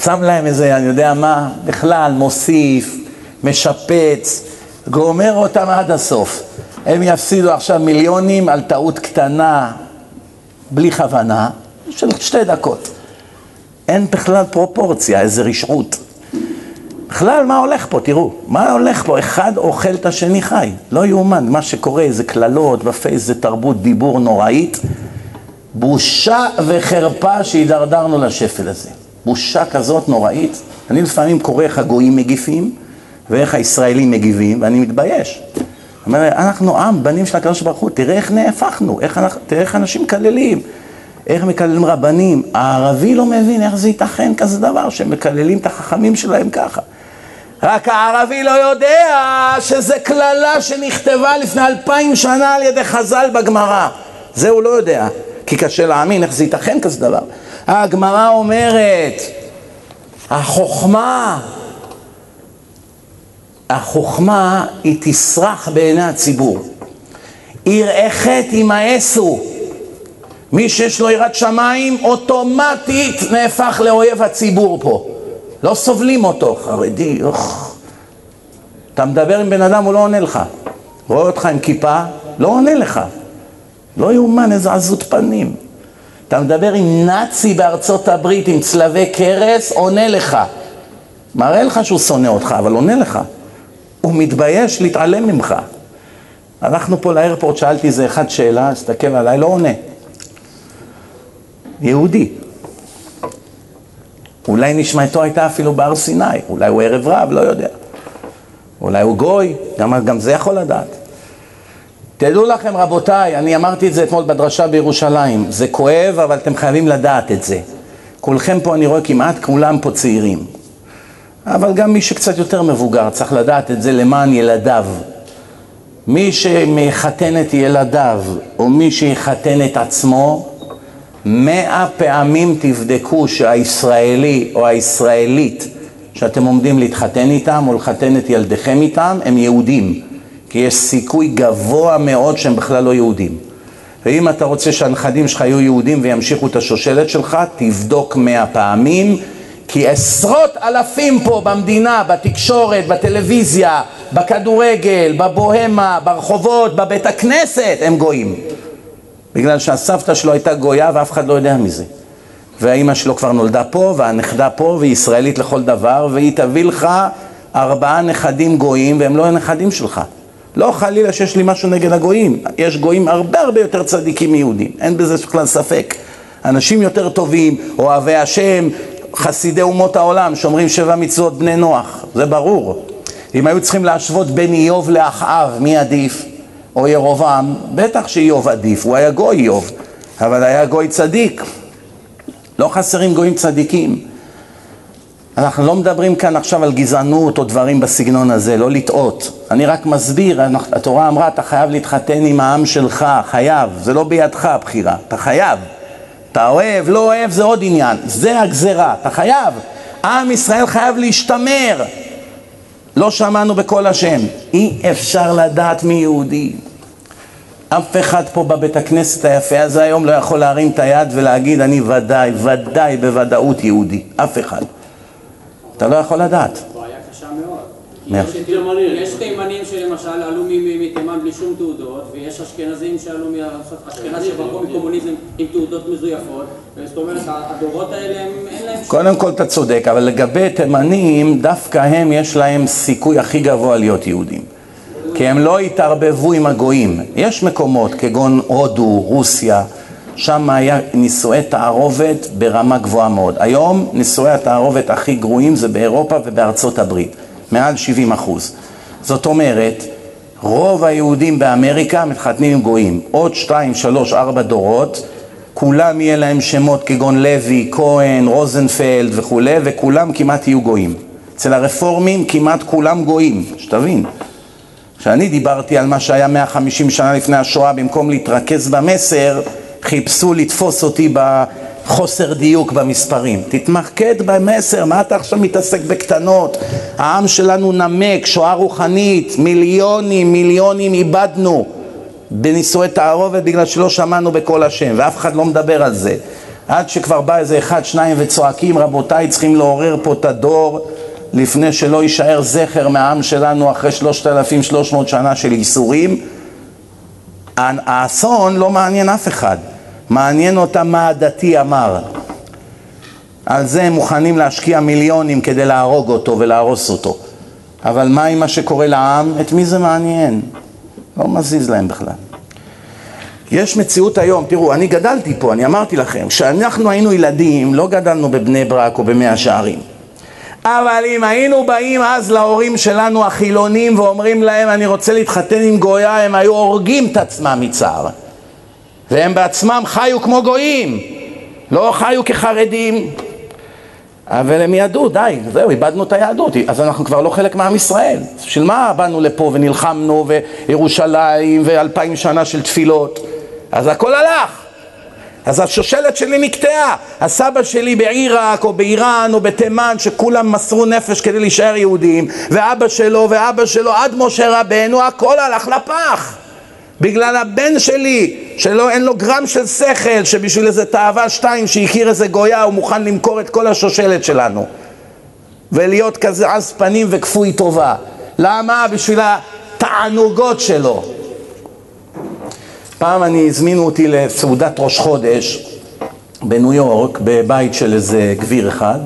שם 0.03 0.23
להם 0.23 0.47
איזה, 0.47 0.77
אני 0.77 0.87
יודע 0.87 1.15
מה, 1.15 1.51
בכלל, 1.65 2.13
מוסיף, 2.13 2.97
משפץ, 3.45 4.45
גומר 4.89 5.35
אותם 5.35 5.67
עד 5.69 5.91
הסוף. 5.91 6.43
הם 6.87 7.03
יפסידו 7.03 7.53
עכשיו 7.53 7.81
מיליונים 7.81 8.49
על 8.49 8.61
טעות 8.61 8.99
קטנה, 8.99 9.73
בלי 10.71 10.93
כוונה, 10.93 11.51
של 11.91 12.09
שתי 12.21 12.45
דקות. 12.45 12.89
אין 13.93 14.07
בכלל 14.11 14.45
פרופורציה, 14.51 15.21
איזה 15.21 15.43
רשעות. 15.43 15.97
בכלל, 17.09 17.45
מה 17.47 17.59
הולך 17.59 17.87
פה? 17.91 18.01
תראו, 18.01 18.33
מה 18.49 18.73
הולך 18.73 19.05
פה? 19.07 19.19
אחד 19.19 19.53
אוכל 19.57 19.95
את 19.95 20.07
השני 20.07 20.43
חי. 20.43 20.71
לא 20.93 21.07
יאומן, 21.07 21.49
מה 21.49 21.63
שקורה, 21.63 22.03
איזה 22.03 22.25
קללות 22.25 22.85
בפייס, 22.85 23.23
זה 23.23 23.41
תרבות 23.41 23.83
דיבור 23.83 24.21
נוראית. 24.21 24.81
בושה 25.75 26.47
וחרפה 26.67 27.45
שהידרדרנו 27.45 28.19
לשפל 28.19 28.69
הזה. 28.69 28.89
בושה 29.25 29.65
כזאת 29.65 30.09
נוראית. 30.09 30.63
אני 30.91 31.03
לפעמים 31.03 31.41
קורא 31.41 31.65
איך 31.65 31.79
הגויים 31.79 32.17
מגיבים 32.17 32.75
ואיך 33.31 33.55
הישראלים 33.55 34.11
מגיבים, 34.11 34.63
ואני 34.63 34.81
מתבייש. 34.81 35.43
אומר, 36.07 36.29
אנחנו 36.29 36.79
עם, 36.79 37.03
בנים 37.03 37.27
של 37.27 37.37
הקדוש 37.37 37.63
ברוך 37.63 37.79
הוא, 37.79 37.91
תראה 37.91 38.15
איך 38.15 38.31
נהפכנו, 38.31 39.01
איך, 39.01 39.21
תראה 39.47 39.61
איך 39.61 39.77
אנשים 39.77 40.03
מקללים. 40.03 40.63
איך 41.27 41.45
מקללים 41.45 41.85
רבנים? 41.85 42.43
הערבי 42.55 43.15
לא 43.15 43.27
מבין 43.27 43.63
איך 43.63 43.75
זה 43.75 43.89
ייתכן 43.89 44.33
כזה 44.37 44.59
דבר, 44.59 44.89
שהם 44.91 45.11
מקללים 45.11 45.59
את 45.59 45.67
החכמים 45.67 46.17
שלהם 46.17 46.51
ככה. 46.51 46.81
רק 47.63 47.89
הערבי 47.89 48.43
לא 48.43 48.51
יודע 48.51 49.55
שזה 49.61 49.99
קללה 49.99 50.61
שנכתבה 50.61 51.39
לפני 51.39 51.67
אלפיים 51.67 52.17
שנה 52.17 52.55
על 52.55 52.63
ידי 52.63 52.85
חז"ל 52.85 53.31
בגמרא. 53.35 53.89
זה 54.35 54.49
הוא 54.49 54.63
לא 54.63 54.69
יודע, 54.69 55.09
כי 55.47 55.57
קשה 55.57 55.87
להאמין 55.87 56.23
איך 56.23 56.33
זה 56.33 56.45
ייתכן 56.45 56.79
כזה 56.81 57.01
דבר. 57.01 57.21
הגמרא 57.67 58.29
אומרת, 58.29 59.23
החוכמה, 60.31 61.41
החוכמה 63.71 64.67
היא 64.85 64.97
תסרח 65.01 65.69
בעיני 65.69 66.03
הציבור. 66.03 66.59
יראי 67.67 68.11
חטא 68.11 68.55
ימאסו. 68.55 69.52
מי 70.53 70.69
שיש 70.69 71.01
לו 71.01 71.11
יראת 71.11 71.35
שמיים, 71.35 72.05
אוטומטית 72.05 73.23
נהפך 73.31 73.81
לאויב 73.85 74.23
הציבור 74.23 74.79
פה. 74.81 75.07
לא 75.63 75.75
סובלים 75.75 76.25
אותו, 76.25 76.59
חרדי, 76.65 77.23
אוח. 77.23 77.75
אתה 78.95 79.05
מדבר 79.05 79.39
עם 79.39 79.51
בן 79.51 79.63
אדם, 79.63 79.85
הוא 79.85 79.95
לא 79.95 79.99
עונה 79.99 80.21
לך. 80.21 80.39
רואה 81.09 81.23
אותך 81.23 81.47
עם 81.47 81.59
כיפה, 81.59 82.03
לא 82.39 82.49
עונה 82.49 82.75
לך. 82.75 83.01
לא 83.97 84.13
יאומן, 84.13 84.53
איזה 84.53 84.73
עזות 84.73 85.03
פנים. 85.03 85.55
אתה 86.29 86.41
מדבר 86.41 86.73
עם 86.73 87.07
נאצי 87.07 87.55
בארצות 87.55 88.09
הברית 88.09 88.49
עם 88.49 88.61
צלבי 88.61 89.07
קרס, 89.07 89.73
עונה 89.73 90.09
לך. 90.09 90.39
מראה 91.35 91.63
לך 91.63 91.81
שהוא 91.83 91.99
שונא 91.99 92.29
אותך, 92.29 92.55
אבל 92.59 92.73
עונה 92.73 92.97
לך. 92.97 93.19
הוא 94.01 94.15
מתבייש 94.15 94.83
להתעלם 94.83 95.27
ממך. 95.27 95.55
הלכנו 96.61 97.01
פה 97.01 97.13
לאיירפורט, 97.13 97.57
שאלתי 97.57 97.87
איזה 97.87 98.07
אחד 98.07 98.31
שאלה, 98.31 98.69
הסתכל 98.69 99.07
עליי, 99.07 99.39
לא 99.39 99.47
עונה. 99.47 99.73
יהודי. 101.83 102.29
אולי 104.49 104.75
נשמעתו 104.75 105.23
הייתה 105.23 105.47
אפילו 105.47 105.75
בהר 105.75 105.95
סיני, 105.95 106.25
אולי 106.49 106.69
הוא 106.69 106.83
ערב 106.83 107.09
רב, 107.09 107.33
לא 107.33 107.41
יודע. 107.41 107.69
אולי 108.81 109.03
הוא 109.03 109.17
גוי, 109.17 109.55
גם, 109.79 110.05
גם 110.05 110.21
זה 110.21 110.33
יכול 110.33 110.55
לדעת. 110.55 110.97
תדעו 112.17 112.47
לכם 112.47 112.77
רבותיי, 112.77 113.37
אני 113.37 113.57
אמרתי 113.57 113.89
את 113.89 113.95
זה 113.95 114.03
אתמול 114.03 114.25
בדרשה 114.25 114.67
בירושלים, 114.67 115.47
זה 115.49 115.69
כואב 115.69 116.19
אבל 116.19 116.37
אתם 116.37 116.57
חייבים 116.57 116.89
לדעת 116.89 117.33
את 117.33 117.43
זה. 117.43 117.61
כולכם 118.21 118.59
פה 118.63 118.75
אני 118.75 118.87
רואה 118.87 119.01
כמעט 119.01 119.45
כולם 119.45 119.79
פה 119.79 119.91
צעירים. 119.91 120.47
אבל 121.47 121.73
גם 121.73 121.93
מי 121.93 122.01
שקצת 122.01 122.39
יותר 122.39 122.63
מבוגר 122.63 123.11
צריך 123.11 123.33
לדעת 123.33 123.71
את 123.71 123.83
זה 123.83 123.93
למען 123.93 124.33
ילדיו. 124.33 124.87
מי 126.07 126.33
שמחתן 126.33 127.41
את 127.41 127.55
ילדיו 127.55 128.23
או 128.59 128.69
מי 128.69 128.91
שיחתן 128.91 129.65
את 129.65 129.77
עצמו 129.77 130.52
מאה 131.25 131.87
פעמים 131.97 132.57
תבדקו 132.61 133.29
שהישראלי 133.29 134.51
או 134.55 134.67
הישראלית 134.67 135.69
שאתם 136.15 136.45
עומדים 136.45 136.79
להתחתן 136.79 137.31
איתם 137.31 137.65
או 137.69 137.75
לחתן 137.75 138.17
את 138.17 138.31
ילדיכם 138.31 138.83
איתם 138.83 139.19
הם 139.25 139.39
יהודים. 139.39 140.01
כי 140.51 140.59
יש 140.59 140.75
סיכוי 140.75 141.29
גבוה 141.29 141.99
מאוד 141.99 142.39
שהם 142.39 142.57
בכלל 142.57 142.85
לא 142.85 142.95
יהודים. 142.95 143.39
ואם 144.07 144.29
אתה 144.29 144.45
רוצה 144.45 144.73
שהנכדים 144.73 145.29
שלך 145.29 145.41
יהיו 145.41 145.61
יהודים 145.61 145.99
וימשיכו 146.03 146.47
את 146.47 146.57
השושלת 146.57 147.09
שלך 147.09 147.39
תבדוק 147.57 148.17
מאה 148.17 148.47
פעמים 148.47 149.17
כי 149.69 149.89
עשרות 149.89 150.57
אלפים 150.63 151.21
פה 151.21 151.41
במדינה, 151.45 152.05
בתקשורת, 152.09 152.87
בטלוויזיה, 152.87 153.83
בכדורגל, 154.13 155.15
בבוהמה, 155.19 155.99
ברחובות, 156.05 156.77
בבית 156.77 157.07
הכנסת 157.07 157.79
הם 157.81 157.97
גויים 157.97 158.35
בגלל 159.35 159.59
שהסבתא 159.59 160.15
שלו 160.15 160.33
הייתה 160.33 160.55
גויה 160.55 160.91
ואף 160.95 161.13
אחד 161.13 161.27
לא 161.27 161.33
יודע 161.33 161.57
מזה. 161.57 161.85
והאימא 162.61 162.95
שלו 162.95 163.17
כבר 163.17 163.33
נולדה 163.33 163.65
פה, 163.65 163.95
והנכדה 163.97 164.51
פה, 164.51 164.77
והיא 164.81 164.93
ישראלית 164.93 165.39
לכל 165.39 165.63
דבר, 165.63 166.09
והיא 166.13 166.37
תביא 166.37 166.65
לך 166.65 166.89
ארבעה 167.55 168.03
נכדים 168.03 168.59
גויים, 168.59 169.01
והם 169.01 169.17
לא 169.17 169.27
הנכדים 169.27 169.71
שלך. 169.71 170.01
לא 170.57 170.73
חלילה 170.73 171.13
שיש 171.13 171.37
לי 171.37 171.43
משהו 171.47 171.69
נגד 171.69 171.93
הגויים, 171.93 172.43
יש 172.59 172.77
גויים 172.77 173.09
הרבה 173.09 173.41
הרבה 173.41 173.61
יותר 173.61 173.83
צדיקים 173.83 174.33
מיהודים, 174.33 174.71
אין 174.81 174.97
בזה 174.97 175.17
בכלל 175.17 175.47
ספק. 175.47 175.95
אנשים 176.45 176.83
יותר 176.83 177.09
טובים, 177.09 177.57
אוהבי 177.79 178.15
השם, 178.15 178.69
חסידי 179.17 179.63
אומות 179.63 179.97
העולם, 179.97 180.37
שאומרים 180.37 180.69
שבע 180.69 180.97
מצוות 180.97 181.39
בני 181.39 181.57
נוח, 181.57 182.05
זה 182.15 182.27
ברור. 182.27 182.87
אם 183.35 183.47
היו 183.47 183.61
צריכים 183.61 183.85
להשוות 183.85 184.31
בין 184.31 184.53
איוב 184.53 184.91
לאחאב, 184.91 185.51
מי 185.61 185.77
עדיף? 185.77 186.25
או 186.77 186.89
ירובעם, 186.89 187.55
בטח 187.75 188.09
שאיוב 188.09 188.49
עדיף, 188.49 188.87
הוא 188.87 188.97
היה 188.97 189.11
גוי 189.11 189.37
איוב, 189.37 189.71
אבל 190.21 190.43
היה 190.43 190.67
גוי 190.67 190.89
צדיק. 190.89 191.43
לא 192.59 192.69
חסרים 192.69 193.15
גויים 193.15 193.35
צדיקים. 193.35 193.99
אנחנו 195.39 195.67
לא 195.67 195.75
מדברים 195.75 196.15
כאן 196.15 196.37
עכשיו 196.37 196.65
על 196.65 196.73
גזענות 196.73 197.39
או 197.39 197.45
דברים 197.45 197.81
בסגנון 197.81 198.31
הזה, 198.31 198.57
לא 198.57 198.71
לטעות. 198.71 199.47
אני 199.51 199.67
רק 199.67 199.87
מסביר, 199.87 200.41
התורה 200.73 201.09
אמרה, 201.09 201.29
אתה 201.29 201.43
חייב 201.43 201.71
להתחתן 201.71 202.27
עם 202.27 202.41
העם 202.41 202.67
שלך, 202.67 203.07
חייב, 203.31 203.71
זה 203.83 203.95
לא 203.95 204.05
בידך 204.05 204.45
הבחירה, 204.45 204.97
אתה 205.09 205.17
חייב. 205.17 205.59
אתה 206.33 206.49
אוהב, 206.49 206.89
לא 206.89 206.99
אוהב, 206.99 207.31
זה 207.31 207.43
עוד 207.43 207.59
עניין, 207.63 207.97
זה 208.05 208.41
הגזרה, 208.41 208.95
אתה 209.01 209.11
חייב. 209.11 209.55
עם 210.05 210.31
ישראל 210.31 210.67
חייב 210.67 210.97
להשתמר. 210.97 211.85
לא 212.97 213.11
שמענו 213.11 213.55
בקול 213.55 213.87
השם. 213.87 214.21
אי 214.55 214.79
אפשר 214.91 215.33
לדעת 215.33 215.85
מי 215.85 215.95
יהודי. 215.95 216.53
אף 217.69 217.97
אחד 217.97 218.23
פה 218.33 218.45
בבית 218.45 218.77
הכנסת 218.77 219.25
היפה 219.25 219.61
הזה 219.61 219.83
היום 219.83 220.07
לא 220.07 220.13
יכול 220.13 220.39
להרים 220.39 220.71
את 220.71 220.79
היד 220.79 221.09
ולהגיד 221.13 221.61
אני 221.61 221.81
ודאי, 221.81 222.33
ודאי 222.37 222.97
בוודאות 222.97 223.65
יהודי. 223.65 224.03
אף 224.17 224.39
אחד. 224.39 224.63
אתה 225.77 225.89
לא 225.89 225.97
יכול 225.97 226.23
לדעת. 226.23 226.59
בעיה 226.75 226.97
קשה 227.11 227.27
מאוד. 227.27 227.49
מאה. 227.49 227.83
יש 228.11 229.11
תימנים 229.19 229.65
שלמשל 229.65 230.09
עלו 230.23 230.45
מתימן 230.81 231.19
בלי 231.23 231.33
שום 231.33 231.55
תעודות, 231.59 232.05
ויש 232.13 232.41
אשכנזים 232.41 232.97
שעלו, 233.05 233.27
מה- 233.31 233.49
אשכנז 233.89 234.25
שברחו 234.27 234.61
מקומוניזם 234.61 235.09
עם 235.39 235.47
תעודות 235.53 235.89
מזויפות, 235.89 236.45
זאת 236.85 236.97
אומרת, 236.97 237.21
הדורות 237.27 237.93
האלה 237.93 238.21
הם- 238.21 238.29
אין 238.51 238.67
להם. 238.67 238.79
קודם 238.87 239.17
כל 239.17 239.29
אתה 239.31 239.47
צודק, 239.47 239.85
אבל 239.91 240.01
לגבי 240.01 240.51
תימנים, 240.51 241.39
דווקא 241.41 241.79
הם 241.79 242.13
יש 242.13 242.37
להם 242.37 242.67
סיכוי 242.67 243.19
הכי 243.19 243.41
גבוה 243.41 243.77
להיות 243.77 244.07
יהודים. 244.07 244.43
כי 245.15 245.27
הם 245.27 245.39
לא 245.39 245.59
התערבבו 245.59 246.33
עם 246.33 246.47
הגויים. 246.47 247.01
יש 247.17 247.43
מקומות 247.43 247.95
כגון 247.95 248.41
הודו, 248.47 248.85
רוסיה, 249.01 249.65
שם 250.17 250.51
היה 250.51 250.81
נישואי 250.95 251.43
תערובת 251.49 252.27
ברמה 252.39 252.79
גבוהה 252.79 253.09
מאוד. 253.09 253.35
היום 253.39 253.89
נישואי 253.93 254.31
התערובת 254.31 254.91
הכי 254.91 255.15
גרועים 255.15 255.57
זה 255.57 255.69
באירופה 255.69 256.17
ובארצות 256.25 256.79
הברית, 256.79 257.17
מעל 257.53 257.77
70 257.77 258.13
אחוז. 258.13 258.53
זאת 259.03 259.27
אומרת, 259.27 259.85
רוב 260.41 260.85
היהודים 260.85 261.39
באמריקה 261.39 262.05
מתחתנים 262.05 262.53
עם 262.53 262.61
גויים. 262.61 263.01
עוד 263.11 263.35
שתיים, 263.35 263.75
שלוש, 263.75 264.13
ארבע 264.13 264.43
דורות, 264.43 265.07
כולם 265.55 266.01
יהיה 266.01 266.17
להם 266.17 266.41
שמות 266.41 266.85
כגון 266.85 267.23
לוי, 267.23 267.69
כהן, 267.73 268.27
רוזנפלד 268.27 269.11
וכולי, 269.13 269.55
וכולם 269.65 270.13
כמעט 270.13 270.49
יהיו 270.49 270.61
גויים. 270.61 270.95
אצל 271.37 271.55
הרפורמים 271.55 272.25
כמעט 272.25 272.63
כולם 272.63 273.05
גויים, 273.05 273.45
שתבין. 273.59 274.05
כשאני 274.99 275.29
דיברתי 275.29 275.79
על 275.79 275.87
מה 275.87 276.01
שהיה 276.01 276.29
150 276.29 276.91
שנה 276.91 277.13
לפני 277.13 277.37
השואה, 277.37 277.73
במקום 277.73 278.11
להתרכז 278.11 278.69
במסר, 278.69 279.43
חיפשו 279.83 280.35
לתפוס 280.35 280.85
אותי 280.85 281.09
בחוסר 281.87 282.33
דיוק 282.33 282.73
במספרים. 282.73 283.43
תתמקד 283.49 284.15
במסר, 284.27 284.85
מה 284.85 285.01
אתה 285.01 285.17
עכשיו 285.17 285.39
מתעסק 285.39 285.81
בקטנות? 285.81 286.57
העם 286.99 287.29
שלנו 287.29 287.73
נמק, 287.73 288.27
שואה 288.27 288.53
רוחנית, 288.53 289.35
מיליונים, 289.39 290.33
מיליונים 290.33 290.95
איבדנו 290.95 291.67
בנישואי 292.31 292.89
תערובת 292.89 293.43
בגלל 293.43 293.67
שלא 293.67 293.89
שמענו 293.89 294.33
בקול 294.33 294.63
השם, 294.63 294.95
ואף 294.97 295.17
אחד 295.17 295.37
לא 295.37 295.45
מדבר 295.45 295.83
על 295.83 295.95
זה. 295.95 296.17
עד 296.69 296.89
שכבר 296.89 297.21
בא 297.21 297.39
איזה 297.39 297.59
אחד, 297.59 297.85
שניים 297.85 298.17
וצועקים, 298.21 298.79
רבותיי, 298.79 299.29
צריכים 299.29 299.57
לעורר 299.57 299.97
פה 300.03 300.13
את 300.13 300.25
הדור 300.25 300.87
לפני 301.35 301.73
שלא 301.73 302.03
יישאר 302.03 302.43
זכר 302.43 302.89
מהעם 302.89 303.23
שלנו 303.23 303.71
אחרי 303.71 303.93
3,300 303.93 305.09
שנה 305.09 305.37
של 305.37 305.53
ייסורים. 305.53 306.21
האסון 307.57 308.57
לא 308.57 308.71
מעניין 308.71 309.09
אף 309.09 309.29
אחד, 309.29 309.57
מעניין 310.11 310.57
אותם 310.57 310.89
מה 310.89 311.09
הדתי 311.09 311.61
אמר. 311.61 311.99
על 313.47 313.67
זה 313.67 313.83
הם 313.83 313.93
מוכנים 313.93 314.39
להשקיע 314.39 314.81
מיליונים 314.81 315.41
כדי 315.41 315.65
להרוג 315.65 316.11
אותו 316.11 316.39
ולהרוס 316.39 316.91
אותו. 316.91 317.17
אבל 317.85 318.09
מה 318.09 318.25
עם 318.25 318.41
מה 318.41 318.49
שקורה 318.49 318.87
לעם? 318.87 319.33
את 319.41 319.53
מי 319.53 319.65
זה 319.65 319.79
מעניין? 319.79 320.41
לא 321.17 321.29
מזיז 321.29 321.71
להם 321.71 321.89
בכלל. 321.89 322.07
יש 323.51 323.77
מציאות 323.77 324.19
היום, 324.19 324.45
תראו, 324.49 324.73
אני 324.73 324.87
גדלתי 324.87 325.35
פה, 325.39 325.53
אני 325.53 325.65
אמרתי 325.67 325.97
לכם, 325.97 326.29
כשאנחנו 326.29 326.91
היינו 326.91 327.13
ילדים, 327.13 327.75
לא 327.75 327.89
גדלנו 327.89 328.29
בבני 328.29 328.65
ברק 328.65 328.99
או 328.99 329.05
במאה 329.05 329.37
שערים. 329.37 329.79
אבל 330.65 331.03
אם 331.07 331.25
היינו 331.25 331.67
באים 331.67 332.03
אז 332.03 332.31
להורים 332.31 332.77
שלנו 332.77 333.25
החילונים 333.25 333.99
ואומרים 333.99 334.43
להם 334.43 334.69
אני 334.69 334.87
רוצה 334.87 335.13
להתחתן 335.13 335.63
עם 335.63 335.79
גויה, 335.79 336.25
הם 336.25 336.35
היו 336.35 336.55
הורגים 336.55 337.09
את 337.13 337.17
עצמם 337.17 337.59
מצער. 337.61 338.09
והם 339.13 339.35
בעצמם 339.35 339.83
חיו 339.87 340.21
כמו 340.21 340.43
גויים, 340.43 341.01
לא 341.71 341.93
חיו 341.95 342.25
כחרדים. 342.25 343.11
אבל 344.27 344.61
הם 344.61 344.75
ידעו, 344.75 345.09
די, 345.09 345.39
זהו, 345.53 345.71
איבדנו 345.71 346.03
את 346.03 346.13
היהדות, 346.13 346.53
אז 346.69 346.81
אנחנו 346.81 347.05
כבר 347.05 347.21
לא 347.21 347.31
חלק 347.31 347.55
מעם 347.55 347.75
ישראל. 347.75 348.19
בשביל 348.47 348.65
מה 348.65 348.93
באנו 348.97 349.21
לפה 349.21 349.51
ונלחמנו, 349.55 350.27
וירושלים, 350.69 351.63
ואלפיים 351.65 352.17
שנה 352.17 352.45
של 352.45 352.63
תפילות? 352.63 353.21
אז 353.73 353.87
הכל 353.87 354.15
הלך. 354.15 354.63
אז 355.47 355.61
השושלת 355.61 356.17
שלי 356.17 356.39
נקטעה. 356.39 356.97
הסבא 357.21 357.63
שלי 357.63 357.97
בעיראק 357.97 358.65
או 358.65 358.73
באיראן 358.73 359.31
או 359.35 359.41
בתימן 359.41 359.97
שכולם 359.99 360.53
מסרו 360.53 360.87
נפש 360.87 361.21
כדי 361.21 361.39
להישאר 361.39 361.77
יהודים 361.77 362.29
ואבא 362.51 362.89
שלו 362.89 363.27
ואבא 363.31 363.67
שלו 363.67 363.93
עד 363.93 364.15
משה 364.17 364.61
רבנו 364.61 365.03
הכל 365.03 365.39
הלך 365.39 365.69
לפח 365.69 366.42
בגלל 367.03 367.37
הבן 367.37 367.79
שלי 367.79 368.37
שלא 368.57 368.91
אין 368.91 369.05
לו 369.05 369.15
גרם 369.15 369.47
של 369.47 369.67
שכל 369.67 370.25
שבשביל 370.25 370.67
איזה 370.67 370.85
תאווה 370.85 371.29
שתיים 371.29 371.67
שהכיר 371.67 372.09
איזה 372.09 372.27
גויה 372.27 372.63
הוא 372.63 372.73
מוכן 372.75 373.05
למכור 373.05 373.41
את 373.41 373.51
כל 373.51 373.67
השושלת 373.67 374.25
שלנו. 374.25 374.67
ולהיות 375.73 376.17
כזה 376.17 376.53
עז 376.53 376.73
פנים 376.73 377.07
וכפוי 377.11 377.53
טובה. 377.53 377.95
למה? 378.39 378.87
בשביל 378.93 379.19
התענוגות 379.23 380.61
שלו. 380.61 381.05
פעם 382.99 383.23
אני, 383.23 383.49
הזמינו 383.49 383.85
אותי 383.85 384.09
לסעודת 384.09 384.75
ראש 384.79 384.99
חודש 384.99 385.77
בניו 386.43 386.73
יורק, 386.73 387.19
בבית 387.25 387.75
של 387.75 387.95
איזה 387.95 388.35
גביר 388.39 388.69
אחד, 388.69 388.99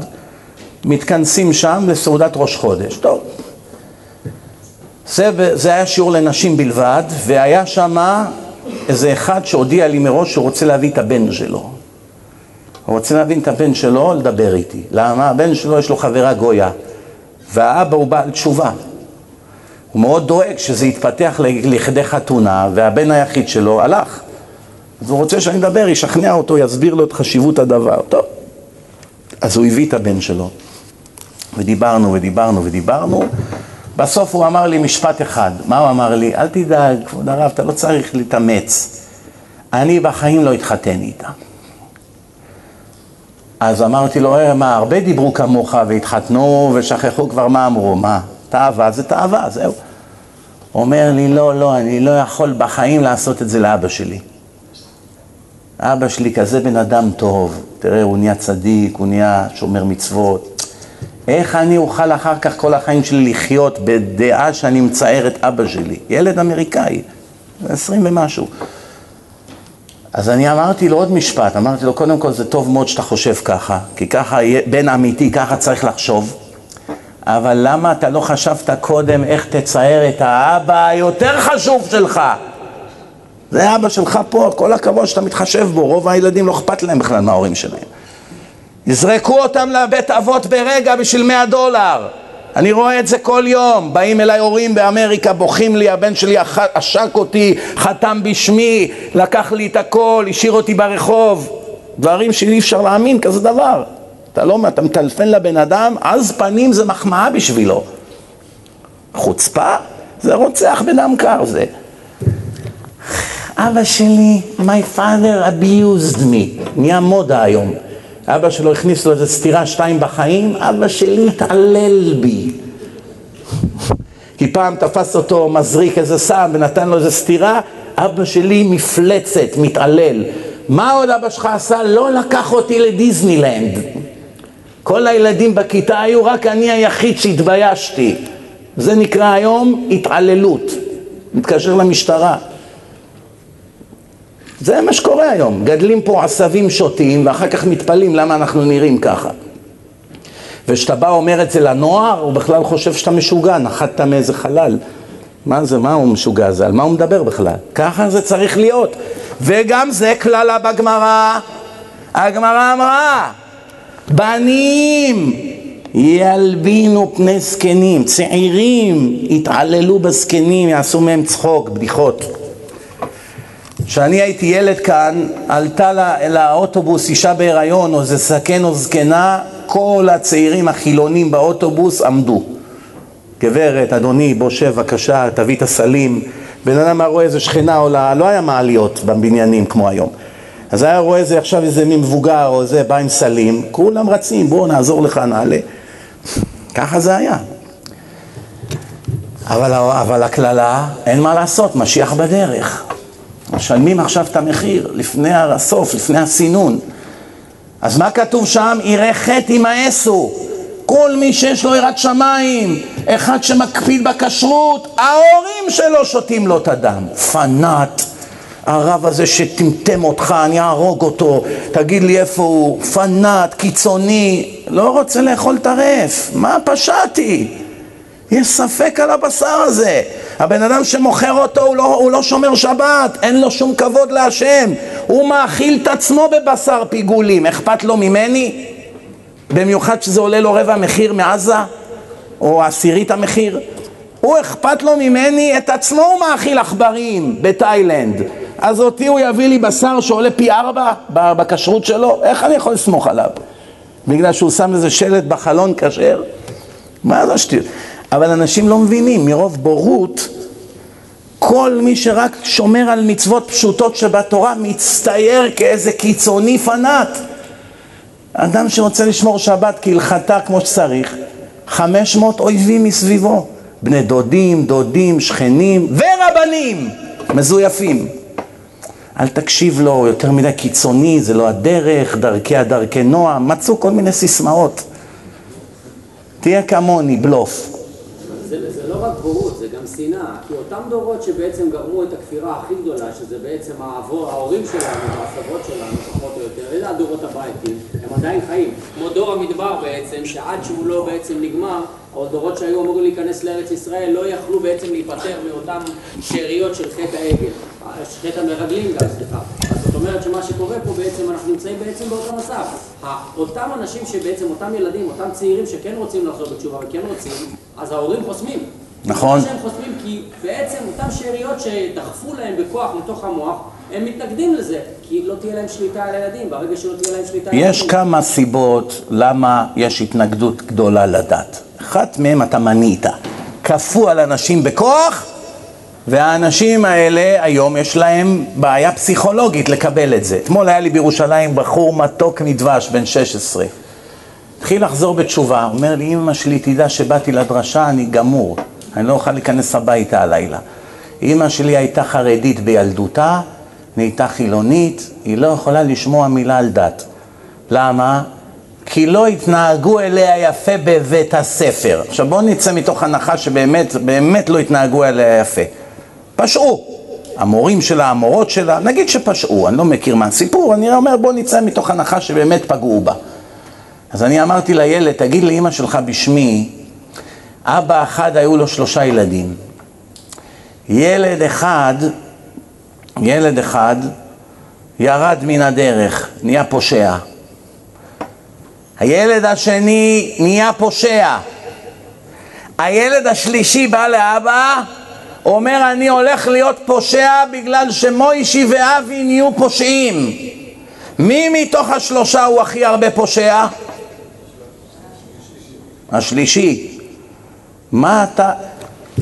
מתכנסים 0.84 1.52
שם 1.52 1.84
לסעודת 1.88 2.32
ראש 2.36 2.56
חודש. 2.56 2.96
טוב, 2.96 3.20
זה, 5.08 5.56
זה 5.56 5.74
היה 5.74 5.86
שיעור 5.86 6.12
לנשים 6.12 6.56
בלבד, 6.56 7.02
והיה 7.26 7.66
שם 7.66 7.96
איזה 8.88 9.12
אחד 9.12 9.46
שהודיע 9.46 9.88
לי 9.88 9.98
מראש 9.98 10.32
שהוא 10.32 10.44
רוצה 10.44 10.66
להביא 10.66 10.90
את 10.90 10.98
הבן 10.98 11.32
שלו. 11.32 11.70
הוא 12.86 12.96
רוצה 12.96 13.14
להביא 13.14 13.40
את 13.40 13.48
הבן 13.48 13.74
שלו 13.74 14.14
לדבר 14.14 14.54
איתי. 14.54 14.82
למה? 14.90 15.28
הבן 15.28 15.54
שלו 15.54 15.78
יש 15.78 15.88
לו 15.88 15.96
חברה 15.96 16.34
גויה, 16.34 16.70
והאבא 17.52 17.96
הוא 17.96 18.06
בעל 18.06 18.30
תשובה. 18.30 18.70
הוא 19.92 20.02
מאוד 20.02 20.28
דואג 20.28 20.58
שזה 20.58 20.86
יתפתח 20.86 21.40
לכדי 21.64 22.04
חתונה, 22.04 22.68
והבן 22.74 23.10
היחיד 23.10 23.48
שלו 23.48 23.80
הלך. 23.80 24.20
אז 25.02 25.10
הוא 25.10 25.18
רוצה 25.18 25.40
שאני 25.40 25.58
אדבר, 25.58 25.88
ישכנע 25.88 26.32
אותו, 26.32 26.58
יסביר 26.58 26.94
לו 26.94 27.04
את 27.04 27.12
חשיבות 27.12 27.58
הדבר. 27.58 28.00
טוב. 28.08 28.24
אז 29.40 29.56
הוא 29.56 29.66
הביא 29.66 29.88
את 29.88 29.94
הבן 29.94 30.20
שלו, 30.20 30.50
ודיברנו 31.56 32.12
ודיברנו 32.12 32.64
ודיברנו. 32.64 33.24
בסוף 33.96 34.34
הוא 34.34 34.46
אמר 34.46 34.66
לי 34.66 34.78
משפט 34.78 35.22
אחד. 35.22 35.50
מה 35.64 35.78
הוא 35.78 35.90
אמר 35.90 36.14
לי? 36.14 36.36
אל 36.36 36.48
תדאג, 36.48 36.96
כבוד 37.06 37.28
הרב, 37.28 37.50
אתה 37.54 37.62
לא 37.62 37.72
צריך 37.72 38.14
להתאמץ. 38.14 39.02
אני 39.72 40.00
בחיים 40.00 40.44
לא 40.44 40.54
אתחתן 40.54 41.00
איתה. 41.00 41.28
אז 43.60 43.82
אמרתי 43.82 44.20
לו, 44.20 44.36
אה, 44.36 44.54
מה, 44.54 44.76
הרבה 44.76 45.00
דיברו 45.00 45.32
כמוך 45.32 45.74
והתחתנו 45.88 46.72
ושכחו 46.74 47.28
כבר 47.28 47.48
מה 47.48 47.66
אמרו, 47.66 47.96
מה? 47.96 48.20
תאווה 48.48 48.90
זה 48.90 49.02
תאווה, 49.02 49.50
זהו. 49.50 49.72
אומר 50.74 51.12
לי, 51.14 51.28
לא, 51.28 51.58
לא, 51.58 51.76
אני 51.76 52.00
לא 52.00 52.10
יכול 52.10 52.54
בחיים 52.58 53.02
לעשות 53.02 53.42
את 53.42 53.48
זה 53.48 53.60
לאבא 53.60 53.88
שלי. 53.88 54.18
אבא 55.80 56.08
שלי 56.08 56.34
כזה 56.34 56.60
בן 56.60 56.76
אדם 56.76 57.10
טוב, 57.16 57.62
תראה, 57.78 58.02
הוא 58.02 58.18
נהיה 58.18 58.34
צדיק, 58.34 58.96
הוא 58.96 59.06
נהיה 59.06 59.46
שומר 59.54 59.84
מצוות. 59.84 60.55
איך 61.28 61.54
אני 61.54 61.76
אוכל 61.76 62.12
אחר 62.12 62.38
כך 62.38 62.56
כל 62.56 62.74
החיים 62.74 63.04
שלי 63.04 63.30
לחיות 63.30 63.78
בדעה 63.84 64.52
שאני 64.52 64.80
מצער 64.80 65.26
את 65.26 65.44
אבא 65.44 65.66
שלי? 65.66 65.98
ילד 66.08 66.38
אמריקאי, 66.38 67.02
עשרים 67.68 68.06
ומשהו. 68.06 68.46
אז 70.12 70.28
אני 70.28 70.52
אמרתי 70.52 70.88
לו 70.88 70.96
עוד 70.96 71.12
משפט, 71.12 71.56
אמרתי 71.56 71.84
לו, 71.84 71.94
קודם 71.94 72.18
כל 72.18 72.32
זה 72.32 72.44
טוב 72.44 72.70
מאוד 72.70 72.88
שאתה 72.88 73.02
חושב 73.02 73.34
ככה, 73.34 73.78
כי 73.96 74.08
ככה, 74.08 74.38
בן 74.66 74.88
אמיתי, 74.88 75.30
ככה 75.30 75.56
צריך 75.56 75.84
לחשוב. 75.84 76.36
אבל 77.26 77.58
למה 77.62 77.92
אתה 77.92 78.08
לא 78.08 78.20
חשבת 78.20 78.70
קודם 78.80 79.24
איך 79.24 79.46
תצייר 79.46 80.08
את 80.08 80.20
האבא 80.20 80.86
היותר 80.86 81.40
חשוב 81.40 81.86
שלך? 81.90 82.20
זה 83.50 83.74
אבא 83.76 83.88
שלך 83.88 84.18
פה, 84.30 84.50
כל 84.56 84.72
הכבוד 84.72 85.06
שאתה 85.06 85.20
מתחשב 85.20 85.68
בו, 85.74 85.86
רוב 85.86 86.08
הילדים 86.08 86.46
לא 86.46 86.52
אכפת 86.52 86.82
להם 86.82 86.98
בכלל 86.98 87.20
מההורים 87.20 87.54
שלהם. 87.54 87.95
יזרקו 88.86 89.38
אותם 89.38 89.70
לבית 89.70 90.10
אבות 90.10 90.46
ברגע 90.46 90.96
בשביל 90.96 91.22
100 91.22 91.46
דולר. 91.46 92.08
אני 92.56 92.72
רואה 92.72 93.00
את 93.00 93.06
זה 93.06 93.18
כל 93.18 93.44
יום, 93.46 93.94
באים 93.94 94.20
אליי 94.20 94.38
הורים 94.38 94.74
באמריקה, 94.74 95.32
בוכים 95.32 95.76
לי, 95.76 95.90
הבן 95.90 96.14
שלי 96.14 96.36
עשק 96.74 97.10
אותי, 97.14 97.54
חתם 97.76 98.20
בשמי, 98.22 98.90
לקח 99.14 99.52
לי 99.52 99.66
את 99.66 99.76
הכל, 99.76 100.26
השאיר 100.30 100.52
אותי 100.52 100.74
ברחוב. 100.74 101.48
דברים 101.98 102.32
שאי 102.32 102.58
אפשר 102.58 102.82
להאמין 102.82 103.20
כזה 103.20 103.40
דבר. 103.40 103.82
אתה 104.32 104.44
לא, 104.44 104.58
אתה 104.68 104.82
מטלפן 104.82 105.28
לבן 105.28 105.56
אדם, 105.56 105.96
עז 106.00 106.32
פנים 106.32 106.72
זה 106.72 106.84
מחמאה 106.84 107.30
בשבילו. 107.30 107.84
חוצפה? 109.14 109.74
זה 110.20 110.34
רוצח 110.34 110.82
בדם 110.86 111.14
קר 111.18 111.44
זה. 111.44 111.64
אבא 113.56 113.84
שלי, 113.84 114.40
my 114.58 114.98
father 114.98 115.48
abused 115.48 116.18
me, 116.18 116.62
נהיה 116.76 117.00
מודה 117.00 117.42
היום. 117.42 117.74
אבא 118.28 118.50
שלו 118.50 118.72
הכניס 118.72 119.06
לו 119.06 119.12
איזה 119.12 119.26
סטירה 119.26 119.66
שתיים 119.66 120.00
בחיים, 120.00 120.56
אבא 120.56 120.88
שלי 120.88 121.28
התעלל 121.28 122.14
בי. 122.20 122.50
כי 124.38 124.52
פעם 124.52 124.76
תפס 124.76 125.16
אותו 125.16 125.48
מזריק 125.48 125.98
איזה 125.98 126.18
סם 126.18 126.50
ונתן 126.54 126.88
לו 126.88 126.96
איזה 126.96 127.10
סטירה, 127.10 127.60
אבא 127.96 128.24
שלי 128.24 128.62
מפלצת, 128.62 129.56
מתעלל. 129.58 130.24
מה 130.68 130.92
עוד 130.92 131.10
אבא 131.10 131.30
שלך 131.30 131.46
עשה? 131.46 131.82
לא 131.82 132.10
לקח 132.10 132.52
אותי 132.52 132.78
לדיסנילנד. 132.78 133.78
כל 134.82 135.06
הילדים 135.06 135.54
בכיתה 135.54 136.00
היו, 136.00 136.24
רק 136.24 136.46
אני 136.46 136.70
היחיד 136.70 137.18
שהתביישתי. 137.18 138.14
זה 138.76 138.94
נקרא 138.94 139.32
היום 139.32 139.88
התעללות. 139.90 140.72
מתקשר 141.34 141.74
למשטרה. 141.74 142.36
זה 144.60 144.80
מה 144.80 144.92
שקורה 144.92 145.30
היום, 145.30 145.64
גדלים 145.64 146.02
פה 146.02 146.24
עשבים 146.24 146.70
שוטים 146.70 147.26
ואחר 147.26 147.48
כך 147.48 147.64
מתפלאים 147.64 148.14
למה 148.14 148.34
אנחנו 148.34 148.64
נראים 148.64 148.98
ככה. 148.98 149.30
וכשאתה 150.68 150.94
בא 150.94 151.10
אומר 151.10 151.42
את 151.42 151.50
זה 151.50 151.60
לנוער, 151.60 152.20
הוא 152.20 152.32
בכלל 152.32 152.64
חושב 152.64 152.92
שאתה 152.92 153.10
משוגע, 153.10 153.58
נחתת 153.58 154.00
מאיזה 154.00 154.32
חלל. 154.32 154.78
מה 155.46 155.64
זה, 155.64 155.78
מה 155.78 155.92
הוא 155.92 156.08
משוגע 156.08 156.46
הזה? 156.46 156.66
על 156.66 156.72
מה 156.72 156.82
הוא 156.82 156.92
מדבר 156.92 157.22
בכלל? 157.22 157.54
ככה 157.74 158.10
זה 158.10 158.22
צריך 158.22 158.58
להיות. 158.58 158.96
וגם 159.40 159.90
זה 159.90 160.14
כללה 160.20 160.58
בגמרא. 160.58 161.38
הגמרא 162.14 162.72
אמרה, 162.72 163.32
בנים 164.08 165.32
ילבינו 165.94 167.12
פני 167.16 167.40
זקנים, 167.40 168.04
צעירים 168.04 169.16
יתעללו 169.20 169.98
בזקנים, 169.98 170.68
יעשו 170.68 171.00
מהם 171.00 171.24
צחוק, 171.24 171.68
בדיחות. 171.68 172.45
כשאני 173.86 174.20
הייתי 174.20 174.46
ילד 174.46 174.78
כאן, 174.78 175.26
עלתה 175.48 175.92
לה, 175.92 176.28
לאוטובוס 176.28 177.10
אישה 177.10 177.34
בהיריון 177.34 177.94
או 177.94 178.00
איזה 178.00 178.16
זקן 178.16 178.64
או 178.64 178.74
זקנה, 178.74 179.38
כל 179.66 180.08
הצעירים 180.12 180.68
החילונים 180.68 181.30
באוטובוס 181.30 182.02
עמדו. 182.02 182.42
גברת, 183.40 183.92
אדוני, 183.92 184.34
בוא 184.34 184.50
שב 184.50 184.66
בבקשה, 184.66 185.28
תביא 185.34 185.56
את 185.56 185.62
הסלים. 185.62 186.22
בן 186.64 186.78
אדם 186.78 187.00
היה 187.00 187.10
רואה 187.10 187.24
איזה 187.24 187.40
שכנה 187.40 187.76
עולה, 187.76 188.14
לא 188.14 188.28
היה 188.28 188.40
מעליות 188.40 189.00
בבניינים 189.04 189.66
כמו 189.66 189.88
היום. 189.88 190.08
אז 190.70 190.82
היה 190.82 190.98
רואה 190.98 191.18
איזה 191.18 191.38
עכשיו 191.38 191.62
איזה 191.62 191.84
מבוגר 191.84 192.46
או 192.46 192.62
איזה 192.62 192.82
בא 192.82 192.96
עם 192.96 193.08
סלים, 193.08 193.62
כולם 193.70 194.10
רצים, 194.10 194.50
בואו 194.50 194.66
נעזור 194.66 195.02
לך, 195.02 195.18
נעלה. 195.18 195.58
ככה 196.74 197.00
זה 197.00 197.16
היה. 197.16 197.36
אבל, 199.46 199.72
אבל 199.72 200.22
הקללה, 200.22 200.88
אין 201.06 201.20
מה 201.20 201.34
לעשות, 201.34 201.76
משיח 201.76 202.12
בדרך. 202.12 202.95
משלמים 203.52 204.00
עכשיו 204.00 204.26
את 204.30 204.36
המחיר, 204.36 204.90
לפני 204.94 205.34
הסוף, 205.34 205.94
לפני 205.94 206.18
הסינון. 206.18 206.78
אז 207.82 207.98
מה 207.98 208.10
כתוב 208.10 208.46
שם? 208.46 208.78
ירא 208.84 209.12
חטא 209.12 209.52
ימאסו. 209.52 210.32
כל 210.86 211.16
מי 211.16 211.32
שיש 211.32 211.64
לו 211.64 211.74
יראת 211.74 211.98
שמיים, 211.98 212.82
אחד 213.06 213.42
שמקפיד 213.42 214.04
בכשרות, 214.04 214.94
ההורים 214.98 215.70
שלו 215.70 216.04
שותים 216.04 216.46
לו 216.46 216.56
את 216.56 216.68
הדם. 216.68 217.02
פנאט. 217.32 218.02
הרב 218.66 219.06
הזה 219.06 219.26
שטמטם 219.26 220.04
אותך, 220.04 220.34
אני 220.44 220.60
אהרוג 220.60 221.02
אותו, 221.02 221.44
תגיד 221.72 222.02
לי 222.02 222.20
איפה 222.20 222.42
הוא, 222.42 222.82
פנאט, 222.82 223.54
קיצוני, 223.54 224.50
לא 224.68 224.98
רוצה 224.98 225.22
לאכול 225.22 225.58
טרף, 225.58 226.30
מה 226.34 226.56
פשעתי? 226.64 227.48
יש 228.30 228.46
ספק 228.46 229.00
על 229.00 229.10
הבשר 229.10 229.46
הזה. 229.46 230.02
הבן 230.38 230.62
אדם 230.62 230.84
שמוכר 230.84 231.32
אותו 231.32 231.62
הוא 231.62 231.76
לא, 231.76 231.94
הוא 231.94 232.10
לא 232.10 232.22
שומר 232.22 232.54
שבת, 232.54 233.18
אין 233.22 233.40
לו 233.40 233.50
שום 233.50 233.74
כבוד 233.74 234.12
להשם. 234.12 234.72
הוא 235.06 235.28
מאכיל 235.28 235.78
את 235.82 235.88
עצמו 235.88 236.28
בבשר 236.32 236.82
פיגולים, 236.88 237.46
אכפת 237.46 237.84
לו 237.84 237.96
ממני? 237.96 238.66
במיוחד 239.50 240.02
שזה 240.02 240.20
עולה 240.20 240.40
לו 240.40 240.52
רבע 240.52 240.76
מחיר 240.76 241.12
מעזה, 241.12 241.54
או 242.40 242.62
עשירית 242.62 243.10
המחיר. 243.10 243.60
הוא 244.20 244.40
אכפת 244.40 244.82
לו 244.82 244.96
ממני, 244.96 245.58
את 245.58 245.70
עצמו 245.70 246.02
הוא 246.02 246.20
מאכיל 246.20 246.58
עכברים 246.58 247.36
בתאילנד. 247.42 248.22
אז 248.58 248.80
אותי 248.80 249.06
הוא 249.06 249.20
יביא 249.20 249.48
לי 249.48 249.58
בשר 249.58 250.00
שעולה 250.00 250.30
פי 250.30 250.50
ארבע 250.50 250.92
בכשרות 251.10 251.84
שלו? 251.84 252.20
איך 252.22 252.44
אני 252.44 252.54
יכול 252.54 252.72
לסמוך 252.72 253.06
עליו? 253.06 253.30
בגלל 254.08 254.32
שהוא 254.32 254.50
שם 254.50 254.74
איזה 254.74 254.90
שלט 254.90 255.24
בחלון 255.24 255.74
כשר? 255.76 256.22
מה 257.04 257.26
זה 257.26 257.32
השטויות? 257.34 257.66
אבל 258.12 258.30
אנשים 258.30 258.68
לא 258.68 258.78
מבינים, 258.78 259.26
מרוב 259.26 259.56
בורות, 259.56 260.28
כל 261.38 261.78
מי 261.82 261.96
שרק 261.96 262.36
שומר 262.42 262.80
על 262.80 263.04
מצוות 263.04 263.48
פשוטות 263.48 263.96
שבתורה 263.96 264.54
מצטייר 264.54 265.50
כאיזה 265.56 265.92
קיצוני 265.92 266.58
פנאט. 266.58 267.18
אדם 268.32 268.68
שרוצה 268.68 269.06
לשמור 269.06 269.38
שבת 269.38 269.78
כהלכתה 269.82 270.40
כמו 270.40 270.60
שצריך, 270.60 271.14
500 271.66 272.40
אויבים 272.40 272.84
מסביבו, 272.84 273.46
בני 273.82 274.02
דודים, 274.02 274.66
דודים, 274.66 275.20
שכנים 275.20 275.88
ורבנים 275.90 276.90
מזויפים. 277.34 278.08
אל 279.20 279.28
תקשיב 279.28 279.80
לו 279.80 280.06
יותר 280.06 280.30
מדי 280.30 280.52
קיצוני, 280.52 281.20
זה 281.20 281.34
לא 281.34 281.48
הדרך, 281.48 282.16
דרכי 282.16 282.56
הדרכי 282.56 283.02
נועם, 283.02 283.48
מצאו 283.48 283.80
כל 283.80 283.90
מיני 283.90 284.12
סיסמאות. 284.12 284.82
תהיה 286.40 286.62
כמוני, 286.62 287.16
בלוף. 287.16 287.75
רק 289.06 289.18
בורות, 289.22 289.58
זה 289.58 289.68
גם 289.68 289.86
שנאה, 289.96 290.36
כי 290.48 290.54
אותם 290.54 290.82
דורות 290.88 291.22
שבעצם 291.22 291.70
גרמו 291.70 292.02
את 292.02 292.12
הכפירה 292.12 292.60
הכי 292.60 292.74
גדולה, 292.74 293.14
שזה 293.14 293.38
בעצם 293.38 293.72
העבור, 293.80 294.30
ההורים 294.30 294.62
שלנו 294.66 295.20
והסבות 295.20 295.60
שלנו, 295.66 295.96
פחות 295.96 296.32
או 296.36 296.42
יותר, 296.42 296.62
אלה 296.72 296.90
הדורות 296.90 297.24
הבייטים, 297.24 297.78
הם 298.02 298.08
עדיין 298.14 298.40
חיים. 298.46 298.74
כמו 298.94 299.08
דור 299.08 299.32
המדבר 299.32 299.80
בעצם, 299.82 300.24
שעד 300.24 300.64
שהוא 300.64 300.86
לא 300.86 301.04
בעצם 301.06 301.34
נגמר, 301.40 301.80
או 302.14 302.26
דורות 302.26 302.58
שהיו 302.58 302.82
אמורים 302.82 303.02
להיכנס 303.02 303.44
לארץ 303.44 303.70
ישראל, 303.70 304.10
לא 304.12 304.26
יכלו 304.28 304.60
בעצם 304.60 304.86
להיפטר 304.90 305.36
מאותן 305.48 305.78
שאריות 306.20 306.74
של 306.74 306.90
חטא 306.90 307.16
העגל, 307.16 307.50
חטא 308.22 308.40
המרגלים 308.40 308.92
גם, 308.92 309.08
סליחה. 309.16 309.38
זאת 309.86 309.94
אומרת 309.94 310.22
שמה 310.22 310.42
שקורה 310.42 310.76
פה 310.84 310.92
בעצם, 310.92 311.30
אנחנו 311.30 311.52
נמצאים 311.52 311.76
בעצם 311.84 312.08
באותו 312.08 312.32
מצב. 312.32 312.64
אותם 313.36 313.70
אנשים 313.74 314.06
שבעצם, 314.06 314.50
אותם 314.50 314.74
ילדים, 314.74 315.08
אותם 315.10 315.30
צעירים 315.32 315.66
שכן 315.66 315.94
רוצים 315.96 316.26
לחזור 316.26 316.46
בתשובה 316.54 316.78
וכן 316.82 317.00
רוצים, 317.08 317.32
אז 317.76 317.92
ההורים 317.92 318.24
חוסמים. 318.24 318.58
נכון. 319.06 319.40
שהם 319.40 319.56
חוסמים 319.62 319.92
כי 320.04 320.22
בעצם 320.42 320.78
אותן 320.86 321.10
שאריות 321.10 321.60
שדחפו 321.60 322.34
להם 322.34 322.54
בכוח 322.58 322.90
לתוך 322.98 323.24
המוח, 323.24 323.56
הם 323.92 324.04
מתנגדים 324.04 324.54
לזה, 324.54 324.78
כי 325.08 325.22
לא 325.26 325.34
תהיה 325.40 325.54
להם 325.54 325.68
שליטה 325.68 326.04
על 326.04 326.14
הילדים, 326.14 326.50
ברגע 326.50 326.76
שלא 326.76 326.92
תהיה 326.96 327.16
להם 327.16 327.26
שליטה 327.26 327.50
על 327.50 327.56
הילדים. 327.56 327.70
יש 327.70 327.82
כמה 327.82 328.22
סיבות 328.22 329.04
למה 329.10 329.66
יש 329.76 330.02
התנגדות 330.02 330.62
גדולה 330.62 331.06
לדת. 331.06 331.62
אחת 331.80 332.18
מהן 332.18 332.42
אתה 332.42 332.58
מנית. 332.58 333.06
כפו 333.64 334.08
על 334.08 334.20
אנשים 334.20 334.62
בכוח, 334.62 335.26
והאנשים 336.08 336.84
האלה 336.84 337.44
היום 337.44 337.76
יש 337.76 337.96
להם 337.96 338.44
בעיה 338.56 338.92
פסיכולוגית 338.92 339.68
לקבל 339.68 340.14
את 340.14 340.24
זה. 340.24 340.38
אתמול 340.44 340.68
היה 340.68 340.80
לי 340.80 340.90
בירושלים 340.90 341.54
בחור 341.54 341.92
מתוק 341.92 342.42
מדבש, 342.42 342.88
בן 342.88 343.06
16. 343.06 343.64
התחיל 344.58 344.84
לחזור 344.84 345.14
בתשובה, 345.14 345.68
אומר 345.72 345.94
לי, 345.94 346.14
אמא 346.14 346.34
שלי 346.34 346.58
תדע 346.58 346.88
שבאתי 346.88 347.32
לדרשה, 347.32 347.88
אני 347.88 348.04
גמור, 348.04 348.56
אני 348.96 349.06
לא 349.06 349.12
אוכל 349.12 349.32
להיכנס 349.32 349.74
הביתה 349.74 350.22
הלילה. 350.22 350.58
אמא 351.22 351.48
שלי 351.48 351.76
הייתה 351.76 352.04
חרדית 352.04 352.60
בילדותה, 352.60 353.40
נהייתה 353.96 354.28
חילונית, 354.28 355.10
היא 355.24 355.38
לא 355.38 355.46
יכולה 355.46 355.82
לשמוע 355.82 356.28
מילה 356.28 356.58
על 356.58 356.68
דת. 356.68 357.04
למה? 357.70 358.22
כי 358.86 359.06
לא 359.06 359.26
התנהגו 359.26 360.00
אליה 360.00 360.38
יפה 360.38 360.72
בבית 360.84 361.34
הספר. 361.34 362.02
עכשיו 362.08 362.26
בואו 362.26 362.40
נצא 362.40 362.72
מתוך 362.72 363.02
הנחה 363.02 363.36
שבאמת, 363.36 363.94
באמת 363.94 364.48
לא 364.48 364.58
התנהגו 364.58 365.04
אליה 365.04 365.40
יפה. 365.40 365.62
פשעו. 366.36 366.96
המורים 367.36 367.80
שלה, 367.80 368.10
המורות 368.10 368.50
שלה, 368.50 368.78
נגיד 368.78 369.08
שפשעו, 369.08 369.68
אני 369.68 369.76
לא 369.76 369.84
מכיר 369.84 370.16
מה 370.16 370.26
הסיפור, 370.26 370.74
אני 370.74 370.94
אומר 370.94 371.16
בואו 371.16 371.32
נצא 371.32 371.60
מתוך 371.60 371.90
הנחה 371.90 372.20
שבאמת 372.20 372.64
פגעו 372.64 373.00
בה. 373.00 373.12
אז 374.10 374.22
אני 374.22 374.42
אמרתי 374.42 374.74
לילד, 374.74 375.12
תגיד 375.12 375.44
לאימא 375.44 375.70
שלך 375.70 375.98
בשמי, 376.04 376.68
אבא 377.68 378.02
אחד 378.02 378.36
היו 378.36 378.56
לו 378.56 378.68
שלושה 378.68 379.04
ילדים. 379.04 379.54
ילד 380.88 381.42
אחד, 381.42 381.94
ילד 383.22 383.58
אחד 383.58 383.96
ירד 384.98 385.38
מן 385.42 385.62
הדרך, 385.62 386.28
נהיה 386.42 386.64
פושע. 386.64 387.14
הילד 388.98 389.44
השני 389.44 390.34
נהיה 390.38 390.72
פושע. 390.72 391.36
הילד 392.78 393.26
השלישי 393.26 393.86
בא 393.86 394.08
לאבא, 394.08 394.82
אומר 395.46 395.92
אני 395.92 396.08
הולך 396.08 396.48
להיות 396.48 396.80
פושע 396.86 397.44
בגלל 397.52 397.90
שמוישי 397.90 398.66
ואבי 398.70 399.22
נהיו 399.22 399.50
פושעים. 399.56 400.36
מי 401.18 401.48
מתוך 401.48 401.90
השלושה 401.90 402.44
הוא 402.44 402.60
הכי 402.60 402.84
הרבה 402.84 403.10
פושע? 403.10 403.66
השלישי. 406.12 406.95
מה 407.92 408.24
אתה... 408.24 408.52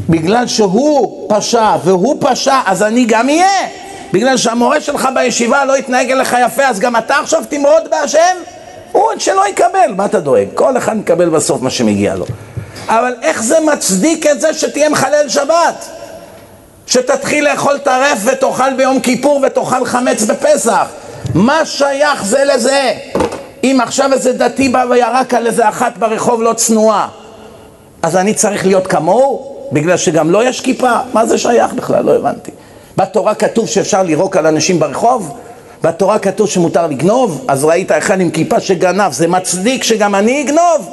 בגלל 0.08 0.46
שהוא 0.46 1.28
פשע 1.28 1.76
והוא 1.84 2.16
פשע, 2.20 2.60
אז 2.66 2.82
אני 2.82 3.04
גם 3.04 3.28
אהיה. 3.28 3.68
בגלל 4.12 4.36
שהמורה 4.36 4.80
שלך 4.80 5.08
בישיבה 5.14 5.64
לא 5.64 5.78
יתנהג 5.78 6.10
אליך 6.10 6.36
יפה, 6.46 6.62
אז 6.62 6.80
גם 6.80 6.96
אתה 6.96 7.16
עכשיו 7.16 7.42
תמרוד 7.48 7.82
בהשם? 7.90 8.36
הוא 8.92 9.02
עוד 9.02 9.20
שלא 9.20 9.48
יקבל, 9.48 9.94
מה 9.96 10.04
אתה 10.04 10.20
דואג? 10.20 10.48
כל 10.54 10.76
אחד 10.76 10.96
מקבל 10.96 11.28
בסוף 11.28 11.62
מה 11.62 11.70
שמגיע 11.70 12.14
לו. 12.14 12.24
אבל 12.88 13.14
איך 13.22 13.42
זה 13.42 13.60
מצדיק 13.60 14.26
את 14.26 14.40
זה 14.40 14.54
שתהיה 14.54 14.88
מחלל 14.88 15.28
שבת? 15.28 15.86
שתתחיל 16.86 17.50
לאכול 17.50 17.78
טרף 17.78 18.18
ותאכל 18.24 18.72
ביום 18.76 19.00
כיפור 19.00 19.40
ותאכל 19.46 19.84
חמץ 19.84 20.22
בפסח? 20.22 20.86
מה 21.34 21.64
שייך 21.64 22.24
זה 22.24 22.44
לזה? 22.44 22.92
אם 23.64 23.78
עכשיו 23.82 24.12
איזה 24.12 24.32
דתי 24.32 24.68
בא 24.68 24.84
וירק 24.90 25.34
על 25.34 25.46
איזה 25.46 25.68
אחת 25.68 25.98
ברחוב 25.98 26.42
לא 26.42 26.52
צנועה, 26.52 27.08
אז 28.04 28.16
אני 28.16 28.34
צריך 28.34 28.66
להיות 28.66 28.86
כמוהו? 28.86 29.56
בגלל 29.72 29.96
שגם 29.96 30.30
לו 30.30 30.40
לא 30.40 30.48
יש 30.48 30.60
כיפה? 30.60 30.90
מה 31.12 31.26
זה 31.26 31.38
שייך 31.38 31.72
בכלל? 31.72 32.04
לא 32.04 32.14
הבנתי. 32.14 32.50
בתורה 32.96 33.34
כתוב 33.34 33.68
שאפשר 33.68 34.02
לירוק 34.02 34.36
על 34.36 34.46
אנשים 34.46 34.80
ברחוב? 34.80 35.34
בתורה 35.82 36.18
כתוב 36.18 36.48
שמותר 36.48 36.86
לגנוב? 36.86 37.44
אז 37.48 37.64
ראית 37.64 37.92
אחד 37.92 38.20
עם 38.20 38.30
כיפה 38.30 38.60
שגנב, 38.60 39.12
זה 39.12 39.28
מצדיק 39.28 39.84
שגם 39.84 40.14
אני 40.14 40.42
אגנוב? 40.42 40.90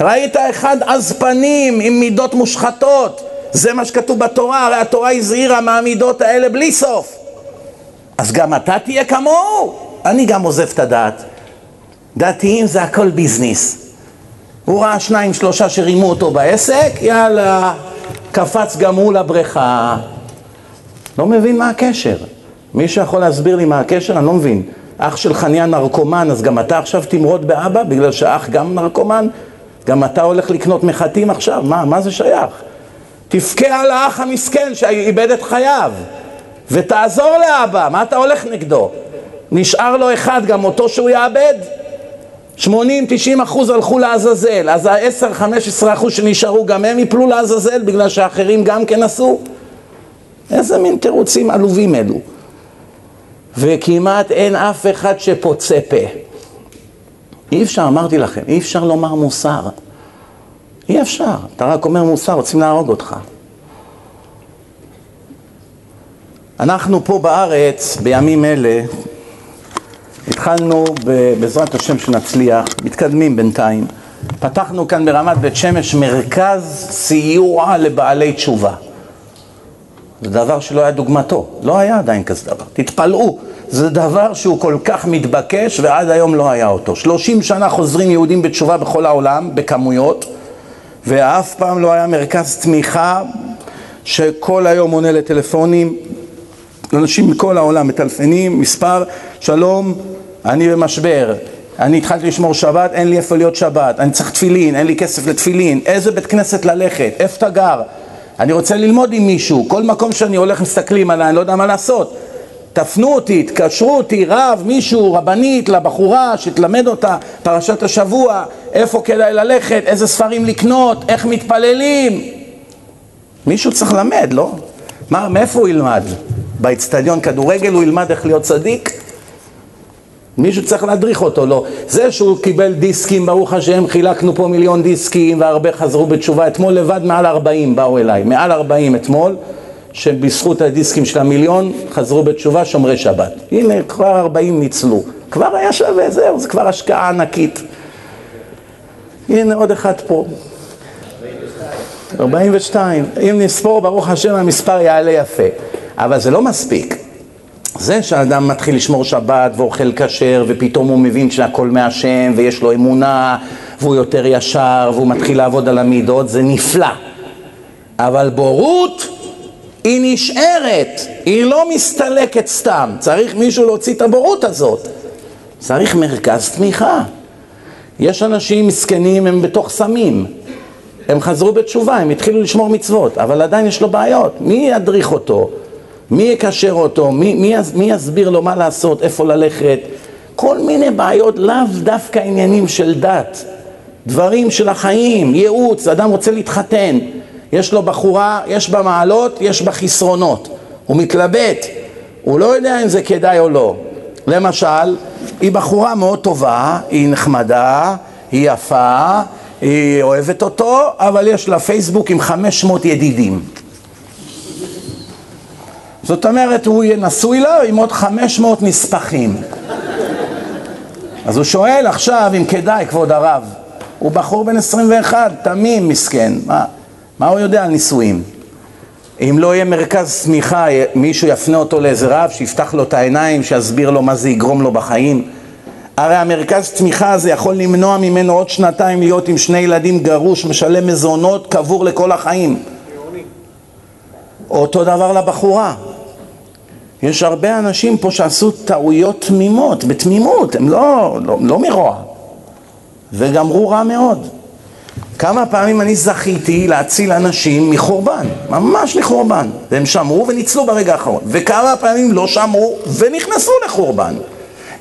ראית 0.00 0.36
אחד 0.50 0.76
עז 0.86 1.12
פנים 1.12 1.80
עם 1.80 2.00
מידות 2.00 2.34
מושחתות, 2.34 3.28
זה 3.52 3.72
מה 3.72 3.84
שכתוב 3.84 4.18
בתורה, 4.18 4.66
הרי 4.66 4.76
התורה 4.76 5.12
הזהירה 5.12 5.60
מהמידות 5.60 6.22
האלה 6.22 6.48
בלי 6.48 6.72
סוף. 6.72 7.16
אז 8.18 8.32
גם 8.32 8.54
אתה 8.54 8.78
תהיה 8.84 9.04
כמוהו? 9.04 9.74
אני 10.04 10.24
גם 10.24 10.42
עוזב 10.42 10.68
את 10.74 10.78
הדעת. 10.78 11.22
דתיים 12.16 12.66
זה 12.66 12.82
הכל 12.82 13.10
ביזנס. 13.10 13.86
הוא 14.66 14.84
ראה 14.84 15.00
שניים 15.00 15.34
שלושה 15.34 15.68
שרימו 15.68 16.10
אותו 16.10 16.30
בעסק, 16.30 16.92
יאללה, 17.00 17.74
קפץ 18.32 18.76
גם 18.76 18.94
הוא 18.94 19.12
לבריכה. 19.12 19.96
לא 21.18 21.26
מבין 21.26 21.58
מה 21.58 21.70
הקשר. 21.70 22.16
מישהו 22.74 23.02
יכול 23.02 23.20
להסביר 23.20 23.56
לי 23.56 23.64
מה 23.64 23.80
הקשר? 23.80 24.18
אני 24.18 24.26
לא 24.26 24.32
מבין. 24.32 24.62
אח 24.98 25.16
שלך 25.16 25.44
נהיה 25.44 25.66
נרקומן, 25.66 26.30
אז 26.30 26.42
גם 26.42 26.58
אתה 26.58 26.78
עכשיו 26.78 27.02
תמרוד 27.08 27.46
באבא 27.46 27.82
בגלל 27.82 28.12
שאח 28.12 28.48
גם 28.48 28.74
נרקומן? 28.74 29.28
גם 29.86 30.04
אתה 30.04 30.22
הולך 30.22 30.50
לקנות 30.50 30.84
מחטים 30.84 31.30
עכשיו? 31.30 31.62
מה, 31.62 31.84
מה 31.84 32.00
זה 32.00 32.10
שייך? 32.10 32.50
תבכה 33.28 33.80
על 33.80 33.90
האח 33.90 34.20
המסכן 34.20 34.74
שאיבד 34.74 35.30
את 35.30 35.42
חייו 35.42 35.92
ותעזור 36.70 37.36
לאבא, 37.40 37.88
מה 37.92 38.02
אתה 38.02 38.16
הולך 38.16 38.44
נגדו? 38.44 38.90
נשאר 39.52 39.96
לו 39.96 40.14
אחד, 40.14 40.42
גם 40.46 40.64
אותו 40.64 40.88
שהוא 40.88 41.10
יאבד? 41.10 41.54
80-90 42.58 42.68
אחוז 43.42 43.70
הלכו 43.70 43.98
לעזאזל, 43.98 44.70
אז 44.70 44.86
ה-10-15 44.86 45.92
אחוז 45.94 46.12
שנשארו 46.12 46.66
גם 46.66 46.84
הם 46.84 46.98
יפלו 46.98 47.26
לעזאזל 47.26 47.82
בגלל 47.82 48.08
שאחרים 48.08 48.64
גם 48.64 48.86
כן 48.86 49.02
עשו? 49.02 49.38
איזה 50.50 50.78
מין 50.78 50.96
תירוצים 50.96 51.50
עלובים 51.50 51.94
אלו? 51.94 52.20
וכמעט 53.58 54.30
אין 54.30 54.56
אף 54.56 54.86
אחד 54.90 55.14
שפוצה 55.18 55.78
פה. 55.88 55.96
אי 57.52 57.62
אפשר, 57.62 57.84
אמרתי 57.88 58.18
לכם, 58.18 58.42
אי 58.48 58.58
אפשר 58.58 58.84
לומר 58.84 59.14
מוסר. 59.14 59.68
אי 60.88 61.02
אפשר, 61.02 61.36
אתה 61.56 61.66
רק 61.66 61.84
אומר 61.84 62.02
מוסר, 62.02 62.32
רוצים 62.32 62.60
להרוג 62.60 62.88
אותך. 62.88 63.16
אנחנו 66.60 67.04
פה 67.04 67.18
בארץ, 67.18 67.96
בימים 67.96 68.44
אלה, 68.44 68.82
התחלנו 70.28 70.84
בעזרת 71.40 71.74
השם 71.74 71.98
שנצליח, 71.98 72.64
מתקדמים 72.84 73.36
בינתיים. 73.36 73.86
פתחנו 74.40 74.88
כאן 74.88 75.04
ברמת 75.04 75.38
בית 75.38 75.56
שמש 75.56 75.94
מרכז 75.94 76.86
סיוע 76.90 77.76
לבעלי 77.78 78.32
תשובה. 78.32 78.74
זה 80.22 80.30
דבר 80.30 80.60
שלא 80.60 80.80
היה 80.80 80.90
דוגמתו, 80.90 81.46
לא 81.62 81.78
היה 81.78 81.98
עדיין 81.98 82.24
כזה 82.24 82.46
דבר. 82.46 82.64
תתפלאו, 82.72 83.38
זה 83.68 83.88
דבר 83.88 84.34
שהוא 84.34 84.60
כל 84.60 84.76
כך 84.84 85.06
מתבקש 85.06 85.80
ועד 85.80 86.10
היום 86.10 86.34
לא 86.34 86.50
היה 86.50 86.68
אותו. 86.68 86.96
שלושים 86.96 87.42
שנה 87.42 87.68
חוזרים 87.68 88.10
יהודים 88.10 88.42
בתשובה 88.42 88.76
בכל 88.76 89.06
העולם, 89.06 89.50
בכמויות, 89.54 90.24
ואף 91.06 91.54
פעם 91.54 91.78
לא 91.78 91.92
היה 91.92 92.06
מרכז 92.06 92.56
תמיכה 92.56 93.22
שכל 94.04 94.66
היום 94.66 94.90
עונה 94.90 95.12
לטלפונים, 95.12 95.96
אנשים 96.92 97.30
מכל 97.30 97.58
העולם 97.58 97.88
מטלפנים, 97.88 98.60
מספר, 98.60 99.04
שלום, 99.40 99.94
אני 100.46 100.68
במשבר, 100.68 101.34
אני 101.78 101.98
התחלתי 101.98 102.26
לשמור 102.26 102.54
שבת, 102.54 102.92
אין 102.92 103.08
לי 103.08 103.16
איפה 103.16 103.36
להיות 103.36 103.56
שבת, 103.56 104.00
אני 104.00 104.10
צריך 104.10 104.30
תפילין, 104.30 104.76
אין 104.76 104.86
לי 104.86 104.96
כסף 104.96 105.26
לתפילין, 105.26 105.80
איזה 105.86 106.10
בית 106.10 106.26
כנסת 106.26 106.64
ללכת, 106.64 107.12
איפה 107.18 107.36
אתה 107.36 107.48
גר, 107.48 107.82
אני 108.40 108.52
רוצה 108.52 108.76
ללמוד 108.76 109.12
עם 109.12 109.26
מישהו, 109.26 109.64
כל 109.68 109.82
מקום 109.82 110.12
שאני 110.12 110.36
הולך 110.36 110.60
מסתכלים 110.60 111.10
עליי, 111.10 111.26
אני 111.28 111.36
לא 111.36 111.40
יודע 111.40 111.56
מה 111.56 111.66
לעשות. 111.66 112.16
תפנו 112.72 113.14
אותי, 113.14 113.42
תקשרו 113.42 113.96
אותי, 113.96 114.24
רב, 114.24 114.62
מישהו, 114.66 115.14
רבנית, 115.14 115.68
לבחורה, 115.68 116.38
שתלמד 116.38 116.86
אותה, 116.86 117.16
פרשת 117.42 117.82
השבוע, 117.82 118.44
איפה 118.72 119.02
כדאי 119.04 119.34
ללכת, 119.34 119.82
איזה 119.86 120.06
ספרים 120.06 120.44
לקנות, 120.44 121.04
איך 121.08 121.26
מתפללים. 121.26 122.20
מישהו 123.46 123.72
צריך 123.72 123.92
ללמד, 123.92 124.32
לא? 124.32 124.52
מה, 125.10 125.28
מאיפה 125.28 125.58
הוא 125.58 125.68
ילמד? 125.68 126.02
באצטדיון 126.60 127.20
כדורגל 127.20 127.72
הוא 127.72 127.82
ילמד 127.82 128.10
איך 128.10 128.26
להיות 128.26 128.42
צדיק? 128.42 129.05
מישהו 130.38 130.64
צריך 130.64 130.84
להדריך 130.84 131.22
אותו, 131.22 131.46
לא. 131.46 131.64
זה 131.88 132.12
שהוא 132.12 132.38
קיבל 132.42 132.72
דיסקים, 132.72 133.26
ברוך 133.26 133.52
השם, 133.52 133.86
חילקנו 133.86 134.34
פה 134.34 134.48
מיליון 134.48 134.82
דיסקים 134.82 135.40
והרבה 135.40 135.72
חזרו 135.72 136.06
בתשובה. 136.06 136.46
אתמול 136.46 136.72
לבד 136.72 137.00
מעל 137.04 137.26
40 137.26 137.76
באו 137.76 137.98
אליי, 137.98 138.24
מעל 138.24 138.52
40 138.52 138.96
אתמול, 138.96 139.36
שבזכות 139.92 140.60
הדיסקים 140.60 141.04
של 141.04 141.18
המיליון 141.18 141.72
חזרו 141.90 142.22
בתשובה 142.22 142.64
שומרי 142.64 142.96
שבת. 142.96 143.32
הנה, 143.52 143.82
כבר 143.82 144.18
40 144.18 144.60
ניצלו. 144.60 145.02
כבר 145.30 145.56
היה 145.56 145.72
שווה, 145.72 146.10
זהו, 146.10 146.40
זה 146.40 146.48
כבר 146.48 146.68
השקעה 146.68 147.08
ענקית. 147.08 147.62
הנה 149.28 149.54
עוד 149.54 149.70
אחד 149.70 150.00
פה. 150.06 150.24
42. 152.20 153.04
אם 153.30 153.38
נספור, 153.40 153.80
ברוך 153.80 154.08
השם, 154.08 154.34
המספר 154.34 154.80
יעלה 154.80 155.10
יפה. 155.10 155.42
אבל 155.98 156.20
זה 156.20 156.30
לא 156.30 156.42
מספיק. 156.42 157.05
זה 157.80 158.02
שאדם 158.02 158.48
מתחיל 158.48 158.76
לשמור 158.76 159.04
שבת 159.04 159.52
ואוכל 159.56 159.92
כשר 159.96 160.44
ופתאום 160.48 160.88
הוא 160.88 160.98
מבין 160.98 161.30
שהכל 161.30 161.68
מהשם 161.68 162.32
ויש 162.36 162.62
לו 162.62 162.72
אמונה 162.72 163.38
והוא 163.80 163.96
יותר 163.96 164.26
ישר 164.26 164.90
והוא 164.94 165.08
מתחיל 165.08 165.36
לעבוד 165.36 165.68
על 165.68 165.78
המידות, 165.78 166.28
זה 166.28 166.42
נפלא. 166.42 166.86
אבל 167.98 168.30
בורות 168.34 169.08
היא 169.84 170.14
נשארת, 170.14 171.00
היא 171.24 171.44
לא 171.44 171.68
מסתלקת 171.74 172.46
סתם. 172.46 172.90
צריך 172.98 173.34
מישהו 173.34 173.64
להוציא 173.64 173.94
את 173.94 174.02
הבורות 174.02 174.44
הזאת. 174.44 174.88
צריך 175.58 175.94
מרכז 175.94 176.48
תמיכה. 176.48 177.02
יש 178.00 178.22
אנשים 178.22 178.66
מסכנים, 178.66 179.26
הם 179.26 179.42
בתוך 179.42 179.70
סמים. 179.70 180.26
הם 181.08 181.20
חזרו 181.20 181.52
בתשובה, 181.52 181.96
הם 181.96 182.10
התחילו 182.10 182.42
לשמור 182.42 182.68
מצוות, 182.68 183.18
אבל 183.18 183.42
עדיין 183.42 183.66
יש 183.66 183.80
לו 183.80 183.90
בעיות. 183.90 184.40
מי 184.40 184.70
ידריך 184.72 185.12
אותו? 185.12 185.50
מי 186.10 186.22
יקשר 186.22 186.72
אותו? 186.72 187.12
מי, 187.12 187.34
מי, 187.34 187.54
מי 187.74 187.90
יסביר 187.90 188.30
לו 188.30 188.42
מה 188.42 188.56
לעשות, 188.56 189.02
איפה 189.02 189.24
ללכת? 189.24 189.78
כל 190.36 190.58
מיני 190.58 190.90
בעיות, 190.90 191.38
לאו 191.38 191.54
דווקא 191.82 192.18
עניינים 192.18 192.68
של 192.68 193.00
דת. 193.00 193.44
דברים 194.06 194.50
של 194.50 194.68
החיים, 194.68 195.34
ייעוץ, 195.34 195.88
אדם 195.88 196.10
רוצה 196.10 196.30
להתחתן. 196.30 196.98
יש 197.52 197.72
לו 197.72 197.82
בחורה, 197.82 198.40
יש 198.46 198.70
בה 198.70 198.82
מעלות, 198.82 199.38
יש 199.40 199.62
בה 199.62 199.72
חסרונות. 199.72 200.48
הוא 200.86 200.96
מתלבט, 200.96 201.66
הוא 202.24 202.40
לא 202.40 202.56
יודע 202.56 202.82
אם 202.82 202.88
זה 202.88 203.02
כדאי 203.02 203.38
או 203.38 203.48
לא. 203.48 203.76
למשל, 204.26 204.96
היא 205.40 205.52
בחורה 205.52 205.94
מאוד 205.94 206.18
טובה, 206.18 206.78
היא 206.90 207.08
נחמדה, 207.08 207.96
היא 208.32 208.50
יפה, 208.50 209.20
היא 209.60 210.02
אוהבת 210.02 210.42
אותו, 210.42 210.80
אבל 210.98 211.28
יש 211.28 211.48
לה 211.48 211.58
פייסבוק 211.58 212.10
עם 212.10 212.20
500 212.20 212.84
ידידים. 212.84 213.40
זאת 216.06 216.26
אומרת, 216.26 216.66
הוא 216.66 216.84
יהיה 216.84 216.96
נשוי 216.96 217.40
לה 217.40 217.62
עם 217.62 217.76
עוד 217.76 217.92
500 217.92 218.62
נספחים. 218.62 219.36
אז 221.26 221.36
הוא 221.36 221.44
שואל 221.44 221.86
עכשיו 221.86 222.30
אם 222.36 222.44
כדאי, 222.44 222.86
כבוד 222.86 223.12
הרב. 223.12 223.42
הוא 223.98 224.12
בחור 224.12 224.44
בן 224.44 224.56
21, 224.56 225.32
תמים, 225.42 225.88
מסכן. 225.88 226.32
מה, 226.46 226.64
מה 227.18 227.28
הוא 227.28 227.40
יודע 227.40 227.64
על 227.64 227.70
נישואים? 227.70 228.22
אם 229.20 229.36
לא 229.38 229.54
יהיה 229.54 229.64
מרכז 229.64 230.20
צמיחה, 230.22 230.66
מישהו 230.94 231.28
יפנה 231.28 231.56
אותו 231.56 231.80
לאיזה 231.80 232.06
רב, 232.10 232.30
שיפתח 232.30 232.74
לו 232.74 232.82
את 232.82 232.94
העיניים, 232.94 233.42
שיסביר 233.42 233.90
לו 233.90 234.02
מה 234.02 234.14
זה 234.14 234.28
יגרום 234.28 234.62
לו 234.62 234.72
בחיים. 234.72 235.28
הרי 235.96 236.14
המרכז 236.14 236.72
צמיחה 236.72 237.12
הזה 237.12 237.30
יכול 237.30 237.54
למנוע 237.54 237.98
ממנו 237.98 238.32
עוד 238.32 238.48
שנתיים 238.48 239.00
להיות 239.00 239.28
עם 239.28 239.38
שני 239.38 239.58
ילדים 239.58 239.98
גרוש, 239.98 240.44
משלם 240.44 240.86
מזונות, 240.86 241.46
קבור 241.46 241.84
לכל 241.84 242.12
החיים. 242.12 242.62
אותו 244.50 244.84
דבר 244.84 245.12
לבחורה. 245.12 245.74
יש 247.02 247.22
הרבה 247.22 247.58
אנשים 247.58 247.98
פה 247.98 248.10
שעשו 248.10 248.50
טעויות 248.50 249.20
תמימות, 249.20 249.84
בתמימות, 249.84 250.56
הם 250.56 250.68
לא, 250.68 251.18
לא, 251.24 251.38
לא 251.40 251.58
מרוע, 251.58 251.96
וגמרו 253.12 253.68
רע 253.68 253.82
מאוד. 253.82 254.28
כמה 255.18 255.46
פעמים 255.46 255.80
אני 255.80 255.96
זכיתי 255.96 256.68
להציל 256.68 257.12
אנשים 257.12 257.70
מחורבן, 257.70 258.26
ממש 258.50 258.96
לחורבן, 258.96 259.48
והם 259.70 259.86
שמרו 259.86 260.26
וניצלו 260.28 260.66
ברגע 260.66 260.92
האחרון, 260.92 261.20
וכמה 261.26 261.74
פעמים 261.80 262.12
לא 262.12 262.26
שמרו 262.26 262.76
ונכנסו 262.98 263.52
לחורבן. 263.66 264.14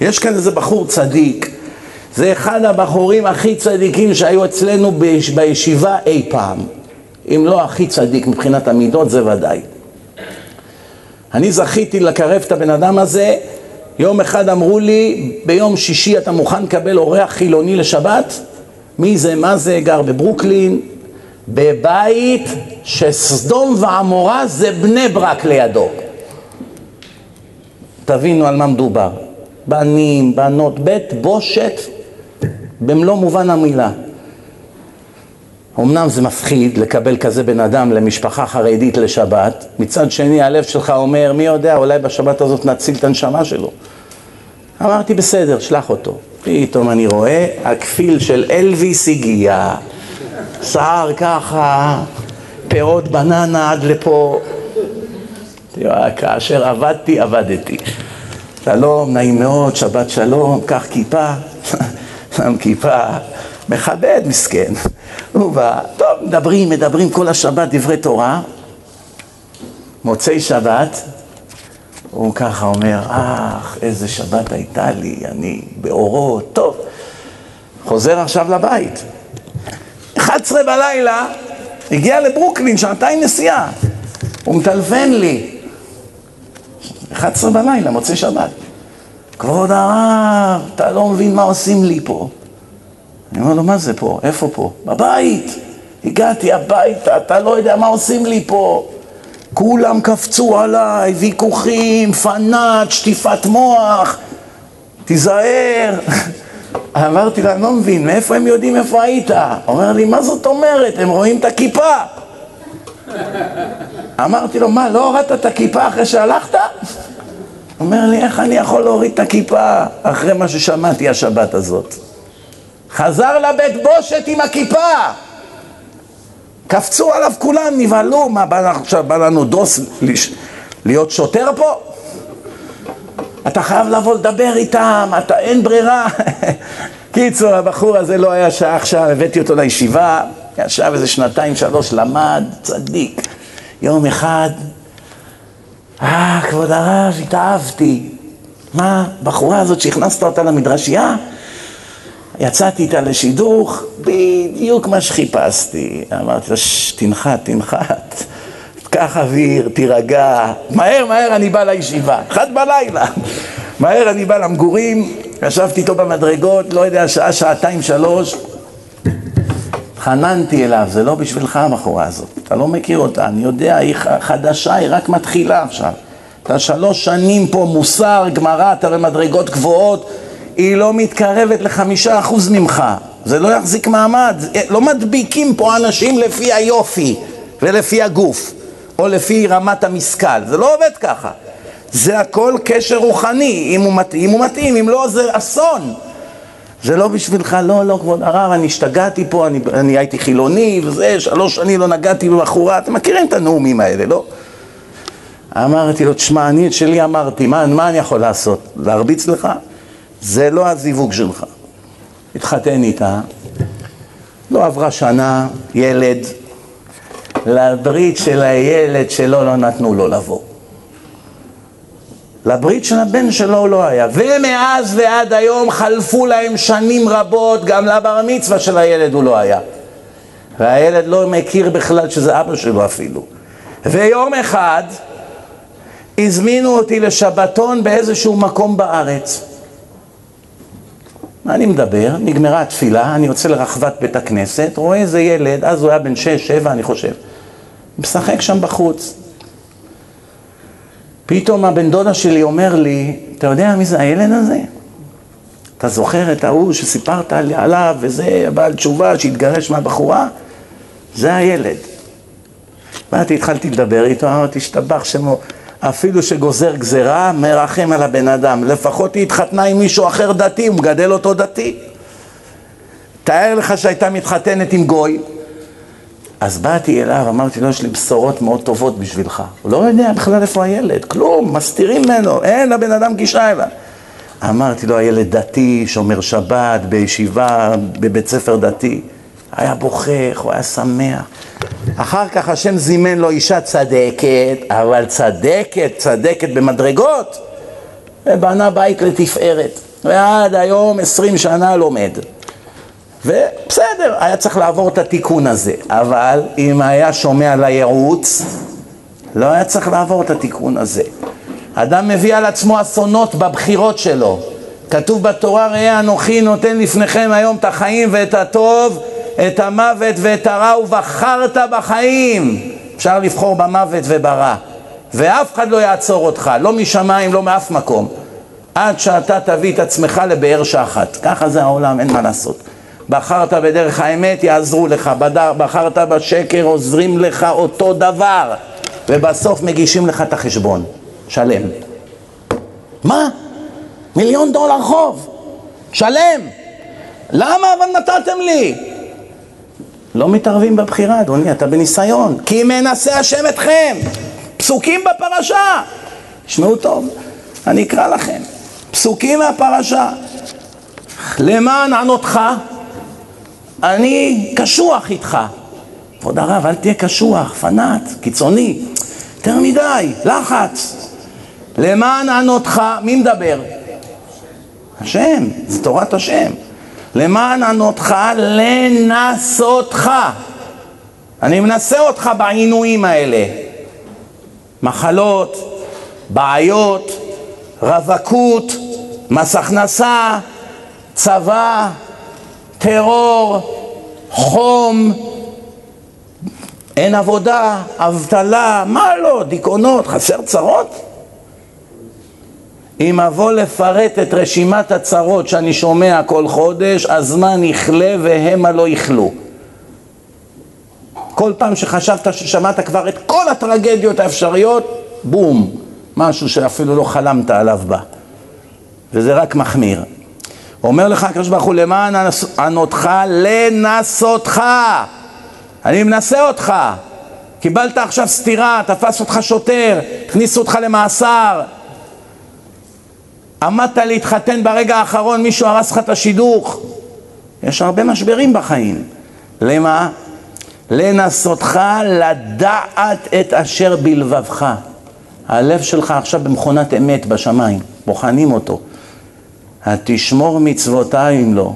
יש 0.02 0.20
כאן 0.20 0.34
איזה 0.34 0.52
בחור 0.52 0.88
צדיק, 0.88 1.52
זה 2.16 2.32
אחד 2.32 2.66
הבחורים 2.66 3.26
הכי 3.26 3.56
צדיקים 3.56 4.14
שהיו 4.14 4.46
אצלנו 4.46 4.92
בישיבה 5.36 5.98
אי 6.06 6.26
פעם, 6.30 6.58
אם 7.30 7.46
לא 7.46 7.64
הכי 7.64 7.88
צדיק 7.88 8.28
מבחינת 8.28 8.68
המידות 8.68 9.10
זה 9.10 9.26
ודאי. 9.26 9.62
אני 11.36 11.52
זכיתי 11.52 12.00
לקרב 12.00 12.42
את 12.48 12.52
הבן 12.52 12.70
אדם 12.70 12.98
הזה, 12.98 13.36
יום 14.00 14.22
אחד 14.22 14.50
אמרו 14.50 14.80
לי, 14.80 15.32
ביום 15.46 15.78
שישי 15.78 16.18
אתה 16.18 16.32
מוכן 16.32 16.64
לקבל 16.64 16.98
אורח 16.98 17.30
חילוני 17.32 17.76
לשבת? 17.76 18.40
מי 19.00 19.18
זה, 19.18 19.36
מה 19.36 19.58
זה, 19.58 19.80
גר 19.84 20.02
בברוקלין, 20.02 20.82
בבית 21.48 22.50
שסדום 22.84 23.76
ועמורה 23.80 24.48
זה 24.48 24.72
בני 24.72 25.08
ברק 25.08 25.46
לידו. 25.46 25.90
תבינו 28.06 28.48
על 28.48 28.56
מה 28.56 28.68
מדובר. 28.68 29.10
בנים, 29.68 30.36
בנות, 30.36 30.80
בית 30.80 31.22
בושת 31.22 31.82
במלוא 32.82 33.16
מובן 33.16 33.50
המילה. 33.50 33.92
אמנם 35.80 36.10
זה 36.10 36.22
מפחיד 36.22 36.78
לקבל 36.78 37.18
כזה 37.18 37.44
בן 37.44 37.60
אדם 37.60 37.92
למשפחה 37.92 38.46
חרדית 38.46 38.98
לשבת, 38.98 39.66
מצד 39.80 40.12
שני 40.12 40.42
הלב 40.42 40.64
שלך 40.64 40.90
אומר, 40.90 41.34
מי 41.34 41.44
יודע, 41.44 41.76
אולי 41.76 42.00
בשבת 42.00 42.42
הזאת 42.42 42.66
נציל 42.66 42.96
את 42.96 43.04
הנשמה 43.04 43.46
שלו. 43.46 43.72
אמרתי, 44.82 45.14
בסדר, 45.14 45.60
שלח 45.60 45.90
אותו. 45.90 46.18
פתאום 46.44 46.90
אני 46.90 47.08
רואה, 47.08 47.48
הכפיל 47.64 48.20
של 48.20 48.46
אלוויס 48.50 49.08
הגיע, 49.08 49.76
שיער 50.64 51.14
ככה, 51.14 52.04
פירות 52.68 53.08
בננה 53.08 53.72
עד 53.72 53.84
לפה. 53.84 54.40
כאשר 56.16 56.66
עבדתי, 56.66 57.20
עבדתי. 57.20 57.78
שלום, 58.66 59.14
נעים 59.14 59.40
מאוד, 59.40 59.76
שבת 59.76 60.10
שלום, 60.10 60.62
קח 60.66 60.86
כיפה, 60.90 61.28
שם 62.36 62.58
כיפה, 62.58 63.00
מכבד, 63.70 64.22
מסכן. 64.26 64.74
הוא 65.34 65.52
בא, 65.52 65.80
טוב, 65.98 66.08
מדברים, 66.22 66.70
מדברים 66.70 67.10
כל 67.10 67.28
השבת 67.28 67.68
דברי 67.72 67.98
תורה. 67.98 68.42
מוצאי 70.04 70.40
שבת, 70.40 71.02
הוא 72.12 72.36
ככה 72.36 72.66
אומר, 72.66 73.00
אך, 73.10 73.78
איזה 73.82 74.08
שבת 74.08 74.52
הייתה 74.52 74.92
לי, 74.92 75.20
אני 75.26 75.62
באורות, 75.82 76.50
טוב. 76.54 76.78
חוזר 77.86 78.20
עכשיו 78.20 78.52
לבית. 78.52 79.04
11 80.18 80.64
בלילה, 80.64 81.28
הגיע 81.92 82.20
לברוקלין, 82.20 82.78
שעתיים 82.78 83.24
נסיעה. 83.24 83.72
הוא 84.46 84.56
מטלפן 84.56 85.12
לי. 85.12 85.58
11 87.14 87.52
בלילה, 87.52 87.92
מוצאי 87.92 88.16
שבת. 88.16 88.50
כבוד 89.40 89.72
הרב, 89.72 90.62
אתה 90.76 90.92
לא 90.92 91.08
מבין 91.08 91.36
מה 91.36 91.44
עושים 91.44 91.84
לי 91.84 92.00
פה. 92.04 92.30
אני 93.32 93.42
אומר 93.42 93.54
לו, 93.54 93.64
מה 93.64 93.78
זה 93.78 93.94
פה? 93.94 94.20
איפה 94.24 94.50
פה? 94.54 94.72
בבית. 94.86 95.56
הגעתי 96.06 96.54
הביתה, 96.54 97.18
אתה 97.18 97.40
לא 97.40 97.58
יודע 97.58 97.76
מה 97.76 97.88
עושים 97.88 98.26
לי 98.26 98.44
פה. 98.48 98.88
כולם 99.54 100.02
קפצו 100.02 100.60
עליי, 100.60 101.14
ויכוחים, 101.14 102.12
פנאט, 102.12 102.92
שטיפת 102.92 103.46
מוח, 103.46 104.18
תיזהר. 105.06 106.00
אמרתי 106.96 107.42
לו, 107.42 107.52
אני 107.52 107.62
לא 107.62 107.72
מבין, 107.72 108.06
מאיפה 108.06 108.36
הם 108.36 108.48
יודעים 108.48 108.76
איפה 108.76 109.04
היית? 109.04 109.32
אומר 109.68 109.92
לי, 109.92 110.06
מה 110.06 110.22
זאת 110.22 110.46
אומרת? 110.46 110.94
הם 110.98 111.10
רואים 111.10 111.40
את 111.40 111.46
הכיפה. 111.46 111.94
אמרתי 114.26 114.60
לו, 114.60 114.70
מה, 114.70 114.90
לא 114.90 115.06
הורדת 115.06 115.32
את 115.32 115.46
הכיפה 115.46 115.88
אחרי 115.88 116.06
שהלכת? 116.06 116.56
אומר 117.80 118.06
לי, 118.10 118.18
איך 118.18 118.40
אני 118.40 118.56
יכול 118.56 118.82
להוריד 118.82 119.12
את 119.12 119.20
הכיפה 119.20 119.84
אחרי 120.04 120.34
מה 120.34 120.48
ששמעתי 120.48 121.10
השבת 121.10 121.54
הזאת? 121.54 121.96
חזר 122.96 123.40
לבית 123.40 123.84
בושת 123.84 124.24
עם 124.28 124.42
הכיפה! 124.42 124.78
קפצו 126.68 127.14
עליו 127.14 127.32
כולם, 127.40 127.74
נבהלו, 127.78 128.30
מה, 128.30 128.46
בא 128.46 128.72
עכשיו, 128.72 129.04
בא 129.08 129.18
לנו 129.18 129.46
דוס 129.46 129.80
להיות 130.86 131.12
שוטר 131.12 131.52
פה? 131.56 131.80
אתה 133.48 133.62
חייב 133.62 133.88
לבוא 133.88 134.16
לדבר 134.16 134.54
איתם, 134.56 135.12
אתה 135.18 135.40
אין 135.40 135.64
ברירה. 135.64 136.08
קיצור, 137.14 137.54
הבחור 137.54 137.98
הזה 137.98 138.18
לא 138.18 138.32
היה 138.32 138.52
שעה 138.52 138.76
עכשיו, 138.76 139.04
הבאתי 139.04 139.40
אותו 139.40 139.56
לישיבה, 139.56 140.22
ישב 140.58 140.92
איזה 140.94 141.08
שנתיים, 141.08 141.56
שלוש, 141.56 141.94
למד, 141.94 142.44
צדיק. 142.62 143.22
יום 143.82 144.06
אחד, 144.06 144.50
אה, 146.02 146.42
כבוד 146.50 146.72
הרב, 146.72 147.14
התאהבתי. 147.24 148.10
מה, 148.74 149.06
בחורה 149.24 149.60
הזאת 149.60 149.82
שהכנסת 149.82 150.24
אותה 150.24 150.44
למדרשייה? 150.44 151.16
יצאתי 152.40 152.84
איתה 152.84 153.02
לשידוך, 153.02 153.84
בדיוק 154.02 154.88
מה 154.88 155.02
שחיפשתי. 155.02 156.04
אמרתי 156.22 156.58
ששש, 156.58 156.92
תנחת, 156.92 157.40
תנחת, 157.44 158.24
קח 158.90 159.18
אוויר, 159.18 159.70
תירגע. 159.74 160.54
מהר, 160.70 161.06
מהר 161.06 161.36
אני 161.36 161.50
בא 161.50 161.64
לישיבה, 161.64 162.22
אחד 162.32 162.48
בלילה. 162.54 163.06
מהר 163.80 164.10
אני 164.10 164.26
בא 164.26 164.38
למגורים, 164.38 165.16
ישבתי 165.48 165.82
איתו 165.82 165.96
במדרגות, 165.96 166.74
לא 166.74 166.82
יודע, 166.82 167.08
שעה, 167.08 167.34
שעתיים, 167.34 167.82
שלוש. 167.82 168.36
התחננתי 169.94 170.66
אליו, 170.66 170.86
זה 170.90 171.04
לא 171.04 171.16
בשבילך 171.16 171.56
הבחורה 171.56 172.06
הזאת, 172.06 172.30
אתה 172.44 172.56
לא 172.56 172.68
מכיר 172.68 172.98
אותה, 172.98 173.26
אני 173.26 173.44
יודע, 173.44 173.76
היא 173.76 173.96
חדשה, 174.20 174.74
היא 174.74 174.88
רק 174.92 175.10
מתחילה 175.10 175.64
עכשיו. 175.64 175.92
אתה 176.44 176.60
שלוש 176.60 177.06
שנים 177.06 177.48
פה, 177.48 177.68
מוסר, 177.74 178.26
גמרא, 178.34 178.74
אתה 178.74 178.90
במדרגות 178.90 179.50
גבוהות, 179.50 180.10
היא 180.58 180.76
לא 180.76 180.94
מתקרבת 180.94 181.62
לחמישה 181.62 182.20
אחוז 182.20 182.50
ממך, 182.50 182.84
זה 183.26 183.40
לא 183.40 183.48
יחזיק 183.48 183.88
מעמד, 183.88 184.36
לא 184.70 184.82
מדביקים 184.82 185.56
פה 185.56 185.76
אנשים 185.76 186.20
לפי 186.20 186.54
היופי 186.54 187.16
ולפי 187.62 188.02
הגוף, 188.02 188.54
או 189.00 189.08
לפי 189.08 189.48
רמת 189.48 189.84
המשכל, 189.84 190.46
זה 190.48 190.58
לא 190.58 190.76
עובד 190.76 190.92
ככה. 191.00 191.32
זה 191.92 192.20
הכל 192.20 192.56
קשר 192.64 192.98
רוחני, 192.98 193.72
אם 193.76 193.82
הוא 193.82 193.94
מתאים, 193.94 194.30
הוא 194.30 194.46
מתאים, 194.46 194.76
אם 194.76 194.90
לא, 194.90 195.08
זה 195.08 195.30
אסון. 195.32 195.94
זה 196.84 196.96
לא 196.96 197.08
בשבילך, 197.08 197.58
לא, 197.64 197.86
לא, 197.86 197.98
כבוד 198.02 198.24
הרב, 198.24 198.52
אני 198.52 198.66
השתגעתי 198.66 199.26
פה, 199.30 199.48
אני, 199.48 199.60
אני 199.74 199.98
הייתי 199.98 200.20
חילוני 200.20 200.82
וזה, 200.84 201.20
שלוש 201.20 201.56
שנים 201.56 201.80
לא 201.80 201.88
נגעתי 201.88 202.30
בבחורה, 202.30 202.78
אתם 202.78 202.94
מכירים 202.94 203.28
את 203.28 203.34
הנאומים 203.34 203.80
האלה, 203.80 204.06
לא? 204.06 204.24
אמרתי 205.58 206.06
לו, 206.06 206.14
תשמע, 206.14 206.50
אני 206.50 206.68
את 206.68 206.74
שלי 206.74 207.04
אמרתי, 207.04 207.48
מה, 207.48 207.66
מה 207.66 207.90
אני 207.90 207.98
יכול 207.98 208.20
לעשות? 208.20 208.60
להרביץ 208.78 209.28
לך? 209.28 209.48
זה 210.22 210.50
לא 210.50 210.68
הזיווג 210.68 211.14
שלך. 211.14 211.46
התחתן 212.36 212.84
איתה, 212.84 213.20
לא 214.52 214.66
עברה 214.66 214.92
שנה, 214.92 215.48
ילד, 215.76 216.18
לברית 217.46 218.18
של 218.18 218.42
הילד 218.42 219.10
שלו 219.10 219.44
לא 219.44 219.56
נתנו 219.56 219.94
לו 219.94 220.08
לבוא. 220.08 220.40
לברית 222.46 222.86
של 222.86 223.00
הבן 223.00 223.32
שלו 223.32 223.58
הוא 223.58 223.70
לא 223.70 223.84
היה. 223.84 224.08
ומאז 224.14 224.94
ועד 224.98 225.34
היום 225.34 225.72
חלפו 225.72 226.26
להם 226.26 226.58
שנים 226.58 227.10
רבות, 227.10 227.66
גם 227.66 227.86
לבר 227.86 228.22
מצווה 228.28 228.60
של 228.60 228.78
הילד 228.78 229.14
הוא 229.14 229.24
לא 229.24 229.38
היה. 229.38 229.60
והילד 230.60 231.08
לא 231.08 231.28
מכיר 231.28 231.70
בכלל 231.70 232.10
שזה 232.10 232.40
אבא 232.42 232.56
שלו 232.56 232.86
אפילו. 232.86 233.26
ויום 233.86 234.34
אחד 234.34 234.84
הזמינו 236.18 236.78
אותי 236.78 237.00
לשבתון 237.00 237.84
באיזשהו 237.84 238.38
מקום 238.38 238.78
בארץ. 238.78 239.55
אני 241.50 241.66
מדבר, 241.66 242.16
נגמרה 242.20 242.62
התפילה, 242.62 243.16
אני 243.16 243.28
יוצא 243.28 243.50
לרחבת 243.50 243.96
בית 244.02 244.16
הכנסת, 244.16 244.72
רואה 244.76 244.98
איזה 244.98 245.22
ילד, 245.22 245.64
אז 245.66 245.82
הוא 245.84 245.90
היה 245.90 246.00
בן 246.00 246.16
שש, 246.16 246.48
שבע 246.48 246.72
אני 246.72 246.84
חושב, 246.84 247.12
משחק 248.00 248.42
שם 248.42 248.62
בחוץ. 248.62 249.16
פתאום 251.26 251.66
הבן 251.66 251.92
דודה 251.92 252.14
שלי 252.14 252.44
אומר 252.44 252.76
לי, 252.76 253.20
אתה 253.38 253.48
יודע 253.48 253.76
מי 253.76 253.86
זה 253.86 254.00
הילד 254.00 254.32
הזה? 254.32 254.60
אתה 255.78 255.88
זוכר 255.88 256.32
את 256.32 256.44
ההוא 256.44 256.74
שסיפרת 256.74 257.34
עליו 257.34 257.96
וזה, 258.00 258.48
בעל 258.54 258.74
תשובה 258.74 259.20
שהתגרש 259.20 259.72
מהבחורה? 259.72 260.28
זה 261.16 261.36
הילד. 261.36 261.78
באתי, 263.12 263.36
התחלתי 263.36 263.70
לדבר 263.70 264.06
איתו, 264.06 264.28
אמרתי, 264.28 264.60
השתבח 264.60 265.04
שמו, 265.04 265.40
אפילו 265.90 266.24
שגוזר 266.24 266.76
גזרה, 266.76 267.32
מרחם 267.32 267.92
על 267.92 268.04
הבן 268.04 268.28
אדם. 268.28 268.64
לפחות 268.64 269.16
היא 269.16 269.24
התחתנה 269.24 269.64
עם 269.64 269.80
מישהו 269.80 270.08
אחר 270.08 270.32
דתי, 270.32 270.68
הוא 270.68 270.76
מגדל 270.76 271.12
אותו 271.12 271.34
דתי. 271.34 271.78
תאר 273.24 273.56
לך 273.56 273.78
שהייתה 273.78 274.10
מתחתנת 274.10 274.74
עם 274.74 274.84
גוי. 274.84 275.20
אז 276.40 276.58
באתי 276.58 277.04
אליו, 277.04 277.26
אמרתי 277.30 277.62
לו, 277.62 277.70
יש 277.70 277.82
לי 277.82 277.90
בשורות 277.90 278.42
מאוד 278.42 278.62
טובות 278.62 279.00
בשבילך. 279.00 279.44
הוא 279.62 279.72
לא 279.72 279.78
יודע 279.78 280.14
בכלל 280.14 280.42
איפה 280.42 280.64
הילד, 280.64 281.06
כלום, 281.06 281.56
מסתירים 281.56 282.02
ממנו, 282.02 282.44
אין 282.44 282.70
לבן 282.70 282.92
אדם 282.92 283.16
גישה 283.16 283.52
אליו. 283.52 283.68
אמרתי 284.50 284.88
לו, 284.88 284.98
הילד 284.98 285.36
דתי, 285.36 285.88
שומר 285.88 286.22
שבת, 286.22 286.82
בישיבה, 286.82 287.76
בבית 288.00 288.28
ספר 288.28 288.56
דתי. 288.56 289.02
היה 289.52 289.76
בוכך, 289.76 290.40
הוא 290.40 290.52
היה 290.52 290.64
שמח. 290.64 291.26
אחר 291.98 292.28
כך 292.28 292.50
השם 292.50 292.78
זימן 292.78 293.18
לו 293.18 293.30
אישה 293.30 293.62
צדקת, 293.62 294.58
אבל 294.70 295.06
צדקת, 295.06 295.92
צדקת 295.98 296.50
במדרגות, 296.50 297.38
ובנה 298.26 298.70
בית 298.70 299.02
לתפארת. 299.02 299.80
ועד 300.04 300.56
היום 300.56 301.00
עשרים 301.00 301.38
שנה 301.38 301.76
לומד. 301.76 302.12
ובסדר, 303.26 304.16
היה 304.20 304.38
צריך 304.38 304.58
לעבור 304.58 304.90
את 304.90 304.98
התיקון 304.98 305.48
הזה, 305.48 305.74
אבל 305.90 306.42
אם 306.58 306.82
היה 306.82 307.14
שומע 307.14 307.56
לייעוץ, 307.56 308.42
לא 309.36 309.46
היה 309.46 309.66
צריך 309.66 309.88
לעבור 309.88 310.22
את 310.22 310.30
התיקון 310.30 310.78
הזה. 310.78 311.04
אדם 311.76 312.08
מביא 312.08 312.36
על 312.36 312.46
עצמו 312.46 312.82
אסונות 312.82 313.36
בבחירות 313.36 313.98
שלו. 313.98 314.40
כתוב 314.90 315.24
בתורה, 315.24 315.68
ראה 315.68 316.00
אנוכי 316.00 316.42
נותן 316.42 316.78
לפניכם 316.78 317.30
היום 317.34 317.58
את 317.58 317.66
החיים 317.66 318.10
ואת 318.12 318.34
הטוב, 318.34 319.00
את 319.48 319.60
המוות 319.60 320.16
ואת 320.18 320.48
הרע 320.48 320.80
ובחרת 320.80 321.58
בחיים. 321.72 322.72
אפשר 322.96 323.20
לבחור 323.20 323.56
במוות 323.56 324.04
וברע, 324.08 324.56
ואף 325.14 325.54
אחד 325.54 325.70
לא 325.70 325.78
יעצור 325.78 326.26
אותך, 326.26 326.52
לא 326.60 326.74
משמיים, 326.74 327.34
לא 327.34 327.44
מאף 327.44 327.72
מקום, 327.72 328.08
עד 328.76 329.00
שאתה 329.00 329.40
תביא 329.40 329.74
את 329.74 329.80
עצמך 329.80 330.22
לבאר 330.30 330.64
שחת. 330.64 331.18
ככה 331.24 331.50
זה 331.50 331.64
העולם, 331.64 332.00
אין 332.00 332.14
מה 332.14 332.22
לעשות. 332.22 332.60
בחרת 333.10 333.54
בדרך 333.54 334.00
האמת, 334.00 334.44
יעזרו 334.44 334.88
לך, 334.88 335.12
בחרת 335.58 335.98
בשקר, 335.98 336.64
עוזרים 336.64 337.20
לך 337.20 337.46
אותו 337.52 337.94
דבר, 337.94 338.54
ובסוף 339.10 339.62
מגישים 339.62 340.08
לך 340.08 340.22
את 340.22 340.34
החשבון. 340.34 340.84
שלם. 341.28 341.62
מה? 343.04 343.30
מיליון 344.16 344.52
דולר 344.52 344.82
חוב. 344.82 345.30
שלם. 345.92 346.42
למה 347.32 347.68
אבל 347.78 347.86
נתתם 348.00 348.38
לי? 348.40 348.95
לא 350.16 350.30
מתערבים 350.30 350.76
בבחירה, 350.76 351.22
אדוני, 351.22 351.52
אתה 351.52 351.68
בניסיון. 351.68 352.38
כי 352.46 352.64
מנסה 352.64 353.20
השם 353.20 353.48
אתכם. 353.50 353.98
פסוקים 354.58 355.02
בפרשה. 355.04 355.82
תשמעו 356.46 356.76
טוב, 356.76 357.10
אני 357.68 357.84
אקרא 357.84 358.08
לכם. 358.08 358.42
פסוקים 358.92 359.40
מהפרשה. 359.40 360.10
למען 361.40 361.94
ענותך, 361.94 362.40
אני 363.84 364.54
קשוח 364.56 365.12
איתך. 365.12 365.38
כבוד 366.20 366.40
הרב, 366.40 366.66
אל 366.66 366.76
תהיה 366.76 366.94
קשוח, 366.94 367.54
פנאט, 367.54 368.02
קיצוני. 368.22 368.80
יותר 369.38 369.60
מדי, 369.60 370.12
לחץ. 370.26 370.96
למען 371.78 372.30
ענותך, 372.30 372.82
מי 373.04 373.16
מדבר? 373.16 373.62
השם, 375.02 375.48
זה 375.68 375.84
תורת 375.84 376.14
השם. 376.14 376.52
למען 377.16 377.64
ענותך 377.64 378.16
לנסותך. 378.36 380.12
אני 381.44 381.60
מנסה 381.60 382.00
אותך 382.00 382.32
בעינויים 382.38 383.06
האלה. 383.06 383.46
מחלות, 384.84 385.82
בעיות, 386.30 387.12
רווקות, 387.82 388.72
מס 389.30 389.56
הכנסה, 389.56 390.40
צבא, 391.14 391.90
טרור, 392.78 393.62
חום, 394.30 395.14
אין 396.98 397.16
עבודה, 397.16 397.82
אבטלה, 397.98 398.84
מה 398.88 399.18
לא, 399.18 399.44
דיכאונות, 399.44 400.08
חסר 400.08 400.42
צרות? 400.42 401.15
אם 403.00 403.20
אבוא 403.20 403.52
לפרט 403.52 404.20
את 404.20 404.34
רשימת 404.34 404.92
הצרות 404.92 405.48
שאני 405.48 405.74
שומע 405.74 406.22
כל 406.26 406.48
חודש, 406.48 407.06
הזמן 407.06 407.64
יכלה 407.64 408.16
והמה 408.22 408.72
לא 408.72 408.88
יכלו. 408.88 409.32
כל 411.14 411.54
פעם 411.58 411.76
שחשבת 411.76 412.34
ששמעת 412.34 412.80
כבר 412.80 413.10
את 413.10 413.18
כל 413.26 413.50
הטרגדיות 413.50 414.20
האפשריות, 414.20 415.02
בום, 415.24 415.76
משהו 416.18 416.50
שאפילו 416.50 416.96
לא 416.96 417.04
חלמת 417.04 417.50
עליו 417.50 417.80
בה. 417.88 418.00
וזה 419.14 419.34
רק 419.34 419.56
מחמיר. 419.56 420.04
אומר 420.84 421.08
לך 421.08 421.24
הקדוש 421.24 421.48
ברוך 421.48 421.64
הוא, 421.64 421.76
למען 421.76 422.16
ענותך 422.60 423.10
לנסותך. 423.28 424.62
אני 425.86 426.04
מנסה 426.04 426.48
אותך. 426.48 426.74
קיבלת 427.60 427.98
עכשיו 427.98 428.28
סטירה, 428.28 428.82
תפס 428.88 429.20
אותך 429.20 429.38
שוטר, 429.42 430.00
הכניסו 430.28 430.62
אותך 430.62 430.78
למאסר. 430.82 431.62
עמדת 433.66 433.98
להתחתן 433.98 434.64
ברגע 434.64 434.98
האחרון, 434.98 435.44
מישהו 435.44 435.68
הרס 435.68 435.92
לך 435.92 435.98
את 435.98 436.10
השידוך. 436.10 436.80
יש 437.64 437.82
הרבה 437.82 438.04
משברים 438.04 438.54
בחיים. 438.54 439.04
למה? 439.62 440.10
לנסותך 440.92 441.80
לדעת 442.06 443.34
את 443.40 443.54
אשר 443.54 443.96
בלבבך. 443.96 444.74
הלב 445.48 445.82
שלך 445.82 446.12
עכשיו 446.12 446.40
במכונת 446.44 446.94
אמת 446.94 447.26
בשמיים, 447.26 447.80
בוחנים 448.06 448.52
אותו. 448.52 448.80
התשמור 449.86 450.60
מצוותיי 450.60 451.44
אם 451.44 451.54
לא. 451.54 451.74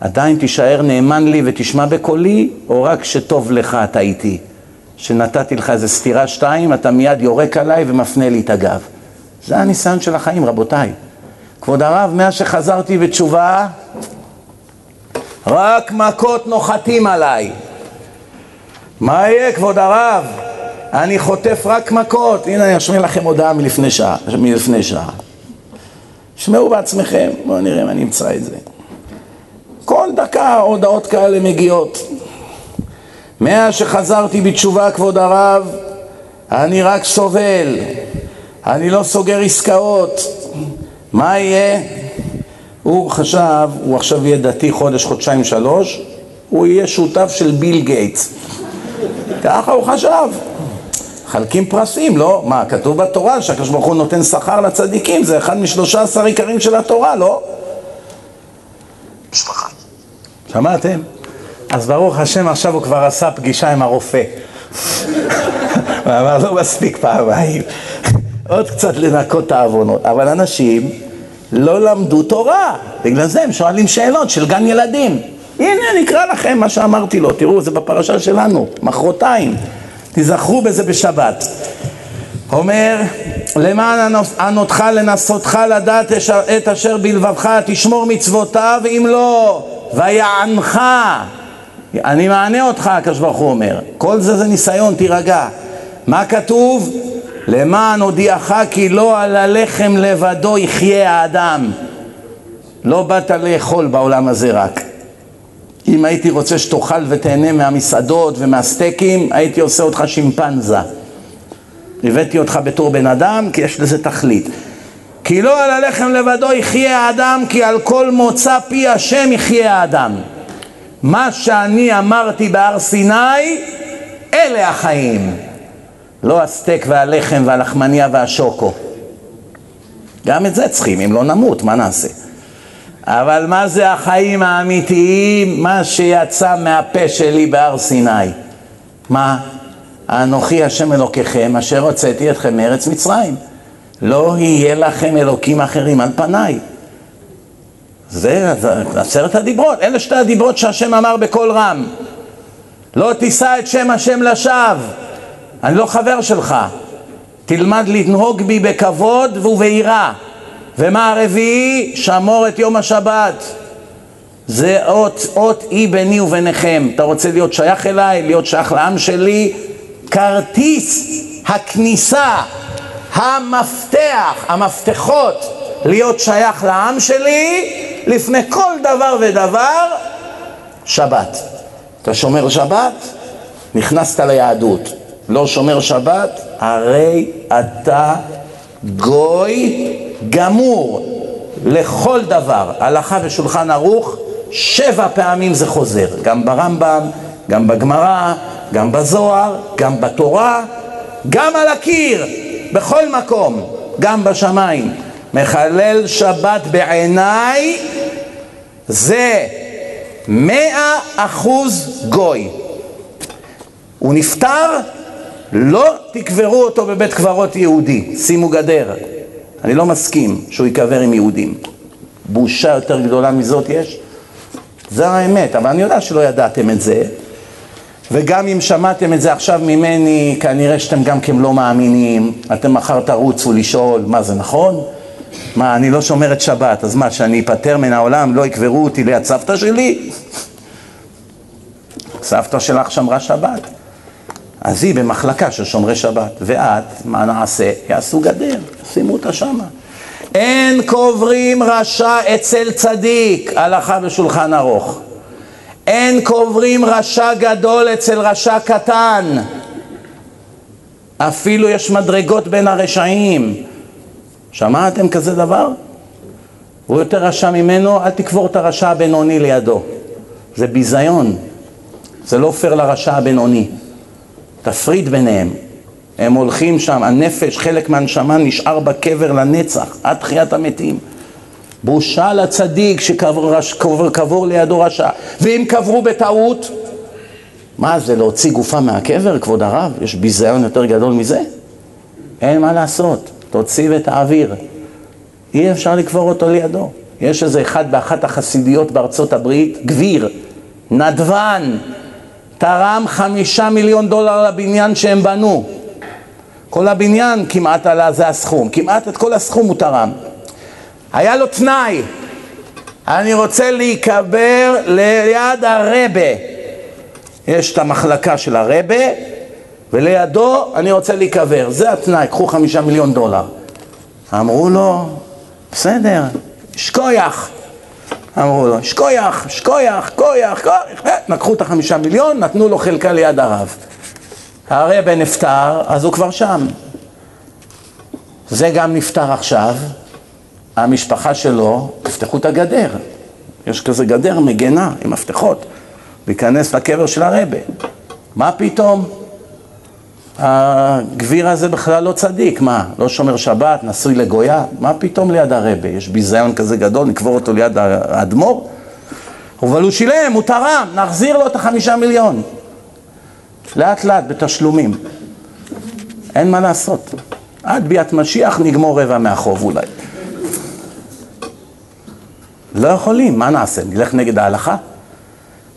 עדיין 0.00 0.36
תישאר 0.36 0.82
נאמן 0.82 1.28
לי 1.28 1.42
ותשמע 1.44 1.86
בקולי, 1.86 2.50
או 2.68 2.82
רק 2.82 3.04
שטוב 3.04 3.52
לך 3.52 3.78
אתה 3.84 4.00
איתי? 4.00 4.38
שנתתי 4.96 5.56
לך 5.56 5.70
איזה 5.70 5.88
סטירה 5.88 6.26
שתיים, 6.26 6.72
אתה 6.72 6.90
מיד 6.90 7.22
יורק 7.22 7.56
עליי 7.56 7.84
ומפנה 7.86 8.28
לי 8.28 8.40
את 8.40 8.50
הגב. 8.50 8.80
זה 9.50 9.58
הניסיון 9.58 10.00
של 10.00 10.14
החיים, 10.14 10.44
רבותיי. 10.44 10.92
כבוד 11.60 11.82
הרב, 11.82 12.14
מאז 12.14 12.34
שחזרתי 12.34 12.98
בתשובה, 12.98 13.66
רק 15.46 15.92
מכות 15.92 16.46
נוחתים 16.46 17.06
עליי. 17.06 17.52
מה 19.00 19.28
יהיה, 19.28 19.52
כבוד 19.52 19.78
הרב? 19.78 20.24
אני 20.92 21.18
חוטף 21.18 21.62
רק 21.64 21.92
מכות. 21.92 22.46
הנה, 22.46 22.64
אני 22.64 22.76
אשמיע 22.76 23.00
לכם 23.00 23.24
הודעה 23.24 23.52
מלפני 23.52 23.90
שעה. 23.90 24.16
מלפני 24.38 24.82
שעה. 24.82 25.10
שמעו 26.36 26.68
בעצמכם, 26.68 27.30
בואו 27.46 27.60
נראה 27.60 27.82
אם 27.82 27.88
אני 27.88 28.02
אמצא 28.02 28.34
את 28.34 28.44
זה. 28.44 28.56
כל 29.84 30.08
דקה 30.16 30.56
הודעות 30.56 31.06
כאלה 31.06 31.40
מגיעות. 31.40 31.98
מאז 33.40 33.74
שחזרתי 33.74 34.40
בתשובה, 34.40 34.90
כבוד 34.90 35.18
הרב, 35.18 35.70
אני 36.52 36.82
רק 36.82 37.04
סובל. 37.04 37.78
אני 38.66 38.90
לא 38.90 39.02
סוגר 39.02 39.40
עסקאות. 39.40 40.20
מה 41.12 41.38
יהיה? 41.38 41.80
הוא 42.82 43.10
חשב, 43.10 43.68
הוא 43.84 43.96
עכשיו 43.96 44.26
יהיה 44.26 44.38
דתי 44.38 44.72
חודש, 44.72 45.04
חודשיים, 45.04 45.44
שלוש, 45.44 46.02
הוא 46.50 46.66
יהיה 46.66 46.86
שותף 46.86 47.30
של 47.30 47.50
ביל 47.50 47.80
גייטס. 47.80 48.28
ככה 49.42 49.72
הוא 49.72 49.84
חשב. 49.84 50.28
מחלקים 51.26 51.66
פרסים, 51.66 52.16
לא? 52.16 52.42
מה, 52.46 52.64
כתוב 52.68 52.96
בתורה 52.96 53.42
שהקדוש 53.42 53.68
ברוך 53.68 53.86
הוא 53.86 53.94
נותן 53.94 54.22
שכר 54.22 54.60
לצדיקים, 54.60 55.24
זה 55.24 55.38
אחד 55.38 55.58
משלושה 55.58 56.02
עשר 56.02 56.24
עיקרים 56.24 56.60
של 56.60 56.74
התורה, 56.74 57.16
לא? 57.16 57.42
משפחה. 59.32 59.68
שמעתם? 60.52 61.00
אז 61.70 61.86
ברוך 61.86 62.18
השם, 62.18 62.48
עכשיו 62.48 62.74
הוא 62.74 62.82
כבר 62.82 62.96
עשה 62.96 63.30
פגישה 63.30 63.70
עם 63.72 63.82
הרופא. 63.82 64.22
הוא 66.04 66.12
אמר, 66.12 66.38
לא 66.38 66.54
מספיק 66.54 66.96
פעמיים, 66.96 67.62
עוד 68.50 68.70
קצת 68.70 68.96
לנקות 68.96 69.46
את 69.46 69.52
העוונות. 69.52 70.06
אבל 70.06 70.28
אנשים 70.28 70.90
לא 71.52 71.80
למדו 71.80 72.22
תורה, 72.22 72.76
בגלל 73.04 73.26
זה 73.26 73.42
הם 73.42 73.52
שואלים 73.52 73.86
שאלות 73.86 74.30
של 74.30 74.46
גן 74.46 74.66
ילדים. 74.66 75.20
הנה, 75.58 75.80
אני 75.92 76.04
אקרא 76.04 76.26
לכם 76.26 76.58
מה 76.58 76.68
שאמרתי 76.68 77.20
לו, 77.20 77.32
תראו, 77.32 77.60
זה 77.60 77.70
בפרשה 77.70 78.18
שלנו, 78.18 78.66
מחרתיים. 78.82 79.56
תיזכרו 80.12 80.62
בזה 80.62 80.82
בשבת. 80.82 81.44
אומר, 82.52 82.96
למען 83.56 84.14
ענותך 84.40 84.84
לנסותך 84.92 85.58
לדעת 85.70 86.12
את 86.56 86.68
אשר 86.68 86.96
בלבבך, 86.96 87.50
תשמור 87.66 88.06
מצוותיו, 88.06 88.80
אם 88.86 89.06
לא, 89.08 89.64
ויענך. 89.94 90.80
אני 91.94 92.28
מענה 92.28 92.68
אותך, 92.68 92.86
הקדוש 92.86 93.18
ברוך 93.18 93.36
הוא 93.36 93.50
אומר. 93.50 93.78
כל 93.98 94.20
זה 94.20 94.36
זה 94.36 94.44
ניסיון, 94.44 94.94
תירגע. 94.94 95.48
מה 96.06 96.24
כתוב? 96.24 97.09
למען 97.50 98.00
הודיעך 98.00 98.52
כי 98.70 98.88
לא 98.88 99.20
על 99.20 99.36
הלחם 99.36 99.96
לבדו 99.96 100.58
יחיה 100.58 101.10
האדם. 101.10 101.70
לא 102.84 103.02
באת 103.02 103.30
לאכול 103.30 103.86
בעולם 103.86 104.28
הזה 104.28 104.50
רק. 104.50 104.80
אם 105.88 106.04
הייתי 106.04 106.30
רוצה 106.30 106.58
שתאכל 106.58 107.04
ותהנה 107.08 107.52
מהמסעדות 107.52 108.34
ומהסטייקים, 108.38 109.28
הייתי 109.32 109.60
עושה 109.60 109.82
אותך 109.82 110.02
שימפנזה. 110.06 110.78
הבאתי 112.04 112.38
אותך 112.38 112.58
בתור 112.64 112.90
בן 112.90 113.06
אדם, 113.06 113.50
כי 113.52 113.60
יש 113.60 113.80
לזה 113.80 114.04
תכלית. 114.04 114.48
כי 115.24 115.42
לא 115.42 115.64
על 115.64 115.70
הלחם 115.70 116.12
לבדו 116.12 116.52
יחיה 116.52 116.98
האדם, 116.98 117.44
כי 117.48 117.62
על 117.62 117.80
כל 117.80 118.10
מוצא 118.10 118.58
פי 118.68 118.88
השם 118.88 119.32
יחיה 119.32 119.76
האדם. 119.76 120.12
מה 121.02 121.32
שאני 121.32 121.98
אמרתי 121.98 122.48
בהר 122.48 122.78
סיני, 122.78 123.58
אלה 124.34 124.68
החיים. 124.68 125.49
לא 126.22 126.42
הסטייק 126.42 126.84
והלחם 126.88 127.42
והלחמניה 127.46 128.08
והשוקו. 128.12 128.72
גם 130.26 130.46
את 130.46 130.54
זה 130.54 130.68
צריכים, 130.68 131.00
אם 131.00 131.12
לא 131.12 131.24
נמות, 131.24 131.62
מה 131.62 131.74
נעשה? 131.74 132.08
אבל 133.06 133.46
מה 133.48 133.68
זה 133.68 133.92
החיים 133.92 134.42
האמיתיים? 134.42 135.62
מה 135.62 135.84
שיצא 135.84 136.56
מהפה 136.56 137.08
שלי 137.08 137.46
בהר 137.46 137.78
סיני. 137.78 138.10
מה? 139.08 139.38
אנוכי 140.08 140.64
השם 140.64 140.92
אלוקיכם 140.92 141.56
אשר 141.56 141.78
הוצאתי 141.78 142.30
אתכם 142.30 142.56
מארץ 142.56 142.86
מצרים. 142.86 143.36
לא 144.02 144.36
יהיה 144.38 144.74
לכם 144.74 145.16
אלוקים 145.16 145.60
אחרים 145.60 146.00
על 146.00 146.08
פניי. 146.16 146.58
זה 148.10 148.54
עשרת 148.96 149.34
הדיברות, 149.34 149.78
אלה 149.82 149.98
שתי 149.98 150.14
הדיברות 150.14 150.58
שהשם 150.58 150.94
אמר 150.94 151.16
בקול 151.16 151.50
רם. 151.50 151.86
לא 152.96 153.12
תישא 153.12 153.56
את 153.58 153.66
שם 153.66 153.90
השם 153.90 154.22
לשווא, 154.22 154.76
אני 155.64 155.76
לא 155.76 155.86
חבר 155.86 156.20
שלך. 156.20 156.54
תלמד 157.46 157.84
לנהוג 157.88 158.42
בי 158.42 158.58
בכבוד 158.60 159.46
וביראה. 159.46 160.12
ומה 160.78 161.12
הרביעי? 161.12 161.92
שמור 161.96 162.48
את 162.48 162.58
יום 162.58 162.76
השבת. 162.76 163.44
זה 164.46 164.78
אות, 164.86 165.26
אות 165.36 165.64
אי 165.70 165.86
ביני 165.86 166.20
וביניכם. 166.20 166.88
אתה 166.94 167.02
רוצה 167.02 167.32
להיות 167.32 167.52
שייך 167.52 167.86
אליי, 167.86 168.22
להיות 168.22 168.46
שייך 168.46 168.72
לעם 168.72 168.98
שלי? 168.98 169.52
כרטיס 170.10 171.10
הכניסה, 171.46 172.36
המפתח, 173.14 174.44
המפתחות 174.48 175.60
להיות 175.84 176.20
שייך 176.20 176.64
לעם 176.64 177.00
שלי, 177.00 177.72
לפני 178.06 178.50
כל 178.50 178.72
דבר 178.80 179.16
ודבר, 179.20 179.86
שבת. 180.84 181.38
אתה 182.02 182.14
שומר 182.14 182.48
שבת, 182.48 182.92
נכנסת 183.74 184.20
ליהדות. 184.20 184.99
לא 185.30 185.46
שומר 185.46 185.80
שבת, 185.80 186.40
הרי 186.58 187.26
אתה 187.48 188.14
גוי 188.96 189.86
גמור 190.30 191.06
לכל 191.64 192.20
דבר. 192.22 192.72
הלכה 192.78 193.18
ושולחן 193.22 193.70
ערוך, 193.70 194.16
שבע 194.50 195.08
פעמים 195.14 195.54
זה 195.54 195.66
חוזר. 195.66 196.08
גם 196.22 196.44
ברמב"ם, 196.44 197.02
גם 197.50 197.66
בגמרא, 197.66 198.34
גם 198.72 198.92
בזוהר, 198.92 199.56
גם 199.76 200.00
בתורה, 200.00 200.64
גם 201.28 201.56
על 201.56 201.68
הקיר, 201.68 202.26
בכל 202.72 203.08
מקום, 203.08 203.66
גם 204.00 204.24
בשמיים. 204.24 204.94
מחלל 205.34 206.06
שבת 206.06 206.60
בעיניי 206.70 207.78
זה 208.88 209.46
מאה 210.28 210.98
אחוז 211.16 212.04
גוי. 212.08 212.48
הוא 213.98 214.14
נפטר, 214.14 214.78
לא 215.52 215.94
תקברו 216.12 216.62
אותו 216.64 216.86
בבית 216.86 217.14
קברות 217.14 217.56
יהודי, 217.56 218.16
שימו 218.16 218.48
גדר. 218.48 218.94
אני 219.64 219.74
לא 219.74 219.86
מסכים 219.86 220.44
שהוא 220.50 220.66
ייקבר 220.66 221.00
עם 221.00 221.12
יהודים. 221.12 221.54
בושה 222.28 222.74
יותר 222.74 223.00
גדולה 223.00 223.30
מזאת 223.30 223.68
יש? 223.68 223.98
זה 224.90 225.08
האמת, 225.08 225.56
אבל 225.56 225.70
אני 225.70 225.82
יודע 225.82 226.00
שלא 226.00 226.24
ידעתם 226.24 226.70
את 226.70 226.80
זה. 226.80 227.02
וגם 228.12 228.46
אם 228.46 228.60
שמעתם 228.60 229.12
את 229.12 229.20
זה 229.20 229.32
עכשיו 229.32 229.60
ממני, 229.62 230.36
כנראה 230.40 230.78
שאתם 230.78 231.02
גם 231.02 231.20
כן 231.20 231.36
לא 231.36 231.54
מאמינים. 231.54 232.32
אתם 232.52 232.74
מחר 232.74 233.00
תרוצו 233.00 233.52
לשאול, 233.52 234.02
מה 234.06 234.22
זה 234.22 234.34
נכון? 234.34 234.84
מה, 235.56 235.76
אני 235.76 235.90
לא 235.90 236.02
שומרת 236.02 236.40
שבת, 236.40 236.84
אז 236.84 236.94
מה, 236.94 237.10
שאני 237.10 237.40
אפטר 237.40 237.76
מן 237.76 237.92
העולם, 237.92 238.34
לא 238.34 238.46
יקברו 238.46 238.84
אותי 238.84 239.04
ליד 239.04 239.24
סבתא 239.24 239.56
שלי? 239.56 240.10
סבתא 242.22 242.58
שלך 242.58 242.90
שמרה 242.90 243.20
שבת. 243.20 243.79
אז 244.60 244.84
היא 244.84 244.94
במחלקה 244.94 245.50
של 245.50 245.64
שומרי 245.64 245.96
שבת, 245.96 246.32
ואת, 246.40 246.84
מה 247.04 247.24
נעשה? 247.24 247.72
יעשו 247.88 248.20
גדר, 248.20 248.58
שימו 248.92 249.12
אותה 249.12 249.32
שמה. 249.32 249.64
אין 250.34 250.82
קוברים 250.82 251.62
רשע 251.62 252.34
אצל 252.34 252.70
צדיק, 252.70 253.52
הלכה 253.56 254.00
בשולחן 254.00 254.54
ארוך. 254.54 255.00
אין 255.86 256.24
קוברים 256.24 256.84
רשע 256.84 257.34
גדול 257.34 257.88
אצל 257.88 258.18
רשע 258.18 258.58
קטן. 258.58 259.36
אפילו 261.18 261.68
יש 261.68 261.90
מדרגות 261.90 262.48
בין 262.48 262.68
הרשעים. 262.68 263.62
שמעתם 264.52 265.08
כזה 265.08 265.34
דבר? 265.34 265.68
הוא 266.86 266.98
יותר 266.98 267.24
רשע 267.24 267.50
ממנו, 267.50 268.04
אל 268.04 268.10
תקבור 268.10 268.46
את 268.46 268.56
הרשע 268.56 268.88
הבינוני 268.88 269.38
לידו. 269.38 269.82
זה 270.56 270.66
ביזיון. 270.66 271.36
זה 272.24 272.38
לא 272.38 272.50
פייר 272.50 272.74
לרשע 272.74 273.16
הבינוני. 273.16 273.68
תפריד 274.62 275.08
ביניהם. 275.08 275.50
הם 276.18 276.32
הולכים 276.32 276.78
שם, 276.78 277.02
הנפש, 277.02 277.58
חלק 277.58 277.88
מהנשמה 277.88 278.38
נשאר 278.38 278.80
בקבר 278.80 279.32
לנצח, 279.32 279.96
עד 280.02 280.16
תחיית 280.16 280.52
המתים. 280.52 280.98
בושה 281.84 282.32
לצדיק 282.32 283.00
שקבור 283.00 284.46
לידו 284.46 284.80
רשע. 284.80 285.08
ואם 285.40 285.64
קברו 285.68 286.02
בטעות, 286.02 286.70
מה 287.78 288.00
זה, 288.00 288.16
להוציא 288.16 288.52
גופה 288.52 288.80
מהקבר, 288.80 289.38
כבוד 289.38 289.62
הרב? 289.62 289.92
יש 290.00 290.14
ביזיון 290.14 290.62
יותר 290.62 290.84
גדול 290.84 291.12
מזה? 291.12 291.40
אין 292.40 292.60
מה 292.60 292.72
לעשות, 292.72 293.30
תוציא 293.50 293.88
ותעביר. 293.92 294.54
אי 295.54 295.72
אפשר 295.72 295.96
לקבור 295.96 296.28
אותו 296.28 296.48
לידו. 296.48 296.90
יש 297.20 297.42
איזה 297.42 297.62
אחד 297.62 297.90
באחת 297.90 298.24
החסידיות 298.24 298.90
בארצות 298.90 299.32
הברית, 299.32 299.78
גביר, 299.86 300.28
נדבן, 300.90 301.76
תרם 302.60 303.04
חמישה 303.06 303.70
מיליון 303.70 304.08
דולר 304.08 304.48
לבניין 304.48 304.94
שהם 304.94 305.22
בנו. 305.22 305.68
כל 306.70 306.88
הבניין 306.88 307.46
כמעט 307.48 307.86
עלה, 307.86 308.12
זה 308.12 308.28
הסכום, 308.28 308.68
כמעט 308.68 309.08
את 309.08 309.16
כל 309.16 309.32
הסכום 309.32 309.66
הוא 309.66 309.76
תרם. 309.76 310.12
היה 311.12 311.36
לו 311.36 311.46
תנאי, 311.46 312.02
אני 313.08 313.34
רוצה 313.34 313.70
להיקבר 313.70 314.76
ליד 314.86 315.64
הרבה. 315.64 316.20
יש 317.48 317.72
את 317.72 317.78
המחלקה 317.78 318.38
של 318.38 318.56
הרבה, 318.56 319.04
ולידו 319.92 320.72
אני 320.74 320.92
רוצה 320.92 321.14
להיקבר. 321.14 321.70
זה 321.70 321.92
התנאי, 321.92 322.26
קחו 322.26 322.46
חמישה 322.46 322.80
מיליון 322.80 323.14
דולר. 323.14 323.44
אמרו 324.34 324.70
לו, 324.70 325.08
בסדר, 325.72 326.22
שכוייח. 326.76 327.50
אמרו 328.38 328.66
לו, 328.66 328.84
שכוייח, 328.84 329.48
שכוייח, 329.48 330.10
כוייח, 330.14 330.62
כוייח. 330.62 331.02
לקחו 331.28 331.54
את 331.54 331.60
החמישה 331.60 331.98
מיליון, 331.98 332.38
נתנו 332.38 332.68
לו 332.68 332.78
חלקה 332.78 333.12
ליד 333.12 333.40
הרב. 333.40 333.76
הרבה 334.70 335.14
נפטר, 335.14 335.82
אז 335.86 336.04
הוא 336.04 336.12
כבר 336.12 336.30
שם. 336.30 336.66
זה 338.48 338.70
גם 338.74 338.94
נפטר 338.94 339.32
עכשיו, 339.32 339.74
המשפחה 340.76 341.34
שלו, 341.34 341.92
תפתחו 342.02 342.36
את 342.36 342.44
הגדר. 342.44 342.90
יש 343.66 343.80
כזה 343.80 344.04
גדר 344.04 344.40
מגנה 344.40 344.92
עם 345.04 345.10
מפתחות, 345.10 345.66
להיכנס 346.26 346.74
לקבר 346.74 347.06
של 347.06 347.22
הרבה. 347.22 347.58
מה 348.36 348.52
פתאום? 348.52 349.08
הגביר 350.38 351.48
הזה 351.48 351.68
בכלל 351.68 352.04
לא 352.04 352.12
צדיק, 352.12 352.60
מה? 352.60 352.84
לא 352.98 353.08
שומר 353.08 353.36
שבת, 353.36 353.84
נשוי 353.84 354.14
לגויה? 354.14 354.64
מה 354.80 354.94
פתאום 354.94 355.30
ליד 355.30 355.52
הרבה? 355.52 355.88
יש 355.88 356.08
ביזיון 356.08 356.54
כזה 356.54 356.76
גדול, 356.76 357.06
נקבור 357.06 357.34
אותו 357.34 357.52
ליד 357.52 357.78
האדמו"ר? 357.78 358.68
אבל 359.62 359.82
הוא 359.82 359.90
שילם, 359.90 360.32
הוא 360.34 360.42
תרם, 360.42 360.88
נחזיר 360.94 361.38
לו 361.38 361.46
את 361.46 361.56
החמישה 361.56 361.96
מיליון. 361.96 362.42
לאט 363.76 364.04
לאט, 364.04 364.24
בתשלומים. 364.26 364.94
אין 366.34 366.50
מה 366.50 366.60
לעשות. 366.60 367.14
עד 367.62 367.88
ביאת 367.88 368.12
משיח 368.12 368.60
נגמור 368.60 369.02
רבע 369.02 369.18
מהחוב 369.18 369.62
אולי. 369.62 369.86
לא 372.74 372.88
יכולים, 372.88 373.38
מה 373.38 373.50
נעשה? 373.50 373.82
נלך 373.84 374.14
נגד 374.14 374.38
ההלכה? 374.38 374.76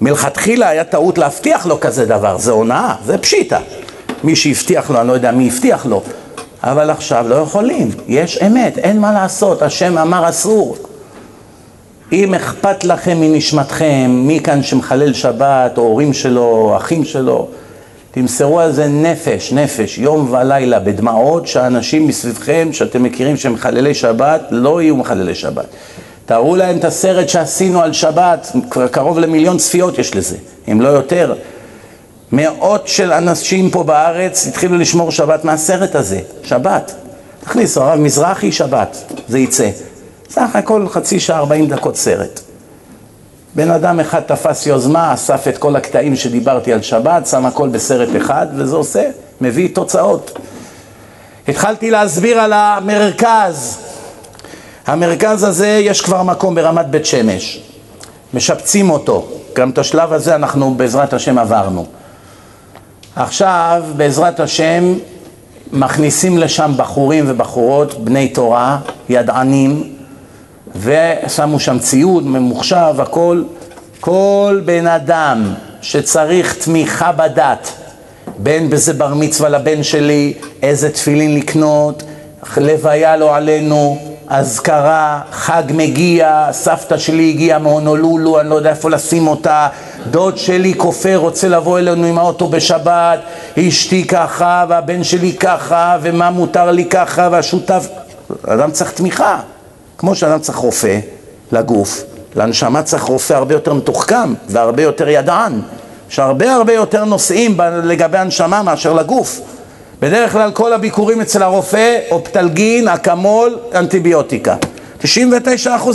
מלכתחילה 0.01 0.69
היה 0.69 0.83
טעות 0.83 1.17
להבטיח 1.17 1.65
לו 1.65 1.79
כזה 1.79 2.05
דבר, 2.05 2.37
זה 2.37 2.51
הונאה, 2.51 2.95
זה 3.05 3.17
פשיטה. 3.17 3.59
מי 4.23 4.35
שהבטיח 4.35 4.89
לו, 4.89 4.99
אני 4.99 5.07
לא 5.07 5.13
יודע 5.13 5.31
מי 5.31 5.47
הבטיח 5.47 5.85
לו, 5.85 6.01
אבל 6.63 6.89
עכשיו 6.89 7.25
לא 7.29 7.35
יכולים, 7.35 7.89
יש 8.07 8.37
אמת, 8.37 8.77
אין 8.77 8.99
מה 8.99 9.13
לעשות, 9.13 9.61
השם 9.61 9.97
אמר 9.97 10.29
אסור. 10.29 10.77
אם 12.11 12.33
אכפת 12.33 12.83
לכם 12.83 13.17
מנשמתכם, 13.21 14.05
מי 14.09 14.39
כאן 14.39 14.63
שמחלל 14.63 15.13
שבת, 15.13 15.77
או 15.77 15.83
הורים 15.83 16.13
שלו, 16.13 16.43
או 16.43 16.77
אחים 16.77 17.05
שלו, 17.05 17.47
תמסרו 18.11 18.59
על 18.59 18.71
זה 18.71 18.87
נפש, 18.87 19.53
נפש, 19.53 19.97
יום 19.97 20.33
ולילה, 20.33 20.79
בדמעות, 20.79 21.47
שאנשים 21.47 22.07
מסביבכם, 22.07 22.69
שאתם 22.71 23.03
מכירים 23.03 23.37
שהם 23.37 23.53
מחללי 23.53 23.93
שבת, 23.93 24.41
לא 24.51 24.81
יהיו 24.81 24.95
מחללי 24.95 25.35
שבת. 25.35 25.65
תראו 26.25 26.55
להם 26.55 26.77
את 26.77 26.85
הסרט 26.85 27.29
שעשינו 27.29 27.81
על 27.81 27.93
שבת, 27.93 28.51
כבר 28.69 28.87
קרוב 28.87 29.19
למיליון 29.19 29.57
צפיות 29.57 29.99
יש 29.99 30.15
לזה, 30.15 30.37
אם 30.71 30.81
לא 30.81 30.87
יותר. 30.87 31.35
מאות 32.33 32.87
של 32.87 33.13
אנשים 33.13 33.69
פה 33.69 33.83
בארץ 33.83 34.47
התחילו 34.47 34.77
לשמור 34.77 35.11
שבת 35.11 35.45
מהסרט 35.45 35.95
הזה, 35.95 36.19
שבת. 36.43 36.93
תכניסו, 37.43 37.83
הרב 37.83 37.99
מזרחי, 37.99 38.51
שבת, 38.51 38.97
זה 39.27 39.39
יצא. 39.39 39.69
סך 40.29 40.55
הכל 40.55 40.87
חצי 40.89 41.19
שעה, 41.19 41.39
ארבעים 41.39 41.67
דקות 41.67 41.95
סרט. 41.95 42.39
בן 43.55 43.71
אדם 43.71 43.99
אחד 43.99 44.19
תפס 44.19 44.67
יוזמה, 44.67 45.13
אסף 45.13 45.47
את 45.47 45.57
כל 45.57 45.75
הקטעים 45.75 46.15
שדיברתי 46.15 46.73
על 46.73 46.81
שבת, 46.81 47.27
שם 47.27 47.45
הכל 47.45 47.69
בסרט 47.69 48.09
אחד, 48.17 48.47
וזה 48.55 48.75
עושה, 48.75 49.09
מביא 49.41 49.69
תוצאות. 49.75 50.39
התחלתי 51.47 51.91
להסביר 51.91 52.39
על 52.39 52.53
המרכז. 52.53 53.77
המרכז 54.87 55.43
הזה, 55.43 55.67
יש 55.67 56.01
כבר 56.01 56.23
מקום 56.23 56.55
ברמת 56.55 56.87
בית 56.87 57.05
שמש. 57.05 57.63
משפצים 58.33 58.89
אותו. 58.89 59.27
גם 59.55 59.69
את 59.69 59.77
השלב 59.77 60.13
הזה 60.13 60.35
אנחנו 60.35 60.73
בעזרת 60.73 61.13
השם 61.13 61.37
עברנו. 61.37 61.85
עכשיו, 63.15 63.83
בעזרת 63.97 64.39
השם, 64.39 64.93
מכניסים 65.71 66.37
לשם 66.37 66.71
בחורים 66.77 67.25
ובחורות, 67.27 68.03
בני 68.03 68.27
תורה, 68.27 68.77
ידענים, 69.09 69.93
ושמו 70.75 71.59
שם 71.59 71.79
ציוד 71.79 72.27
ממוחשב, 72.27 72.95
הכל. 72.99 73.43
כל 73.99 74.61
בן 74.65 74.87
אדם 74.87 75.53
שצריך 75.81 76.55
תמיכה 76.55 77.11
בדת, 77.11 77.71
בין 78.37 78.69
בזה 78.69 78.93
בר 78.93 79.13
מצווה 79.13 79.49
לבן 79.49 79.83
שלי, 79.83 80.33
איזה 80.61 80.89
תפילין 80.89 81.35
לקנות, 81.35 82.03
לוויה 82.57 83.17
לא 83.17 83.35
עלינו, 83.35 83.97
אזכרה, 84.27 85.21
חג 85.31 85.63
מגיע, 85.73 86.47
סבתא 86.51 86.97
שלי 86.97 87.29
הגיעה 87.29 87.59
מהונולולו, 87.59 88.39
אני 88.39 88.49
לא 88.49 88.55
יודע 88.55 88.69
איפה 88.69 88.89
לשים 88.89 89.27
אותה, 89.27 89.67
דוד 90.11 90.37
שלי 90.37 90.73
כופר, 90.77 91.15
רוצה 91.15 91.47
לבוא 91.47 91.79
אלינו 91.79 92.07
עם 92.07 92.17
האוטו 92.17 92.47
בשבת, 92.47 93.19
אשתי 93.59 94.07
ככה, 94.07 94.65
והבן 94.69 95.03
שלי 95.03 95.33
ככה, 95.33 95.97
ומה 96.01 96.29
מותר 96.29 96.71
לי 96.71 96.85
ככה, 96.85 97.29
והשותף... 97.31 97.87
אדם 98.47 98.71
צריך 98.71 98.91
תמיכה, 98.91 99.39
כמו 99.97 100.15
שאדם 100.15 100.39
צריך 100.39 100.57
רופא 100.57 100.99
לגוף, 101.51 102.03
לנשמה 102.35 102.83
צריך 102.83 103.03
רופא 103.03 103.33
הרבה 103.33 103.53
יותר 103.53 103.73
מתוחכם 103.73 104.33
והרבה 104.49 104.83
יותר 104.83 105.09
ידען, 105.09 105.61
שהרבה 106.09 106.53
הרבה 106.53 106.73
יותר 106.73 107.05
נושאים 107.05 107.57
לגבי 107.83 108.17
הנשמה 108.17 108.63
מאשר 108.63 108.93
לגוף. 108.93 109.41
בדרך 109.99 110.31
כלל 110.31 110.51
כל 110.51 110.73
הביקורים 110.73 111.21
אצל 111.21 111.43
הרופא, 111.43 111.99
אופטלגין, 112.11 112.87
אקמול, 112.87 113.57
אנטיביוטיקה. 113.75 114.55
99% 115.01 115.05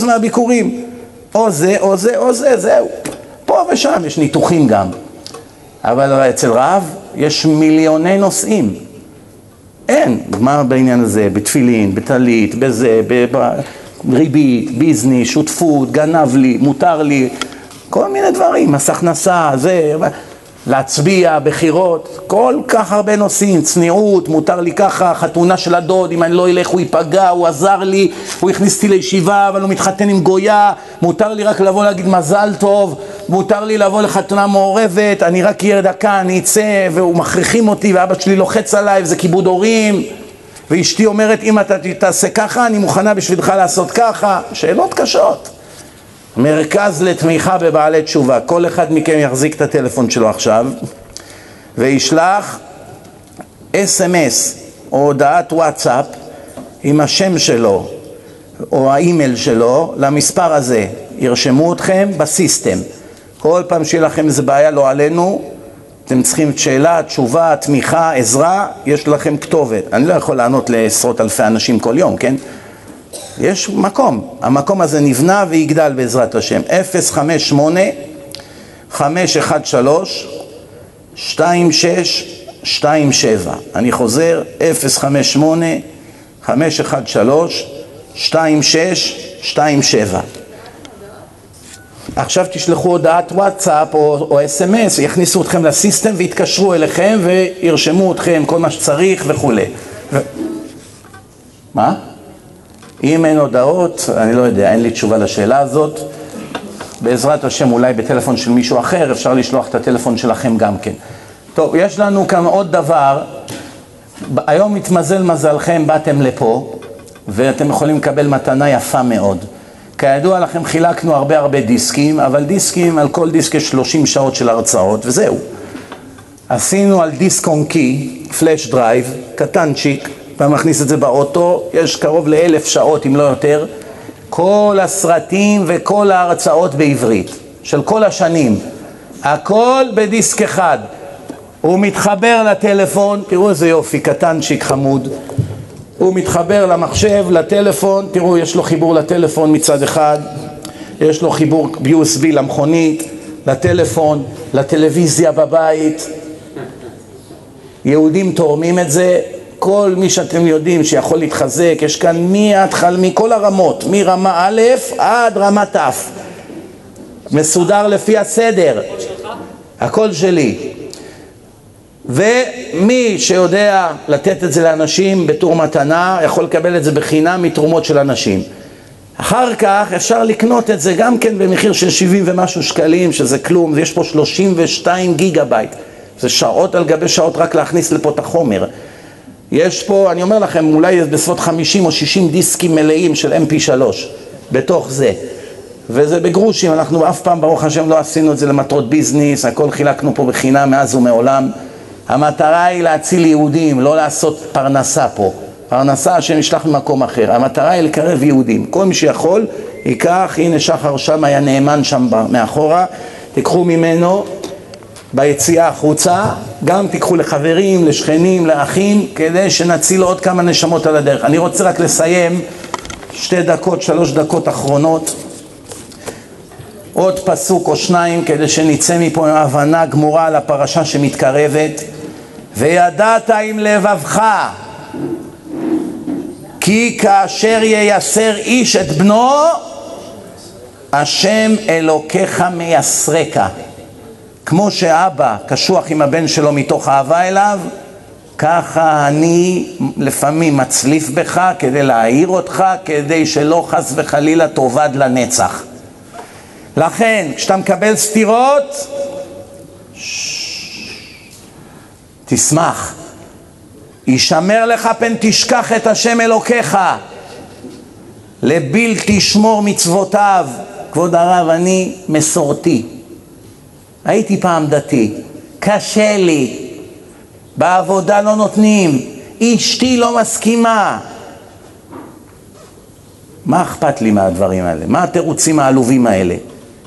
מהביקורים. 0.07 0.85
או 1.35 1.51
זה, 1.51 1.77
או 1.81 1.97
זה, 1.97 2.17
או 2.17 2.33
זה, 2.33 2.57
זהו. 2.57 2.89
פה 3.49 3.65
ושם 3.73 4.03
יש 4.07 4.19
ניתוחים 4.19 4.67
גם. 4.67 4.87
אבל 5.85 6.13
אצל 6.31 6.51
רב 6.51 6.95
יש 7.15 7.47
מיליוני 7.47 8.19
נושאים. 8.19 8.75
אין, 9.89 10.21
מה 10.41 10.65
בעניין 10.65 11.01
הזה? 11.01 11.29
בתפילין, 11.33 11.95
בטלית, 11.95 12.55
בזה, 12.55 13.01
בריבית, 14.05 14.79
ביזני, 14.79 15.25
שותפות, 15.25 15.93
גנב 15.93 16.37
לי, 16.37 16.59
מותר 16.61 17.03
לי, 17.03 17.29
כל 17.91 18.13
מיני 18.13 18.31
דברים, 18.31 18.73
מס 18.73 18.91
הכנסה, 18.91 19.51
זה... 19.55 19.95
להצביע, 20.69 21.39
בחירות, 21.39 22.19
כל 22.27 22.61
כך 22.69 22.93
הרבה 22.93 23.17
נושאים, 23.17 23.63
צניעות, 23.63 24.29
מותר 24.29 24.61
לי 24.61 24.73
ככה, 24.73 25.15
חתונה 25.15 25.57
של 25.57 25.75
הדוד, 25.75 26.13
אם 26.13 26.23
אני 26.23 26.35
לא 26.35 26.49
אלך 26.49 26.69
הוא 26.69 26.81
ייפגע, 26.81 27.29
הוא 27.29 27.47
עזר 27.47 27.77
לי, 27.77 28.11
הוא 28.41 28.51
הכניס 28.51 28.77
אותי 28.77 28.89
לישיבה, 28.89 29.49
אבל 29.49 29.61
הוא 29.61 29.71
מתחתן 29.71 30.09
עם 30.09 30.21
גויה, 30.21 30.73
מותר 31.03 31.35
לי 31.35 31.45
רק 31.45 31.61
לבוא 31.61 31.85
להגיד 31.85 32.09
מזל 32.09 32.55
טוב, 32.59 33.01
מותר 33.29 33.65
לי 33.65 33.79
לבוא 33.79 34.03
לחתונה 34.03 34.47
מעורבת, 34.47 35.23
אני 35.23 35.43
רק 35.43 35.65
אהיה 35.65 35.83
דקה, 35.83 36.21
אני 36.21 36.39
אצא, 36.39 36.89
והוא 36.93 37.17
מכריחים 37.17 37.69
אותי, 37.69 37.93
ואבא 37.93 38.15
שלי 38.19 38.37
לוחץ 38.37 38.75
עליי, 38.75 39.03
וזה 39.03 39.17
כיבוד 39.17 39.47
הורים, 39.47 40.03
ואשתי 40.71 41.07
אומרת, 41.07 41.43
אם 41.43 41.59
אתה 41.59 41.77
תעשה 41.99 42.29
ככה, 42.29 42.67
אני 42.67 42.79
מוכנה 42.79 43.15
בשבילך 43.15 43.53
לעשות 43.57 43.91
ככה, 43.91 44.41
שאלות 44.53 44.95
קשות. 44.95 45.58
מרכז 46.39 47.03
לתמיכה 47.03 47.59
בבעלי 47.59 48.03
תשובה. 48.03 48.41
כל 48.41 48.67
אחד 48.67 48.93
מכם 48.93 49.19
יחזיק 49.19 49.55
את 49.55 49.61
הטלפון 49.61 50.11
שלו 50.11 50.29
עכשיו 50.29 50.67
וישלח 51.79 52.59
אס.אם.אס 53.77 54.59
או 54.93 54.99
הודעת 54.99 55.53
וואטסאפ 55.53 56.07
עם 56.83 57.01
השם 57.01 57.39
שלו 57.39 57.89
או 58.73 58.93
האימייל 58.93 59.37
שלו 59.37 59.95
למספר 59.97 60.53
הזה. 60.53 60.87
ירשמו 61.19 61.73
אתכם 61.73 62.09
בסיסטם. 62.17 62.79
כל 63.39 63.63
פעם 63.69 63.85
שיהיה 63.85 64.05
לכם 64.05 64.27
איזה 64.27 64.43
בעיה 64.43 64.71
לא 64.71 64.89
עלינו, 64.89 65.43
אתם 66.05 66.23
צריכים 66.23 66.57
שאלה, 66.57 67.03
תשובה, 67.03 67.57
תמיכה, 67.61 68.15
עזרה, 68.15 68.67
יש 68.87 69.09
לכם 69.09 69.37
כתובת. 69.37 69.85
אני 69.93 70.07
לא 70.07 70.15
יכול 70.15 70.37
לענות 70.37 70.71
לעשרות 70.71 71.21
אלפי 71.21 71.43
אנשים 71.43 71.79
כל 71.79 71.99
יום, 71.99 72.17
כן? 72.17 72.35
יש 73.39 73.69
מקום, 73.69 74.29
המקום 74.41 74.81
הזה 74.81 75.01
נבנה 75.01 75.45
ויגדל 75.49 75.93
בעזרת 75.97 76.35
השם. 76.35 76.63
058 77.13 77.81
513 78.91 80.31
2627 81.17 83.55
אני 83.75 83.93
חוזר, 83.93 84.43
058 84.99 85.67
513 86.43 87.67
2627 88.15 90.21
עכשיו 92.17 92.47
תשלחו 92.53 92.89
הודעת 92.89 93.33
וואטסאפ 93.33 93.95
או, 93.95 94.27
או 94.31 94.45
אס.אם.אס, 94.45 94.99
יכניסו 94.99 95.43
אתכם 95.43 95.65
לסיסטם 95.65 96.13
ויתקשרו 96.17 96.75
אליכם 96.75 97.19
וירשמו 97.25 98.13
אתכם 98.13 98.43
כל 98.47 98.59
מה 98.59 98.71
שצריך 98.71 99.25
וכולי. 99.27 99.65
ו... 100.13 100.19
מה? 101.75 101.95
אם 103.05 103.25
אין 103.25 103.39
הודעות, 103.39 104.11
אני 104.17 104.33
לא 104.33 104.43
יודע, 104.43 104.73
אין 104.73 104.83
לי 104.83 104.91
תשובה 104.91 105.19
לשאלה 105.19 105.59
הזאת. 105.59 106.01
בעזרת 107.01 107.45
השם, 107.45 107.73
אולי 107.73 107.93
בטלפון 107.93 108.37
של 108.37 108.51
מישהו 108.51 108.79
אחר, 108.79 109.13
אפשר 109.13 109.35
לשלוח 109.35 109.69
את 109.69 109.75
הטלפון 109.75 110.17
שלכם 110.17 110.57
גם 110.57 110.79
כן. 110.79 110.93
טוב, 111.55 111.75
יש 111.75 111.99
לנו 111.99 112.29
כאן 112.29 112.45
עוד 112.45 112.73
דבר. 112.73 113.23
היום 114.47 114.77
התמזל 114.77 115.23
מזלכם, 115.23 115.87
באתם 115.87 116.23
לפה, 116.23 116.73
ואתם 117.29 117.71
יכולים 117.71 117.97
לקבל 117.97 118.27
מתנה 118.27 118.71
יפה 118.71 119.03
מאוד. 119.03 119.45
כידוע 119.99 120.41
לכם, 120.41 120.65
חילקנו 120.65 121.15
הרבה 121.15 121.39
הרבה 121.39 121.61
דיסקים, 121.61 122.21
אבל 122.21 122.45
דיסקים, 122.45 122.99
על 122.99 123.09
כל 123.09 123.31
דיסק 123.31 123.55
יש 123.55 123.69
30 123.69 124.07
שעות 124.07 124.35
של 124.35 124.49
הרצאות, 124.49 125.07
וזהו. 125.07 125.39
עשינו 126.49 127.03
על 127.03 127.11
דיסק 127.11 127.47
און 127.47 127.65
קי, 127.65 128.19
flash 128.39 128.71
drive, 128.71 129.15
קטנצ'יק, 129.35 130.09
אתה 130.39 130.49
מכניס 130.49 130.83
את 130.83 130.89
זה 130.89 130.97
באוטו, 130.97 131.65
יש 131.75 131.97
קרוב 131.97 132.29
לאלף 132.29 132.67
שעות 132.67 133.07
אם 133.07 133.17
לא 133.17 133.23
יותר, 133.23 133.67
כל 134.31 134.79
הסרטים 134.83 135.65
וכל 135.67 136.11
ההרצאות 136.11 136.75
בעברית, 136.75 137.31
של 137.63 137.83
כל 137.83 138.05
השנים, 138.05 138.59
הכל 139.23 139.85
בדיסק 139.95 140.43
אחד. 140.43 140.79
הוא 141.61 141.79
מתחבר 141.79 142.43
לטלפון, 142.51 143.23
תראו 143.29 143.51
איזה 143.51 143.69
יופי, 143.69 144.01
קטנצ'יק 144.01 144.63
חמוד. 144.63 145.09
הוא 145.99 146.15
מתחבר 146.15 146.67
למחשב, 146.67 147.27
לטלפון, 147.31 148.09
תראו, 148.11 148.39
יש 148.39 148.57
לו 148.57 148.63
חיבור 148.63 148.95
לטלפון 148.95 149.55
מצד 149.55 149.83
אחד, 149.83 150.19
יש 151.01 151.23
לו 151.23 151.31
חיבור 151.31 151.69
USB 151.85 152.27
למכונית, 152.33 153.03
לטלפון, 153.47 154.25
לטלוויזיה 154.55 155.33
בבית. 155.33 156.09
יהודים 157.85 158.33
תורמים 158.33 158.79
את 158.79 158.91
זה, 158.91 159.21
כל 159.59 159.95
מי 159.97 160.11
שאתם 160.11 160.47
יודעים 160.47 160.85
שיכול 160.85 161.19
להתחזק, 161.19 161.79
יש 161.83 161.97
כאן 161.97 162.33
מהתחל, 162.33 162.97
מכל 162.97 163.33
הרמות, 163.33 163.85
מרמה 163.91 164.49
א' 164.49 164.63
עד 164.99 165.39
רמה 165.39 165.67
ת', 165.67 165.77
מסודר 167.31 167.87
לפי 167.87 168.19
הסדר, 168.19 168.83
הכל 169.81 170.13
שלי. 170.13 170.59
ומי 172.07 173.19
שיודע 173.19 173.89
לתת 174.09 174.45
את 174.45 174.53
זה 174.53 174.63
לאנשים 174.63 175.27
בתור 175.27 175.57
מתנה, 175.57 176.19
יכול 176.25 176.45
לקבל 176.45 176.77
את 176.77 176.85
זה 176.85 176.93
בחינם 176.93 177.43
מתרומות 177.43 177.85
של 177.85 177.99
אנשים. 177.99 178.43
אחר 179.17 179.55
כך 179.55 179.93
אפשר 179.97 180.25
לקנות 180.25 180.71
את 180.71 180.81
זה 180.81 180.95
גם 180.95 181.19
כן 181.19 181.39
במחיר 181.39 181.73
של 181.73 181.91
70 181.91 182.25
ומשהו 182.27 182.63
שקלים, 182.63 183.13
שזה 183.13 183.39
כלום, 183.39 183.79
יש 183.79 183.93
פה 183.93 184.05
32 184.05 185.15
גיגה 185.15 185.45
בייט. 185.45 185.71
זה 186.21 186.29
שעות 186.29 186.75
על 186.75 186.85
גבי 186.85 187.09
שעות 187.09 187.37
רק 187.37 187.55
להכניס 187.55 187.93
לפה 187.93 188.11
את 188.11 188.19
החומר. 188.19 188.67
יש 189.53 189.83
פה, 189.83 190.13
אני 190.13 190.23
אומר 190.23 190.39
לכם, 190.39 190.75
אולי 190.75 191.01
בסביבות 191.05 191.41
50 191.41 191.85
או 191.85 191.93
60 191.93 192.29
דיסקים 192.29 192.75
מלאים 192.75 193.15
של 193.15 193.33
mp3 193.33 193.73
בתוך 194.53 194.91
זה. 194.91 195.13
וזה 195.91 196.21
בגרושים, 196.21 196.73
אנחנו 196.73 197.09
אף 197.09 197.21
פעם, 197.21 197.41
ברוך 197.41 197.65
השם, 197.65 197.89
לא 197.89 197.99
עשינו 197.99 198.33
את 198.33 198.39
זה 198.39 198.47
למטרות 198.47 198.91
ביזנס, 198.91 199.45
הכל 199.45 199.71
חילקנו 199.71 200.15
פה 200.15 200.25
בחינם 200.25 200.71
מאז 200.71 200.95
ומעולם. 200.95 201.51
המטרה 202.09 202.65
היא 202.65 202.83
להציל 202.83 203.27
יהודים, 203.27 203.81
לא 203.81 203.97
לעשות 203.97 204.39
פרנסה 204.53 205.09
פה. 205.09 205.33
פרנסה 205.69 206.17
השם 206.17 206.39
ישלח 206.39 206.67
ממקום 206.67 207.03
אחר. 207.03 207.33
המטרה 207.33 207.71
היא 207.71 207.83
לקרב 207.83 208.23
יהודים. 208.23 208.67
כל 208.67 208.85
מי 208.85 208.95
שיכול, 208.95 209.47
ייקח, 209.85 210.35
הנה 210.39 210.59
שחר 210.59 210.97
שם 210.97 211.25
היה 211.25 211.41
נאמן 211.41 211.85
שם 211.85 212.09
מאחורה, 212.31 212.85
תיקחו 213.35 213.65
ממנו 213.65 214.25
ביציאה 215.13 215.69
החוצה, 215.69 216.25
גם 216.65 216.89
תיקחו 216.89 217.17
לחברים, 217.17 217.89
לשכנים, 217.89 218.47
לאחים, 218.47 219.07
כדי 219.15 219.51
שנציל 219.51 220.03
עוד 220.03 220.21
כמה 220.21 220.43
נשמות 220.43 220.87
על 220.87 220.97
הדרך. 220.97 221.25
אני 221.25 221.39
רוצה 221.39 221.65
רק 221.65 221.81
לסיים 221.81 222.41
שתי 223.13 223.43
דקות, 223.43 223.83
שלוש 223.83 224.13
דקות 224.13 224.49
אחרונות, 224.49 225.15
עוד 226.93 227.19
פסוק 227.19 227.69
או 227.69 227.77
שניים, 227.77 228.25
כדי 228.25 228.49
שנצא 228.49 228.99
מפה 228.99 229.29
עם 229.29 229.37
הבנה 229.37 229.87
גמורה 229.87 230.27
על 230.27 230.37
הפרשה 230.37 230.85
שמתקרבת. 230.85 231.85
וידעת 232.57 233.31
עם 233.31 233.59
לבבך 233.59 234.23
כי 236.61 236.99
כאשר 237.01 237.61
ייסר 237.63 238.37
איש 238.37 238.77
את 238.77 238.93
בנו, 238.93 239.31
השם 240.93 241.53
אלוקיך 241.69 242.45
מייסרקה. 242.57 243.49
כמו 244.49 244.71
שאבא 244.71 245.37
קשוח 245.47 245.85
עם 245.89 246.03
הבן 246.03 246.29
שלו 246.29 246.53
מתוך 246.53 246.89
אהבה 246.89 247.29
אליו, 247.29 247.61
ככה 248.39 249.09
אני 249.09 249.67
לפעמים 249.97 250.57
מצליף 250.57 251.11
בך 251.11 251.51
כדי 251.59 251.83
להעיר 251.83 252.29
אותך, 252.29 252.65
כדי 252.85 253.27
שלא 253.27 253.67
חס 253.69 253.93
וחלילה 253.97 254.49
תאבד 254.49 254.91
לנצח. 254.95 255.63
לכן, 256.77 257.31
כשאתה 257.37 257.57
מקבל 257.57 257.97
סתירות, 257.97 258.87
תשמח. 262.27 262.95
יישמר 264.07 264.67
לך 264.67 264.89
פן 264.99 265.15
תשכח 265.21 265.73
את 265.73 265.87
השם 265.87 266.21
אלוקיך. 266.21 266.79
לבלתי 268.43 269.21
שמור 269.21 269.63
מצוותיו. 269.63 270.49
כבוד 270.93 271.15
הרב, 271.15 271.49
אני 271.49 271.95
מסורתי. 272.09 272.98
הייתי 274.09 274.41
פעם 274.41 274.67
דתי, 274.67 275.13
קשה 275.59 276.17
לי, 276.17 276.57
בעבודה 277.57 278.21
לא 278.21 278.37
נותנים, 278.37 279.01
אשתי 279.43 279.97
לא 279.97 280.21
מסכימה. 280.21 280.99
מה 283.47 283.63
אכפת 283.63 284.03
לי 284.03 284.11
מהדברים 284.11 284.65
האלה? 284.65 284.85
מה 284.87 285.03
התירוצים 285.03 285.59
העלובים 285.59 286.07
האלה? 286.07 286.35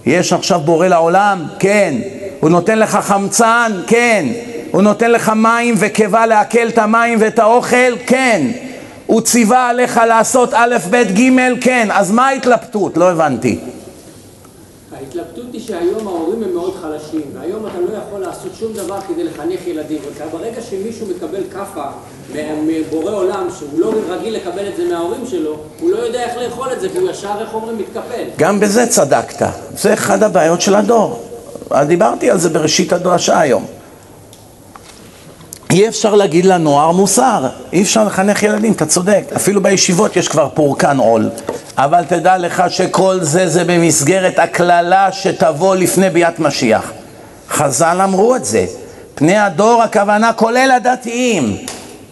יש 0.06 0.34
עכשיו 0.34 0.60
בורא 0.60 0.88
לעולם? 0.88 1.46
כן. 1.60 1.94
הוא 2.40 2.50
נותן 2.50 2.80
לך 2.80 2.96
חמצן? 3.02 3.72
כן. 3.88 4.26
הוא 4.72 4.82
נותן 4.82 5.12
לך 5.12 5.32
מים 5.36 5.76
וקיבה 5.78 6.26
לעכל 6.26 6.68
את 6.68 6.78
המים 6.78 7.18
ואת 7.22 7.40
האוכל? 7.40 7.98
כן. 8.08 8.48
הוא 9.06 9.22
ציווה 9.22 9.70
עליך 9.70 10.02
לעשות 10.08 10.54
א', 10.54 10.76
ב', 10.90 10.96
ג'? 10.96 11.60
כן. 11.62 11.88
אז 11.92 12.12
מה 12.12 12.28
ההתלבטות? 12.28 12.98
לא 12.98 13.12
הבנתי. 13.12 13.60
ההתלבטות 15.02 15.46
היא 15.54 15.62
שהיום 15.62 16.08
ההורים 16.08 16.44
הם 16.44 16.54
מאוד 16.54 16.74
חלשים, 16.82 17.22
והיום 17.34 17.68
אתה 17.68 17.80
לא 17.80 17.98
יכול 17.98 18.20
לעשות 18.20 18.52
שום 18.60 18.74
דבר 18.74 18.98
כדי 19.08 19.24
לחנך 19.24 19.68
ילדים. 19.68 19.98
וברגע 20.18 20.62
שמישהו 20.62 21.08
מקבל 21.16 21.42
כאפה 21.54 21.84
מבורא 22.68 23.12
עולם, 23.12 23.48
שהוא 23.58 23.80
לא 23.80 23.94
רגיל 24.10 24.36
לקבל 24.36 24.68
את 24.68 24.78
זה 24.78 24.84
מההורים 24.90 25.28
שלו, 25.28 25.56
הוא 25.80 25.92
לא 25.92 25.98
יודע 25.98 26.24
איך 26.24 26.38
לאכול 26.38 26.74
את 26.74 26.82
זה, 26.82 26.90
כי 26.90 26.98
הוא 26.98 27.10
ישר, 27.10 27.32
איך 27.40 27.54
אומרים, 27.54 27.78
מתקפל. 27.78 28.24
גם 28.38 28.60
בזה 28.60 28.88
צדקת. 28.88 29.46
זה 29.78 29.94
אחד 29.94 30.24
הבעיות 30.24 30.62
של 30.62 30.76
הדור. 30.76 31.24
דיברתי 31.88 32.30
על 32.30 32.38
זה 32.38 32.50
בראשית 32.50 32.94
הדרשה 32.94 33.40
היום. 33.40 33.66
אי 35.72 35.88
אפשר 35.88 36.16
להגיד 36.16 36.46
לנוער 36.46 36.92
מוסר, 36.92 37.48
אי 37.74 37.82
אפשר 37.82 38.06
לחנך 38.06 38.44
ילדים, 38.44 38.74
אתה 38.74 38.86
צודק. 38.86 39.24
אפילו 39.36 39.64
בישיבות 39.64 40.16
יש 40.16 40.28
כבר 40.28 40.50
פורקן 40.54 40.98
עול. 40.98 41.30
אבל 41.84 42.04
תדע 42.08 42.38
לך 42.38 42.64
שכל 42.70 43.18
זה 43.22 43.48
זה 43.48 43.64
במסגרת 43.64 44.40
הקללה 44.40 45.12
שתבוא 45.12 45.76
לפני 45.76 46.10
ביאת 46.10 46.40
משיח. 46.40 46.92
חז"ל 47.50 48.02
אמרו 48.04 48.36
את 48.36 48.46
זה. 48.46 48.66
פני 49.16 49.38
הדור 49.38 49.84
הכוונה 49.84 50.34
כולל 50.34 50.72
הדתיים, 50.76 51.58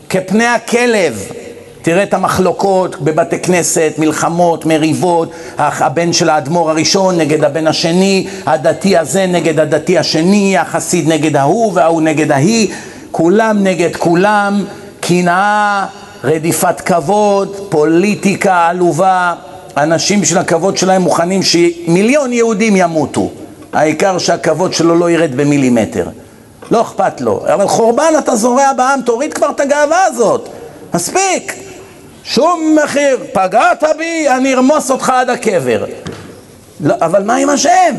כפני 0.10 0.46
הכלב. 0.46 1.24
תראה 1.82 2.04
את 2.04 2.14
המחלוקות 2.14 3.02
בבתי 3.02 3.40
כנסת, 3.40 3.94
מלחמות, 3.98 4.66
מריבות, 4.66 5.32
הבן 5.58 6.14
של 6.14 6.30
האדמו"ר 6.30 6.70
הראשון 6.70 7.18
נגד 7.18 7.44
הבן 7.44 7.68
השני, 7.68 8.28
הדתי 8.46 8.98
הזה 8.98 9.26
נגד 9.26 9.60
הדתי 9.60 9.98
השני, 9.98 10.58
החסיד 10.58 11.08
נגד 11.08 11.36
ההוא 11.36 11.72
וההוא 11.74 12.02
נגד 12.02 12.32
ההיא, 12.32 12.68
כולם 13.12 13.64
נגד 13.64 13.96
כולם, 13.96 14.66
קנאה, 15.00 15.86
רדיפת 16.24 16.82
כבוד, 16.82 17.56
פוליטיקה 17.70 18.68
עלובה, 18.68 19.34
אנשים 19.78 20.22
בשביל 20.22 20.40
הכבוד 20.40 20.78
שלהם 20.78 21.02
מוכנים 21.02 21.44
שמיליון 21.44 22.34
יהודים 22.34 22.76
ימותו, 22.76 23.30
העיקר 23.74 24.18
שהכבוד 24.18 24.74
שלו 24.74 24.96
לא 24.96 25.12
ירד 25.12 25.36
במילימטר. 25.36 26.08
לא 26.72 26.82
אכפת 26.82 27.22
לו, 27.22 27.44
אבל 27.54 27.68
חורבן 27.68 28.14
אתה 28.20 28.36
זורע 28.36 28.74
בעם, 28.74 29.02
תוריד 29.02 29.34
כבר 29.34 29.50
את 29.50 29.60
הגאווה 29.60 30.06
הזאת, 30.06 30.50
מספיק. 30.94 31.54
שום 32.24 32.78
מחיר, 32.84 33.18
פגעת 33.34 33.84
בי, 33.98 34.30
אני 34.30 34.54
ארמוס 34.54 34.92
אותך 34.92 35.10
עד 35.10 35.30
הקבר. 35.30 35.86
לא, 36.82 36.96
אבל 37.02 37.24
מה 37.24 37.36
עם 37.36 37.50
השם? 37.50 37.96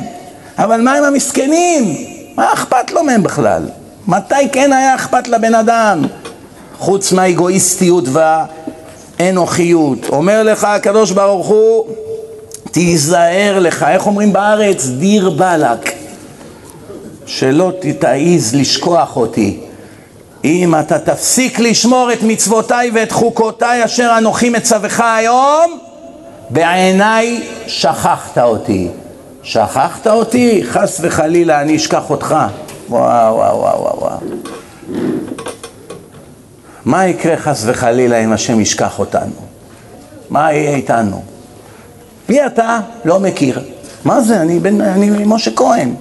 אבל 0.58 0.80
מה 0.80 0.92
עם 0.92 1.04
המסכנים? 1.04 1.96
מה 2.36 2.52
אכפת 2.52 2.90
לו 2.92 3.04
מהם 3.04 3.22
בכלל? 3.22 3.62
מתי 4.08 4.48
כן 4.52 4.72
היה 4.72 4.94
אכפת 4.94 5.28
לבן 5.28 5.54
אדם? 5.54 6.02
חוץ 6.78 7.12
מהאגואיסטיות 7.12 8.04
והאנוכיות. 9.20 10.08
אומר 10.08 10.42
לך 10.42 10.64
הקדוש 10.64 11.10
ברוך 11.10 11.46
הוא, 11.46 11.86
תיזהר 12.70 13.58
לך, 13.58 13.82
איך 13.82 14.06
אומרים 14.06 14.32
בארץ? 14.32 14.86
דיר 14.86 15.30
באלק. 15.30 15.92
שלא 17.26 17.72
תעיז 17.98 18.54
לשכוח 18.54 19.16
אותי. 19.16 19.60
אם 20.44 20.74
אתה 20.80 20.98
תפסיק 20.98 21.58
לשמור 21.58 22.12
את 22.12 22.22
מצוותיי 22.22 22.90
ואת 22.94 23.12
חוקותיי 23.12 23.84
אשר 23.84 24.14
אנוכי 24.18 24.50
מצווך 24.50 25.00
היום, 25.00 25.78
בעיניי 26.50 27.42
שכחת 27.66 28.38
אותי. 28.38 28.88
שכחת 29.42 30.06
אותי? 30.06 30.62
חס 30.64 31.00
וחלילה 31.02 31.60
אני 31.60 31.76
אשכח 31.76 32.10
אותך. 32.10 32.36
וואו 32.88 33.36
וואו 33.36 33.58
וואו 33.58 33.98
וואו. 34.00 34.18
מה 36.84 37.06
יקרה 37.06 37.36
חס 37.36 37.62
וחלילה 37.66 38.24
אם 38.24 38.32
השם 38.32 38.60
ישכח 38.60 38.98
אותנו? 38.98 39.32
מה 40.30 40.52
יהיה 40.52 40.76
איתנו? 40.76 41.22
מי 42.28 42.46
אתה? 42.46 42.80
לא 43.04 43.20
מכיר. 43.20 43.60
מה 44.04 44.20
זה? 44.20 44.40
אני 44.40 44.58
בן... 44.58 44.80
אני 44.80 45.24
משה 45.26 45.50
כהן. 45.56 45.94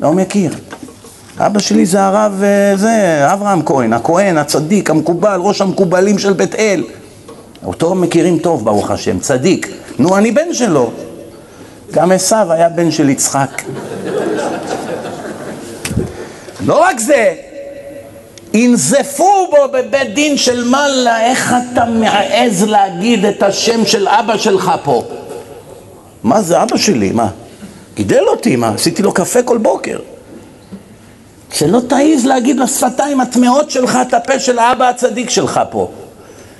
לא 0.00 0.12
מכיר. 0.12 0.54
אבא 1.38 1.58
שלי 1.58 1.86
זה 1.86 2.02
הרב, 2.02 2.42
אה, 2.42 2.76
זה, 2.76 3.26
אברהם 3.32 3.62
כהן, 3.62 3.92
הכהן, 3.92 4.38
הצדיק, 4.38 4.90
המקובל, 4.90 5.40
ראש 5.40 5.60
המקובלים 5.60 6.18
של 6.18 6.32
בית 6.32 6.54
אל. 6.54 6.84
אותו 7.64 7.94
מכירים 7.94 8.38
טוב, 8.38 8.64
ברוך 8.64 8.90
השם, 8.90 9.18
צדיק. 9.18 9.68
נו, 9.98 10.16
אני 10.16 10.32
בן 10.32 10.52
שלו. 10.52 10.90
גם 11.92 12.12
עשו 12.12 12.52
היה 12.52 12.68
בן 12.68 12.90
של 12.90 13.08
יצחק. 13.08 13.62
לא 16.66 16.82
רק 16.82 16.98
זה, 16.98 17.34
ינזפו 18.54 19.48
בו 19.50 19.68
בבית 19.72 20.14
דין 20.14 20.36
של 20.36 20.64
מעלה, 20.64 21.24
איך 21.24 21.54
אתה 21.72 21.84
מעז 21.84 22.64
להגיד 22.64 23.24
את 23.24 23.42
השם 23.42 23.86
של 23.86 24.08
אבא 24.08 24.36
שלך 24.36 24.72
פה? 24.84 25.04
מה 26.22 26.42
זה 26.42 26.62
אבא 26.62 26.76
שלי? 26.76 27.10
מה? 27.10 27.28
גידל 27.94 28.22
אותי, 28.26 28.56
מה? 28.56 28.68
עשיתי 28.74 29.02
לו 29.02 29.12
קפה 29.12 29.42
כל 29.42 29.58
בוקר. 29.58 29.98
שלא 31.52 31.80
תעיז 31.88 32.26
להגיד 32.26 32.60
לשפתיים 32.60 33.20
הטמעות 33.20 33.70
שלך 33.70 33.98
את 34.08 34.14
הפה 34.14 34.38
של 34.38 34.58
האבא 34.58 34.88
הצדיק 34.88 35.30
שלך 35.30 35.60
פה. 35.70 35.90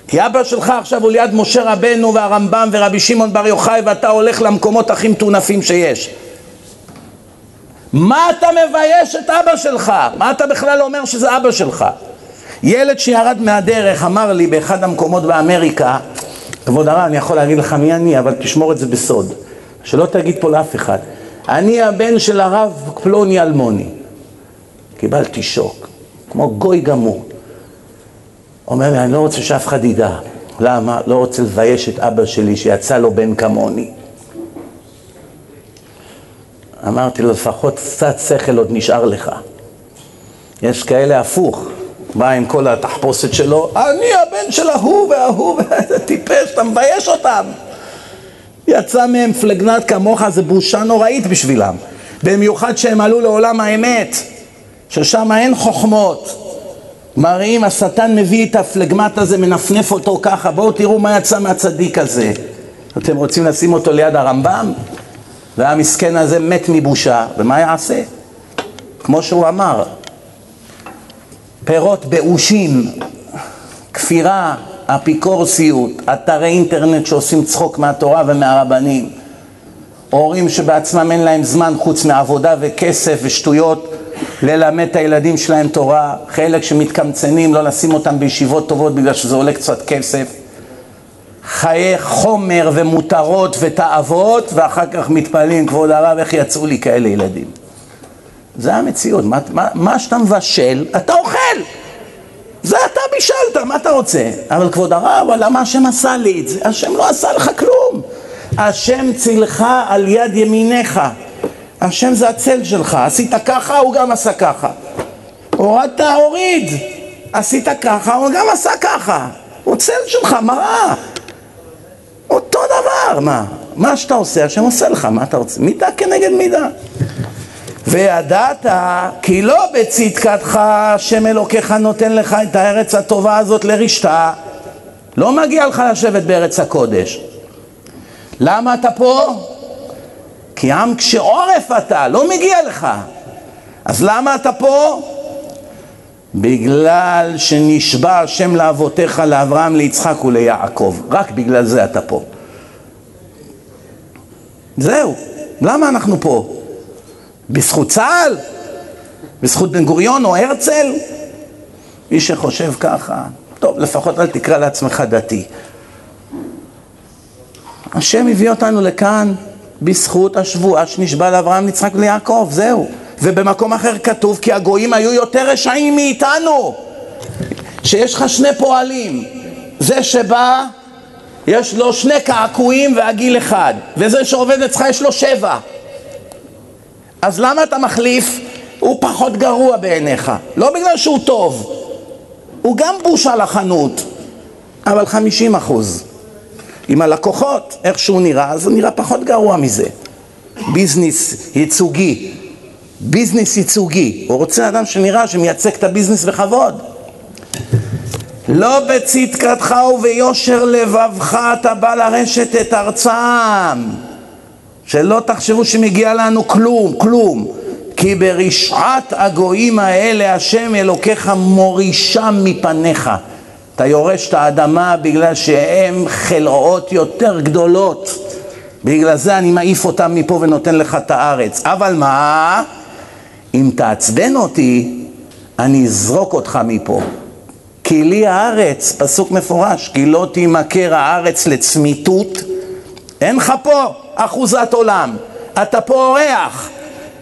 כי 0.08 0.26
אבא 0.26 0.44
שלך 0.44 0.70
עכשיו 0.70 1.02
הוא 1.02 1.10
ליד 1.10 1.34
משה 1.34 1.72
רבנו 1.72 2.14
והרמב"ם 2.14 2.68
ורבי 2.72 3.00
שמעון 3.00 3.32
בר 3.32 3.46
יוחאי 3.46 3.80
ואתה 3.84 4.08
הולך 4.08 4.42
למקומות 4.42 4.90
הכי 4.90 5.08
מטונפים 5.08 5.62
שיש. 5.62 6.10
מה 7.94 8.30
אתה 8.30 8.46
מבייש 8.68 9.16
את 9.16 9.30
אבא 9.30 9.56
שלך? 9.56 9.92
מה 10.18 10.30
אתה 10.30 10.46
בכלל 10.46 10.82
אומר 10.82 11.04
שזה 11.04 11.36
אבא 11.36 11.50
שלך? 11.50 11.84
ילד 12.62 12.98
שירד 12.98 13.36
מהדרך 13.40 14.04
אמר 14.04 14.32
לי 14.32 14.46
באחד 14.46 14.84
המקומות 14.84 15.22
באמריקה, 15.22 15.98
כבוד 16.66 16.88
הרב, 16.88 16.98
אני 16.98 17.16
יכול 17.16 17.36
להגיד 17.36 17.58
לך 17.58 17.72
מי 17.72 17.94
אני, 17.94 18.18
אבל 18.18 18.34
תשמור 18.40 18.72
את 18.72 18.78
זה 18.78 18.86
בסוד. 18.86 19.32
שלא 19.84 20.06
תגיד 20.06 20.36
פה 20.40 20.50
לאף 20.50 20.74
אחד. 20.74 20.98
אני 21.48 21.82
הבן 21.82 22.18
של 22.18 22.40
הרב 22.40 22.90
פלוני 23.02 23.42
אלמוני. 23.42 23.88
קיבלתי 24.96 25.42
שוק, 25.42 25.88
כמו 26.30 26.50
גוי 26.50 26.80
גמור. 26.80 27.24
אומר 28.68 28.92
לי, 28.92 28.98
אני 28.98 29.12
לא 29.12 29.18
רוצה 29.18 29.42
שאף 29.42 29.66
אחד 29.66 29.84
ידע. 29.84 30.10
למה? 30.60 31.00
לא 31.06 31.16
רוצה 31.16 31.42
לבייש 31.42 31.88
את 31.88 31.98
אבא 31.98 32.24
שלי 32.24 32.56
שיצא 32.56 32.98
לו 32.98 33.10
בן 33.10 33.34
כמוני. 33.34 33.90
אמרתי 36.88 37.22
לו, 37.22 37.30
לפחות 37.30 37.76
קצת 37.76 38.18
שכל 38.18 38.58
עוד 38.58 38.68
נשאר 38.70 39.04
לך. 39.04 39.30
יש 40.62 40.82
כאלה 40.82 41.20
הפוך, 41.20 41.64
בא 42.14 42.30
עם 42.30 42.46
כל 42.46 42.68
התחפושת 42.68 43.34
שלו, 43.34 43.70
אני 43.76 44.06
הבן 44.22 44.52
של 44.52 44.70
ההוא 44.70 45.08
וההוא, 45.08 45.56
ואיזה 45.70 45.98
טיפש, 45.98 46.50
אתה 46.52 46.62
מבייש 46.62 47.08
אותם. 47.08 47.44
יצא 48.68 49.06
מהם 49.06 49.32
פלגנת 49.32 49.88
כמוך, 49.88 50.28
זה 50.28 50.42
בושה 50.42 50.82
נוראית 50.82 51.26
בשבילם. 51.26 51.76
במיוחד 52.22 52.76
שהם 52.76 53.00
עלו 53.00 53.20
לעולם 53.20 53.60
האמת, 53.60 54.16
ששם 54.88 55.32
אין 55.32 55.54
חוכמות. 55.54 56.40
מראים, 57.16 57.64
השטן 57.64 58.16
מביא 58.16 58.46
את 58.46 58.56
הפלגמט 58.56 59.18
הזה, 59.18 59.38
מנפנף 59.38 59.92
אותו 59.92 60.18
ככה, 60.22 60.50
בואו 60.50 60.72
תראו 60.72 60.98
מה 60.98 61.18
יצא 61.18 61.38
מהצדיק 61.38 61.98
הזה. 61.98 62.32
אתם 62.98 63.16
רוצים 63.16 63.44
לשים 63.44 63.72
אותו 63.72 63.92
ליד 63.92 64.16
הרמב"ם? 64.16 64.72
והמסכן 65.58 66.16
הזה 66.16 66.38
מת 66.38 66.68
מבושה, 66.68 67.26
ומה 67.38 67.60
יעשה? 67.60 68.02
כמו 69.02 69.22
שהוא 69.22 69.48
אמר, 69.48 69.84
פירות 71.64 72.04
באושים, 72.04 72.92
כפירה, 73.92 74.54
אפיקורסיות, 74.86 75.90
אתרי 76.12 76.48
אינטרנט 76.48 77.06
שעושים 77.06 77.44
צחוק 77.44 77.78
מהתורה 77.78 78.22
ומהרבנים, 78.26 79.10
הורים 80.10 80.48
שבעצמם 80.48 81.12
אין 81.12 81.20
להם 81.20 81.42
זמן 81.42 81.74
חוץ 81.78 82.04
מעבודה 82.04 82.54
וכסף 82.60 83.18
ושטויות 83.22 83.94
ללמד 84.42 84.88
את 84.90 84.96
הילדים 84.96 85.36
שלהם 85.36 85.68
תורה, 85.68 86.16
חלק 86.28 86.62
שמתקמצנים 86.62 87.54
לא 87.54 87.64
לשים 87.64 87.94
אותם 87.94 88.18
בישיבות 88.18 88.68
טובות 88.68 88.94
בגלל 88.94 89.14
שזה 89.14 89.34
עולה 89.34 89.52
קצת 89.52 89.86
כסף, 89.86 90.26
חיי 91.48 91.98
חומר 91.98 92.70
ומותרות 92.74 93.56
ותאוות 93.60 94.50
ואחר 94.54 94.86
כך 94.92 95.10
מתפלאים, 95.10 95.66
כבוד 95.66 95.90
הרב, 95.90 96.18
איך 96.18 96.32
יצאו 96.32 96.66
לי 96.66 96.78
כאלה 96.78 97.08
ילדים. 97.08 97.50
זה 98.58 98.74
המציאות, 98.74 99.24
מה, 99.24 99.38
מה, 99.52 99.68
מה 99.74 99.98
שאתה 99.98 100.18
מבשל, 100.18 100.86
אתה 100.96 101.14
אוכל. 101.14 101.56
זה 102.62 102.76
אתה 102.92 103.00
בישלת, 103.12 103.64
מה 103.66 103.76
אתה 103.76 103.90
רוצה? 103.90 104.30
אבל 104.50 104.70
כבוד 104.72 104.92
הרב, 104.92 105.28
למה 105.38 105.60
השם 105.60 105.86
עשה 105.86 106.16
לי 106.16 106.40
את 106.40 106.48
זה? 106.48 106.60
השם 106.64 106.96
לא 106.96 107.08
עשה 107.08 107.32
לך 107.32 107.50
כלום. 107.58 108.02
השם 108.58 109.12
צילך 109.12 109.64
על 109.88 110.08
יד 110.08 110.36
ימיניך. 110.36 111.00
השם 111.80 112.14
זה 112.14 112.28
הצל 112.28 112.64
שלך. 112.64 112.94
עשית 112.94 113.30
ככה, 113.44 113.78
הוא 113.78 113.94
גם 113.94 114.12
עשה 114.12 114.32
ככה. 114.32 114.70
הורדת, 115.56 116.00
הוריד. 116.00 116.70
עשית 117.32 117.68
ככה, 117.80 118.14
הוא 118.14 118.30
גם 118.34 118.46
עשה 118.52 118.70
ככה. 118.80 119.28
הוא 119.64 119.76
צל 119.76 119.92
שלך, 120.06 120.36
מראה. 120.42 120.94
אותו 122.30 122.58
דבר, 122.66 123.20
מה? 123.20 123.44
מה 123.76 123.96
שאתה 123.96 124.14
עושה, 124.14 124.44
השם 124.44 124.62
עושה 124.62 124.88
לך, 124.88 125.04
מה 125.04 125.22
אתה 125.22 125.36
רוצה? 125.36 125.60
מידה 125.60 125.88
כנגד 125.96 126.30
מידה. 126.30 126.66
וידעת 127.86 128.66
כי 129.22 129.42
לא 129.42 129.66
בצדקתך 129.74 130.60
השם 130.62 131.26
אלוקיך 131.26 131.70
נותן 131.70 132.12
לך 132.12 132.36
את 132.42 132.56
הארץ 132.56 132.94
הטובה 132.94 133.38
הזאת 133.38 133.64
לרשתה. 133.64 134.32
לא 135.16 135.32
מגיע 135.32 135.66
לך 135.66 135.82
לשבת 135.92 136.22
בארץ 136.22 136.60
הקודש. 136.60 137.20
למה 138.40 138.74
אתה 138.74 138.90
פה? 138.90 139.26
כי 140.56 140.72
עם 140.72 140.94
קשה 140.94 141.20
עורף 141.20 141.70
אתה, 141.78 142.08
לא 142.08 142.28
מגיע 142.28 142.56
לך. 142.66 142.86
אז 143.84 144.02
למה 144.02 144.34
אתה 144.34 144.52
פה? 144.52 145.02
בגלל 146.34 147.34
שנשבע 147.36 148.20
השם 148.20 148.56
לאבותיך, 148.56 149.18
לאברהם, 149.18 149.76
ליצחק 149.76 150.24
וליעקב. 150.24 150.96
רק 151.10 151.30
בגלל 151.30 151.64
זה 151.64 151.84
אתה 151.84 152.00
פה. 152.00 152.22
זהו. 154.76 155.14
למה 155.60 155.88
אנחנו 155.88 156.20
פה? 156.20 156.54
בזכות 157.50 157.88
צה"ל? 157.88 158.36
בזכות 159.42 159.72
בן 159.72 159.84
גוריון 159.84 160.24
או 160.24 160.36
הרצל? 160.36 160.92
מי 162.10 162.20
שחושב 162.20 162.72
ככה, 162.80 163.24
טוב, 163.58 163.78
לפחות 163.78 164.18
אל 164.18 164.26
תקרא 164.26 164.58
לעצמך 164.58 165.02
דתי. 165.08 165.44
השם 167.92 168.26
הביא 168.28 168.50
אותנו 168.50 168.80
לכאן 168.80 169.34
בזכות 169.82 170.36
השבועה 170.36 170.86
שנשבע 170.86 171.30
לאברהם, 171.30 171.68
יצחק 171.68 171.90
וליעקב, 171.94 172.48
זהו. 172.50 172.88
ובמקום 173.22 173.72
אחר 173.72 173.98
כתוב 173.98 174.38
כי 174.42 174.52
הגויים 174.52 174.92
היו 174.92 175.12
יותר 175.12 175.50
רשעים 175.50 175.96
מאיתנו. 175.96 176.74
שיש 177.84 178.14
לך 178.14 178.28
שני 178.28 178.48
פועלים, 178.58 179.24
זה 179.80 180.02
שבא, 180.02 180.64
יש 181.46 181.74
לו 181.74 181.92
שני 181.92 182.20
קעקועים 182.24 182.96
ועגיל 182.96 183.38
אחד, 183.38 183.74
וזה 183.96 184.24
שעובד 184.24 184.62
אצלך 184.62 184.84
יש 184.88 185.02
לו 185.02 185.12
שבע. 185.12 185.58
אז 187.22 187.40
למה 187.40 187.62
אתה 187.62 187.78
מחליף? 187.78 188.40
הוא 188.80 188.98
פחות 189.00 189.36
גרוע 189.36 189.76
בעיניך, 189.76 190.32
לא 190.56 190.70
בגלל 190.70 190.96
שהוא 190.96 191.18
טוב, 191.24 191.72
הוא 192.62 192.76
גם 192.76 192.94
בושה 193.02 193.36
לחנות, 193.36 194.04
אבל 194.86 195.06
חמישים 195.06 195.54
אחוז. 195.54 196.04
עם 196.88 197.02
הלקוחות, 197.02 197.76
איך 197.84 197.98
שהוא 197.98 198.20
נראה, 198.20 198.50
אז 198.52 198.66
הוא 198.66 198.74
נראה 198.74 198.90
פחות 198.90 199.24
גרוע 199.24 199.56
מזה. 199.56 199.86
ביזנס 200.72 201.34
ייצוגי, 201.56 202.32
ביזנס 203.04 203.56
ייצוגי, 203.56 204.24
הוא 204.28 204.38
רוצה 204.38 204.68
אדם 204.68 204.86
שנראה 204.86 205.26
שמייצג 205.26 205.70
את 205.78 205.84
הביזנס 205.84 206.24
בכבוד. 206.24 206.82
לא 208.48 208.80
בצדקתך 208.80 209.74
וביושר 209.94 210.64
לבבך 210.64 211.38
אתה 211.60 211.74
בא 211.74 211.94
לרשת 211.94 212.60
את 212.60 212.72
ארצם. 212.72 213.84
שלא 214.86 215.20
תחשבו 215.26 215.64
שמגיע 215.64 216.14
לנו 216.14 216.48
כלום, 216.48 216.94
כלום. 216.98 217.46
כי 217.96 218.14
ברשעת 218.14 219.12
הגויים 219.16 219.78
האלה 219.78 220.34
השם 220.34 220.74
אלוקיך 220.74 221.32
מורישם 221.36 222.40
מפניך. 222.44 223.10
אתה 223.74 223.86
יורש 223.86 224.28
את 224.28 224.34
האדמה 224.34 224.96
בגלל 224.96 225.34
שהם 225.34 226.04
חלאות 226.08 226.92
יותר 226.92 227.40
גדולות. 227.40 228.10
בגלל 228.84 229.16
זה 229.16 229.38
אני 229.38 229.50
מעיף 229.50 229.84
אותם 229.84 230.14
מפה 230.14 230.34
ונותן 230.34 230.74
לך 230.74 230.94
את 230.94 231.10
הארץ. 231.10 231.62
אבל 231.64 231.94
מה? 231.94 232.62
אם 233.54 233.70
תעצבן 233.76 234.36
אותי, 234.36 234.94
אני 235.58 235.84
אזרוק 235.84 236.32
אותך 236.32 236.58
מפה. 236.64 237.00
כי 237.84 238.04
לי 238.04 238.26
הארץ, 238.26 238.92
פסוק 238.98 239.30
מפורש, 239.30 239.90
כי 239.94 240.06
לא 240.06 240.28
תימכר 240.32 240.94
הארץ 240.94 241.46
לצמיתות, 241.46 242.38
אין 243.20 243.36
לך 243.36 243.52
פה 243.62 243.84
אחוזת 244.14 244.68
עולם, 244.72 245.16
אתה 245.62 245.80
פה 245.80 245.94
אורח, 245.94 246.70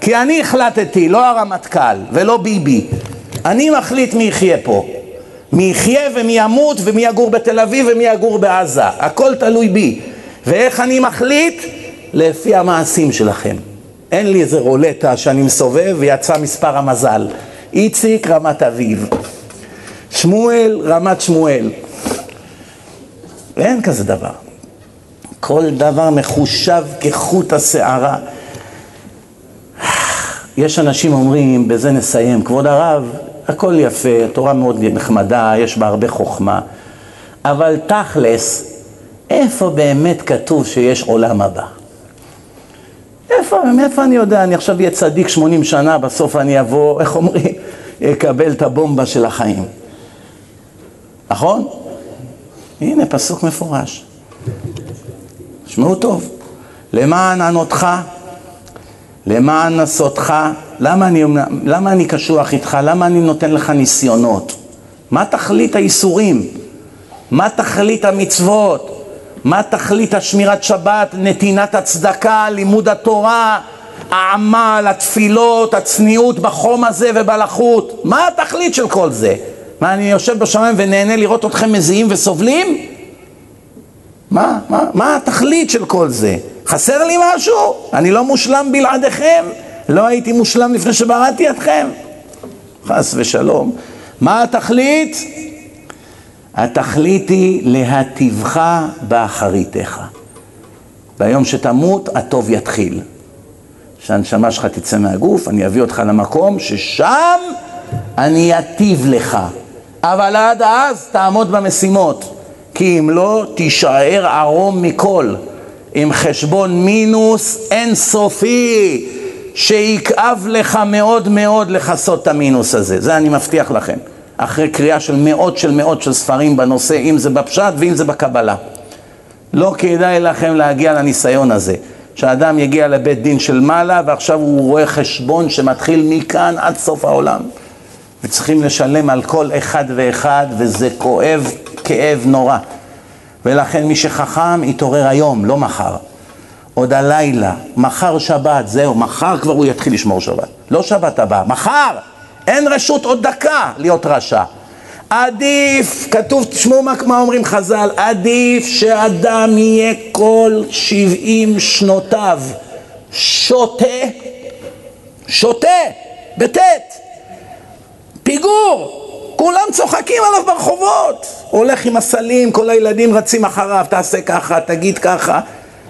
כי 0.01 0.17
אני 0.17 0.41
החלטתי, 0.41 1.09
לא 1.09 1.27
הרמטכ"ל 1.27 1.97
ולא 2.13 2.37
ביבי, 2.37 2.87
אני 3.45 3.71
מחליט 3.71 4.15
מי 4.15 4.25
יחיה 4.25 4.57
פה, 4.63 4.87
מי 5.53 5.71
יחיה 5.71 6.01
ומי 6.15 6.33
ימות 6.39 6.77
ומי 6.85 7.05
יגור 7.05 7.31
בתל 7.31 7.61
אביב 7.61 7.87
ומי 7.93 8.05
יגור 8.05 8.39
בעזה, 8.39 8.85
הכל 8.85 9.35
תלוי 9.35 9.69
בי, 9.69 10.01
ואיך 10.47 10.81
אני 10.81 11.01
מחליט? 11.01 11.63
לפי 12.15 12.55
המעשים 12.55 13.13
שלכם. 13.13 13.57
אין 14.13 14.33
לי 14.33 14.43
איזה 14.43 14.61
רולטה 14.61 15.17
שאני 15.17 15.43
מסובב 15.43 15.97
ויצא 15.99 16.39
מספר 16.39 16.77
המזל. 16.77 17.29
איציק 17.73 18.27
רמת 18.27 18.63
אביב, 18.63 19.09
שמואל 20.11 20.81
רמת 20.85 21.21
שמואל. 21.21 21.71
אין 23.57 23.83
כזה 23.83 24.05
דבר. 24.05 24.33
כל 25.41 25.71
דבר 25.71 26.11
מחושב 26.11 26.85
כחוט 27.01 27.53
השערה. 27.53 28.17
יש 30.57 30.79
אנשים 30.79 31.13
אומרים, 31.13 31.69
בזה 31.69 31.91
נסיים, 31.91 32.45
כבוד 32.45 32.67
הרב, 32.67 33.11
הכל 33.49 33.75
יפה, 33.79 34.25
התורה 34.25 34.53
מאוד 34.53 34.77
נחמדה, 34.81 35.55
יש 35.59 35.79
בה 35.79 35.87
הרבה 35.87 36.09
חוכמה, 36.09 36.61
אבל 37.45 37.77
תכלס, 37.87 38.65
איפה 39.31 39.71
באמת 39.71 40.23
כתוב 40.23 40.67
שיש 40.67 41.03
עולם 41.03 41.43
הבא? 41.43 41.82
איפה, 43.39 43.65
מאיפה 43.77 44.05
אני 44.05 44.17
יודע, 44.17 44.45
אני 44.45 44.55
עכשיו 44.55 44.77
אהיה 44.77 44.91
צדיק 44.91 45.29
80 45.29 45.65
שנה, 45.65 45.99
בסוף 45.99 46.37
אני 46.37 46.61
אבוא, 46.61 47.01
איך 47.01 47.17
אומרים, 47.17 47.55
אקבל 48.03 48.53
את 48.53 48.63
הבומבה 48.63 49.07
של 49.07 49.25
החיים. 49.25 49.65
נכון? 51.31 51.69
הנה 52.81 53.07
פסוק 53.07 53.43
מפורש. 53.43 54.05
שמעו 55.67 55.95
טוב. 55.95 56.29
למען 56.93 57.41
ענותך, 57.41 57.87
למען 59.27 59.81
נסותך, 59.81 60.35
למה 60.79 61.09
אני, 61.09 61.25
למה 61.65 61.93
אני 61.93 62.05
קשוח 62.05 62.53
איתך? 62.53 62.79
למה 62.83 63.07
אני 63.07 63.21
נותן 63.21 63.51
לך 63.51 63.71
ניסיונות? 63.71 64.57
מה 65.11 65.25
תכלית 65.25 65.77
האיסורים? 65.77 66.47
מה 67.31 67.49
תכלית 67.51 68.05
המצוות? 68.05 68.92
מה 69.45 69.63
תכלית 69.63 70.15
השמירת 70.15 70.63
שבת, 70.65 71.15
נתינת 71.19 71.75
הצדקה, 71.75 72.47
לימוד 72.51 72.89
התורה, 72.89 73.61
העמל, 74.11 74.87
התפילות, 74.89 75.75
הצניעות 75.75 76.39
בחום 76.39 76.85
הזה 76.85 77.11
ובלחות? 77.15 78.01
מה 78.05 78.29
התכלית 78.29 78.75
של 78.75 78.89
כל 78.89 79.11
זה? 79.11 79.35
מה, 79.81 79.95
אני 79.95 80.11
יושב 80.11 80.39
בשמיים 80.39 80.75
ונהנה 80.79 81.17
לראות 81.17 81.45
אתכם 81.45 81.73
מזיעים 81.73 82.07
וסובלים? 82.11 82.87
מה, 84.31 84.59
מה, 84.69 84.85
מה 84.95 85.17
התכלית 85.17 85.71
של 85.71 85.85
כל 85.85 86.09
זה? 86.09 86.37
חסר 86.67 87.05
לי 87.05 87.17
משהו? 87.35 87.75
אני 87.93 88.11
לא 88.11 88.25
מושלם 88.25 88.69
בלעדיכם? 88.73 89.45
לא 89.89 90.07
הייתי 90.07 90.33
מושלם 90.33 90.75
לפני 90.75 90.93
שבראתי 90.93 91.51
אתכם? 91.51 91.89
חס 92.87 93.15
ושלום. 93.17 93.77
מה 94.21 94.43
התכלית? 94.43 95.17
התכלית 96.55 97.29
היא 97.29 97.61
להטיבך 97.65 98.61
באחריתך. 99.09 100.01
ביום 101.19 101.45
שתמות, 101.45 102.09
הטוב 102.15 102.51
יתחיל. 102.51 103.01
שהנשמה 103.99 104.51
שלך 104.51 104.67
תצא 104.67 104.99
מהגוף, 104.99 105.49
אני 105.49 105.67
אביא 105.67 105.83
אותך 105.83 106.03
למקום 106.07 106.59
ששם 106.59 107.39
אני 108.19 108.59
אטיב 108.59 109.07
לך. 109.07 109.39
אבל 110.03 110.37
עד 110.37 110.63
אז 110.63 111.07
תעמוד 111.13 111.53
במשימות. 111.53 112.35
כי 112.75 112.99
אם 112.99 113.11
לא, 113.11 113.47
תישאר 113.55 114.27
ערום 114.27 114.83
מכל, 114.83 115.35
עם 115.95 116.13
חשבון 116.13 116.85
מינוס 116.85 117.59
אינסופי, 117.71 119.07
שיכאב 119.55 120.47
לך 120.49 120.79
מאוד 120.87 121.29
מאוד 121.29 121.71
לכסות 121.71 122.23
את 122.23 122.29
המינוס 122.29 122.75
הזה. 122.75 123.01
זה 123.01 123.17
אני 123.17 123.29
מבטיח 123.29 123.71
לכם. 123.71 123.99
אחרי 124.37 124.69
קריאה 124.69 125.01
של 125.01 125.17
מאות 125.17 125.59
של 125.59 125.71
מאות 125.71 126.03
של 126.03 126.13
ספרים 126.13 126.57
בנושא, 126.57 126.95
אם 126.95 127.19
זה 127.19 127.31
בפשט 127.31 127.73
ואם 127.77 127.95
זה 127.95 128.05
בקבלה. 128.05 128.57
לא 129.53 129.75
כדאי 129.79 130.21
לכם 130.21 130.55
להגיע 130.55 130.93
לניסיון 130.93 131.51
הזה. 131.51 131.75
שאדם 132.15 132.59
יגיע 132.59 132.89
לבית 132.89 133.23
דין 133.23 133.39
של 133.39 133.61
מעלה 133.61 134.03
ועכשיו 134.07 134.39
הוא 134.39 134.61
רואה 134.61 134.87
חשבון 134.87 135.51
שמתחיל 135.51 136.07
מכאן 136.09 136.55
עד 136.59 136.77
סוף 136.77 137.05
העולם. 137.05 137.41
וצריכים 138.25 138.63
לשלם 138.63 139.11
על 139.11 139.23
כל 139.23 139.51
אחד 139.59 139.85
ואחד 139.97 140.47
וזה 140.59 140.89
כואב 140.99 141.53
כאב 141.85 142.23
נורא. 142.27 142.59
ולכן 143.45 143.85
מי 143.85 143.97
שחכם 143.97 144.65
יתעורר 144.65 145.07
היום, 145.07 145.45
לא 145.45 145.57
מחר. 145.57 145.97
עוד 146.75 146.93
הלילה, 146.93 147.55
מחר 147.77 148.19
שבת, 148.19 148.69
זהו, 148.69 148.95
מחר 148.95 149.39
כבר 149.39 149.53
הוא 149.53 149.67
יתחיל 149.67 149.95
לשמור 149.95 150.21
שבת. 150.21 150.49
לא 150.71 150.83
שבת 150.83 151.19
הבאה, 151.19 151.45
מחר! 151.45 152.12
אין 152.47 152.69
רשות 152.69 153.05
עוד 153.05 153.23
דקה 153.27 153.73
להיות 153.79 154.07
רשע. 154.07 154.43
עדיף, 155.11 156.09
כתוב, 156.11 156.45
תשמעו 156.45 156.83
מה, 156.83 156.95
מה 157.07 157.21
אומרים 157.21 157.45
חז"ל, 157.45 157.91
עדיף 157.97 158.67
שאדם 158.67 159.59
יהיה 159.59 159.95
כל 160.13 160.63
שבעים 160.71 161.61
שנותיו 161.61 162.41
שותה, 163.13 163.85
שותה, 165.27 165.69
בטית, 166.39 166.99
פיגור, 168.23 169.03
כולם 169.37 169.65
צוחקים 169.73 170.23
עליו 170.29 170.47
ברחובות, 170.47 171.27
הולך 171.51 171.87
עם 171.87 171.97
הסלים, 171.97 172.53
כל 172.53 172.71
הילדים 172.71 173.15
רצים 173.15 173.45
אחריו, 173.45 173.87
תעשה 173.89 174.21
ככה, 174.21 174.61
תגיד 174.61 174.99
ככה, 174.99 175.41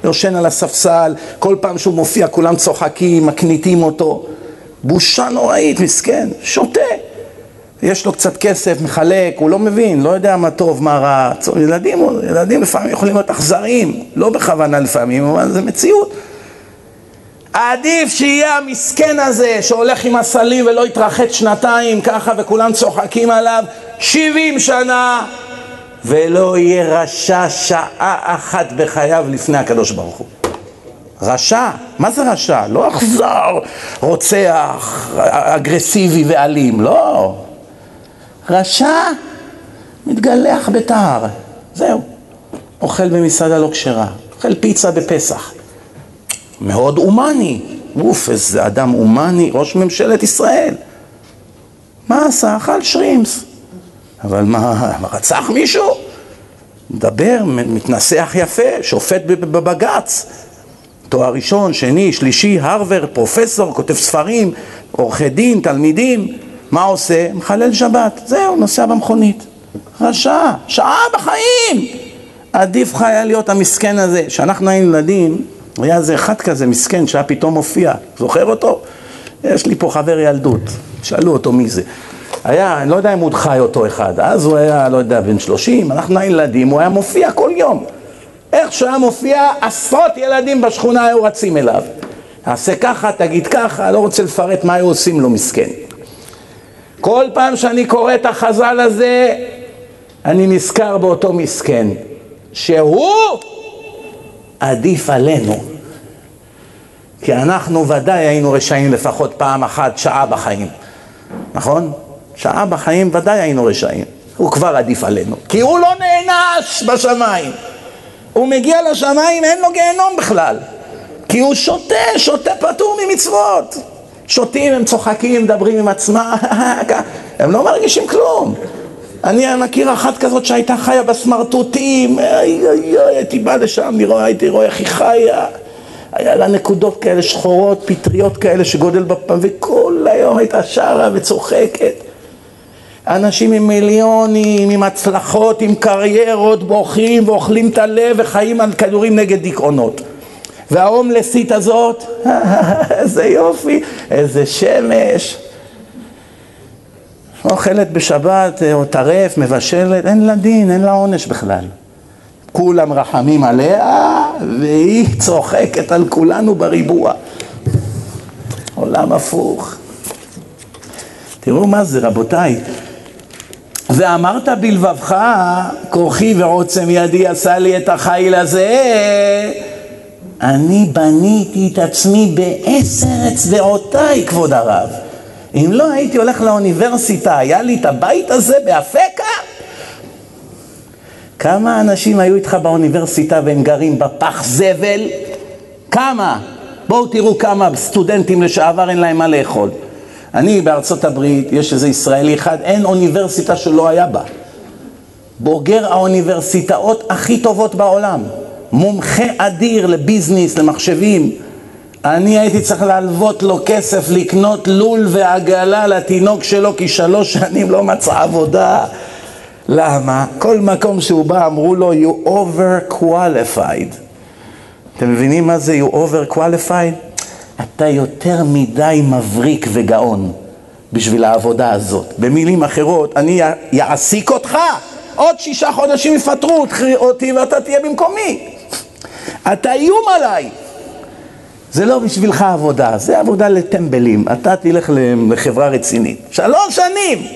יושן 0.05 0.37
על 0.37 0.47
הספסל, 0.47 1.15
כל 1.39 1.57
פעם 1.61 1.79
שהוא 1.79 1.95
מופיע 1.95 2.29
כולם 2.29 2.57
צוחקים, 2.57 3.27
מקניטים 3.27 3.83
אותו, 3.83 4.27
בושה 4.85 5.29
נוראית, 5.29 5.81
מסכן, 5.81 6.29
שותה. 6.43 6.81
יש 7.83 8.07
לו 8.07 8.13
קצת 8.13 8.37
כסף, 8.37 8.81
מחלק, 8.81 9.35
הוא 9.37 9.51
לא 9.51 9.59
מבין, 9.59 10.03
לא 10.03 10.11
יודע 10.11 10.37
מה 10.37 10.51
טוב, 10.51 10.83
מה 10.83 10.99
רע. 10.99 11.33
ילדים, 11.63 12.07
ילדים 12.29 12.63
לפעמים 12.63 12.91
יכולים 12.91 13.15
להיות 13.15 13.31
אכזריים, 13.31 14.05
לא 14.17 14.31
בכוונה 14.31 14.79
לפעמים, 14.81 15.25
אבל 15.25 15.53
זה 15.53 15.63
מציאות. 15.63 16.15
עדיף 17.53 18.09
שיהיה 18.09 18.57
המסכן 18.57 19.19
הזה 19.19 19.59
שהולך 19.61 20.05
עם 20.05 20.17
הסלים 20.17 20.67
ולא 20.67 20.87
יתרחץ 20.87 21.33
שנתיים 21.33 22.01
ככה 22.01 22.33
וכולם 22.39 22.73
צוחקים 22.73 23.31
עליו 23.31 23.65
שבעים 23.99 24.59
שנה 24.59 25.27
ולא 26.05 26.59
יהיה 26.59 27.03
רשע 27.03 27.49
שעה 27.49 28.19
אחת 28.23 28.73
בחייו 28.77 29.27
לפני 29.29 29.59
הקדוש 29.59 29.91
ברוך 29.91 30.17
הוא. 30.17 30.27
רשע, 31.23 31.71
מה 31.99 32.11
זה 32.11 32.33
רשע? 32.33 32.67
לא 32.67 32.89
אכזר, 32.89 33.59
רוצח, 34.01 35.11
אגרסיבי 35.31 36.25
ואלים, 36.27 36.81
לא. 36.81 37.35
רשע 38.51 39.03
מתגלח 40.07 40.69
בתער, 40.69 41.27
זהו. 41.75 42.03
אוכל 42.81 43.09
במסעדה 43.09 43.59
לא 43.59 43.69
כשרה, 43.73 44.07
אוכל 44.37 44.55
פיצה 44.55 44.91
בפסח. 44.91 45.53
מאוד 46.61 46.99
הומני, 46.99 47.61
אוף, 48.01 48.31
איזה 48.31 48.67
אדם 48.67 48.91
הומני, 48.91 49.51
ראש 49.55 49.77
ממשלת 49.77 50.23
ישראל. 50.23 50.75
מה 52.09 52.27
עשה? 52.27 52.57
אכל 52.57 52.83
שרימס. 52.83 53.45
אבל 54.25 54.43
מה, 54.43 54.93
רצח 55.13 55.51
מישהו? 55.51 55.97
מדבר, 56.91 57.39
מתנסח 57.45 58.33
יפה, 58.35 58.63
שופט 58.83 59.23
בבג"ץ. 59.27 60.27
תואר 61.13 61.33
ראשון, 61.33 61.73
שני, 61.73 62.13
שלישי, 62.13 62.61
הרוור, 62.61 63.07
פרופסור, 63.07 63.75
כותב 63.75 63.95
ספרים, 63.95 64.53
עורכי 64.93 65.29
דין, 65.29 65.61
תלמידים. 65.61 66.29
מה 66.71 66.83
עושה? 66.83 67.33
מחלל 67.35 67.73
שבת. 67.73 68.21
זהו, 68.27 68.57
נוסע 68.57 68.87
במכונית. 68.87 69.47
רשע, 70.01 70.51
שעה 70.67 70.99
בחיים. 71.15 71.87
עדיף 72.53 72.95
לך 72.95 73.03
היה 73.03 73.25
להיות 73.25 73.49
המסכן 73.49 73.99
הזה. 73.99 74.25
כשאנחנו 74.27 74.71
היינו 74.71 74.89
ילדים, 74.89 75.45
היה 75.79 75.97
איזה 75.97 76.15
אחד 76.15 76.35
כזה 76.35 76.67
מסכן 76.67 77.07
שהיה 77.07 77.25
פתאום 77.25 77.55
מופיע. 77.55 77.93
זוכר 78.19 78.45
אותו? 78.45 78.81
יש 79.45 79.67
לי 79.67 79.75
פה 79.75 79.91
חבר 79.91 80.19
ילדות. 80.19 80.71
שאלו 81.03 81.33
אותו 81.33 81.53
מי 81.53 81.69
זה. 81.69 81.83
היה, 82.45 82.83
אני 82.83 82.91
לא 82.91 82.97
יודע 82.97 83.13
אם 83.13 83.19
הוא 83.19 83.33
חי 83.33 83.59
אותו 83.59 83.87
אחד, 83.87 84.21
אז 84.21 84.45
הוא 84.45 84.57
היה, 84.57 84.89
לא 84.89 84.97
יודע, 84.97 85.21
בן 85.21 85.39
שלושים, 85.39 85.93
אנחנו 85.93 86.19
הילדים, 86.19 86.69
הוא 86.69 86.81
היה 86.81 86.89
מופיע 86.89 87.33
כל 87.33 87.51
יום. 87.57 87.85
איך 88.53 88.73
שהוא 88.73 88.89
היה 88.89 88.99
מופיע, 88.99 89.51
עשרות 89.61 90.17
ילדים 90.17 90.61
בשכונה 90.61 91.07
היו 91.07 91.23
רצים 91.23 91.57
אליו. 91.57 91.83
תעשה 92.45 92.77
ככה, 92.77 93.13
תגיד 93.13 93.47
ככה, 93.47 93.91
לא 93.91 93.99
רוצה 93.99 94.23
לפרט 94.23 94.65
מה 94.65 94.75
היו 94.75 94.87
עושים 94.87 95.21
לו, 95.21 95.31
מסכן. 95.31 95.69
כל 97.01 97.25
פעם 97.35 97.57
שאני 97.57 97.87
קורא 97.87 98.15
את 98.15 98.27
החז"ל 98.27 98.81
הזה, 98.81 99.35
אני 100.25 100.47
נזכר 100.47 100.99
באותו 100.99 101.33
מסכן, 101.33 101.87
שהוא 102.53 103.11
עדיף 104.61 105.11
עלינו. 105.11 105.65
כי 107.23 107.35
אנחנו 107.35 107.89
ודאי 107.89 108.27
היינו 108.27 108.53
רשעים 108.53 108.93
לפחות 108.93 109.35
פעם 109.37 109.65
אחת, 109.65 109.99
שעה 109.99 110.27
בחיים, 110.27 110.69
נכון? 111.55 111.93
שעה 112.37 112.67
בחיים 112.67 113.11
ודאי 113.13 113.41
היינו 113.41 113.65
רשעים. 113.65 114.05
הוא 114.37 114.51
כבר 114.51 114.77
עדיף 114.77 115.05
עלינו, 115.05 115.37
כי 115.49 115.61
הוא 115.61 115.79
לא 115.79 115.89
נענש 115.99 116.83
בשמיים. 116.83 117.53
הוא 118.33 118.49
מגיע 118.49 118.91
לשמיים, 118.91 119.45
אין 119.45 119.61
לו 119.61 119.69
גיהנום 119.73 120.17
בכלל. 120.19 120.57
כי 121.29 121.39
הוא 121.39 121.55
שותה, 121.55 121.95
שותה 122.17 122.53
פטור 122.61 122.99
ממצוות. 123.07 123.77
שותים, 124.27 124.73
הם 124.73 124.85
צוחקים, 124.85 125.43
מדברים 125.43 125.79
עם 125.79 125.89
עצמם, 125.89 126.37
הם 127.39 127.51
לא 127.51 127.65
מרגישים 127.65 128.07
כלום. 128.07 128.55
אני 129.25 129.47
מכיר 129.59 129.93
אחת 129.93 130.19
כזאת 130.19 130.45
שהייתה 130.45 130.77
חיה 130.77 131.03
בסמרטוטים, 131.03 132.19
איי 132.19 132.69
איי 132.69 132.99
איי, 132.99 133.17
הייתי 133.17 133.39
בא 133.39 133.57
לשם, 133.57 133.99
הייתי 134.11 134.49
רואה 134.49 134.67
איך 134.67 134.79
היא 134.79 134.87
חיה. 134.87 135.47
היה 136.13 136.37
לה 136.37 136.47
נקודות 136.47 137.03
כאלה 137.03 137.23
שחורות, 137.23 137.83
פטריות 137.85 138.37
כאלה 138.37 138.65
שגודל 138.65 139.03
בפעם, 139.03 139.39
וכל 139.43 140.07
היום 140.11 140.39
הייתה 140.39 140.63
שרה 140.63 141.11
וצוחקת. 141.13 142.12
אנשים 143.07 143.53
עם 143.53 143.69
מיליונים, 143.69 144.71
עם 144.71 144.83
הצלחות, 144.83 145.63
עם 145.63 145.75
קריירות, 145.75 146.63
בוכים 146.69 147.29
ואוכלים 147.29 147.69
את 147.69 147.79
הלב 147.79 148.17
וחיים 148.19 148.61
על 148.61 148.73
כדורים 148.73 149.17
נגד 149.17 149.43
דיכאונות. 149.43 150.01
וההומלסית 150.71 151.53
הזאת, 151.53 152.05
איזה 152.99 153.25
יופי, 153.25 153.81
איזה 154.11 154.47
שמש. 154.47 155.37
אוכלת 157.45 157.93
בשבת 157.93 158.63
או 158.73 158.85
טרף, 158.85 159.39
מבשלת, 159.39 160.07
אין 160.07 160.27
לה 160.27 160.35
דין, 160.35 160.71
אין 160.71 160.81
לה 160.81 160.93
עונש 160.93 161.27
בכלל. 161.27 161.65
כולם 162.53 162.93
רחמים 162.93 163.45
עליה, 163.45 164.27
והיא 164.61 165.07
צוחקת 165.25 165.93
על 165.93 166.09
כולנו 166.09 166.55
בריבוע. 166.55 167.13
עולם 168.75 169.13
הפוך. 169.13 169.75
תראו 171.41 171.67
מה 171.67 171.85
זה, 171.85 171.99
רבותיי. 171.99 172.61
ואמרת 173.95 174.49
בלבבך, 174.61 175.17
כוחי 175.91 176.35
ועוצם 176.39 176.91
ידי 176.91 177.27
עשה 177.27 177.59
לי 177.59 177.77
את 177.77 177.89
החיל 177.89 178.35
הזה, 178.35 178.81
אני 180.41 180.89
בניתי 180.93 181.71
את 181.73 181.79
עצמי 181.79 182.35
בעשר 182.35 183.29
אצבעותיי, 183.33 184.27
כבוד 184.27 184.53
הרב. 184.53 184.89
אם 185.55 185.69
לא 185.73 185.93
הייתי 185.93 186.19
הולך 186.19 186.41
לאוניברסיטה, 186.41 187.39
היה 187.39 187.63
לי 187.63 187.77
את 187.81 187.85
הבית 187.85 188.31
הזה 188.31 188.57
באפקה? 188.65 189.33
כמה 191.39 191.81
אנשים 191.81 192.19
היו 192.19 192.35
איתך 192.35 192.57
באוניברסיטה 192.63 193.41
והם 193.45 193.63
גרים 193.63 193.99
בפח 193.99 194.45
זבל? 194.45 195.01
כמה? 195.91 196.41
בואו 196.89 197.07
תראו 197.07 197.39
כמה 197.39 197.69
סטודנטים 197.75 198.43
לשעבר 198.43 198.91
אין 198.91 198.99
להם 198.99 199.17
מה 199.17 199.29
לאכול. 199.29 199.71
אני 200.35 200.61
בארצות 200.61 201.05
הברית, 201.05 201.49
יש 201.53 201.73
איזה 201.73 201.89
ישראלי 201.89 202.35
אחד, 202.35 202.59
אין 202.63 202.85
אוניברסיטה 202.85 203.57
שלא 203.57 203.89
היה 203.89 204.07
בה. 204.07 204.23
בוגר 205.39 205.93
האוניברסיטאות 205.93 207.05
הכי 207.11 207.39
טובות 207.39 207.75
בעולם. 207.75 208.23
מומחה 208.73 209.25
אדיר 209.39 209.87
לביזנס, 209.87 210.59
למחשבים. 210.59 211.33
אני 212.05 212.39
הייתי 212.39 212.61
צריך 212.61 212.83
להלוות 212.83 213.43
לו 213.43 213.61
כסף 213.67 214.11
לקנות 214.11 214.69
לול 214.69 215.07
ועגלה 215.09 215.87
לתינוק 215.87 216.45
שלו 216.45 216.77
כי 216.77 216.89
שלוש 216.89 217.33
שנים 217.33 217.71
לא 217.71 217.85
מצא 217.85 218.23
עבודה. 218.23 218.85
למה? 219.69 220.27
כל 220.39 220.59
מקום 220.59 221.01
שהוא 221.01 221.25
בא 221.25 221.47
אמרו 221.47 221.75
לו 221.75 221.93
you 221.93 222.29
over 222.29 222.93
qualified. 222.93 223.97
אתם 224.97 225.13
מבינים 225.13 225.47
מה 225.47 225.59
זה 225.59 225.81
you 225.81 225.93
over 225.93 226.35
qualified? 226.35 227.12
אתה 227.61 227.89
יותר 227.89 228.45
מדי 228.45 229.03
מבריק 229.05 229.67
וגאון 229.73 230.33
בשביל 230.93 231.25
העבודה 231.25 231.73
הזאת. 231.73 232.07
במילים 232.19 232.65
אחרות, 232.65 233.17
אני 233.17 233.41
אעסיק 233.81 234.31
אותך, 234.31 234.59
עוד 235.17 235.41
שישה 235.41 235.73
חודשים 235.73 236.15
יפטרו 236.15 236.67
אותי 236.97 237.33
ואתה 237.33 237.61
תהיה 237.61 237.81
במקומי. 237.81 238.55
אתה 239.53 239.73
איום 239.73 240.05
עליי. 240.17 240.51
זה 241.73 241.85
לא 241.85 241.99
בשבילך 241.99 242.43
עבודה, 242.43 242.99
זה 242.99 243.19
עבודה 243.19 243.49
לטמבלים. 243.49 244.25
אתה 244.33 244.57
תלך 244.57 244.91
לחברה 245.31 245.69
רצינית. 245.69 246.21
שלוש 246.31 246.77
שנים! 246.77 247.27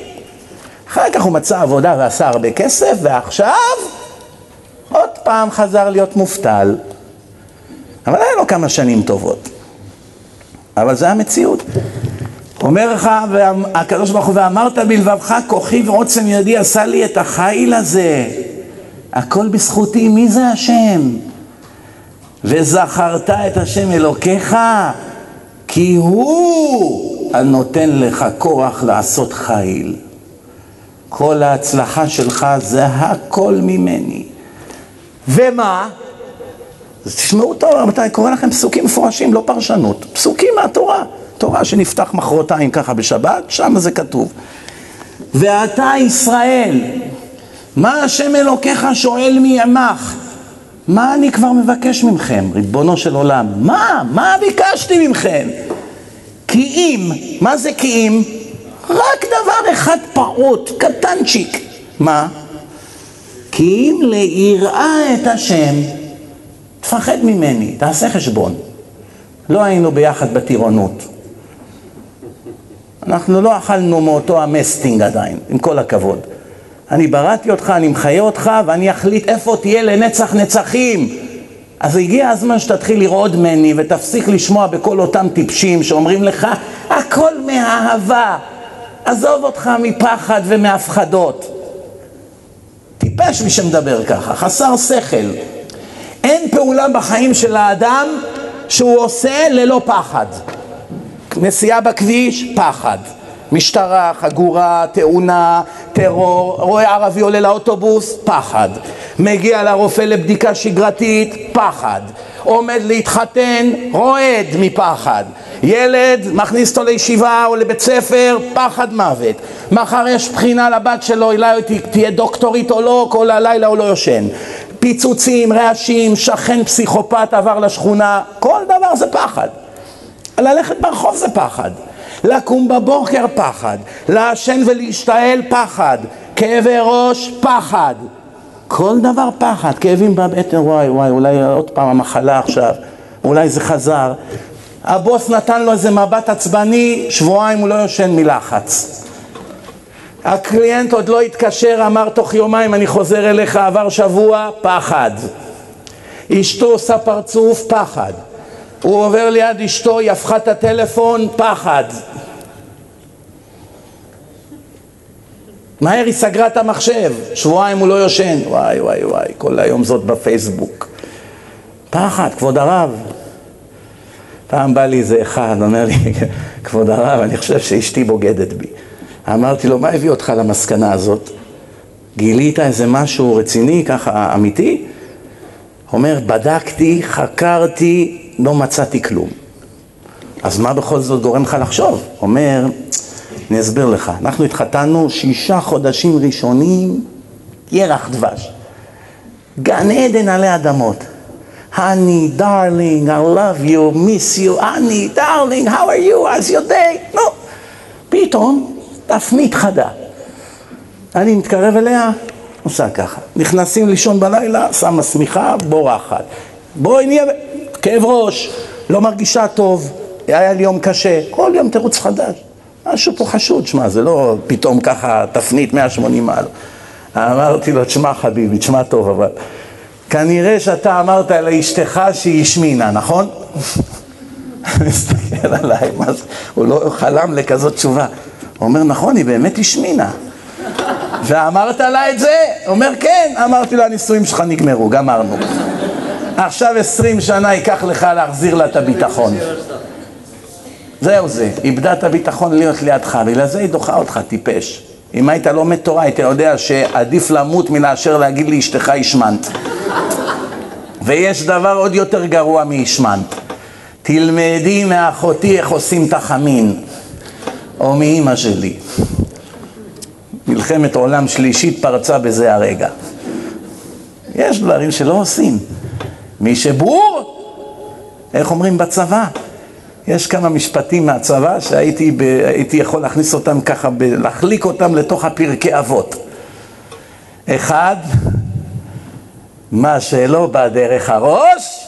אחר 0.88 1.10
כך 1.12 1.22
הוא 1.22 1.32
מצא 1.32 1.60
עבודה 1.60 1.94
ועשה 1.98 2.28
הרבה 2.28 2.51
כסף, 2.51 2.98
ועכשיו 3.02 3.52
עוד 4.93 5.10
פעם 5.24 5.51
חזר 5.51 5.90
להיות 5.90 6.16
מובטל. 6.16 6.76
אבל 8.06 8.16
היה 8.16 8.34
לו 8.36 8.47
כמה 8.47 8.68
שנים 8.68 9.02
טובות. 9.02 9.48
אבל 10.77 10.94
זה 10.94 11.11
המציאות. 11.11 11.62
אומר 12.62 12.94
לך, 12.94 13.11
הקדוש 13.74 14.11
ברוך 14.11 14.27
הוא, 14.27 14.35
ואמרת 14.36 14.78
בלבבך, 14.78 15.35
כוחי 15.47 15.82
ועוצם 15.86 16.27
ידי 16.27 16.57
עשה 16.57 16.86
לי 16.86 17.05
את 17.05 17.16
החיל 17.16 17.74
הזה. 17.74 18.28
הכל 19.12 19.48
בזכותי, 19.48 20.09
מי 20.09 20.28
זה 20.28 20.47
השם? 20.47 21.16
וזכרת 22.44 23.31
את 23.31 23.57
השם 23.57 23.93
אלוקיך, 23.93 24.57
כי 25.69 25.94
הוא 25.94 27.31
הנותן 27.35 27.90
לך 27.90 28.24
כוח 28.39 28.82
לעשות 28.82 29.32
חיל. 29.32 29.97
כל 31.09 31.43
ההצלחה 31.43 32.09
שלך 32.09 32.47
זה 32.59 32.86
הכל 32.86 33.59
ממני. 33.62 34.24
ומה? 35.28 35.89
אז 37.07 37.16
תשמעו 37.16 37.55
טוב, 37.55 37.70
רבותיי, 37.74 38.11
קורא 38.11 38.31
לכם 38.31 38.51
פסוקים 38.51 38.85
מפורשים, 38.85 39.35
לא 39.35 39.43
פרשנות. 39.47 40.05
פסוקים 40.12 40.49
מהתורה. 40.57 41.05
תורה 41.39 41.65
שנפתח 41.65 42.11
מחרתיים 42.15 42.70
ככה 42.70 42.95
בשבת, 42.95 43.45
שם 43.49 43.74
זה 43.77 43.91
כתוב. 43.91 44.33
ואתה 45.35 45.93
ישראל, 45.99 46.81
מה 47.77 48.03
השם 48.03 48.37
אלוקיך 48.37 48.87
שואל 48.93 49.39
מימך? 49.39 50.15
מה 50.89 51.15
אני 51.15 51.33
כבר 51.33 51.53
מבקש 51.53 52.05
מכם, 52.05 52.45
ריבונו 52.55 52.97
של 52.97 53.15
עולם? 53.15 53.47
מה? 53.57 54.03
מה 54.12 54.37
ביקשתי 54.41 55.09
מכם? 55.09 55.49
כי 56.49 56.62
אם, 56.62 57.11
מה 57.41 57.57
זה 57.57 57.73
כי 57.73 57.89
אם? 57.89 58.23
רק 58.91 59.24
דבר 59.24 59.73
אחד 59.73 59.99
פעוט, 60.12 60.70
קטנצ'יק. 60.78 61.59
מה? 62.01 62.28
כי 63.53 63.91
אם 63.91 64.01
ליראה 64.03 65.15
את 65.15 65.27
השם, 65.27 65.74
תפחד 66.86 67.18
ממני, 67.22 67.72
תעשה 67.78 68.10
חשבון. 68.10 68.54
לא 69.48 69.64
היינו 69.64 69.92
ביחד 69.92 70.34
בטירונות. 70.34 71.02
אנחנו 73.06 73.42
לא 73.42 73.56
אכלנו 73.56 74.00
מאותו 74.00 74.42
המסטינג 74.42 75.02
עדיין, 75.02 75.38
עם 75.48 75.58
כל 75.58 75.78
הכבוד. 75.78 76.18
אני 76.90 77.06
בראתי 77.06 77.50
אותך, 77.50 77.72
אני 77.76 77.88
מחיה 77.88 78.22
אותך, 78.22 78.50
ואני 78.66 78.90
אחליט 78.90 79.28
איפה 79.28 79.56
תהיה 79.62 79.82
לנצח 79.82 80.34
נצחים. 80.34 81.18
אז 81.80 81.96
הגיע 81.96 82.28
הזמן 82.28 82.58
שתתחיל 82.58 83.00
לרעוד 83.00 83.36
ממני 83.36 83.74
ותפסיק 83.76 84.28
לשמוע 84.28 84.66
בכל 84.66 85.00
אותם 85.00 85.26
טיפשים 85.32 85.82
שאומרים 85.82 86.22
לך, 86.22 86.46
הכל 86.90 87.40
מאהבה. 87.46 88.38
עזוב 89.04 89.44
אותך 89.44 89.70
מפחד 89.82 90.40
ומהפחדות. 90.44 91.62
טיפש 92.98 93.42
מי 93.42 93.50
שמדבר 93.50 94.04
ככה, 94.04 94.34
חסר 94.34 94.76
שכל. 94.76 95.56
אין 96.27 96.48
פעולה 96.51 96.86
בחיים 96.89 97.35
של 97.35 97.57
האדם 97.57 98.07
שהוא 98.69 98.98
עושה 98.98 99.48
ללא 99.51 99.81
פחד. 99.85 100.27
נסיעה 101.36 101.81
בכביש, 101.81 102.53
פחד. 102.57 102.98
משטרה, 103.53 104.12
חגורה, 104.20 104.86
תאונה, 104.93 105.62
טרור, 105.93 106.57
רואה 106.59 106.94
ערבי 106.94 107.20
עולה 107.20 107.40
לאוטובוס, 107.40 108.19
פחד. 108.24 108.69
מגיע 109.19 109.62
לרופא 109.62 110.03
לבדיקה 110.03 110.55
שגרתית, 110.55 111.35
פחד. 111.53 112.01
עומד 112.44 112.81
להתחתן, 112.85 113.70
רועד 113.93 114.47
מפחד. 114.59 115.24
ילד, 115.62 116.27
מכניס 116.32 116.70
אותו 116.70 116.82
לישיבה 116.82 117.44
או 117.47 117.57
לבית 117.57 117.81
ספר, 117.81 118.39
פחד 118.55 118.94
מוות. 118.94 119.36
מחר 119.73 120.05
יש 120.09 120.28
בחינה 120.28 120.70
לבת 120.70 121.03
שלו, 121.03 121.32
אולי 121.32 121.62
תהיה 121.90 122.11
דוקטורית 122.11 122.70
או 122.70 122.81
לא, 122.81 123.09
כל 123.11 123.31
הלילה 123.31 123.66
הוא 123.66 123.77
לא 123.77 123.85
יושן. 123.85 124.24
פיצוצים, 124.86 125.52
רעשים, 125.52 126.16
שכן 126.16 126.64
פסיכופת 126.64 127.34
עבר 127.34 127.58
לשכונה, 127.58 128.22
כל 128.38 128.60
דבר 128.64 128.96
זה 128.96 129.06
פחד. 129.06 129.48
ללכת 130.38 130.76
ברחוב 130.80 131.16
זה 131.16 131.28
פחד. 131.28 131.70
לקום 132.24 132.68
בבוקר 132.68 133.24
פחד, 133.34 133.78
לעשן 134.08 134.62
ולהשתעל 134.66 135.42
פחד, 135.48 135.98
כאבי 136.36 136.76
ראש 136.82 137.30
פחד, 137.40 137.94
כל 138.68 138.98
דבר 139.00 139.28
פחד, 139.38 139.78
כאבים 139.78 140.14
בבטן, 140.14 140.56
וואי 140.56 140.88
וואי, 140.88 141.10
אולי 141.10 141.42
עוד 141.42 141.70
פעם 141.70 141.88
המחלה 141.88 142.38
עכשיו, 142.38 142.74
אולי 143.24 143.48
זה 143.48 143.60
חזר. 143.60 144.12
הבוס 144.84 145.30
נתן 145.30 145.62
לו 145.62 145.72
איזה 145.72 145.90
מבט 145.90 146.28
עצבני, 146.28 147.06
שבועיים 147.10 147.58
הוא 147.58 147.68
לא 147.68 147.74
יושן 147.74 148.16
מלחץ. 148.16 149.02
הקליינט 150.27 150.93
עוד 150.93 151.09
לא 151.09 151.20
התקשר, 151.20 151.82
אמר 151.86 152.09
תוך 152.09 152.35
יומיים 152.35 152.74
אני 152.74 152.86
חוזר 152.86 153.31
אליך, 153.31 153.57
עבר 153.57 153.89
שבוע, 153.89 154.51
פחד. 154.61 155.11
אשתו 156.32 156.66
עושה 156.66 156.98
פרצוף, 156.98 157.62
פחד. 157.69 158.12
הוא 158.82 159.05
עובר 159.05 159.31
ליד 159.31 159.61
אשתו, 159.61 159.98
היא 159.98 160.11
הפכה 160.11 160.36
את 160.36 160.48
הטלפון, 160.48 161.28
פחד. 161.36 161.85
מהר 165.81 166.05
היא 166.05 166.12
סגרה 166.12 166.47
את 166.47 166.57
המחשב, 166.57 167.12
שבועיים 167.35 167.78
הוא 167.78 167.89
לא 167.89 167.94
יושן, 167.94 168.39
וואי 168.47 168.81
וואי 168.81 169.05
וואי, 169.05 169.28
כל 169.39 169.59
היום 169.59 169.85
זאת 169.85 170.05
בפייסבוק. 170.05 170.89
פחד, 171.90 172.28
כבוד 172.39 172.59
הרב. 172.59 172.90
פעם 174.47 174.74
בא 174.74 174.86
לי 174.86 174.98
איזה 174.98 175.23
אחד, 175.23 175.57
אומר 175.61 175.85
לי, 175.85 176.12
כבוד 176.65 176.90
הרב, 176.90 177.20
אני 177.20 177.36
חושב 177.36 177.59
שאשתי 177.59 178.05
בוגדת 178.05 178.53
בי. 178.53 178.66
אמרתי 179.35 179.69
לו, 179.69 179.78
מה 179.78 179.89
הביא 179.89 180.11
אותך 180.11 180.32
למסקנה 180.36 180.93
הזאת? 180.93 181.31
גילית 182.16 182.61
איזה 182.61 182.86
משהו 182.86 183.36
רציני, 183.36 183.85
ככה 183.85 184.35
אמיתי? 184.35 184.85
אומר, 185.93 186.20
בדקתי, 186.27 187.03
חקרתי, 187.03 188.19
לא 188.39 188.55
מצאתי 188.55 189.03
כלום. 189.03 189.28
אז 190.43 190.59
מה 190.59 190.74
בכל 190.74 191.01
זאת 191.01 191.23
גורם 191.23 191.43
לך 191.43 191.57
לחשוב? 191.61 192.03
אומר, 192.23 192.66
אני 193.51 193.61
אסביר 193.61 193.86
לך. 193.86 194.12
אנחנו 194.20 194.44
התחתנו 194.44 195.11
שישה 195.11 195.61
חודשים 195.61 196.19
ראשונים, 196.19 197.05
ירח 197.73 198.09
דבש. 198.12 198.51
גן 199.62 199.90
עדן 199.90 200.28
עלי 200.28 200.55
אדמות. 200.55 201.05
honey, 201.74 202.31
darling, 202.36 203.09
I 203.09 203.12
love 203.12 203.69
you, 203.69 203.97
miss 203.97 204.39
you, 204.39 204.65
honey, 204.64 205.09
darling, 205.14 205.68
how 205.69 205.73
are 205.73 206.11
you, 206.11 206.27
how's 206.27 206.51
your 206.51 206.70
day? 206.70 207.15
נו, 207.16 207.20
פתאום 208.09 208.76
תפנית 209.07 209.55
חדה. 209.55 209.89
אני 211.15 211.35
מתקרב 211.35 211.77
אליה, 211.77 212.11
עושה 212.62 212.91
ככה. 212.91 213.20
נכנסים 213.37 213.89
לישון 213.89 214.20
בלילה, 214.20 214.73
שמה 214.73 215.03
שמיכה, 215.03 215.57
בורחת. 215.69 216.24
בואי 216.74 217.07
נהיה... 217.07 217.24
כאב 217.83 218.05
ראש, 218.05 218.51
לא 218.91 219.01
מרגישה 219.01 219.49
טוב, 219.49 219.93
היה 220.27 220.53
לי 220.53 220.62
יום 220.62 220.78
קשה, 220.78 221.20
כל 221.31 221.53
יום 221.55 221.69
תירוץ 221.69 221.99
חדש. 221.99 222.35
משהו 222.87 223.12
פה 223.16 223.27
חשוד, 223.27 223.66
שמע, 223.66 223.89
זה 223.89 224.03
לא 224.03 224.37
פתאום 224.47 224.81
ככה 224.81 225.24
תפנית 225.33 225.74
180 225.74 226.27
מעל. 226.27 226.45
אמרתי 227.16 227.73
לו, 227.73 227.85
תשמע 227.85 228.15
חביבי, 228.15 228.59
תשמע 228.59 228.83
טוב, 228.83 229.09
אבל 229.09 229.28
כנראה 230.11 230.61
שאתה 230.61 231.01
אמרת 231.01 231.31
לאשתך 231.31 232.01
שהיא 232.12 232.43
השמינה, 232.43 232.91
נכון? 232.91 233.28
מסתכל 234.87 235.55
עליי, 235.55 235.91
מה 235.97 236.12
זה? 236.12 236.24
הוא 236.55 236.66
לא 236.66 236.91
חלם 236.91 237.35
לכזאת 237.35 237.74
תשובה. 237.74 238.07
הוא 238.59 238.69
אומר, 238.69 238.85
נכון, 238.85 239.16
היא 239.16 239.24
באמת 239.24 239.59
השמינה. 239.59 240.11
ואמרת 241.23 241.81
לה 241.81 242.11
את 242.11 242.19
זה? 242.19 242.37
אומר, 242.66 242.91
כן. 243.01 243.35
אמרתי 243.45 243.77
לו, 243.77 243.83
הנישואים 243.83 244.24
שלך 244.24 244.41
נגמרו, 244.41 244.89
גמרנו. 244.89 245.37
עכשיו 246.37 246.74
עשרים 246.78 247.20
שנה 247.20 247.55
ייקח 247.55 247.85
לך 247.85 248.07
להחזיר 248.15 248.55
לה 248.55 248.65
את 248.65 248.77
הביטחון. 248.77 249.35
זהו 251.01 251.28
זה, 251.28 251.51
איבדה 251.65 251.93
את 251.93 252.05
הביטחון 252.05 252.55
להיות 252.55 252.83
לידך, 252.83 253.19
בגלל 253.27 253.47
זה 253.47 253.59
היא 253.59 253.69
דוחה 253.69 253.97
אותך, 253.97 254.20
טיפש. 254.28 254.83
אם 255.15 255.28
היית 255.28 255.47
לומד 255.47 255.77
תורה, 255.77 256.03
היית 256.03 256.19
יודע 256.19 256.59
שעדיף 256.59 257.31
למות 257.31 257.70
מלאשר 257.70 258.19
להגיד 258.19 258.49
לאשתך 258.49 258.89
השמנת. 258.89 259.47
ויש 261.03 261.43
דבר 261.43 261.77
עוד 261.77 261.95
יותר 261.95 262.27
גרוע 262.27 262.65
מהשמנת. 262.65 263.35
תלמדי 264.03 264.85
מאחותי 264.85 265.59
איך 265.59 265.69
עושים 265.69 266.07
את 266.09 266.12
החמין, 266.12 266.83
או 267.81 267.97
מאימא 267.97 268.36
שלי. 268.36 268.77
מלחמת 270.48 270.97
עולם 270.97 271.28
שלישית 271.28 271.82
פרצה 271.82 272.19
בזה 272.19 272.55
הרגע. 272.55 272.89
יש 274.35 274.61
דברים 274.61 274.90
שלא 274.90 275.12
עושים. 275.12 275.59
מי 276.40 276.57
שבור, 276.57 277.35
איך 278.35 278.51
אומרים 278.51 278.78
בצבא? 278.78 279.24
יש 280.09 280.27
כמה 280.27 280.48
משפטים 280.48 281.07
מהצבא 281.07 281.61
שהייתי 281.61 282.11
ב, 282.16 282.23
יכול 282.73 283.03
להכניס 283.03 283.35
אותם 283.35 283.61
ככה, 283.61 283.90
ב, 283.90 284.03
להחליק 284.03 284.65
אותם 284.65 284.94
לתוך 284.94 285.24
הפרקי 285.24 285.78
אבות. 285.78 286.16
אחד, 287.48 287.97
מה 289.73 290.01
שלא 290.01 290.47
בא 290.47 290.69
דרך 290.69 291.11
הראש, 291.11 291.86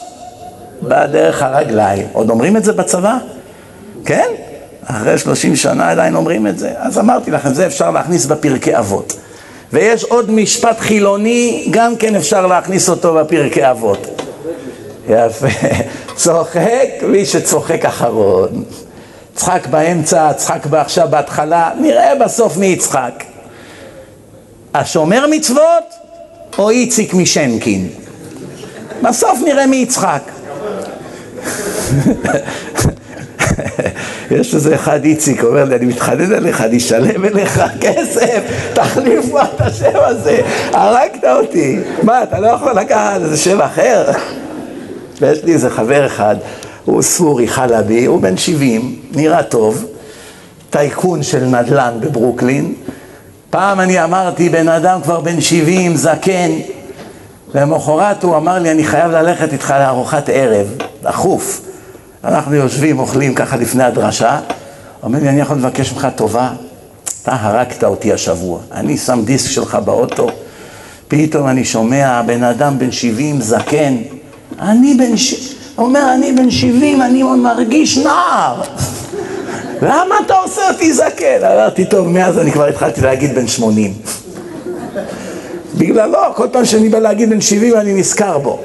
בא 0.81 1.05
דרך 1.05 1.41
הרגליים. 1.41 2.07
עוד 2.13 2.29
אומרים 2.29 2.57
את 2.57 2.63
זה 2.63 2.73
בצבא? 2.73 3.17
כן? 4.05 4.27
אחרי 4.91 5.17
שלושים 5.17 5.55
שנה 5.55 5.91
עדיין 5.91 6.15
אומרים 6.15 6.47
את 6.47 6.59
זה. 6.59 6.71
אז 6.77 6.99
אמרתי 6.99 7.31
לכם, 7.31 7.53
זה 7.53 7.65
אפשר 7.65 7.91
להכניס 7.91 8.25
בפרקי 8.25 8.77
אבות. 8.77 9.13
ויש 9.73 10.03
עוד 10.03 10.31
משפט 10.31 10.79
חילוני, 10.79 11.67
גם 11.69 11.95
כן 11.95 12.15
אפשר 12.15 12.47
להכניס 12.47 12.89
אותו 12.89 13.13
בפרקי 13.13 13.71
אבות. 13.71 14.21
יפה. 15.09 15.47
צוחק 16.15 16.89
מי 17.07 17.25
שצוחק 17.25 17.85
אחרון. 17.85 18.63
צחק 19.35 19.67
באמצע, 19.67 20.33
צחק 20.33 20.73
עכשיו 20.73 21.07
בהתחלה, 21.09 21.71
נראה 21.79 22.15
בסוף 22.25 22.57
מי 22.57 22.65
יצחק. 22.65 23.23
השומר 24.73 25.25
מצוות 25.29 25.83
או 26.57 26.69
איציק 26.69 27.13
משנקין? 27.13 27.89
בסוף 29.01 29.39
נראה 29.45 29.67
מי 29.67 29.75
יצחק. 29.75 30.21
יש 34.31 34.55
איזה 34.55 34.75
אחד 34.75 35.05
איציק, 35.05 35.43
אומר 35.43 35.63
לי, 35.63 35.75
אני 35.75 35.85
מתחנן 35.85 36.33
אליך, 36.33 36.61
אני 36.61 36.77
אשלם 36.77 37.25
אליך 37.25 37.61
כסף, 37.81 38.39
תחליף 38.73 39.25
כבר 39.25 39.43
את 39.55 39.61
השם 39.61 39.91
הזה, 39.95 40.41
הרגת 40.71 41.23
אותי. 41.23 41.79
מה, 42.03 42.23
אתה 42.23 42.39
לא 42.39 42.47
יכול 42.47 42.71
לקחת 42.71 43.21
איזה 43.21 43.37
שם 43.37 43.61
אחר? 43.61 44.11
ויש 45.21 45.43
לי 45.43 45.53
איזה 45.53 45.69
חבר 45.69 46.05
אחד, 46.05 46.35
הוא 46.85 47.01
סורי 47.01 47.47
חלבי, 47.47 48.05
הוא 48.05 48.21
בן 48.21 48.37
70, 48.37 48.95
נראה 49.11 49.43
טוב, 49.43 49.85
טייקון 50.69 51.23
של 51.23 51.45
נדל"ן 51.45 51.93
בברוקלין. 51.99 52.73
פעם 53.49 53.79
אני 53.79 54.03
אמרתי, 54.03 54.49
בן 54.49 54.67
אדם 54.67 55.01
כבר 55.01 55.19
בן 55.19 55.41
70, 55.41 55.95
זקן. 55.95 56.51
למחרת 57.55 58.23
הוא 58.23 58.37
אמר 58.37 58.59
לי, 58.59 58.71
אני 58.71 58.83
חייב 58.83 59.11
ללכת 59.11 59.53
איתך 59.53 59.73
לארוחת 59.79 60.29
ערב, 60.33 60.67
דחוף. 61.03 61.68
אנחנו 62.23 62.55
יושבים, 62.55 62.99
אוכלים 62.99 63.33
ככה 63.33 63.57
לפני 63.57 63.83
הדרשה, 63.83 64.39
אומר 65.03 65.19
לי, 65.19 65.29
אני 65.29 65.41
יכול 65.41 65.57
לבקש 65.57 65.93
ממך 65.93 66.07
טובה? 66.15 66.51
אתה 67.23 67.35
הרגת 67.39 67.83
אותי 67.83 68.13
השבוע, 68.13 68.59
אני 68.71 68.97
שם 68.97 69.21
דיסק 69.25 69.49
שלך 69.51 69.75
באוטו, 69.85 70.27
פתאום 71.07 71.47
אני 71.47 71.65
שומע 71.65 72.21
בן 72.21 72.43
אדם 72.43 72.79
בן 72.79 72.91
70, 72.91 73.41
זקן, 73.41 73.97
אני 74.59 74.93
בן 74.93 75.17
ש... 75.17 75.53
אומר, 75.77 76.13
אני 76.15 76.31
בן 76.31 76.51
70, 76.51 77.01
אני 77.01 77.23
מרגיש 77.23 77.97
נער. 77.97 78.61
למה 79.81 80.15
אתה 80.25 80.33
עושה 80.33 80.61
אותי 80.71 80.93
זקן? 80.93 81.43
אמרתי, 81.43 81.85
טוב, 81.85 82.07
מאז 82.07 82.39
אני 82.39 82.51
כבר 82.51 82.65
התחלתי 82.65 83.01
להגיד 83.01 83.35
בן 83.35 83.47
80. 83.47 83.93
בגללו, 85.77 86.17
כל 86.35 86.47
פעם 86.51 86.65
שאני 86.65 86.89
בא 86.89 86.99
להגיד 86.99 87.29
בן 87.29 87.41
70 87.41 87.75
אני 87.75 87.93
נזכר 87.93 88.37
בו. 88.37 88.59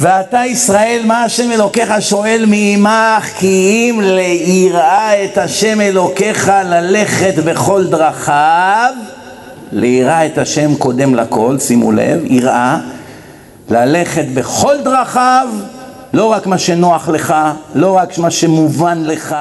ואתה 0.00 0.46
ישראל, 0.46 1.02
מה 1.04 1.24
השם 1.24 1.50
אלוקיך 1.50 1.92
שואל 2.00 2.44
מעמך, 2.48 3.24
כי 3.38 3.46
אם 3.90 4.00
ליראה 4.00 5.24
את 5.24 5.38
השם 5.38 5.80
אלוקיך 5.80 6.52
ללכת 6.64 7.34
בכל 7.44 7.86
דרכיו, 7.86 8.92
ליראה 9.72 10.26
את 10.26 10.38
השם 10.38 10.74
קודם 10.74 11.14
לכל, 11.14 11.58
שימו 11.58 11.92
לב, 11.92 12.20
יראה, 12.24 12.78
ללכת 13.70 14.24
בכל 14.34 14.74
דרכיו, 14.84 15.48
לא 16.12 16.24
רק 16.24 16.46
מה 16.46 16.58
שנוח 16.58 17.08
לך, 17.08 17.34
לא 17.74 17.96
רק 17.96 18.18
מה 18.18 18.30
שמובן 18.30 19.02
לך. 19.04 19.36